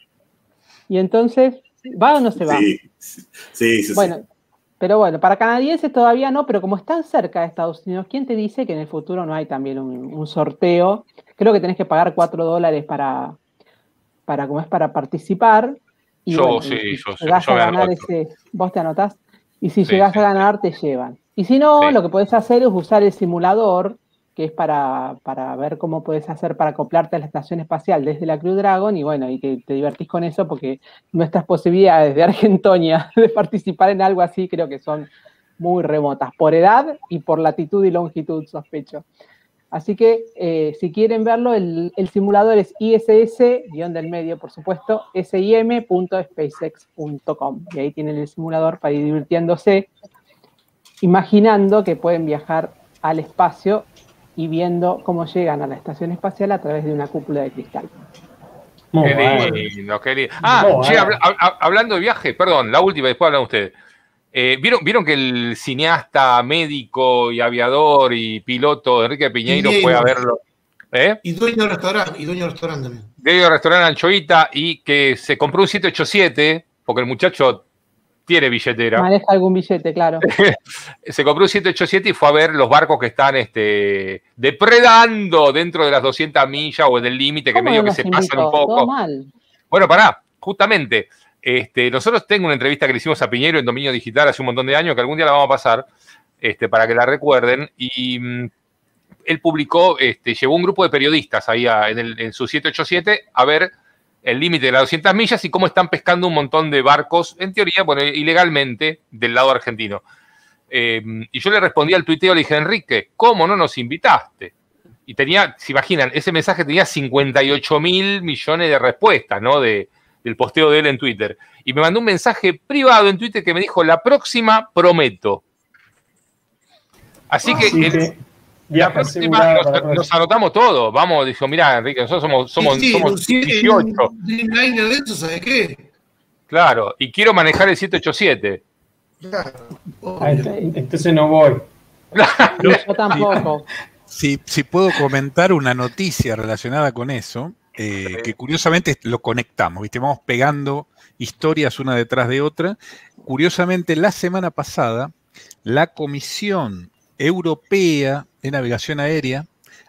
Y 0.88 0.98
entonces, 0.98 1.54
¿va 2.00 2.16
o 2.16 2.20
no 2.20 2.30
se 2.30 2.44
va? 2.44 2.58
Sí, 2.58 2.80
sí, 2.98 3.82
sí. 3.82 3.94
Bueno, 3.94 4.26
pero 4.78 4.98
bueno, 4.98 5.18
para 5.18 5.36
canadienses 5.36 5.92
todavía 5.92 6.30
no, 6.30 6.46
pero 6.46 6.60
como 6.60 6.76
están 6.76 7.04
cerca 7.04 7.40
de 7.40 7.46
Estados 7.46 7.86
Unidos, 7.86 8.06
¿quién 8.10 8.26
te 8.26 8.36
dice 8.36 8.66
que 8.66 8.74
en 8.74 8.80
el 8.80 8.86
futuro 8.86 9.24
no 9.24 9.34
hay 9.34 9.46
también 9.46 9.78
un, 9.78 10.26
sorteo? 10.26 11.06
Creo 11.36 11.52
que 11.52 11.60
tenés 11.60 11.76
que 11.76 11.86
pagar 11.86 12.14
4 12.14 12.44
dólares 12.44 12.84
para, 12.84 13.34
para, 14.26 14.46
como 14.46 14.60
es, 14.60 14.66
para 14.66 14.92
participar. 14.92 15.78
Y 16.24 16.32
yo, 16.32 16.60
sí, 16.60 16.96
yo, 16.96 17.34
a 17.34 17.40
ganar 17.40 17.90
ese, 17.90 18.28
vos 18.52 18.72
te 18.72 18.80
anotás, 18.80 19.16
y 19.60 19.70
si 19.70 19.84
llegas 19.84 20.16
a 20.16 20.20
ganar, 20.20 20.60
te 20.60 20.72
llevan. 20.72 21.18
Y 21.36 21.44
si 21.44 21.58
no, 21.58 21.90
lo 21.90 22.02
que 22.02 22.08
podés 22.08 22.32
hacer 22.32 22.62
es 22.62 22.68
usar 22.68 23.02
el 23.02 23.12
simulador 23.12 23.98
que 24.34 24.44
es 24.44 24.52
para, 24.52 25.16
ver 25.56 25.78
cómo 25.78 26.02
puedes 26.02 26.28
hacer 26.28 26.56
para 26.56 26.70
acoplarte 26.70 27.14
a 27.16 27.20
la 27.20 27.26
estación 27.26 27.60
espacial 27.60 28.04
desde 28.04 28.26
la 28.26 28.36
Crew 28.38 28.54
Dragon 28.54 28.96
y 28.96 29.04
bueno, 29.04 29.30
y 29.30 29.38
que 29.38 29.62
te 29.64 29.74
divertís 29.74 30.08
con 30.08 30.24
eso 30.24 30.48
porque 30.48 30.80
nuestras 31.12 31.44
posibilidades 31.44 32.16
de 32.16 32.24
Argentonia 32.24 33.12
de 33.16 33.28
participar 33.28 33.90
en 33.90 34.02
algo 34.02 34.22
así 34.22 34.48
creo 34.48 34.68
que 34.68 34.80
son 34.80 35.08
muy 35.58 35.84
remotas, 35.84 36.30
por 36.36 36.52
edad 36.52 36.98
y 37.08 37.20
por 37.20 37.38
latitud 37.38 37.84
y 37.84 37.92
longitud, 37.92 38.44
sospecho. 38.46 39.04
Así 39.70 39.94
que 39.96 40.24
eh, 40.36 40.76
si 40.78 40.92
quieren 40.92 41.24
verlo, 41.24 41.54
el, 41.54 41.92
simulador 42.12 42.58
es 42.58 42.74
ISS, 42.78 43.64
guion 43.72 43.92
del 43.92 44.08
medio, 44.08 44.38
por 44.38 44.52
supuesto, 44.52 45.02
sim.spacex.com. 45.14 47.64
Y 47.72 47.78
ahí 47.80 47.90
tienen 47.92 48.16
el 48.16 48.28
simulador 48.28 48.78
para 48.78 48.92
ir 48.92 49.04
divirtiéndose, 49.04 49.88
imaginando 51.00 51.84
que 51.84 51.96
pueden 51.96 52.26
viajar 52.26 52.72
al 53.02 53.18
espacio 53.18 53.84
y 54.36 54.48
viendo 54.48 55.00
cómo 55.04 55.26
llegan 55.26 55.62
a 55.62 55.66
la 55.66 55.76
estación 55.76 56.12
espacial 56.12 56.52
a 56.52 56.60
través 56.60 56.84
de 56.84 56.92
una 56.92 57.06
cúpula 57.06 57.42
de 57.42 57.50
cristal. 57.50 57.88
qué 58.92 59.50
lindo, 59.52 60.00
qué 60.00 60.14
lindo. 60.14 60.34
Ah, 60.42 61.56
hablando 61.60 61.94
de 61.94 62.00
viaje, 62.00 62.34
perdón, 62.34 62.72
la 62.72 62.80
última, 62.80 63.08
después 63.08 63.28
hablan 63.28 63.42
ustedes. 63.42 63.72
Eh, 64.36 64.58
¿vieron, 64.60 64.80
¿Vieron 64.82 65.04
que 65.04 65.12
el 65.12 65.54
cineasta, 65.56 66.42
médico 66.42 67.30
y 67.30 67.40
aviador 67.40 68.12
y 68.12 68.40
piloto 68.40 69.04
Enrique 69.04 69.30
Piñeiro 69.30 69.70
fue 69.80 69.94
a 69.94 70.02
verlo? 70.02 70.40
¿Eh? 70.90 71.20
Y 71.22 71.32
dueño 71.32 71.62
del 71.62 71.70
restaurante, 71.70 72.20
y 72.20 72.24
dueño 72.24 72.42
del 72.42 72.50
restaurante 72.52 72.82
también. 72.84 73.04
Dueño 73.16 73.42
del 73.42 73.50
restaurante 73.50 73.86
Anchoita 73.86 74.50
y 74.52 74.78
que 74.78 75.16
se 75.16 75.38
compró 75.38 75.62
un 75.62 75.68
787, 75.68 76.64
porque 76.84 77.00
el 77.00 77.06
muchacho 77.06 77.64
tiene 78.24 78.48
billetera. 78.48 79.00
Maneja 79.00 79.26
algún 79.28 79.54
billete, 79.54 79.92
claro. 79.92 80.20
se 81.04 81.24
compró 81.24 81.44
un 81.44 81.48
787 81.48 82.08
y 82.08 82.12
fue 82.12 82.28
a 82.28 82.32
ver 82.32 82.54
los 82.54 82.68
barcos 82.68 82.98
que 82.98 83.06
están 83.06 83.36
este, 83.36 84.22
depredando 84.36 85.52
dentro 85.52 85.84
de 85.84 85.90
las 85.90 86.02
200 86.02 86.48
millas 86.48 86.86
o 86.90 87.00
del 87.00 87.16
límite, 87.16 87.52
que 87.52 87.62
medio 87.62 87.84
que 87.84 87.92
se 87.92 88.04
pasan 88.04 88.38
un 88.38 88.50
poco. 88.50 88.86
Bueno, 89.68 89.88
pará, 89.88 90.22
justamente. 90.40 91.08
Este, 91.40 91.90
nosotros 91.90 92.26
tengo 92.26 92.46
una 92.46 92.54
entrevista 92.54 92.86
que 92.86 92.94
le 92.94 92.96
hicimos 92.96 93.20
a 93.20 93.28
Piñero 93.28 93.58
en 93.58 93.66
Dominio 93.66 93.92
Digital 93.92 94.28
hace 94.28 94.40
un 94.40 94.46
montón 94.46 94.66
de 94.66 94.76
años, 94.76 94.94
que 94.94 95.02
algún 95.02 95.18
día 95.18 95.26
la 95.26 95.32
vamos 95.32 95.46
a 95.46 95.48
pasar, 95.48 95.86
este, 96.40 96.70
para 96.70 96.86
que 96.86 96.94
la 96.94 97.04
recuerden. 97.04 97.70
Y 97.76 98.18
mm, 98.18 98.50
él 99.26 99.40
publicó, 99.40 99.98
este, 99.98 100.34
llevó 100.34 100.54
un 100.56 100.62
grupo 100.62 100.82
de 100.82 100.88
periodistas 100.88 101.48
ahí 101.50 101.66
en, 101.66 101.98
en 102.18 102.32
su 102.32 102.46
787 102.46 103.26
a 103.34 103.44
ver 103.44 103.72
el 104.24 104.40
límite 104.40 104.66
de 104.66 104.72
las 104.72 104.82
200 104.82 105.14
millas 105.14 105.44
y 105.44 105.50
cómo 105.50 105.66
están 105.66 105.88
pescando 105.88 106.26
un 106.26 106.34
montón 106.34 106.70
de 106.70 106.80
barcos, 106.80 107.36
en 107.38 107.52
teoría, 107.52 107.82
bueno, 107.84 108.02
ilegalmente, 108.02 109.02
del 109.10 109.34
lado 109.34 109.50
argentino. 109.50 110.02
Em, 110.70 111.26
y 111.30 111.40
yo 111.40 111.50
le 111.50 111.60
respondí 111.60 111.92
al 111.92 112.04
tuiteo, 112.04 112.34
le 112.34 112.40
dije, 112.40 112.56
Enrique, 112.56 113.10
¿cómo 113.16 113.46
no 113.46 113.54
nos 113.54 113.76
invitaste? 113.76 114.54
Y 115.04 115.14
tenía, 115.14 115.54
se 115.58 115.72
imaginan, 115.72 116.10
ese 116.14 116.32
mensaje 116.32 116.64
tenía 116.64 116.86
58 116.86 117.80
mil 117.80 118.22
millones 118.22 118.70
de 118.70 118.78
respuestas, 118.78 119.42
¿no? 119.42 119.60
De, 119.60 119.90
del 120.24 120.36
posteo 120.36 120.70
de 120.70 120.78
él 120.78 120.86
en 120.86 120.96
Twitter. 120.96 121.36
Y 121.62 121.74
me 121.74 121.82
mandó 121.82 122.00
un 122.00 122.06
mensaje 122.06 122.58
privado 122.66 123.10
en 123.10 123.18
Twitter 123.18 123.44
que 123.44 123.52
me 123.52 123.60
dijo, 123.60 123.84
la 123.84 124.02
próxima 124.02 124.70
prometo. 124.72 125.44
Así 127.28 127.52
ah, 127.54 127.58
que... 127.58 128.16
La 128.70 128.92
próxima 128.92 129.58
nos, 129.94 130.12
anotamos 130.12 130.52
todo. 130.52 130.90
Vamos, 130.90 131.26
dijo, 131.26 131.46
mira, 131.46 131.78
Enrique, 131.78 132.00
nosotros 132.00 132.22
somos, 132.22 132.50
somos, 132.50 132.78
somos 132.80 133.26
18. 133.26 133.86
de 134.24 134.94
eso, 134.94 135.14
¿sabes 135.14 135.40
qué? 135.40 135.90
Claro, 136.46 136.94
y 136.98 137.10
quiero 137.10 137.34
manejar 137.34 137.68
el 137.68 137.76
787. 137.76 138.62
Claro. 139.20 139.52
Entonces 140.74 141.12
no 141.12 141.28
voy. 141.28 141.54
Yo 142.62 142.94
tampoco. 142.94 143.64
Si, 144.06 144.38
si, 144.44 144.62
puedo 144.62 144.90
comentar 144.98 145.52
una 145.52 145.74
noticia 145.74 146.36
relacionada 146.36 146.92
con 146.92 147.10
eso, 147.10 147.52
eh, 147.76 148.18
que 148.22 148.34
curiosamente 148.34 148.98
lo 149.02 149.20
conectamos, 149.20 149.82
¿viste? 149.82 149.98
Vamos 149.98 150.20
pegando 150.24 150.86
historias 151.18 151.80
una 151.80 151.96
detrás 151.96 152.28
de 152.28 152.40
otra. 152.40 152.78
Curiosamente, 153.24 153.96
la 153.96 154.12
semana 154.12 154.50
pasada, 154.50 155.10
la 155.64 155.88
Comisión 155.88 156.92
Europea 157.18 158.26
de 158.42 158.50
Navegación 158.50 159.00
Aérea 159.00 159.46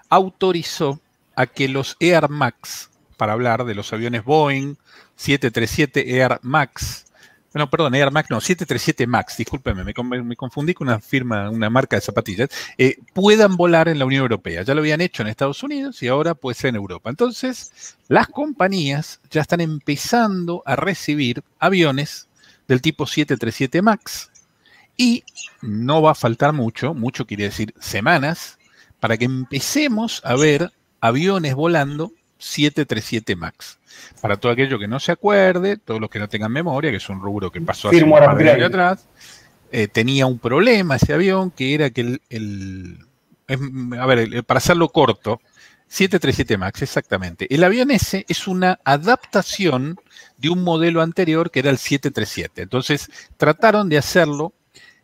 autorizó 0.09 0.99
a 1.35 1.47
que 1.47 1.67
los 1.67 1.97
Air 1.99 2.29
Max, 2.29 2.89
para 3.17 3.33
hablar 3.33 3.65
de 3.65 3.75
los 3.75 3.91
aviones 3.93 4.23
Boeing 4.23 4.75
737 5.15 6.17
Air 6.17 6.39
Max, 6.41 7.05
bueno, 7.55 7.69
perdón, 7.69 7.95
Air 7.95 8.11
Max, 8.11 8.29
no, 8.29 8.41
737 8.41 9.07
Max, 9.07 9.37
discúlpeme, 9.37 9.85
me, 9.85 10.35
confundí 10.35 10.73
con 10.73 10.89
una 10.89 10.99
firma, 10.99 11.49
una 11.49 11.69
marca 11.69 11.95
de 11.95 12.01
zapatillas, 12.01 12.49
eh, 12.77 12.97
puedan 13.13 13.55
volar 13.55 13.87
en 13.87 13.97
la 13.97 14.03
Unión 14.03 14.23
Europea. 14.23 14.63
Ya 14.63 14.73
lo 14.73 14.81
habían 14.81 14.99
hecho 14.99 15.21
en 15.21 15.29
Estados 15.29 15.63
Unidos 15.63 16.03
y 16.03 16.09
ahora 16.09 16.35
puede 16.35 16.55
ser 16.55 16.71
en 16.71 16.75
Europa. 16.75 17.09
Entonces, 17.09 17.95
las 18.09 18.27
compañías 18.27 19.21
ya 19.31 19.39
están 19.39 19.61
empezando 19.61 20.63
a 20.65 20.75
recibir 20.75 21.43
aviones 21.57 22.27
del 22.67 22.81
tipo 22.81 23.07
737 23.07 23.81
Max 23.81 24.29
y 24.97 25.23
no 25.61 26.01
va 26.01 26.11
a 26.11 26.15
faltar 26.15 26.53
mucho, 26.53 26.93
mucho 26.93 27.25
quiere 27.25 27.45
decir 27.45 27.73
semanas, 27.79 28.57
para 28.99 29.17
que 29.17 29.25
empecemos 29.25 30.21
a 30.23 30.35
ver 30.35 30.71
aviones 31.01 31.55
volando 31.55 32.11
737 32.37 33.35
MAX. 33.35 33.79
Para 34.21 34.37
todo 34.37 34.51
aquello 34.51 34.77
que 34.77 34.87
no 34.87 34.99
se 34.99 35.11
acuerde, 35.11 35.77
todos 35.77 36.01
los 36.01 36.09
que 36.09 36.19
no 36.19 36.27
tengan 36.27 36.51
memoria, 36.51 36.91
que 36.91 36.97
es 36.97 37.09
un 37.09 37.21
rubro 37.21 37.51
que 37.51 37.61
pasó 37.61 37.89
hace 37.89 38.03
un 38.03 38.11
par 38.11 38.37
de 38.37 38.51
años 38.51 38.67
atrás, 38.67 39.07
eh, 39.71 39.87
tenía 39.87 40.25
un 40.25 40.39
problema 40.39 40.95
ese 40.95 41.13
avión, 41.13 41.51
que 41.51 41.73
era 41.73 41.89
que 41.89 42.19
el, 42.29 42.99
a 43.47 44.05
ver, 44.05 44.43
para 44.43 44.57
hacerlo 44.57 44.89
corto, 44.89 45.41
737 45.87 46.57
MAX, 46.57 46.81
exactamente. 46.81 47.53
El 47.53 47.63
avión 47.63 47.91
ese 47.91 48.25
es 48.27 48.47
una 48.47 48.79
adaptación 48.83 49.97
de 50.37 50.49
un 50.49 50.63
modelo 50.63 51.01
anterior 51.01 51.51
que 51.51 51.59
era 51.59 51.69
el 51.69 51.77
737. 51.77 52.63
Entonces, 52.63 53.09
trataron 53.37 53.87
de 53.87 53.97
hacerlo 53.97 54.53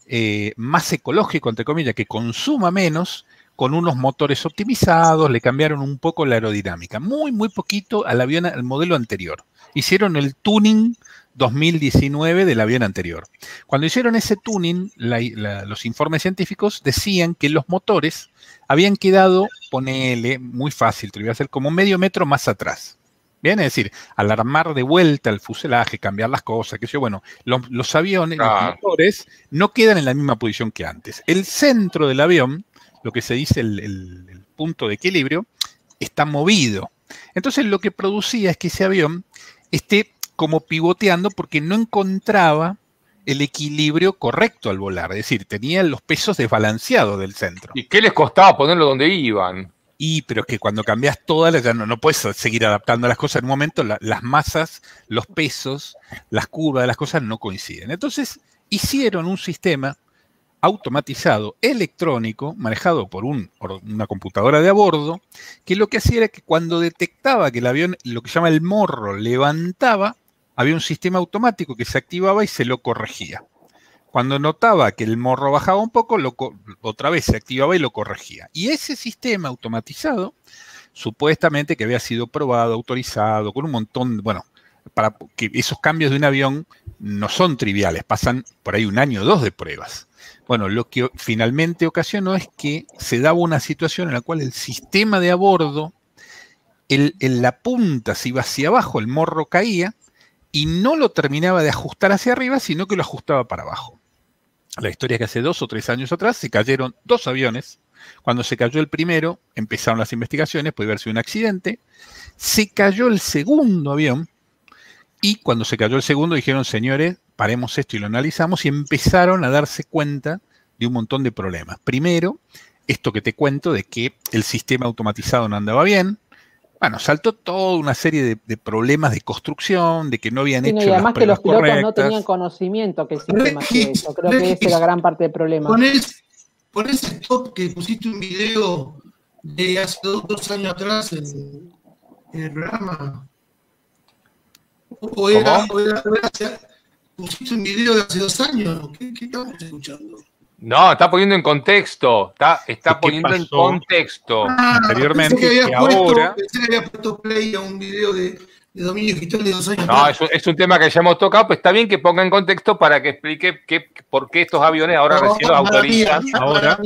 eh, 0.08 0.54
más 0.58 0.92
ecológico, 0.94 1.50
entre 1.50 1.66
comillas, 1.66 1.96
que 1.96 2.06
consuma 2.06 2.72
menos, 2.72 3.26
con 3.56 3.74
unos 3.76 3.96
motores 3.96 4.46
optimizados, 4.46 5.30
le 5.30 5.40
cambiaron 5.40 5.82
un 5.82 6.00
poco 6.00 6.26
la 6.26 6.36
aerodinámica, 6.36 7.00
muy, 7.00 7.32
muy 7.32 7.50
poquito 7.50 8.08
al 8.08 8.20
avión, 8.22 8.46
al 8.46 8.64
modelo 8.64 8.96
anterior. 8.96 9.44
Hicieron 9.76 10.16
el 10.16 10.36
tuning 10.36 10.96
2019 11.36 12.46
del 12.46 12.60
avión 12.60 12.84
anterior. 12.84 13.26
Cuando 13.68 13.86
hicieron 13.88 14.16
ese 14.16 14.36
tuning, 14.36 14.92
los 14.96 15.86
informes 15.86 16.24
científicos 16.24 16.82
decían 16.84 17.36
que 17.36 17.50
los 17.50 17.70
motores 17.70 18.32
habían 18.68 18.96
quedado, 18.96 19.48
ponele, 19.70 20.40
muy 20.40 20.72
fácil, 20.72 21.12
te 21.12 21.20
lo 21.20 21.26
voy 21.26 21.30
a 21.30 21.34
hacer 21.34 21.50
como 21.50 21.72
medio 21.72 22.00
metro 22.00 22.26
más 22.26 22.48
atrás. 22.48 22.98
Bien, 23.42 23.60
es 23.60 23.66
decir, 23.66 23.92
al 24.16 24.32
armar 24.32 24.74
de 24.74 24.84
vuelta 24.84 25.30
el 25.30 25.40
fuselaje, 25.40 25.98
cambiar 25.98 26.30
las 26.30 26.44
cosas, 26.44 26.80
que 26.80 26.88
sé 26.88 26.98
bueno, 26.98 27.24
los, 27.44 27.96
aviones, 27.96 28.38
los 28.38 28.64
motores, 28.64 29.28
no 29.50 29.74
quedan 29.74 29.98
en 29.98 30.06
la 30.06 30.14
misma 30.14 30.38
posición 30.38 30.72
que 30.72 30.86
antes. 30.86 31.24
El 31.26 31.46
centro 31.46 32.08
del 32.08 32.20
avión, 32.20 32.66
lo 33.04 33.12
que 33.12 33.22
se 33.22 33.34
dice 33.34 33.62
el, 33.62 34.44
punto 34.56 34.88
de 34.88 34.94
equilibrio, 34.94 35.48
está 36.00 36.26
movido. 36.26 36.92
Entonces 37.34 37.66
lo 37.66 37.80
que 37.80 37.90
producía 37.90 38.52
es 38.52 38.58
que 38.58 38.68
ese 38.68 38.84
avión 38.84 39.24
esté 39.72 40.14
como 40.36 40.60
pivoteando 40.60 41.32
porque 41.32 41.62
no 41.62 41.74
encontraba 41.74 42.78
el 43.26 43.42
equilibrio 43.42 44.14
correcto 44.14 44.70
al 44.70 44.78
volar, 44.78 45.12
es 45.12 45.18
decir, 45.18 45.46
tenía 45.46 45.84
los 45.84 46.02
pesos 46.02 46.38
desbalanceados 46.38 47.20
del 47.20 47.34
centro. 47.34 47.72
¿Y 47.76 47.86
qué 47.86 48.02
les 48.02 48.14
costaba 48.14 48.58
ponerlo 48.58 48.86
donde 48.86 49.08
iban? 49.08 49.72
Y, 50.04 50.24
pero 50.24 50.42
es 50.42 50.48
que 50.48 50.58
cuando 50.58 50.84
cambias 50.84 51.20
todas, 51.28 51.62
ya 51.62 51.76
no, 51.76 51.86
no 51.86 52.00
puedes 52.00 52.18
seguir 52.36 52.66
adaptando 52.66 53.08
las 53.08 53.18
cosas. 53.18 53.36
En 53.36 53.46
un 53.46 53.50
momento 53.50 53.84
las 53.84 54.24
masas, 54.24 54.82
los 55.08 55.28
pesos, 55.28 55.96
las 56.32 56.48
curvas 56.48 56.82
de 56.82 56.88
las 56.88 56.98
cosas 56.98 57.22
no 57.22 57.38
coinciden. 57.38 57.92
Entonces, 57.92 58.40
hicieron 58.68 59.28
un 59.28 59.38
sistema 59.38 59.96
automatizado, 60.60 61.56
electrónico, 61.62 62.56
manejado 62.58 63.10
por 63.10 63.26
una 63.26 64.08
computadora 64.08 64.60
de 64.60 64.70
a 64.70 64.74
bordo, 64.74 65.22
que 65.66 65.76
lo 65.76 65.86
que 65.86 65.98
hacía 65.98 66.18
era 66.18 66.28
que 66.30 66.42
cuando 66.42 66.80
detectaba 66.80 67.52
que 67.52 67.60
el 67.60 67.68
avión, 67.68 67.96
lo 68.04 68.24
que 68.24 68.30
se 68.30 68.34
llama 68.40 68.50
el 68.50 68.62
morro, 68.62 69.16
levantaba, 69.16 70.16
había 70.56 70.74
un 70.74 70.82
sistema 70.82 71.20
automático 71.20 71.76
que 71.76 71.86
se 71.86 72.00
activaba 72.00 72.44
y 72.44 72.48
se 72.48 72.66
lo 72.66 72.80
corregía. 72.80 73.44
Cuando 74.12 74.40
notaba 74.40 74.92
que 74.92 75.06
el 75.06 75.16
morro 75.16 75.52
bajaba 75.52 75.80
un 75.80 75.90
poco, 75.90 76.18
otra 76.82 77.10
vez 77.10 77.26
se 77.26 77.38
activaba 77.38 77.76
y 77.76 77.80
lo 77.80 77.92
corregía. 77.92 78.50
Y 78.52 78.70
ese 78.70 78.98
sistema 78.98 79.48
automatizado, 79.48 80.36
supuestamente 80.92 81.78
que 81.78 81.86
había 81.86 82.00
sido 82.02 82.28
probado, 82.28 82.74
autorizado, 82.74 83.54
con 83.54 83.64
un 83.64 83.72
montón, 83.72 84.18
bueno, 84.18 84.44
para 84.94 85.16
que 85.38 85.50
esos 85.54 85.80
cambios 85.80 86.12
de 86.12 86.18
un 86.18 86.26
avión 86.26 86.68
no 87.00 87.30
son 87.30 87.56
triviales, 87.56 88.04
pasan 88.04 88.44
por 88.64 88.76
ahí 88.76 88.84
un 88.84 89.00
año 89.00 89.22
o 89.22 89.26
dos 89.26 89.42
de 89.42 89.54
pruebas. 89.54 90.10
Bueno, 90.46 90.68
lo 90.68 90.90
que 90.90 91.10
finalmente 91.16 91.88
ocasionó 91.88 92.36
es 92.36 92.50
que 92.58 92.86
se 93.00 93.22
daba 93.22 93.40
una 93.40 93.62
situación 93.62 94.10
en 94.10 94.16
la 94.16 94.22
cual 94.22 94.42
el 94.42 94.52
sistema 94.52 95.22
de 95.22 95.32
a 95.32 95.36
bordo, 95.36 95.94
en 96.90 97.42
la 97.42 97.60
punta 97.60 98.14
se 98.14 98.28
iba 98.30 98.42
hacia 98.42 98.68
abajo, 98.68 99.00
el 99.00 99.08
morro 99.08 99.46
caía, 99.46 99.96
y 100.52 100.66
no 100.66 100.98
lo 100.98 101.12
terminaba 101.12 101.64
de 101.64 101.70
ajustar 101.70 102.12
hacia 102.12 102.34
arriba, 102.34 102.60
sino 102.60 102.88
que 102.88 102.98
lo 102.98 103.04
ajustaba 103.04 103.48
para 103.48 103.64
abajo. 103.64 104.01
La 104.82 104.90
historia 104.90 105.16
es 105.16 105.18
que 105.20 105.26
hace 105.26 105.42
dos 105.42 105.62
o 105.62 105.68
tres 105.68 105.90
años 105.92 106.12
atrás 106.12 106.38
se 106.38 106.50
cayeron 106.50 106.96
dos 107.04 107.28
aviones. 107.28 107.80
Cuando 108.24 108.44
se 108.44 108.58
cayó 108.58 108.80
el 108.80 108.90
primero, 108.90 109.40
empezaron 109.54 110.00
las 110.00 110.12
investigaciones, 110.12 110.74
puede 110.74 110.90
verse 110.90 111.12
un 111.12 111.20
accidente. 111.20 111.78
Se 112.36 112.68
cayó 112.68 113.08
el 113.08 113.20
segundo 113.20 113.92
avión 113.92 114.28
y 115.22 115.36
cuando 115.36 115.66
se 115.66 115.78
cayó 115.78 115.98
el 115.98 116.02
segundo 116.02 116.36
dijeron, 116.36 116.66
señores, 116.66 117.18
paremos 117.36 117.78
esto 117.78 117.96
y 117.96 118.00
lo 118.00 118.08
analizamos 118.08 118.66
y 118.66 118.70
empezaron 118.70 119.44
a 119.44 119.52
darse 119.52 119.84
cuenta 119.84 120.42
de 120.80 120.88
un 120.88 120.94
montón 120.94 121.22
de 121.22 121.32
problemas. 121.32 121.78
Primero, 121.84 122.40
esto 122.88 123.14
que 123.14 123.22
te 123.22 123.34
cuento 123.34 123.74
de 123.74 123.84
que 123.84 124.16
el 124.32 124.42
sistema 124.42 124.88
automatizado 124.88 125.48
no 125.48 125.58
andaba 125.58 125.84
bien, 125.84 126.18
bueno, 126.82 126.98
saltó 126.98 127.34
toda 127.34 127.78
una 127.78 127.94
serie 127.94 128.40
de, 128.44 128.58
problemas 128.58 129.14
de 129.14 129.22
construcción, 129.22 130.10
de 130.10 130.18
que 130.18 130.32
no 130.32 130.42
habían 130.42 130.66
hecho. 130.66 130.84
Y 130.84 130.90
además 130.90 131.14
que 131.14 131.28
los 131.28 131.40
pilotos 131.40 131.82
no 131.84 131.94
tenían 131.94 132.24
conocimiento 132.24 133.08
que 133.08 133.16
el 133.16 133.22
sistema 133.22 133.62
hacía 133.62 133.92
eso. 133.92 134.16
Creo 134.16 134.32
que 134.32 134.52
esa 134.54 134.66
es 134.66 134.72
la 134.72 134.80
gran 134.80 135.00
parte 135.00 135.26
del 135.26 135.32
problema. 135.32 135.70
Ponés, 135.70 136.24
ese 136.90 137.20
top 137.20 137.54
que 137.54 137.70
pusiste 137.70 138.10
un 138.10 138.20
video 138.20 138.96
de 139.44 139.78
hace 139.78 140.00
dos, 140.02 140.50
años 140.50 140.72
atrás 140.74 141.14
en, 141.14 141.72
el 142.34 142.52
programa. 142.52 143.28
O 145.02 145.30
era, 145.30 145.66
o 145.66 145.80
era, 145.80 146.02
pusiste 147.16 147.54
un 147.54 147.62
video 147.62 147.94
de 147.94 148.02
hace 148.02 148.18
dos 148.18 148.42
años. 148.42 148.90
¿Qué, 148.98 149.14
qué 149.14 149.26
estamos 149.26 149.54
escuchando? 149.62 150.18
No, 150.62 150.92
está 150.92 151.10
poniendo 151.10 151.34
en 151.34 151.42
contexto. 151.42 152.32
Está, 152.34 152.62
está 152.68 153.00
poniendo 153.00 153.34
en 153.34 153.48
contexto. 153.48 154.46
Ah, 154.48 154.78
Anteriormente, 154.82 155.36
que, 155.36 155.74
ahora. 155.76 156.36
Pensé 156.36 156.60
que 156.60 156.76
había 156.76 156.88
puesto 156.88 157.20
play 157.20 157.56
a 157.56 157.60
un 157.60 157.80
video 157.80 158.14
de, 158.14 158.38
de 158.74 158.84
dominio 158.84 159.16
digital 159.16 159.44
de 159.44 159.52
dos 159.52 159.68
años. 159.70 159.88
No, 159.88 160.08
es 160.08 160.22
un, 160.22 160.28
es 160.32 160.46
un, 160.46 160.56
tema 160.56 160.78
que 160.78 160.90
ya 160.90 161.00
hemos 161.00 161.18
tocado, 161.18 161.48
pues 161.48 161.58
está 161.58 161.72
bien 161.72 161.90
que 161.90 161.98
ponga 161.98 162.22
en 162.22 162.30
contexto 162.30 162.78
para 162.78 163.02
que 163.02 163.10
explique 163.10 163.62
qué, 163.66 163.88
por 164.10 164.30
qué 164.30 164.44
estos 164.44 164.62
aviones 164.62 164.98
ahora 164.98 165.20
recién 165.20 165.50
los 165.50 165.58
autorizan. 165.58 166.24
ahora. 166.36 166.80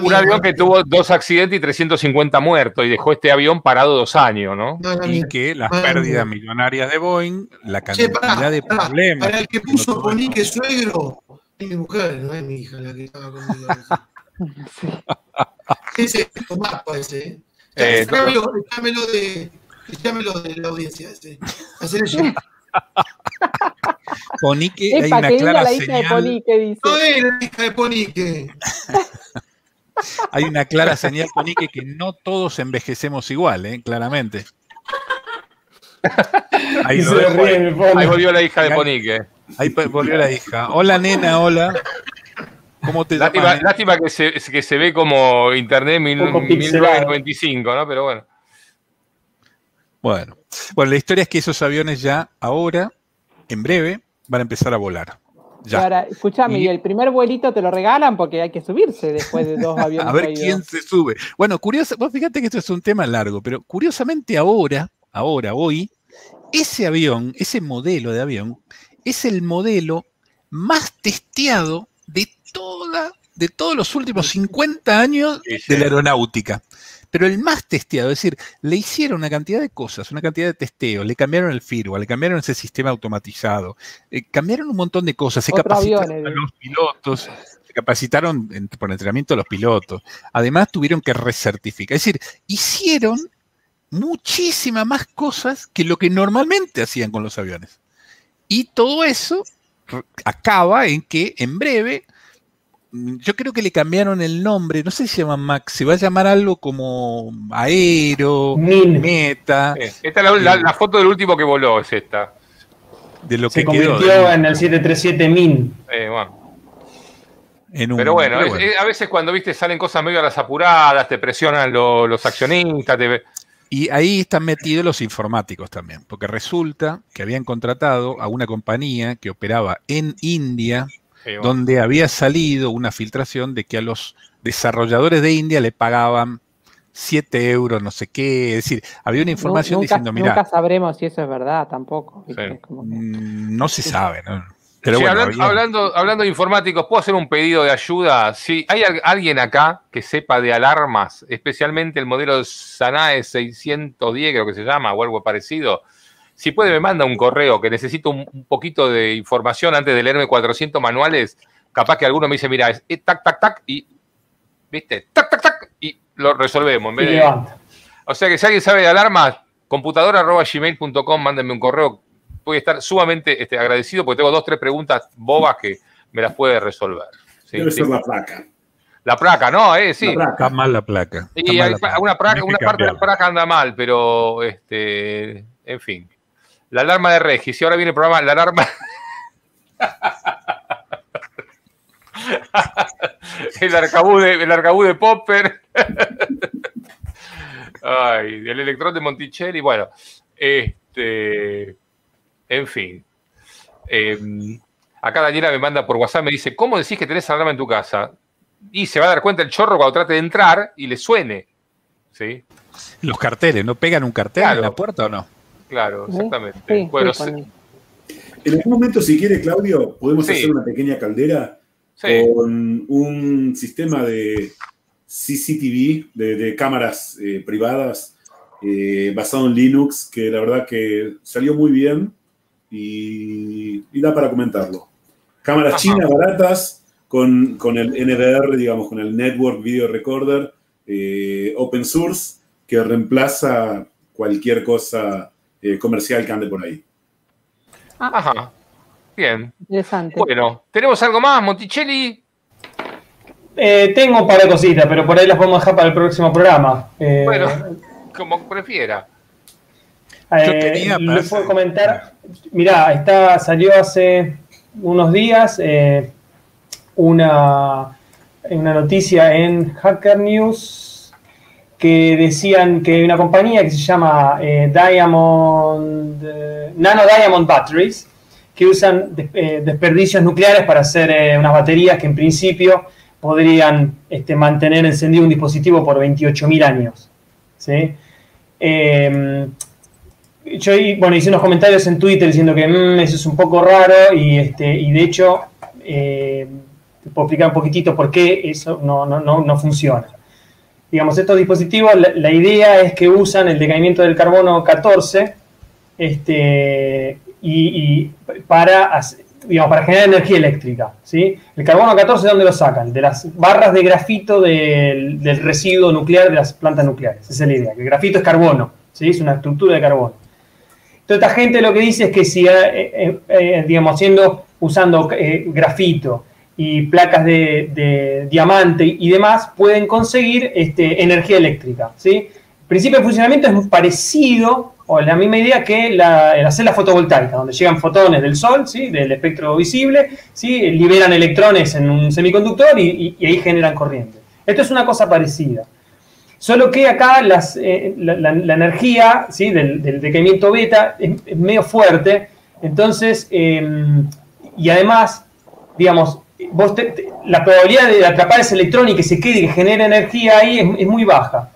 un 0.00 0.14
avión 0.14 0.40
que 0.40 0.54
tuvo 0.54 0.84
dos 0.84 1.10
accidentes 1.10 1.56
y 1.56 1.60
350 1.60 2.38
muertos 2.38 2.84
y 2.84 2.90
dejó 2.90 3.10
este 3.10 3.32
avión 3.32 3.60
parado 3.60 3.96
dos 3.96 4.14
años, 4.14 4.56
¿no? 4.56 4.78
y 5.04 5.24
que 5.24 5.56
las 5.56 5.70
pérdidas 5.70 6.24
millonarias 6.26 6.92
de 6.92 6.98
Boeing, 6.98 7.48
la 7.64 7.80
cantidad 7.80 8.52
de 8.52 8.62
problemas. 8.62 9.28
Para 9.28 9.40
el 9.40 9.48
que 9.48 9.60
puso 9.60 10.00
Ponique 10.00 10.44
suegro, 10.44 11.23
mi 11.58 11.76
mujer, 11.76 12.16
no 12.22 12.34
es 12.34 12.42
mi 12.42 12.54
hija 12.56 12.80
la 12.80 12.94
que 12.94 13.04
estaba 13.04 13.30
conmigo. 13.30 13.68
ese 15.96 16.20
es 16.34 16.46
Tomás, 16.46 16.82
ese. 16.96 17.18
¿eh? 17.18 17.40
eh 17.76 18.06
Llámelo 18.10 19.06
de, 19.12 19.50
de 20.48 20.56
la 20.56 20.68
audiencia. 20.68 21.10
Ese. 21.10 21.38
Hacer 21.80 22.04
eso. 22.04 22.18
Ponique, 24.40 24.94
hay 24.94 25.12
una 25.12 25.28
clara 25.28 25.62
la 25.62 25.72
hija 25.72 25.84
señal. 25.84 26.02
De 26.02 26.08
Ponique, 26.08 26.58
dice. 26.58 26.80
No 26.84 26.96
es 26.96 27.22
la 27.22 27.38
hija 27.40 27.62
de 27.62 27.70
Ponique. 27.72 28.54
hay 30.30 30.44
una 30.44 30.64
clara 30.64 30.96
señal, 30.96 31.28
Ponique, 31.34 31.68
que 31.68 31.82
no 31.84 32.12
todos 32.12 32.58
envejecemos 32.58 33.30
igual, 33.30 33.66
¿eh? 33.66 33.82
claramente. 33.82 34.44
Ahí, 36.84 37.00
ahí 37.00 38.06
volvió 38.06 38.30
la 38.30 38.42
hija 38.42 38.62
de 38.62 38.70
Ponique. 38.74 39.22
Ahí 39.58 39.68
volvió 39.68 40.16
la 40.16 40.30
hija. 40.30 40.68
Hola, 40.70 40.98
nena, 40.98 41.40
hola. 41.40 41.74
¿Cómo 42.84 43.04
te 43.04 43.16
lástima, 43.16 43.44
llamas? 43.44 43.62
Lástima 43.62 43.98
que 43.98 44.10
se, 44.10 44.32
que 44.32 44.62
se 44.62 44.76
ve 44.76 44.92
como 44.92 45.52
Internet 45.54 46.00
1995, 46.00 47.74
¿no? 47.74 47.88
Pero 47.88 48.04
bueno. 48.04 48.24
Bueno. 50.02 50.36
Bueno, 50.74 50.90
la 50.90 50.96
historia 50.96 51.22
es 51.22 51.28
que 51.28 51.38
esos 51.38 51.60
aviones 51.62 52.02
ya 52.02 52.28
ahora, 52.40 52.90
en 53.48 53.62
breve, 53.62 54.00
van 54.28 54.40
a 54.40 54.42
empezar 54.42 54.74
a 54.74 54.76
volar. 54.76 55.18
Ya. 55.64 55.82
Ahora, 55.82 56.02
escúchame, 56.02 56.58
y, 56.58 56.68
el 56.68 56.80
primer 56.80 57.10
vuelito 57.10 57.52
te 57.54 57.62
lo 57.62 57.70
regalan 57.70 58.18
porque 58.18 58.42
hay 58.42 58.50
que 58.50 58.60
subirse 58.60 59.12
después 59.14 59.46
de 59.46 59.56
dos 59.56 59.78
aviones. 59.80 60.06
a 60.06 60.12
ver 60.12 60.34
quién 60.34 60.62
se 60.62 60.82
sube. 60.82 61.16
Bueno, 61.38 61.58
curioso, 61.58 61.96
vos 61.98 62.12
fíjate 62.12 62.40
que 62.40 62.46
esto 62.46 62.58
es 62.58 62.68
un 62.68 62.82
tema 62.82 63.06
largo, 63.06 63.40
pero 63.40 63.62
curiosamente 63.62 64.36
ahora, 64.36 64.90
ahora, 65.10 65.54
hoy, 65.54 65.90
ese 66.54 66.86
avión, 66.86 67.34
ese 67.36 67.60
modelo 67.60 68.12
de 68.12 68.20
avión, 68.20 68.60
es 69.04 69.24
el 69.24 69.42
modelo 69.42 70.06
más 70.50 70.92
testeado 71.02 71.88
de, 72.06 72.28
toda, 72.52 73.12
de 73.34 73.48
todos 73.48 73.76
los 73.76 73.94
últimos 73.96 74.28
50 74.28 75.00
años 75.00 75.42
de 75.42 75.78
la 75.78 75.84
aeronáutica. 75.84 76.62
Pero 77.10 77.26
el 77.26 77.38
más 77.38 77.66
testeado, 77.66 78.10
es 78.10 78.18
decir, 78.18 78.36
le 78.62 78.76
hicieron 78.76 79.18
una 79.18 79.30
cantidad 79.30 79.60
de 79.60 79.70
cosas, 79.70 80.12
una 80.12 80.20
cantidad 80.20 80.46
de 80.46 80.54
testeos, 80.54 81.04
le 81.04 81.16
cambiaron 81.16 81.50
el 81.50 81.60
firmware, 81.60 82.00
le 82.00 82.06
cambiaron 82.06 82.38
ese 82.38 82.54
sistema 82.54 82.90
automatizado, 82.90 83.76
eh, 84.10 84.24
cambiaron 84.30 84.68
un 84.68 84.76
montón 84.76 85.04
de 85.04 85.14
cosas, 85.14 85.44
se 85.44 85.52
capacitaron 85.52 86.26
a 86.26 86.30
los 86.30 86.52
pilotos, 86.52 87.30
se 87.66 87.72
capacitaron 87.72 88.68
por 88.78 88.92
entrenamiento 88.92 89.34
a 89.34 89.36
los 89.36 89.46
pilotos. 89.46 90.02
Además, 90.32 90.70
tuvieron 90.70 91.00
que 91.00 91.12
recertificar. 91.12 91.96
Es 91.96 92.04
decir, 92.04 92.20
hicieron 92.46 93.18
muchísimas 93.94 94.86
más 94.86 95.06
cosas 95.06 95.66
que 95.66 95.84
lo 95.84 95.96
que 95.96 96.10
normalmente 96.10 96.82
hacían 96.82 97.10
con 97.10 97.22
los 97.22 97.38
aviones. 97.38 97.80
Y 98.48 98.64
todo 98.74 99.04
eso 99.04 99.44
acaba 100.24 100.86
en 100.86 101.02
que 101.02 101.34
en 101.38 101.58
breve, 101.58 102.04
yo 102.92 103.34
creo 103.34 103.52
que 103.52 103.62
le 103.62 103.72
cambiaron 103.72 104.20
el 104.20 104.42
nombre, 104.42 104.82
no 104.82 104.90
sé 104.90 105.06
si 105.06 105.16
se 105.16 105.22
llama 105.22 105.36
Max, 105.36 105.72
se 105.72 105.84
va 105.84 105.94
a 105.94 105.96
llamar 105.96 106.26
algo 106.26 106.56
como 106.56 107.32
Aero, 107.50 108.56
Meta. 108.56 109.74
esta 109.78 110.20
es 110.20 110.42
la, 110.42 110.74
foto 110.74 110.98
del 110.98 111.06
último 111.06 111.36
que 111.36 111.44
voló, 111.44 111.80
es 111.80 111.92
esta. 111.92 112.34
De 113.22 113.38
lo 113.38 113.48
se 113.48 113.60
que 113.60 113.64
convirtió 113.64 114.30
en 114.30 114.44
el 114.44 114.54
737 114.54 115.28
Min. 115.28 115.74
Eh, 115.90 116.08
bueno. 116.08 117.96
pero 117.96 118.12
bueno, 118.12 118.38
a 118.38 118.84
veces 118.84 119.08
cuando 119.08 119.32
viste 119.32 119.54
salen 119.54 119.78
cosas 119.78 120.04
medio 120.04 120.20
a 120.20 120.22
las 120.22 120.36
apuradas, 120.36 121.08
te 121.08 121.18
presionan 121.18 121.72
los 121.72 122.26
accionistas, 122.26 122.98
te, 122.98 123.22
y 123.70 123.90
ahí 123.90 124.20
están 124.20 124.44
metidos 124.44 124.84
los 124.84 125.00
informáticos 125.00 125.70
también, 125.70 126.04
porque 126.06 126.26
resulta 126.26 127.00
que 127.12 127.22
habían 127.22 127.44
contratado 127.44 128.20
a 128.20 128.28
una 128.28 128.46
compañía 128.46 129.16
que 129.16 129.30
operaba 129.30 129.78
en 129.88 130.14
India, 130.20 130.86
donde 131.42 131.80
había 131.80 132.08
salido 132.08 132.70
una 132.70 132.92
filtración 132.92 133.54
de 133.54 133.64
que 133.64 133.78
a 133.78 133.82
los 133.82 134.14
desarrolladores 134.42 135.22
de 135.22 135.32
India 135.32 135.60
le 135.60 135.72
pagaban 135.72 136.40
7 136.92 137.50
euros, 137.50 137.82
no 137.82 137.90
sé 137.90 138.06
qué. 138.06 138.50
Es 138.56 138.64
decir, 138.64 138.82
había 139.02 139.22
una 139.22 139.32
información 139.32 139.80
diciendo, 139.80 140.12
mira. 140.12 140.28
Nunca 140.28 140.44
sabremos 140.44 140.96
si 140.96 141.06
eso 141.06 141.22
es 141.22 141.28
verdad 141.28 141.66
tampoco. 141.68 142.24
Mm, 142.28 143.56
no 143.56 143.68
se 143.68 143.82
sabe, 143.82 144.22
¿no? 144.22 144.44
Hablando, 144.84 145.96
hablando, 145.96 146.22
de 146.22 146.28
informáticos, 146.28 146.86
¿puedo 146.86 147.00
hacer 147.00 147.14
un 147.14 147.28
pedido 147.28 147.64
de 147.64 147.70
ayuda? 147.70 148.34
Si 148.34 148.66
hay 148.68 148.82
alguien 149.02 149.38
acá 149.38 149.82
que 149.90 150.02
sepa 150.02 150.40
de 150.40 150.52
alarmas, 150.52 151.24
especialmente 151.28 151.98
el 151.98 152.06
modelo 152.06 152.44
Sanae 152.44 153.22
610, 153.22 154.32
creo 154.32 154.46
que 154.46 154.54
se 154.54 154.64
llama, 154.64 154.92
o 154.92 155.02
algo 155.02 155.22
parecido, 155.22 155.82
si 156.34 156.52
puede 156.52 156.70
me 156.70 156.80
manda 156.80 157.04
un 157.04 157.16
correo 157.16 157.60
que 157.60 157.70
necesito 157.70 158.10
un, 158.10 158.44
poquito 158.46 158.90
de 158.90 159.14
información 159.14 159.74
antes 159.74 159.94
de 159.94 160.02
leerme 160.02 160.26
400 160.26 160.80
manuales, 160.82 161.38
capaz 161.72 161.96
que 161.96 162.06
alguno 162.06 162.28
me 162.28 162.34
dice, 162.34 162.48
mira, 162.48 162.70
es 162.70 163.04
tac, 163.04 163.22
tac, 163.22 163.40
tac, 163.40 163.62
y, 163.66 163.86
¿viste? 164.70 165.08
Tac, 165.12 165.30
tac, 165.30 165.42
tac, 165.42 165.70
y 165.80 165.98
lo 166.16 166.34
resolvemos. 166.34 166.94
o 168.04 168.14
sea 168.14 168.28
que 168.28 168.36
si 168.36 168.46
alguien 168.46 168.62
sabe 168.62 168.82
de 168.82 168.88
alarmas, 168.88 169.36
computadora.gmail.com, 169.68 171.22
mándenme 171.22 171.52
un 171.52 171.60
correo 171.60 172.03
voy 172.44 172.56
a 172.56 172.58
estar 172.58 172.82
sumamente 172.82 173.42
este, 173.42 173.58
agradecido 173.58 174.04
porque 174.04 174.18
tengo 174.18 174.30
dos, 174.30 174.44
tres 174.44 174.58
preguntas 174.58 175.08
bobas 175.16 175.56
que 175.60 175.78
me 176.12 176.22
las 176.22 176.34
puede 176.34 176.60
resolver. 176.60 177.08
Debe 177.50 177.70
ser 177.70 177.86
la 177.86 178.00
placa. 178.00 178.46
La 179.04 179.16
placa, 179.16 179.50
¿no? 179.50 179.76
Eh, 179.76 179.92
sí. 179.92 180.14
Está 180.18 180.48
mal 180.48 180.72
la 180.72 180.82
placa. 180.82 181.28
Y 181.34 181.60
hay, 181.60 181.74
Una, 181.98 182.16
placa, 182.16 182.42
una 182.42 182.58
parte 182.58 182.84
de 182.84 182.92
la 182.92 182.98
placa 182.98 183.26
anda 183.26 183.44
mal, 183.44 183.74
pero, 183.74 184.42
este, 184.42 185.44
en 185.64 185.80
fin. 185.80 186.08
La 186.70 186.80
alarma 186.80 187.12
de 187.12 187.18
Regis. 187.18 187.60
Y 187.60 187.64
ahora 187.64 187.76
viene 187.76 187.90
el 187.90 187.94
programa, 187.94 188.22
la 188.22 188.32
alarma... 188.32 188.66
el 193.60 193.76
arcabú 193.76 194.18
de, 194.18 194.42
el 194.42 194.50
arcabú 194.50 194.84
de 194.84 194.94
Popper. 194.94 195.60
Ay, 197.82 198.48
el 198.48 198.60
electrón 198.60 198.94
de 198.94 199.00
Monticelli. 199.00 199.60
Bueno, 199.60 199.90
este... 200.34 201.76
En 202.56 202.66
fin. 202.66 203.04
Em, 203.88 204.60
Acá 205.04 205.20
Daniela 205.20 205.50
me 205.50 205.58
manda 205.58 205.86
por 205.86 205.98
WhatsApp, 205.98 206.24
me 206.24 206.30
dice, 206.30 206.56
¿cómo 206.56 206.78
decís 206.78 206.98
que 206.98 207.06
tenés 207.06 207.28
alarma 207.28 207.50
en 207.50 207.58
tu 207.58 207.66
casa? 207.66 208.10
Y 208.72 208.86
se 208.86 208.98
va 209.00 209.04
a 209.04 209.08
dar 209.10 209.20
cuenta 209.20 209.42
el 209.42 209.50
chorro 209.50 209.76
cuando 209.76 209.92
trate 209.92 210.14
de 210.14 210.18
entrar 210.18 210.72
y 210.78 210.86
le 210.86 210.96
suene. 210.96 211.46
¿Sí? 212.10 212.42
Los 213.02 213.18
carteles, 213.18 213.66
¿no 213.66 213.74
pegan 213.74 214.02
un 214.02 214.12
cartel 214.12 214.44
en 214.44 214.62
la 214.62 214.70
puerta 214.70 215.04
o 215.04 215.08
no? 215.10 215.26
Claro, 215.68 216.06
exactamente. 216.08 216.88
bueno, 216.90 217.12
en 218.44 218.54
algún 218.54 218.72
momento, 218.72 219.02
si 219.02 219.18
quiere, 219.18 219.42
Claudio, 219.42 219.94
podemos 219.98 220.26
hacer 220.26 220.50
una 220.50 220.64
pequeña 220.64 220.98
caldera 220.98 221.60
con 222.00 222.86
un 222.88 223.54
sistema 223.54 224.02
de 224.04 224.52
CCTV, 225.06 226.12
de, 226.14 226.56
cámaras 226.56 227.18
eh, 227.20 227.42
privadas, 227.44 228.16
eh, 228.62 229.12
basado 229.14 229.48
en 229.48 229.54
Linux, 229.54 230.08
que 230.10 230.30
la 230.30 230.40
verdad 230.40 230.66
que 230.66 231.16
salió 231.22 231.52
muy 231.52 231.72
bien 231.72 232.14
y, 232.74 234.00
da 234.00 234.14
para 234.14 234.30
comentarlo. 234.30 234.88
Cámaras 235.42 235.80
chinas 235.80 236.08
baratas 236.08 236.84
con, 237.08 237.58
el 237.76 237.90
NVR, 237.90 238.56
digamos, 238.56 238.88
con 238.88 238.98
el 238.98 239.16
Network 239.16 239.62
Video 239.62 239.88
Recorder 239.88 240.52
eh, 240.86 241.54
open 241.56 241.84
source 241.84 242.40
que 242.66 242.82
reemplaza 242.82 243.86
cualquier 244.12 244.64
cosa 244.64 245.30
comercial 245.80 246.26
que 246.26 246.32
ande 246.32 246.46
por 246.46 246.64
ahí. 246.64 246.84
Ah. 247.98 248.10
Ajá. 248.12 248.52
Bien. 249.16 249.52
Interesante. 249.60 250.14
Bueno, 250.16 250.64
¿tenemos 250.70 251.02
algo 251.02 251.20
más, 251.20 251.42
Monticelli? 251.42 252.22
Eh, 253.56 253.92
tengo 253.94 254.20
un 254.20 254.26
par 254.26 254.42
de 254.42 254.48
cositas, 254.48 254.84
pero 254.86 255.06
por 255.06 255.18
ahí 255.18 255.26
las 255.26 255.36
podemos 255.36 255.60
dejar 255.60 255.76
para 255.76 255.88
el 255.88 255.94
próximo 255.94 256.32
programa. 256.32 256.88
Eh, 256.98 257.22
bueno, 257.24 257.48
como 258.16 258.48
prefiera. 258.48 259.06
Eh, 260.38 260.96
puedo 261.28 261.44
comentar. 261.44 262.12
Mirá, 262.52 262.92
está, 262.92 263.38
salió 263.38 263.72
hace 263.78 264.36
unos 264.82 265.12
días 265.12 265.60
eh, 265.62 266.10
una, 266.96 267.96
una 268.50 268.74
noticia 268.74 269.34
en 269.34 269.74
Hacker 269.74 270.18
News 270.18 271.12
que 271.78 272.16
decían 272.16 272.82
que 272.82 272.94
hay 272.94 273.04
una 273.04 273.16
compañía 273.16 273.62
que 273.62 273.70
se 273.70 273.78
llama 273.78 274.38
Diamond 274.40 276.24
Nano 276.76 277.02
Diamond 277.06 277.46
Batteries 277.46 278.08
que 278.54 278.66
usan 278.66 279.12
eh, 279.34 279.62
desperdicios 279.64 280.22
nucleares 280.22 280.64
para 280.64 280.80
hacer 280.80 281.10
eh, 281.10 281.36
unas 281.38 281.52
baterías 281.52 281.98
que 281.98 282.06
en 282.06 282.14
principio 282.14 282.84
podrían 283.20 283.94
este, 284.08 284.36
mantener 284.36 284.86
encendido 284.86 285.24
un 285.24 285.28
dispositivo 285.30 285.84
por 285.84 285.98
28.000 285.98 286.64
años. 286.64 287.10
Em, 288.60 289.50
yo 290.44 290.72
bueno, 290.98 291.16
hice 291.16 291.30
unos 291.30 291.40
comentarios 291.40 291.86
en 291.86 291.98
Twitter 291.98 292.28
diciendo 292.28 292.54
que 292.54 292.66
mm, 292.66 293.00
eso 293.00 293.16
es 293.16 293.26
un 293.26 293.36
poco 293.36 293.62
raro 293.62 294.14
y, 294.14 294.38
este, 294.38 294.74
y 294.74 294.92
de 294.92 295.00
hecho 295.00 295.40
eh, 295.84 296.46
puedo 297.12 297.26
explicar 297.26 297.48
un 297.48 297.54
poquitito 297.54 297.94
por 297.94 298.10
qué 298.10 298.42
eso 298.44 298.80
no, 298.82 299.06
no, 299.06 299.58
funciona. 299.58 300.06
Digamos, 300.90 301.18
estos 301.18 301.36
dispositivos, 301.36 301.92
la, 301.94 302.30
idea 302.30 302.80
es 302.80 302.94
que 302.94 303.08
usan 303.08 303.48
el 303.48 303.58
decaimiento 303.58 304.02
del 304.02 304.14
carbono 304.14 304.62
14 304.62 305.34
este, 305.98 307.18
y, 307.42 308.10
para, 308.46 309.00
digamos, 309.46 309.70
para 309.70 309.84
generar 309.84 310.08
energía 310.08 310.36
eléctrica. 310.36 310.92
¿sí? 311.02 311.36
El 311.56 311.64
carbono 311.64 311.96
14, 311.96 312.22
¿de 312.22 312.30
dónde 312.30 312.44
lo 312.44 312.52
sacan? 312.52 312.92
De 312.92 313.00
las 313.00 313.36
barras 313.36 313.72
de 313.72 313.82
grafito 313.82 314.40
del, 314.40 315.20
residuo 315.42 315.90
nuclear 315.90 316.28
de 316.28 316.36
las 316.36 316.52
plantas 316.52 316.84
nucleares. 316.84 317.28
Esa 317.28 317.44
es 317.44 317.50
la 317.50 317.56
idea, 317.56 317.72
el 317.76 317.84
grafito 317.84 318.18
es 318.18 318.24
carbono, 318.24 318.70
¿sí? 318.92 319.08
es 319.08 319.20
una 319.20 319.34
estructura 319.34 319.74
de 319.74 319.80
carbono. 319.80 320.23
Entonces, 321.04 321.28
esta 321.28 321.34
gente 321.38 321.60
lo 321.60 321.74
que 321.74 321.80
dice 321.80 322.04
es 322.04 322.10
que 322.10 322.24
si, 322.24 322.46
eh, 322.46 322.50
eh, 322.74 323.18
eh, 323.28 323.64
digamos, 323.68 323.98
siendo, 323.98 324.46
usando 324.60 325.06
grafito 325.48 326.24
y 326.56 326.82
placas 326.82 327.26
de, 327.26 328.26
diamante 328.30 328.86
y 328.86 329.10
demás, 329.10 329.50
pueden 329.54 329.86
conseguir 329.86 330.50
este, 330.54 331.02
energía 331.02 331.36
eléctrica. 331.36 331.90
¿sí? 331.96 332.28
El 332.64 332.68
principio 332.68 332.98
de 332.98 333.04
funcionamiento 333.04 333.48
es 333.48 333.68
parecido 333.68 334.72
o 334.86 334.98
la 335.02 335.14
misma 335.14 335.36
idea 335.36 335.62
que 335.62 335.90
la, 335.90 336.36
la 336.36 336.72
fotovoltaica, 336.72 337.36
donde 337.36 337.52
llegan 337.52 337.78
fotones 337.78 338.22
del 338.22 338.34
sol, 338.34 338.66
¿sí? 338.66 338.88
del 338.88 339.12
espectro 339.12 339.56
visible, 339.56 340.08
¿sí? 340.32 340.70
liberan 340.70 341.12
electrones 341.12 341.74
en 341.74 341.90
un 341.90 342.10
semiconductor 342.10 342.78
y, 342.78 343.14
ahí 343.20 343.40
generan 343.40 343.74
corriente. 343.74 344.20
Esto 344.46 344.62
es 344.62 344.70
una 344.70 344.86
cosa 344.86 345.06
parecida. 345.06 345.64
Solo 346.44 346.70
que 346.70 346.86
acá 346.86 347.22
eh, 347.56 347.94
la, 347.96 348.32
energía 348.32 349.28
¿sí? 349.30 349.50
del, 349.50 349.80
decaimiento 349.98 350.52
beta 350.52 350.94
es, 350.98 351.34
medio 351.34 351.62
fuerte, 351.62 352.28
entonces, 352.60 353.26
em, 353.30 354.06
y 354.54 354.68
además, 354.68 355.24
digamos, 355.78 356.18
vos 356.52 356.74
la 357.24 357.42
probabilidad 357.42 357.88
de 357.88 358.04
atrapar 358.04 358.40
ese 358.40 358.56
electrón 358.56 358.90
y 358.90 358.94
que 358.94 359.02
se 359.02 359.18
quede 359.18 359.38
y 359.38 359.46
que 359.46 359.54
genere 359.54 359.86
energía 359.86 360.40
ahí 360.40 360.76
es 360.78 360.86
muy 360.86 361.04
baja. 361.04 361.48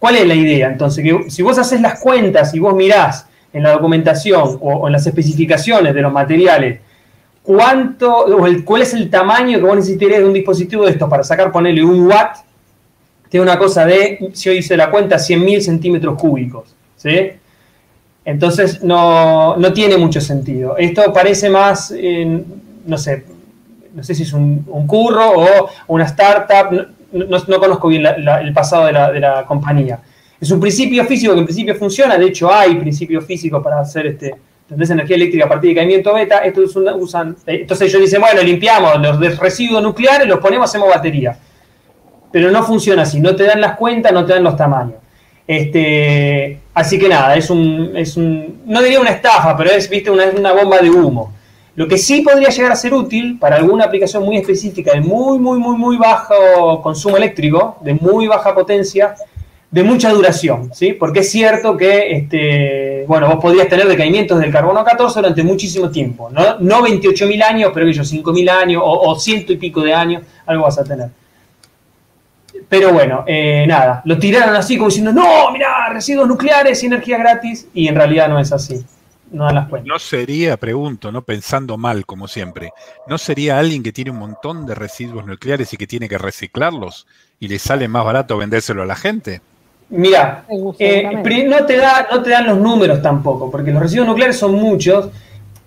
¿Cuál 0.00 0.16
es 0.16 0.26
la 0.26 0.34
idea? 0.34 0.66
Entonces, 0.66 1.04
que 1.04 1.30
si 1.30 1.40
vos 1.42 1.56
haces 1.58 1.80
las 1.80 2.00
cuentas 2.00 2.52
y 2.52 2.58
vos 2.58 2.74
mirás 2.74 3.28
en 3.52 3.62
la 3.62 3.70
documentación 3.70 4.58
o, 4.60 4.88
en 4.88 4.92
las 4.92 5.06
especificaciones 5.06 5.94
de 5.94 6.02
los 6.02 6.12
materiales, 6.12 6.80
cuánto, 7.44 8.26
o 8.26 8.44
cuál 8.64 8.82
es 8.82 8.92
el 8.92 9.08
tamaño 9.08 9.60
que 9.60 9.64
vos 9.64 9.76
necesitarías 9.76 10.18
de 10.18 10.26
un 10.26 10.32
dispositivo 10.32 10.84
de 10.84 10.90
estos 10.90 11.08
para 11.08 11.22
sacar, 11.22 11.52
ponerle 11.52 11.84
un 11.84 12.08
watt, 12.08 12.38
tiene 13.32 13.44
una 13.44 13.58
cosa 13.58 13.86
de, 13.86 14.28
si 14.34 14.50
yo 14.50 14.52
hice 14.52 14.76
la 14.76 14.90
cuenta, 14.90 15.16
100.000 15.16 15.60
centímetros 15.60 16.18
cúbicos. 16.20 16.76
¿sí? 16.98 17.30
Entonces 18.26 18.82
no, 18.82 19.56
tiene 19.72 19.96
mucho 19.96 20.20
sentido. 20.20 20.76
Esto 20.76 21.10
parece 21.14 21.48
más, 21.48 21.94
no 22.84 22.98
sé, 22.98 23.24
no 23.94 24.02
sé 24.02 24.14
si 24.14 24.24
es 24.24 24.34
un, 24.34 24.64
curro 24.86 25.32
o 25.34 25.70
una 25.88 26.04
startup 26.04 26.88
no, 27.12 27.58
conozco 27.58 27.88
bien 27.88 28.04
el 28.04 28.52
pasado 28.52 28.84
de 28.84 28.92
la, 28.92 29.46
compañía. 29.48 29.98
Es 30.38 30.50
un 30.50 30.60
principio 30.60 31.02
físico 31.06 31.32
que 31.32 31.40
en 31.40 31.46
principio 31.46 31.74
funciona, 31.74 32.18
de 32.18 32.26
hecho 32.26 32.52
hay 32.52 32.74
principios 32.74 33.24
físicos 33.24 33.62
para 33.62 33.80
hacer 33.80 34.08
este, 34.08 34.34
energía 34.68 35.16
eléctrica 35.16 35.46
a 35.46 35.48
partir 35.48 35.70
de 35.70 35.76
caimiento 35.76 36.12
beta, 36.12 36.40
estos 36.40 36.76
usan, 36.76 37.34
eh, 37.46 37.60
entonces 37.62 37.88
ellos 37.88 38.02
dicen, 38.02 38.20
bueno, 38.20 38.42
limpiamos 38.42 39.00
los 39.00 39.38
residuos 39.38 39.82
nucleares, 39.82 40.28
los 40.28 40.38
ponemos, 40.38 40.68
hacemos 40.68 40.90
batería. 40.90 41.38
Pero 42.32 42.50
no 42.50 42.62
funciona 42.64 43.02
así, 43.02 43.20
no 43.20 43.36
te 43.36 43.44
dan 43.44 43.60
las 43.60 43.76
cuentas, 43.76 44.12
no 44.12 44.24
te 44.24 44.32
dan 44.32 44.42
los 44.42 44.56
tamaños. 44.56 44.96
Este, 45.46 46.60
así 46.72 46.98
que 46.98 47.08
nada, 47.08 47.36
es 47.36 47.50
un, 47.50 47.92
es 47.96 48.16
un, 48.16 48.62
no 48.66 48.82
diría 48.82 49.00
una 49.00 49.10
estafa, 49.10 49.56
pero 49.56 49.70
es, 49.70 49.88
viste, 49.88 50.10
una, 50.10 50.52
bomba 50.52 50.78
de 50.78 50.90
humo. 50.90 51.32
Lo 51.74 51.88
que 51.88 51.98
sí 51.98 52.20
podría 52.20 52.48
llegar 52.48 52.72
a 52.72 52.76
ser 52.76 52.94
útil 52.94 53.38
para 53.38 53.56
alguna 53.56 53.84
aplicación 53.84 54.24
muy 54.24 54.36
específica 54.36 54.92
de 54.92 55.00
muy, 55.00 55.38
muy, 55.38 55.58
muy, 55.58 55.76
muy 55.76 55.96
bajo 55.96 56.82
consumo 56.82 57.16
eléctrico, 57.16 57.78
de 57.82 57.94
muy 57.94 58.26
baja 58.26 58.54
potencia, 58.54 59.14
de 59.72 59.82
mucha 59.82 60.10
duración, 60.10 60.70
¿sí? 60.74 60.92
Porque 60.92 61.20
es 61.20 61.30
cierto 61.30 61.78
que, 61.78 62.12
este, 62.12 63.06
bueno, 63.08 63.26
vos 63.28 63.38
podrías 63.40 63.68
tener 63.68 63.88
decaimientos 63.88 64.38
del 64.38 64.52
carbono 64.52 64.84
14 64.84 65.20
durante 65.20 65.42
muchísimo 65.42 65.90
tiempo, 65.90 66.28
no, 66.30 66.58
no 66.60 66.82
28.000 66.82 67.42
años, 67.42 67.70
pero 67.72 67.88
ellos 67.88 68.12
5.000 68.12 68.50
años 68.50 68.82
o, 68.84 69.18
ciento 69.18 69.50
y 69.50 69.56
pico 69.56 69.80
de 69.80 69.94
años, 69.94 70.22
algo 70.44 70.64
vas 70.64 70.78
a 70.78 70.84
tener. 70.84 71.08
Pero 72.72 72.90
bueno, 72.90 73.22
eh, 73.26 73.66
nada, 73.68 74.00
lo 74.06 74.18
tiraron 74.18 74.56
así 74.56 74.78
como 74.78 74.88
diciendo, 74.88 75.12
no, 75.12 75.50
mira, 75.52 75.90
residuos 75.90 76.26
nucleares 76.26 76.82
y 76.82 76.86
energía 76.86 77.18
gratis, 77.18 77.68
y 77.74 77.86
en 77.86 77.94
realidad 77.94 78.28
no 78.28 78.38
es 78.38 78.50
así 78.50 78.82
no 79.32 79.98
sería, 79.98 80.56
pregunto, 80.56 81.10
no 81.10 81.22
pensando 81.22 81.78
mal 81.78 82.04
como 82.04 82.28
siempre, 82.28 82.72
¿no 83.06 83.16
sería 83.18 83.58
alguien 83.58 83.82
que 83.82 83.92
tiene 83.92 84.10
un 84.10 84.18
montón 84.18 84.66
de 84.66 84.74
residuos 84.74 85.24
nucleares 85.24 85.72
y 85.72 85.76
que 85.76 85.86
tiene 85.86 86.08
que 86.08 86.18
reciclarlos 86.18 87.06
y 87.40 87.48
le 87.48 87.58
sale 87.58 87.88
más 87.88 88.04
barato 88.04 88.36
vendérselo 88.36 88.82
a 88.82 88.86
la 88.86 88.96
gente? 88.96 89.40
Mira, 89.88 90.44
eh, 90.78 91.02
no, 91.48 91.66
te 91.66 91.76
da, 91.76 92.08
no 92.10 92.22
te 92.22 92.30
dan 92.30 92.46
los 92.46 92.58
números 92.58 93.02
tampoco, 93.02 93.50
porque 93.50 93.72
los 93.72 93.82
residuos 93.82 94.08
nucleares 94.08 94.38
son 94.38 94.54
muchos. 94.54 95.08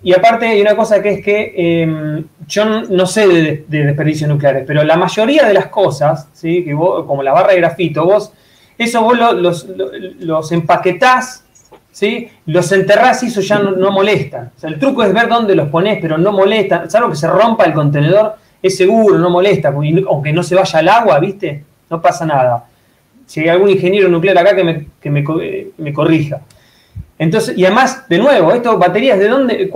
Y 0.06 0.12
aparte 0.12 0.46
hay 0.46 0.60
una 0.60 0.76
cosa 0.76 1.02
que 1.02 1.14
es 1.14 1.24
que 1.24 1.82
em, 1.82 2.24
yo 2.46 2.64
no, 2.64 3.06
sé 3.06 3.26
de, 3.26 3.64
desperdicios 3.66 4.30
nucleares, 4.30 4.62
pero 4.64 4.84
la 4.84 4.96
mayoría 4.96 5.44
de 5.44 5.52
las 5.52 5.66
cosas, 5.66 6.28
¿sí? 6.32 6.62
que 6.62 6.74
como 6.74 7.24
la 7.24 7.32
barra 7.32 7.50
de 7.50 7.56
grafito, 7.56 8.04
vos, 8.04 8.32
eso 8.78 9.02
vos 9.02 9.18
los, 9.18 10.52
empaquetás 10.52 11.44
¿sí? 11.90 12.28
Los 12.46 12.70
enterrás 12.70 13.24
y 13.24 13.26
eso 13.26 13.40
ya 13.40 13.58
no, 13.58 13.90
molesta. 13.90 14.52
el 14.62 14.78
truco 14.78 15.02
es 15.02 15.12
ver 15.12 15.26
dónde 15.26 15.56
los 15.56 15.70
pones, 15.70 15.98
pero 16.00 16.16
no 16.16 16.30
molesta. 16.30 16.88
Salvo 16.88 17.10
que 17.10 17.16
se 17.16 17.26
rompa 17.26 17.64
el 17.64 17.72
contenedor, 17.72 18.36
es 18.62 18.76
seguro, 18.76 19.18
no 19.18 19.28
molesta. 19.28 19.74
Aunque 20.06 20.32
no 20.32 20.44
se 20.44 20.54
vaya 20.54 20.78
al 20.78 20.88
agua, 20.88 21.18
¿viste? 21.18 21.64
No 21.90 22.00
pasa 22.00 22.24
nada. 22.24 22.64
Si 23.26 23.40
hay 23.40 23.48
algún 23.48 23.70
ingeniero 23.70 24.08
nuclear 24.08 24.38
acá 24.38 24.54
que 24.54 24.62
me, 24.62 24.86
que 25.00 25.10
me, 25.10 25.24
me 25.78 25.92
corrija. 25.92 26.42
Entonces, 27.18 27.56
y 27.56 27.64
además, 27.64 28.06
de 28.08 28.18
nuevo, 28.18 28.52
estas 28.52 28.78
baterías, 28.78 29.18
¿de 29.18 29.28
dónde? 29.28 29.70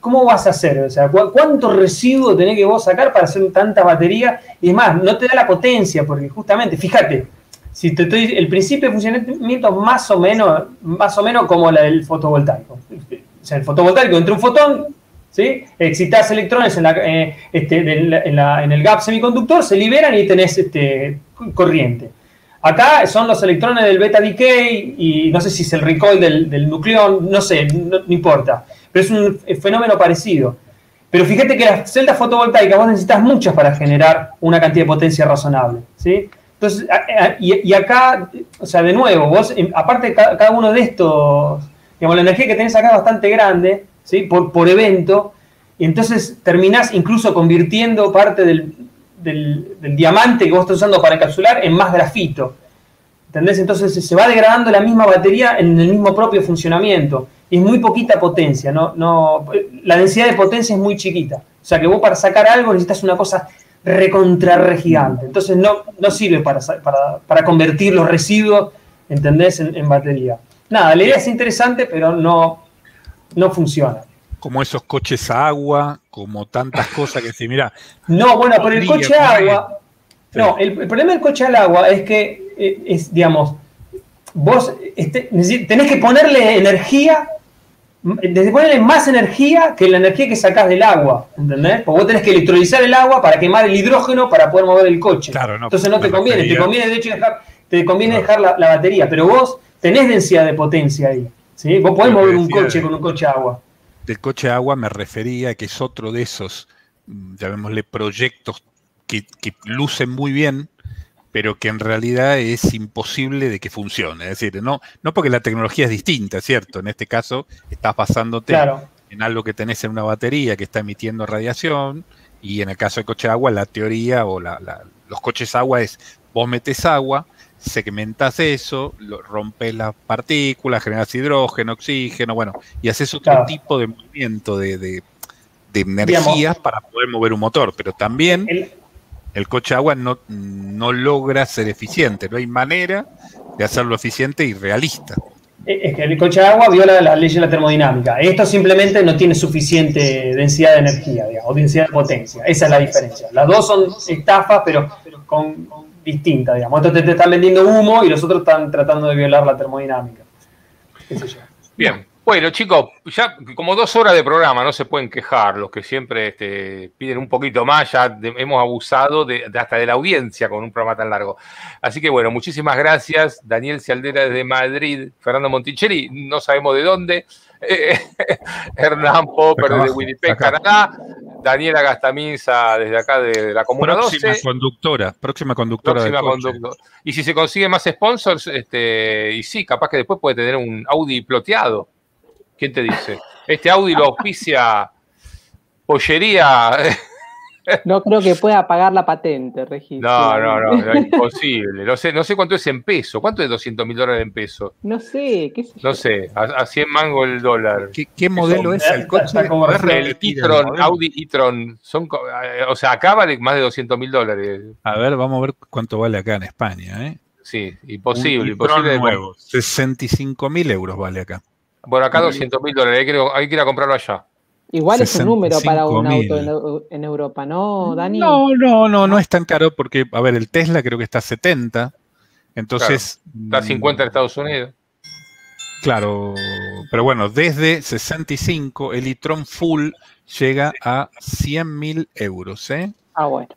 ¿Cómo 0.00 0.24
vas 0.24 0.46
a 0.46 0.50
hacer? 0.50 0.80
O 0.80 0.90
sea, 0.90 1.08
¿cuánto 1.08 1.72
residuo 1.72 2.36
tenés 2.36 2.56
que 2.56 2.64
vos 2.64 2.84
sacar 2.84 3.12
para 3.12 3.24
hacer 3.24 3.52
tanta 3.52 3.84
batería? 3.84 4.40
Y 4.60 4.70
es 4.70 4.74
más, 4.74 5.00
no 5.00 5.16
te 5.16 5.26
da 5.28 5.34
la 5.34 5.46
potencia, 5.46 6.04
porque 6.04 6.28
justamente, 6.28 6.76
fíjate, 6.76 7.26
si 7.70 7.94
te 7.94 8.02
estoy, 8.02 8.34
el 8.36 8.48
principio 8.48 8.88
de 8.88 8.92
funcionamiento 8.94 9.70
más 9.72 10.10
o 10.10 10.18
menos, 10.18 10.64
más 10.82 11.16
o 11.16 11.22
menos 11.22 11.46
como 11.46 11.70
la 11.70 11.82
del 11.82 12.04
fotovoltaico. 12.04 12.74
O 12.74 13.44
sea, 13.44 13.58
el 13.58 13.64
fotovoltaico 13.64 14.16
entre 14.16 14.34
un 14.34 14.40
fotón 14.40 14.86
¿sí? 15.32 15.64
Excitas 15.78 16.30
electrones 16.30 16.76
en, 16.76 16.86
eh, 16.86 17.36
este, 17.52 17.78
en, 17.78 18.72
el 18.72 18.82
gap 18.82 19.00
semiconductor, 19.00 19.64
se 19.64 19.76
liberan 19.76 20.14
y 20.14 20.26
tenés 20.26 20.56
este, 20.58 21.18
corriente. 21.54 22.10
Acá 22.62 23.04
son 23.08 23.26
los 23.26 23.42
electrones 23.42 23.84
del 23.84 23.98
beta 23.98 24.20
decay 24.20 24.94
y 24.96 25.30
no 25.32 25.40
sé 25.40 25.50
si 25.50 25.62
es 25.64 25.72
el 25.72 25.80
recoil 25.80 26.20
del, 26.20 26.68
nucleón, 26.68 27.28
no 27.28 27.40
sé, 27.40 27.66
no, 27.66 27.98
importa. 28.08 28.64
Pero 28.92 29.04
es 29.04 29.10
un 29.10 29.60
fenómeno 29.60 29.98
parecido. 29.98 30.56
Pero 31.10 31.24
fíjate 31.24 31.56
que 31.56 31.64
las 31.64 31.92
celdas 31.92 32.16
fotovoltaicas 32.16 32.78
vos 32.78 32.86
necesitas 32.86 33.20
muchas 33.20 33.52
para 33.52 33.74
generar 33.74 34.30
una 34.40 34.60
cantidad 34.60 34.84
de 34.84 34.88
potencia 34.88 35.24
razonable. 35.24 35.80
¿sí? 35.96 36.30
Entonces, 36.54 36.86
y, 37.40 37.72
acá, 37.74 38.30
o 38.60 38.64
sea, 38.64 38.82
de 38.84 38.92
nuevo, 38.92 39.26
vos, 39.26 39.52
aparte 39.74 40.14
cada 40.14 40.52
uno 40.52 40.72
de 40.72 40.80
estos, 40.80 41.64
digamos, 41.98 42.14
la 42.14 42.22
energía 42.22 42.46
que 42.46 42.54
tenés 42.54 42.76
acá 42.76 42.90
es 42.90 42.94
bastante 42.94 43.28
grande, 43.28 43.84
¿sí? 44.04 44.22
por, 44.22 44.52
por 44.52 44.68
evento, 44.68 45.34
y 45.78 45.84
entonces 45.84 46.38
terminás 46.44 46.94
incluso 46.94 47.34
convirtiendo 47.34 48.12
parte 48.12 48.44
del, 48.44 48.72
del, 49.22 49.76
diamante 49.96 50.46
que 50.46 50.50
vos 50.50 50.60
estás 50.60 50.76
usando 50.76 51.00
para 51.00 51.14
encapsular 51.14 51.64
en 51.64 51.72
más 51.72 51.92
grafito. 51.92 52.54
¿Entendés? 53.26 53.58
Entonces 53.58 54.06
se 54.06 54.14
va 54.14 54.28
degradando 54.28 54.70
la 54.70 54.80
misma 54.80 55.06
batería 55.06 55.56
en 55.58 55.80
el 55.80 55.88
mismo 55.88 56.14
propio 56.14 56.42
funcionamiento. 56.42 57.28
Es 57.50 57.60
muy 57.60 57.78
poquita 57.78 58.20
potencia, 58.20 58.72
no, 58.72 58.94
no, 58.94 59.46
la 59.84 59.96
densidad 59.96 60.26
de 60.26 60.34
potencia 60.34 60.74
es 60.74 60.80
muy 60.80 60.96
chiquita. 60.96 61.36
O 61.36 61.64
sea 61.64 61.80
que 61.80 61.86
vos 61.86 62.00
para 62.00 62.14
sacar 62.14 62.46
algo 62.46 62.72
necesitas 62.72 63.02
una 63.02 63.16
cosa 63.16 63.48
recontra 63.84 64.76
gigante. 64.76 65.26
Entonces 65.26 65.56
no, 65.56 65.84
no 65.98 66.10
sirve 66.10 66.40
para, 66.40 66.60
para, 67.26 67.44
convertir 67.44 67.94
los 67.94 68.06
residuos, 68.08 68.72
¿entendés?, 69.08 69.60
en, 69.60 69.76
en, 69.76 69.88
batería. 69.88 70.38
Nada, 70.68 70.94
la 70.94 71.02
idea 71.02 71.16
es 71.16 71.26
interesante, 71.26 71.86
pero 71.86 72.14
no, 72.14 72.64
no 73.34 73.50
funciona 73.50 74.02
como 74.42 74.60
esos 74.60 74.82
coches 74.82 75.30
a 75.30 75.46
agua, 75.46 76.00
como 76.10 76.46
tantas 76.46 76.88
cosas 76.88 77.22
que 77.22 77.32
si 77.32 77.46
mira. 77.46 77.72
No, 78.08 78.36
bueno, 78.36 78.56
pero 78.60 78.76
el 78.76 78.84
coche 78.84 79.14
a 79.14 79.36
agua. 79.36 79.78
No, 80.34 80.56
el, 80.58 80.74
problema 80.88 81.12
del 81.12 81.20
coche 81.20 81.46
al 81.46 81.54
agua 81.54 81.88
es 81.88 82.02
que, 82.02 82.48
eh, 82.58 82.82
es, 82.86 83.14
digamos, 83.14 83.54
vos 84.34 84.74
este, 84.96 85.30
tenés 85.68 85.88
que 85.88 85.96
ponerle 85.98 86.56
energía, 86.58 87.28
desde 88.02 88.50
ponerle 88.50 88.80
más 88.80 89.06
energía 89.06 89.76
que 89.76 89.88
la 89.88 89.98
energía 89.98 90.26
que 90.26 90.34
sacás 90.34 90.68
del 90.68 90.82
agua, 90.82 91.28
¿entendés? 91.38 91.82
Porque 91.82 92.00
vos 92.00 92.06
tenés 92.08 92.22
que 92.22 92.32
electrolizar 92.32 92.82
el 92.82 92.94
agua 92.94 93.22
para 93.22 93.38
quemar 93.38 93.66
el 93.66 93.76
hidrógeno 93.76 94.28
para 94.28 94.50
poder 94.50 94.66
mover 94.66 94.88
el 94.88 94.98
coche. 94.98 95.30
Claro, 95.30 95.56
no, 95.56 95.66
Entonces 95.66 95.88
no 95.88 96.00
te 96.00 96.10
conviene, 96.10 96.48
te 96.48 96.56
conviene 96.56 96.88
de 96.88 96.96
hecho 96.96 97.10
dejar, 97.10 97.42
te 97.68 97.84
conviene 97.84 98.16
dejar 98.16 98.40
la, 98.40 98.56
batería, 98.56 99.08
pero 99.08 99.28
vos 99.28 99.58
tenés 99.78 100.08
densidad 100.08 100.44
de 100.44 100.54
potencia 100.54 101.10
ahí. 101.10 101.28
¿sí? 101.54 101.78
Vos 101.78 101.92
podés 101.96 102.12
mover 102.12 102.34
un 102.34 102.50
coche 102.50 102.82
con 102.82 102.92
un 102.92 103.00
coche 103.00 103.24
a 103.24 103.30
agua 103.30 103.60
del 104.06 104.20
coche 104.20 104.50
agua 104.50 104.76
me 104.76 104.88
refería 104.88 105.54
que 105.54 105.66
es 105.66 105.80
otro 105.80 106.12
de 106.12 106.22
esos, 106.22 106.68
mm, 107.06 107.36
llamémosle, 107.36 107.84
proyectos 107.84 108.62
que, 109.06 109.26
lucen 109.64 110.10
muy 110.10 110.32
bien, 110.32 110.70
pero 111.32 111.58
que 111.58 111.68
en 111.68 111.78
realidad 111.78 112.38
es 112.38 112.72
imposible 112.74 113.48
de 113.48 113.60
que 113.60 113.70
funcione. 113.70 114.24
Es 114.24 114.40
decir, 114.40 114.62
no, 114.62 114.80
no 115.02 115.12
porque 115.14 115.30
la 115.30 115.40
tecnología 115.40 115.84
es 115.86 115.90
distinta, 115.90 116.40
¿cierto? 116.40 116.80
En 116.80 116.88
este 116.88 117.06
caso, 117.06 117.46
estás 117.70 117.94
basándote 117.94 118.56
en 119.10 119.22
algo 119.22 119.44
que 119.44 119.52
tenés 119.52 119.84
en 119.84 119.90
una 119.90 120.02
batería 120.02 120.56
que 120.56 120.64
está 120.64 120.80
emitiendo 120.80 121.26
radiación, 121.26 122.04
y 122.42 122.60
en 122.60 122.70
el 122.70 122.76
caso 122.76 123.00
del 123.00 123.06
coche 123.06 123.28
agua, 123.28 123.50
la 123.50 123.66
teoría 123.66 124.26
o 124.26 124.40
los 124.40 125.20
coches 125.20 125.54
agua 125.54 125.80
es, 125.80 125.98
vos 126.34 126.48
metes 126.48 126.84
agua, 126.84 127.26
segmentas 127.62 128.40
eso, 128.40 128.94
lo, 128.98 129.22
rompes 129.22 129.74
las 129.74 129.94
partículas, 130.06 130.82
generas 130.82 131.14
hidrógeno, 131.14 131.72
oxígeno, 131.72 132.34
bueno, 132.34 132.52
y 132.80 132.88
haces 132.88 133.14
otro 133.14 133.44
tipo 133.46 133.78
de 133.78 133.86
movimiento 133.86 134.58
de, 134.58 134.78
de, 134.78 135.02
energías 135.74 136.58
para 136.58 136.80
poder 136.80 137.08
mover 137.08 137.32
un 137.32 137.40
motor, 137.40 137.72
pero 137.76 137.92
también 137.92 138.46
el, 139.34 139.48
coche 139.48 139.74
agua 139.74 139.94
no, 139.94 140.18
no 140.28 140.92
logra 140.92 141.46
ser 141.46 141.68
eficiente, 141.68 142.28
no 142.28 142.36
hay 142.36 142.46
manera 142.46 143.06
de 143.56 143.64
hacerlo 143.64 143.94
eficiente 143.94 144.44
y 144.44 144.54
realista. 144.54 145.14
Eh, 145.64 145.80
es 145.84 145.96
que 145.96 146.02
el 146.02 146.18
coche 146.18 146.40
de 146.40 146.46
agua 146.46 146.68
viola 146.68 147.00
la 147.00 147.16
ley 147.16 147.28
de 147.28 147.40
la 147.40 147.48
termodinámica. 147.48 148.18
Esto 148.20 148.44
simplemente 148.44 149.02
no 149.02 149.16
tiene 149.16 149.34
suficiente 149.34 150.34
densidad 150.34 150.72
de 150.72 150.78
energía, 150.80 151.26
digamos, 151.26 151.50
o 151.50 151.54
densidad 151.54 151.86
de 151.86 151.92
potencia. 151.92 152.42
Esa 152.44 152.64
es 152.64 152.70
la 152.70 152.78
diferencia. 152.80 153.28
Las 153.32 153.46
dos 153.46 153.66
son 153.66 153.86
estafas, 154.08 154.62
pero 154.64 154.90
con 155.26 155.91
distinta, 156.04 156.54
digamos. 156.54 156.84
Estos 156.84 157.04
te, 157.04 157.10
están 157.10 157.30
vendiendo 157.30 157.66
humo 157.66 158.04
y 158.04 158.08
los 158.08 158.22
otros 158.22 158.40
están 158.40 158.70
tratando 158.70 159.08
de 159.08 159.14
violar 159.14 159.46
la 159.46 159.56
termodinámica. 159.56 160.22
Bien. 161.76 162.06
Bueno, 162.24 162.50
chicos, 162.50 162.90
ya 163.06 163.36
como 163.56 163.74
dos 163.74 163.96
horas 163.96 164.14
de 164.14 164.22
programa, 164.22 164.62
no 164.62 164.72
se 164.72 164.84
pueden 164.84 165.10
quejar 165.10 165.56
los 165.56 165.72
que 165.72 165.82
siempre 165.82 166.28
este, 166.28 166.92
piden 166.96 167.18
un 167.18 167.28
poquito 167.28 167.64
más, 167.64 167.90
ya 167.90 168.16
hemos 168.22 168.60
abusado 168.60 169.26
hasta 169.52 169.76
de 169.76 169.86
la 169.86 169.94
audiencia 169.94 170.48
con 170.48 170.62
un 170.62 170.70
programa 170.70 170.96
tan 170.96 171.10
largo. 171.10 171.36
Así 171.80 172.00
que 172.00 172.08
bueno, 172.08 172.30
muchísimas 172.30 172.76
gracias, 172.76 173.40
Daniel 173.42 173.80
Cialdera 173.80 174.28
desde 174.28 174.44
Madrid, 174.44 175.10
Fernando 175.18 175.48
Monticelli, 175.48 176.10
no 176.12 176.38
sabemos 176.38 176.76
de 176.76 176.82
dónde, 176.84 177.26
Hernán 178.76 179.26
Popper 179.26 179.72
desde 179.72 179.90
Winnipeg, 179.90 180.36
Canadá, 180.36 180.90
Daniela 181.42 181.82
Gastamisa 181.82 182.78
desde 182.78 182.98
acá 182.98 183.20
de 183.20 183.54
la 183.54 183.64
Comuna 183.64 183.94
próxima 183.94 184.34
Conductora, 184.42 185.14
próxima 185.20 185.54
conductora. 185.54 186.76
Y 187.04 187.12
si 187.12 187.22
se 187.22 187.34
consigue 187.34 187.68
más 187.68 187.84
sponsors, 187.84 188.46
este, 188.46 189.32
y 189.32 189.42
sí, 189.42 189.64
capaz 189.64 189.88
que 189.88 189.98
después 189.98 190.18
puede 190.20 190.36
tener 190.36 190.56
un 190.56 190.84
Audi 190.88 191.22
ploteado. 191.22 191.88
¿Quién 192.58 192.72
te 192.72 192.82
dice? 192.82 193.18
Este 193.46 193.70
Audi 193.70 193.94
lo 193.94 194.04
auspicia 194.06 194.90
pollería 195.86 196.76
No 197.84 198.02
creo 198.02 198.20
que 198.20 198.34
pueda 198.34 198.66
pagar 198.66 198.92
la 198.92 199.06
patente, 199.06 199.64
registro. 199.64 200.08
No, 200.08 200.38
no, 200.40 200.60
no, 200.60 200.82
no 200.94 200.98
imposible. 200.98 201.84
No 201.84 201.96
sé, 201.96 202.12
no 202.12 202.24
sé 202.24 202.34
cuánto 202.34 202.54
es 202.54 202.66
en 202.66 202.82
peso. 202.82 203.20
¿Cuánto 203.20 203.42
es 203.42 203.48
200 203.48 203.86
mil 203.86 203.96
dólares 203.96 204.22
en 204.22 204.32
peso? 204.32 204.74
No 204.82 204.98
sé, 204.98 205.52
qué 205.54 205.64
sé 205.64 205.72
No 205.82 205.94
sé, 205.94 206.30
a, 206.34 206.66
100 206.66 206.90
mango 206.90 207.24
el 207.24 207.40
dólar. 207.40 207.90
¿Qué, 207.90 208.28
modelo 208.28 208.74
es 208.74 208.84
el 208.90 209.06
coche? 209.06 209.38
el 209.90 210.16
e-tron, 210.20 210.80
Audi 210.80 211.12
e-tron. 211.16 211.78
Son, 211.80 212.08
o 212.68 212.76
sea, 212.76 212.92
acá 212.92 213.14
vale 213.14 213.38
más 213.38 213.54
de 213.54 213.60
200 213.60 213.98
mil 213.98 214.10
dólares. 214.10 214.62
A 214.82 214.98
ver, 214.98 215.16
vamos 215.16 215.38
a 215.38 215.40
ver 215.42 215.54
cuánto 215.70 215.98
vale 215.98 216.18
acá 216.18 216.36
en 216.36 216.44
España. 216.44 217.06
¿eh? 217.06 217.18
Sí, 217.42 217.76
imposible. 217.86 218.52
imposible 218.52 218.98
nuevo. 218.98 219.34
65 219.34 220.50
mil 220.50 220.70
euros 220.70 220.96
vale 220.96 221.20
acá. 221.20 221.42
Bueno, 221.84 222.06
acá 222.06 222.20
200 222.20 222.62
mil 222.62 222.74
dólares. 222.74 223.00
Hay 223.00 223.06
que, 223.06 223.28
hay 223.34 223.48
que 223.48 223.54
ir 223.54 223.60
a 223.60 223.64
comprarlo 223.64 223.94
allá. 223.94 224.24
Igual 224.74 225.02
es 225.02 225.14
un 225.16 225.26
número 225.26 225.60
para 225.60 225.86
un 225.86 226.06
auto 226.06 226.86
en, 226.90 227.04
Europa, 227.04 227.44
¿no, 227.44 227.94
Dani? 227.94 228.18
No, 228.18 228.48
no, 228.56 228.88
no, 228.88 229.06
no 229.06 229.18
es 229.18 229.28
tan 229.28 229.44
caro 229.44 229.74
porque, 229.76 230.06
a 230.10 230.20
ver, 230.22 230.34
el 230.34 230.48
Tesla 230.48 230.82
creo 230.82 230.96
que 230.96 231.04
está 231.04 231.18
a 231.18 231.22
70. 231.22 231.92
Entonces. 232.54 233.20
está 233.44 233.58
a 233.58 233.62
50 233.62 234.02
en 234.02 234.06
Estados 234.06 234.36
Unidos. 234.38 234.72
Claro, 235.82 236.34
pero 236.90 237.04
bueno, 237.04 237.28
desde 237.28 237.82
65 237.82 238.94
el 238.94 239.08
e-tron 239.08 239.44
full 239.44 239.90
llega 240.38 240.72
a 240.82 241.10
100 241.20 241.78
mil 241.78 242.08
euros, 242.14 242.70
¿eh? 242.70 242.92
Ah, 243.14 243.26
bueno. 243.26 243.48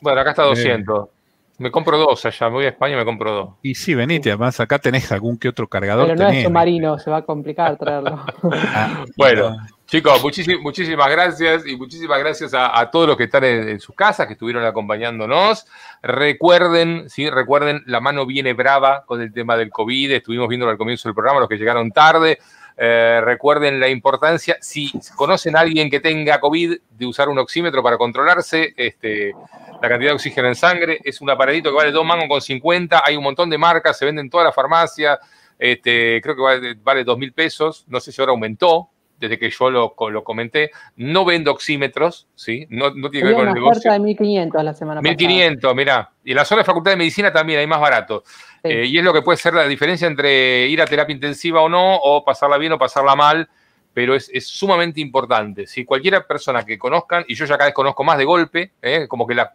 Bueno, 0.00 0.20
acá 0.20 0.30
está 0.30 0.44
200. 0.44 1.06
Eh, 1.06 1.10
me 1.58 1.70
compro 1.70 1.98
dos 1.98 2.24
allá, 2.24 2.48
me 2.48 2.54
voy 2.54 2.64
a 2.64 2.68
España 2.68 2.94
y 2.94 2.96
me 2.96 3.04
compro 3.04 3.32
dos. 3.32 3.48
Y 3.62 3.74
sí, 3.74 3.94
venite, 3.94 4.30
además 4.30 4.60
acá 4.60 4.78
tenés 4.78 5.12
algún 5.12 5.36
que 5.36 5.48
otro 5.48 5.68
cargador. 5.68 6.06
Pero 6.06 6.22
no 6.22 6.28
es 6.30 6.44
submarino, 6.44 6.98
se 6.98 7.10
va 7.10 7.18
a 7.18 7.22
complicar 7.22 7.76
traerlo. 7.76 8.24
Ah, 8.72 9.04
bueno, 9.16 9.56
chicos, 9.90 10.22
muchísimas 10.62 11.10
gracias 11.10 11.66
y 11.66 11.76
muchísimas 11.76 12.20
gracias 12.20 12.52
a, 12.54 12.88
todos 12.92 13.08
los 13.08 13.16
que 13.16 13.24
están 13.24 13.42
en, 13.42 13.80
sus 13.80 13.94
casas, 13.96 14.28
que 14.28 14.34
estuvieron 14.34 14.64
acompañándonos. 14.64 15.66
Recuerden, 16.00 17.10
sí, 17.10 17.28
recuerden, 17.28 17.82
la 17.86 18.00
mano 18.00 18.24
viene 18.24 18.52
brava 18.52 19.04
con 19.04 19.20
el 19.20 19.32
tema 19.32 19.56
del 19.56 19.70
COVID, 19.70 20.12
estuvimos 20.12 20.48
viendo 20.48 20.68
al 20.68 20.78
comienzo 20.78 21.08
del 21.08 21.14
programa, 21.14 21.40
los 21.40 21.48
que 21.48 21.56
llegaron 21.56 21.90
tarde. 21.90 22.38
Eh, 22.76 23.20
recuerden 23.24 23.80
la 23.80 23.88
importancia, 23.88 24.56
si 24.60 24.92
conocen 25.16 25.56
a 25.56 25.60
alguien 25.60 25.90
que 25.90 25.98
tenga 25.98 26.38
COVID, 26.38 26.78
de 26.88 27.06
usar 27.06 27.28
un 27.28 27.38
oxímetro 27.40 27.82
para 27.82 27.98
controlarse. 27.98 28.72
Este, 28.76 29.34
la 29.82 29.88
cantidad 29.88 30.10
de 30.10 30.14
oxígeno 30.14 30.46
en 30.46 30.54
sangre. 30.54 31.00
Es 31.02 31.20
un 31.20 31.30
aparatito 31.30 31.70
que 31.70 31.76
vale 31.76 31.90
2 31.90 32.04
mangos 32.04 32.28
con 32.28 32.40
50. 32.40 33.02
Hay 33.04 33.16
un 33.16 33.24
montón 33.24 33.50
de 33.50 33.58
marcas, 33.58 33.98
se 33.98 34.04
venden 34.04 34.26
en 34.26 34.30
toda 34.30 34.44
la 34.44 34.52
farmacia. 34.52 35.18
Este, 35.58 36.20
creo 36.22 36.36
que 36.36 36.42
vale, 36.42 36.74
vale 36.74 37.02
2 37.02 37.18
mil 37.18 37.32
pesos. 37.32 37.84
No 37.88 37.98
sé 37.98 38.12
si 38.12 38.22
ahora 38.22 38.30
aumentó 38.30 38.90
desde 39.20 39.38
que 39.38 39.50
yo 39.50 39.70
lo, 39.70 39.94
lo 40.10 40.24
comenté. 40.24 40.70
No 40.96 41.24
vendo 41.24 41.52
oxímetros, 41.52 42.26
¿sí? 42.34 42.66
No, 42.70 42.90
no 42.90 43.10
tiene 43.10 43.28
que 43.28 43.34
ver 43.34 43.34
con 43.34 43.48
el 43.48 43.54
negocio. 43.54 43.92
de 43.92 44.00
1500 44.00 44.64
la 44.64 44.74
semana 44.74 45.02
1500, 45.02 45.74
mirá. 45.74 46.10
Y 46.24 46.34
la 46.34 46.44
zona 46.44 46.62
de 46.62 46.64
Facultad 46.64 46.92
de 46.92 46.96
Medicina 46.96 47.32
también 47.32 47.60
hay 47.60 47.66
más 47.66 47.80
barato. 47.80 48.24
Eh, 48.62 48.86
y 48.86 48.98
es 48.98 49.04
lo 49.04 49.12
que 49.12 49.22
puede 49.22 49.36
ser 49.36 49.54
la 49.54 49.68
diferencia 49.68 50.08
entre 50.08 50.66
ir 50.66 50.82
a 50.82 50.86
terapia 50.86 51.14
intensiva 51.14 51.60
o 51.60 51.68
no, 51.68 51.96
o 51.96 52.24
pasarla 52.24 52.58
bien 52.58 52.72
o 52.72 52.78
pasarla 52.78 53.14
mal 53.14 53.48
pero 53.92 54.14
es, 54.14 54.30
sumamente 54.46 55.00
importante. 55.00 55.66
Si 55.66 55.84
cualquiera 55.84 56.26
persona 56.26 56.64
que 56.64 56.78
conozcan, 56.78 57.24
y 57.26 57.34
yo 57.34 57.44
ya 57.44 57.56
cada 57.56 57.68
vez 57.68 57.74
conozco 57.74 58.04
más 58.04 58.18
de 58.18 58.24
golpe, 58.24 58.72
¿eh? 58.80 59.06
como 59.08 59.26
que 59.26 59.34
la, 59.34 59.52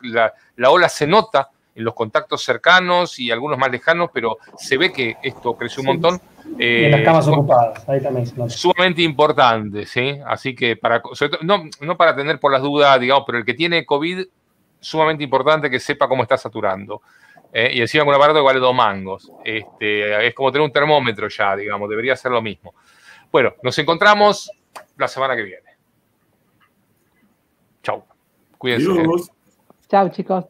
ola 0.70 0.90
se 0.90 1.08
nota 1.08 1.50
en 1.50 1.55
los 1.84 1.94
contactos 1.94 2.44
cercanos 2.44 3.20
y 3.20 3.32
algunos 3.32 3.58
más 3.58 3.72
lejanos, 3.72 4.10
pero 4.14 4.38
se 4.58 4.78
ve 4.78 4.92
que 4.92 5.18
esto 5.22 5.56
creció 5.56 5.82
un 5.82 5.88
montón. 5.88 6.22
en 6.58 6.92
las 6.92 7.02
camas 7.02 7.28
ocupadas, 7.28 7.88
ahí 7.90 8.02
también. 8.02 8.26
Sumamente 8.50 9.02
importante, 9.02 9.86
¿sí? 9.86 10.20
Así 10.26 10.56
que 10.56 10.78
para, 10.78 11.02
no, 11.42 11.64
no 11.82 11.98
para 11.98 12.16
tener 12.16 12.40
por 12.40 12.52
las 12.52 12.62
dudas, 12.62 13.00
digamos, 13.00 13.24
pero 13.26 13.40
el 13.40 13.46
que 13.46 13.54
tiene 13.54 13.86
COVID, 13.86 14.26
sumamente 14.80 15.24
importante 15.24 15.70
que 15.70 15.80
sepa 15.80 16.08
cómo 16.08 16.24
está 16.24 16.38
saturando. 16.38 17.02
¿eh? 17.56 17.72
y 17.74 17.82
encima 17.82 18.04
con 18.04 18.10
un 18.10 18.16
aparato 18.16 18.40
que 18.40 18.46
vale 18.46 18.60
dos 18.60 18.76
mangos. 18.76 19.32
Este, 19.44 20.28
es 20.28 20.36
como 20.36 20.52
tener 20.52 20.66
un 20.66 20.72
termómetro 20.72 21.30
ya, 21.30 21.56
digamos, 21.56 21.90
debería 21.90 22.16
ser 22.16 22.32
lo 22.32 22.42
mismo. 22.42 22.74
Bueno, 23.32 23.54
nos 23.64 23.78
encontramos 23.80 24.52
la 24.98 25.08
semana 25.08 25.36
que 25.36 25.44
viene. 25.44 25.78
Chau. 27.82 28.04
Cuídense. 28.58 28.92
Chao, 29.88 30.10
chicos. 30.10 30.46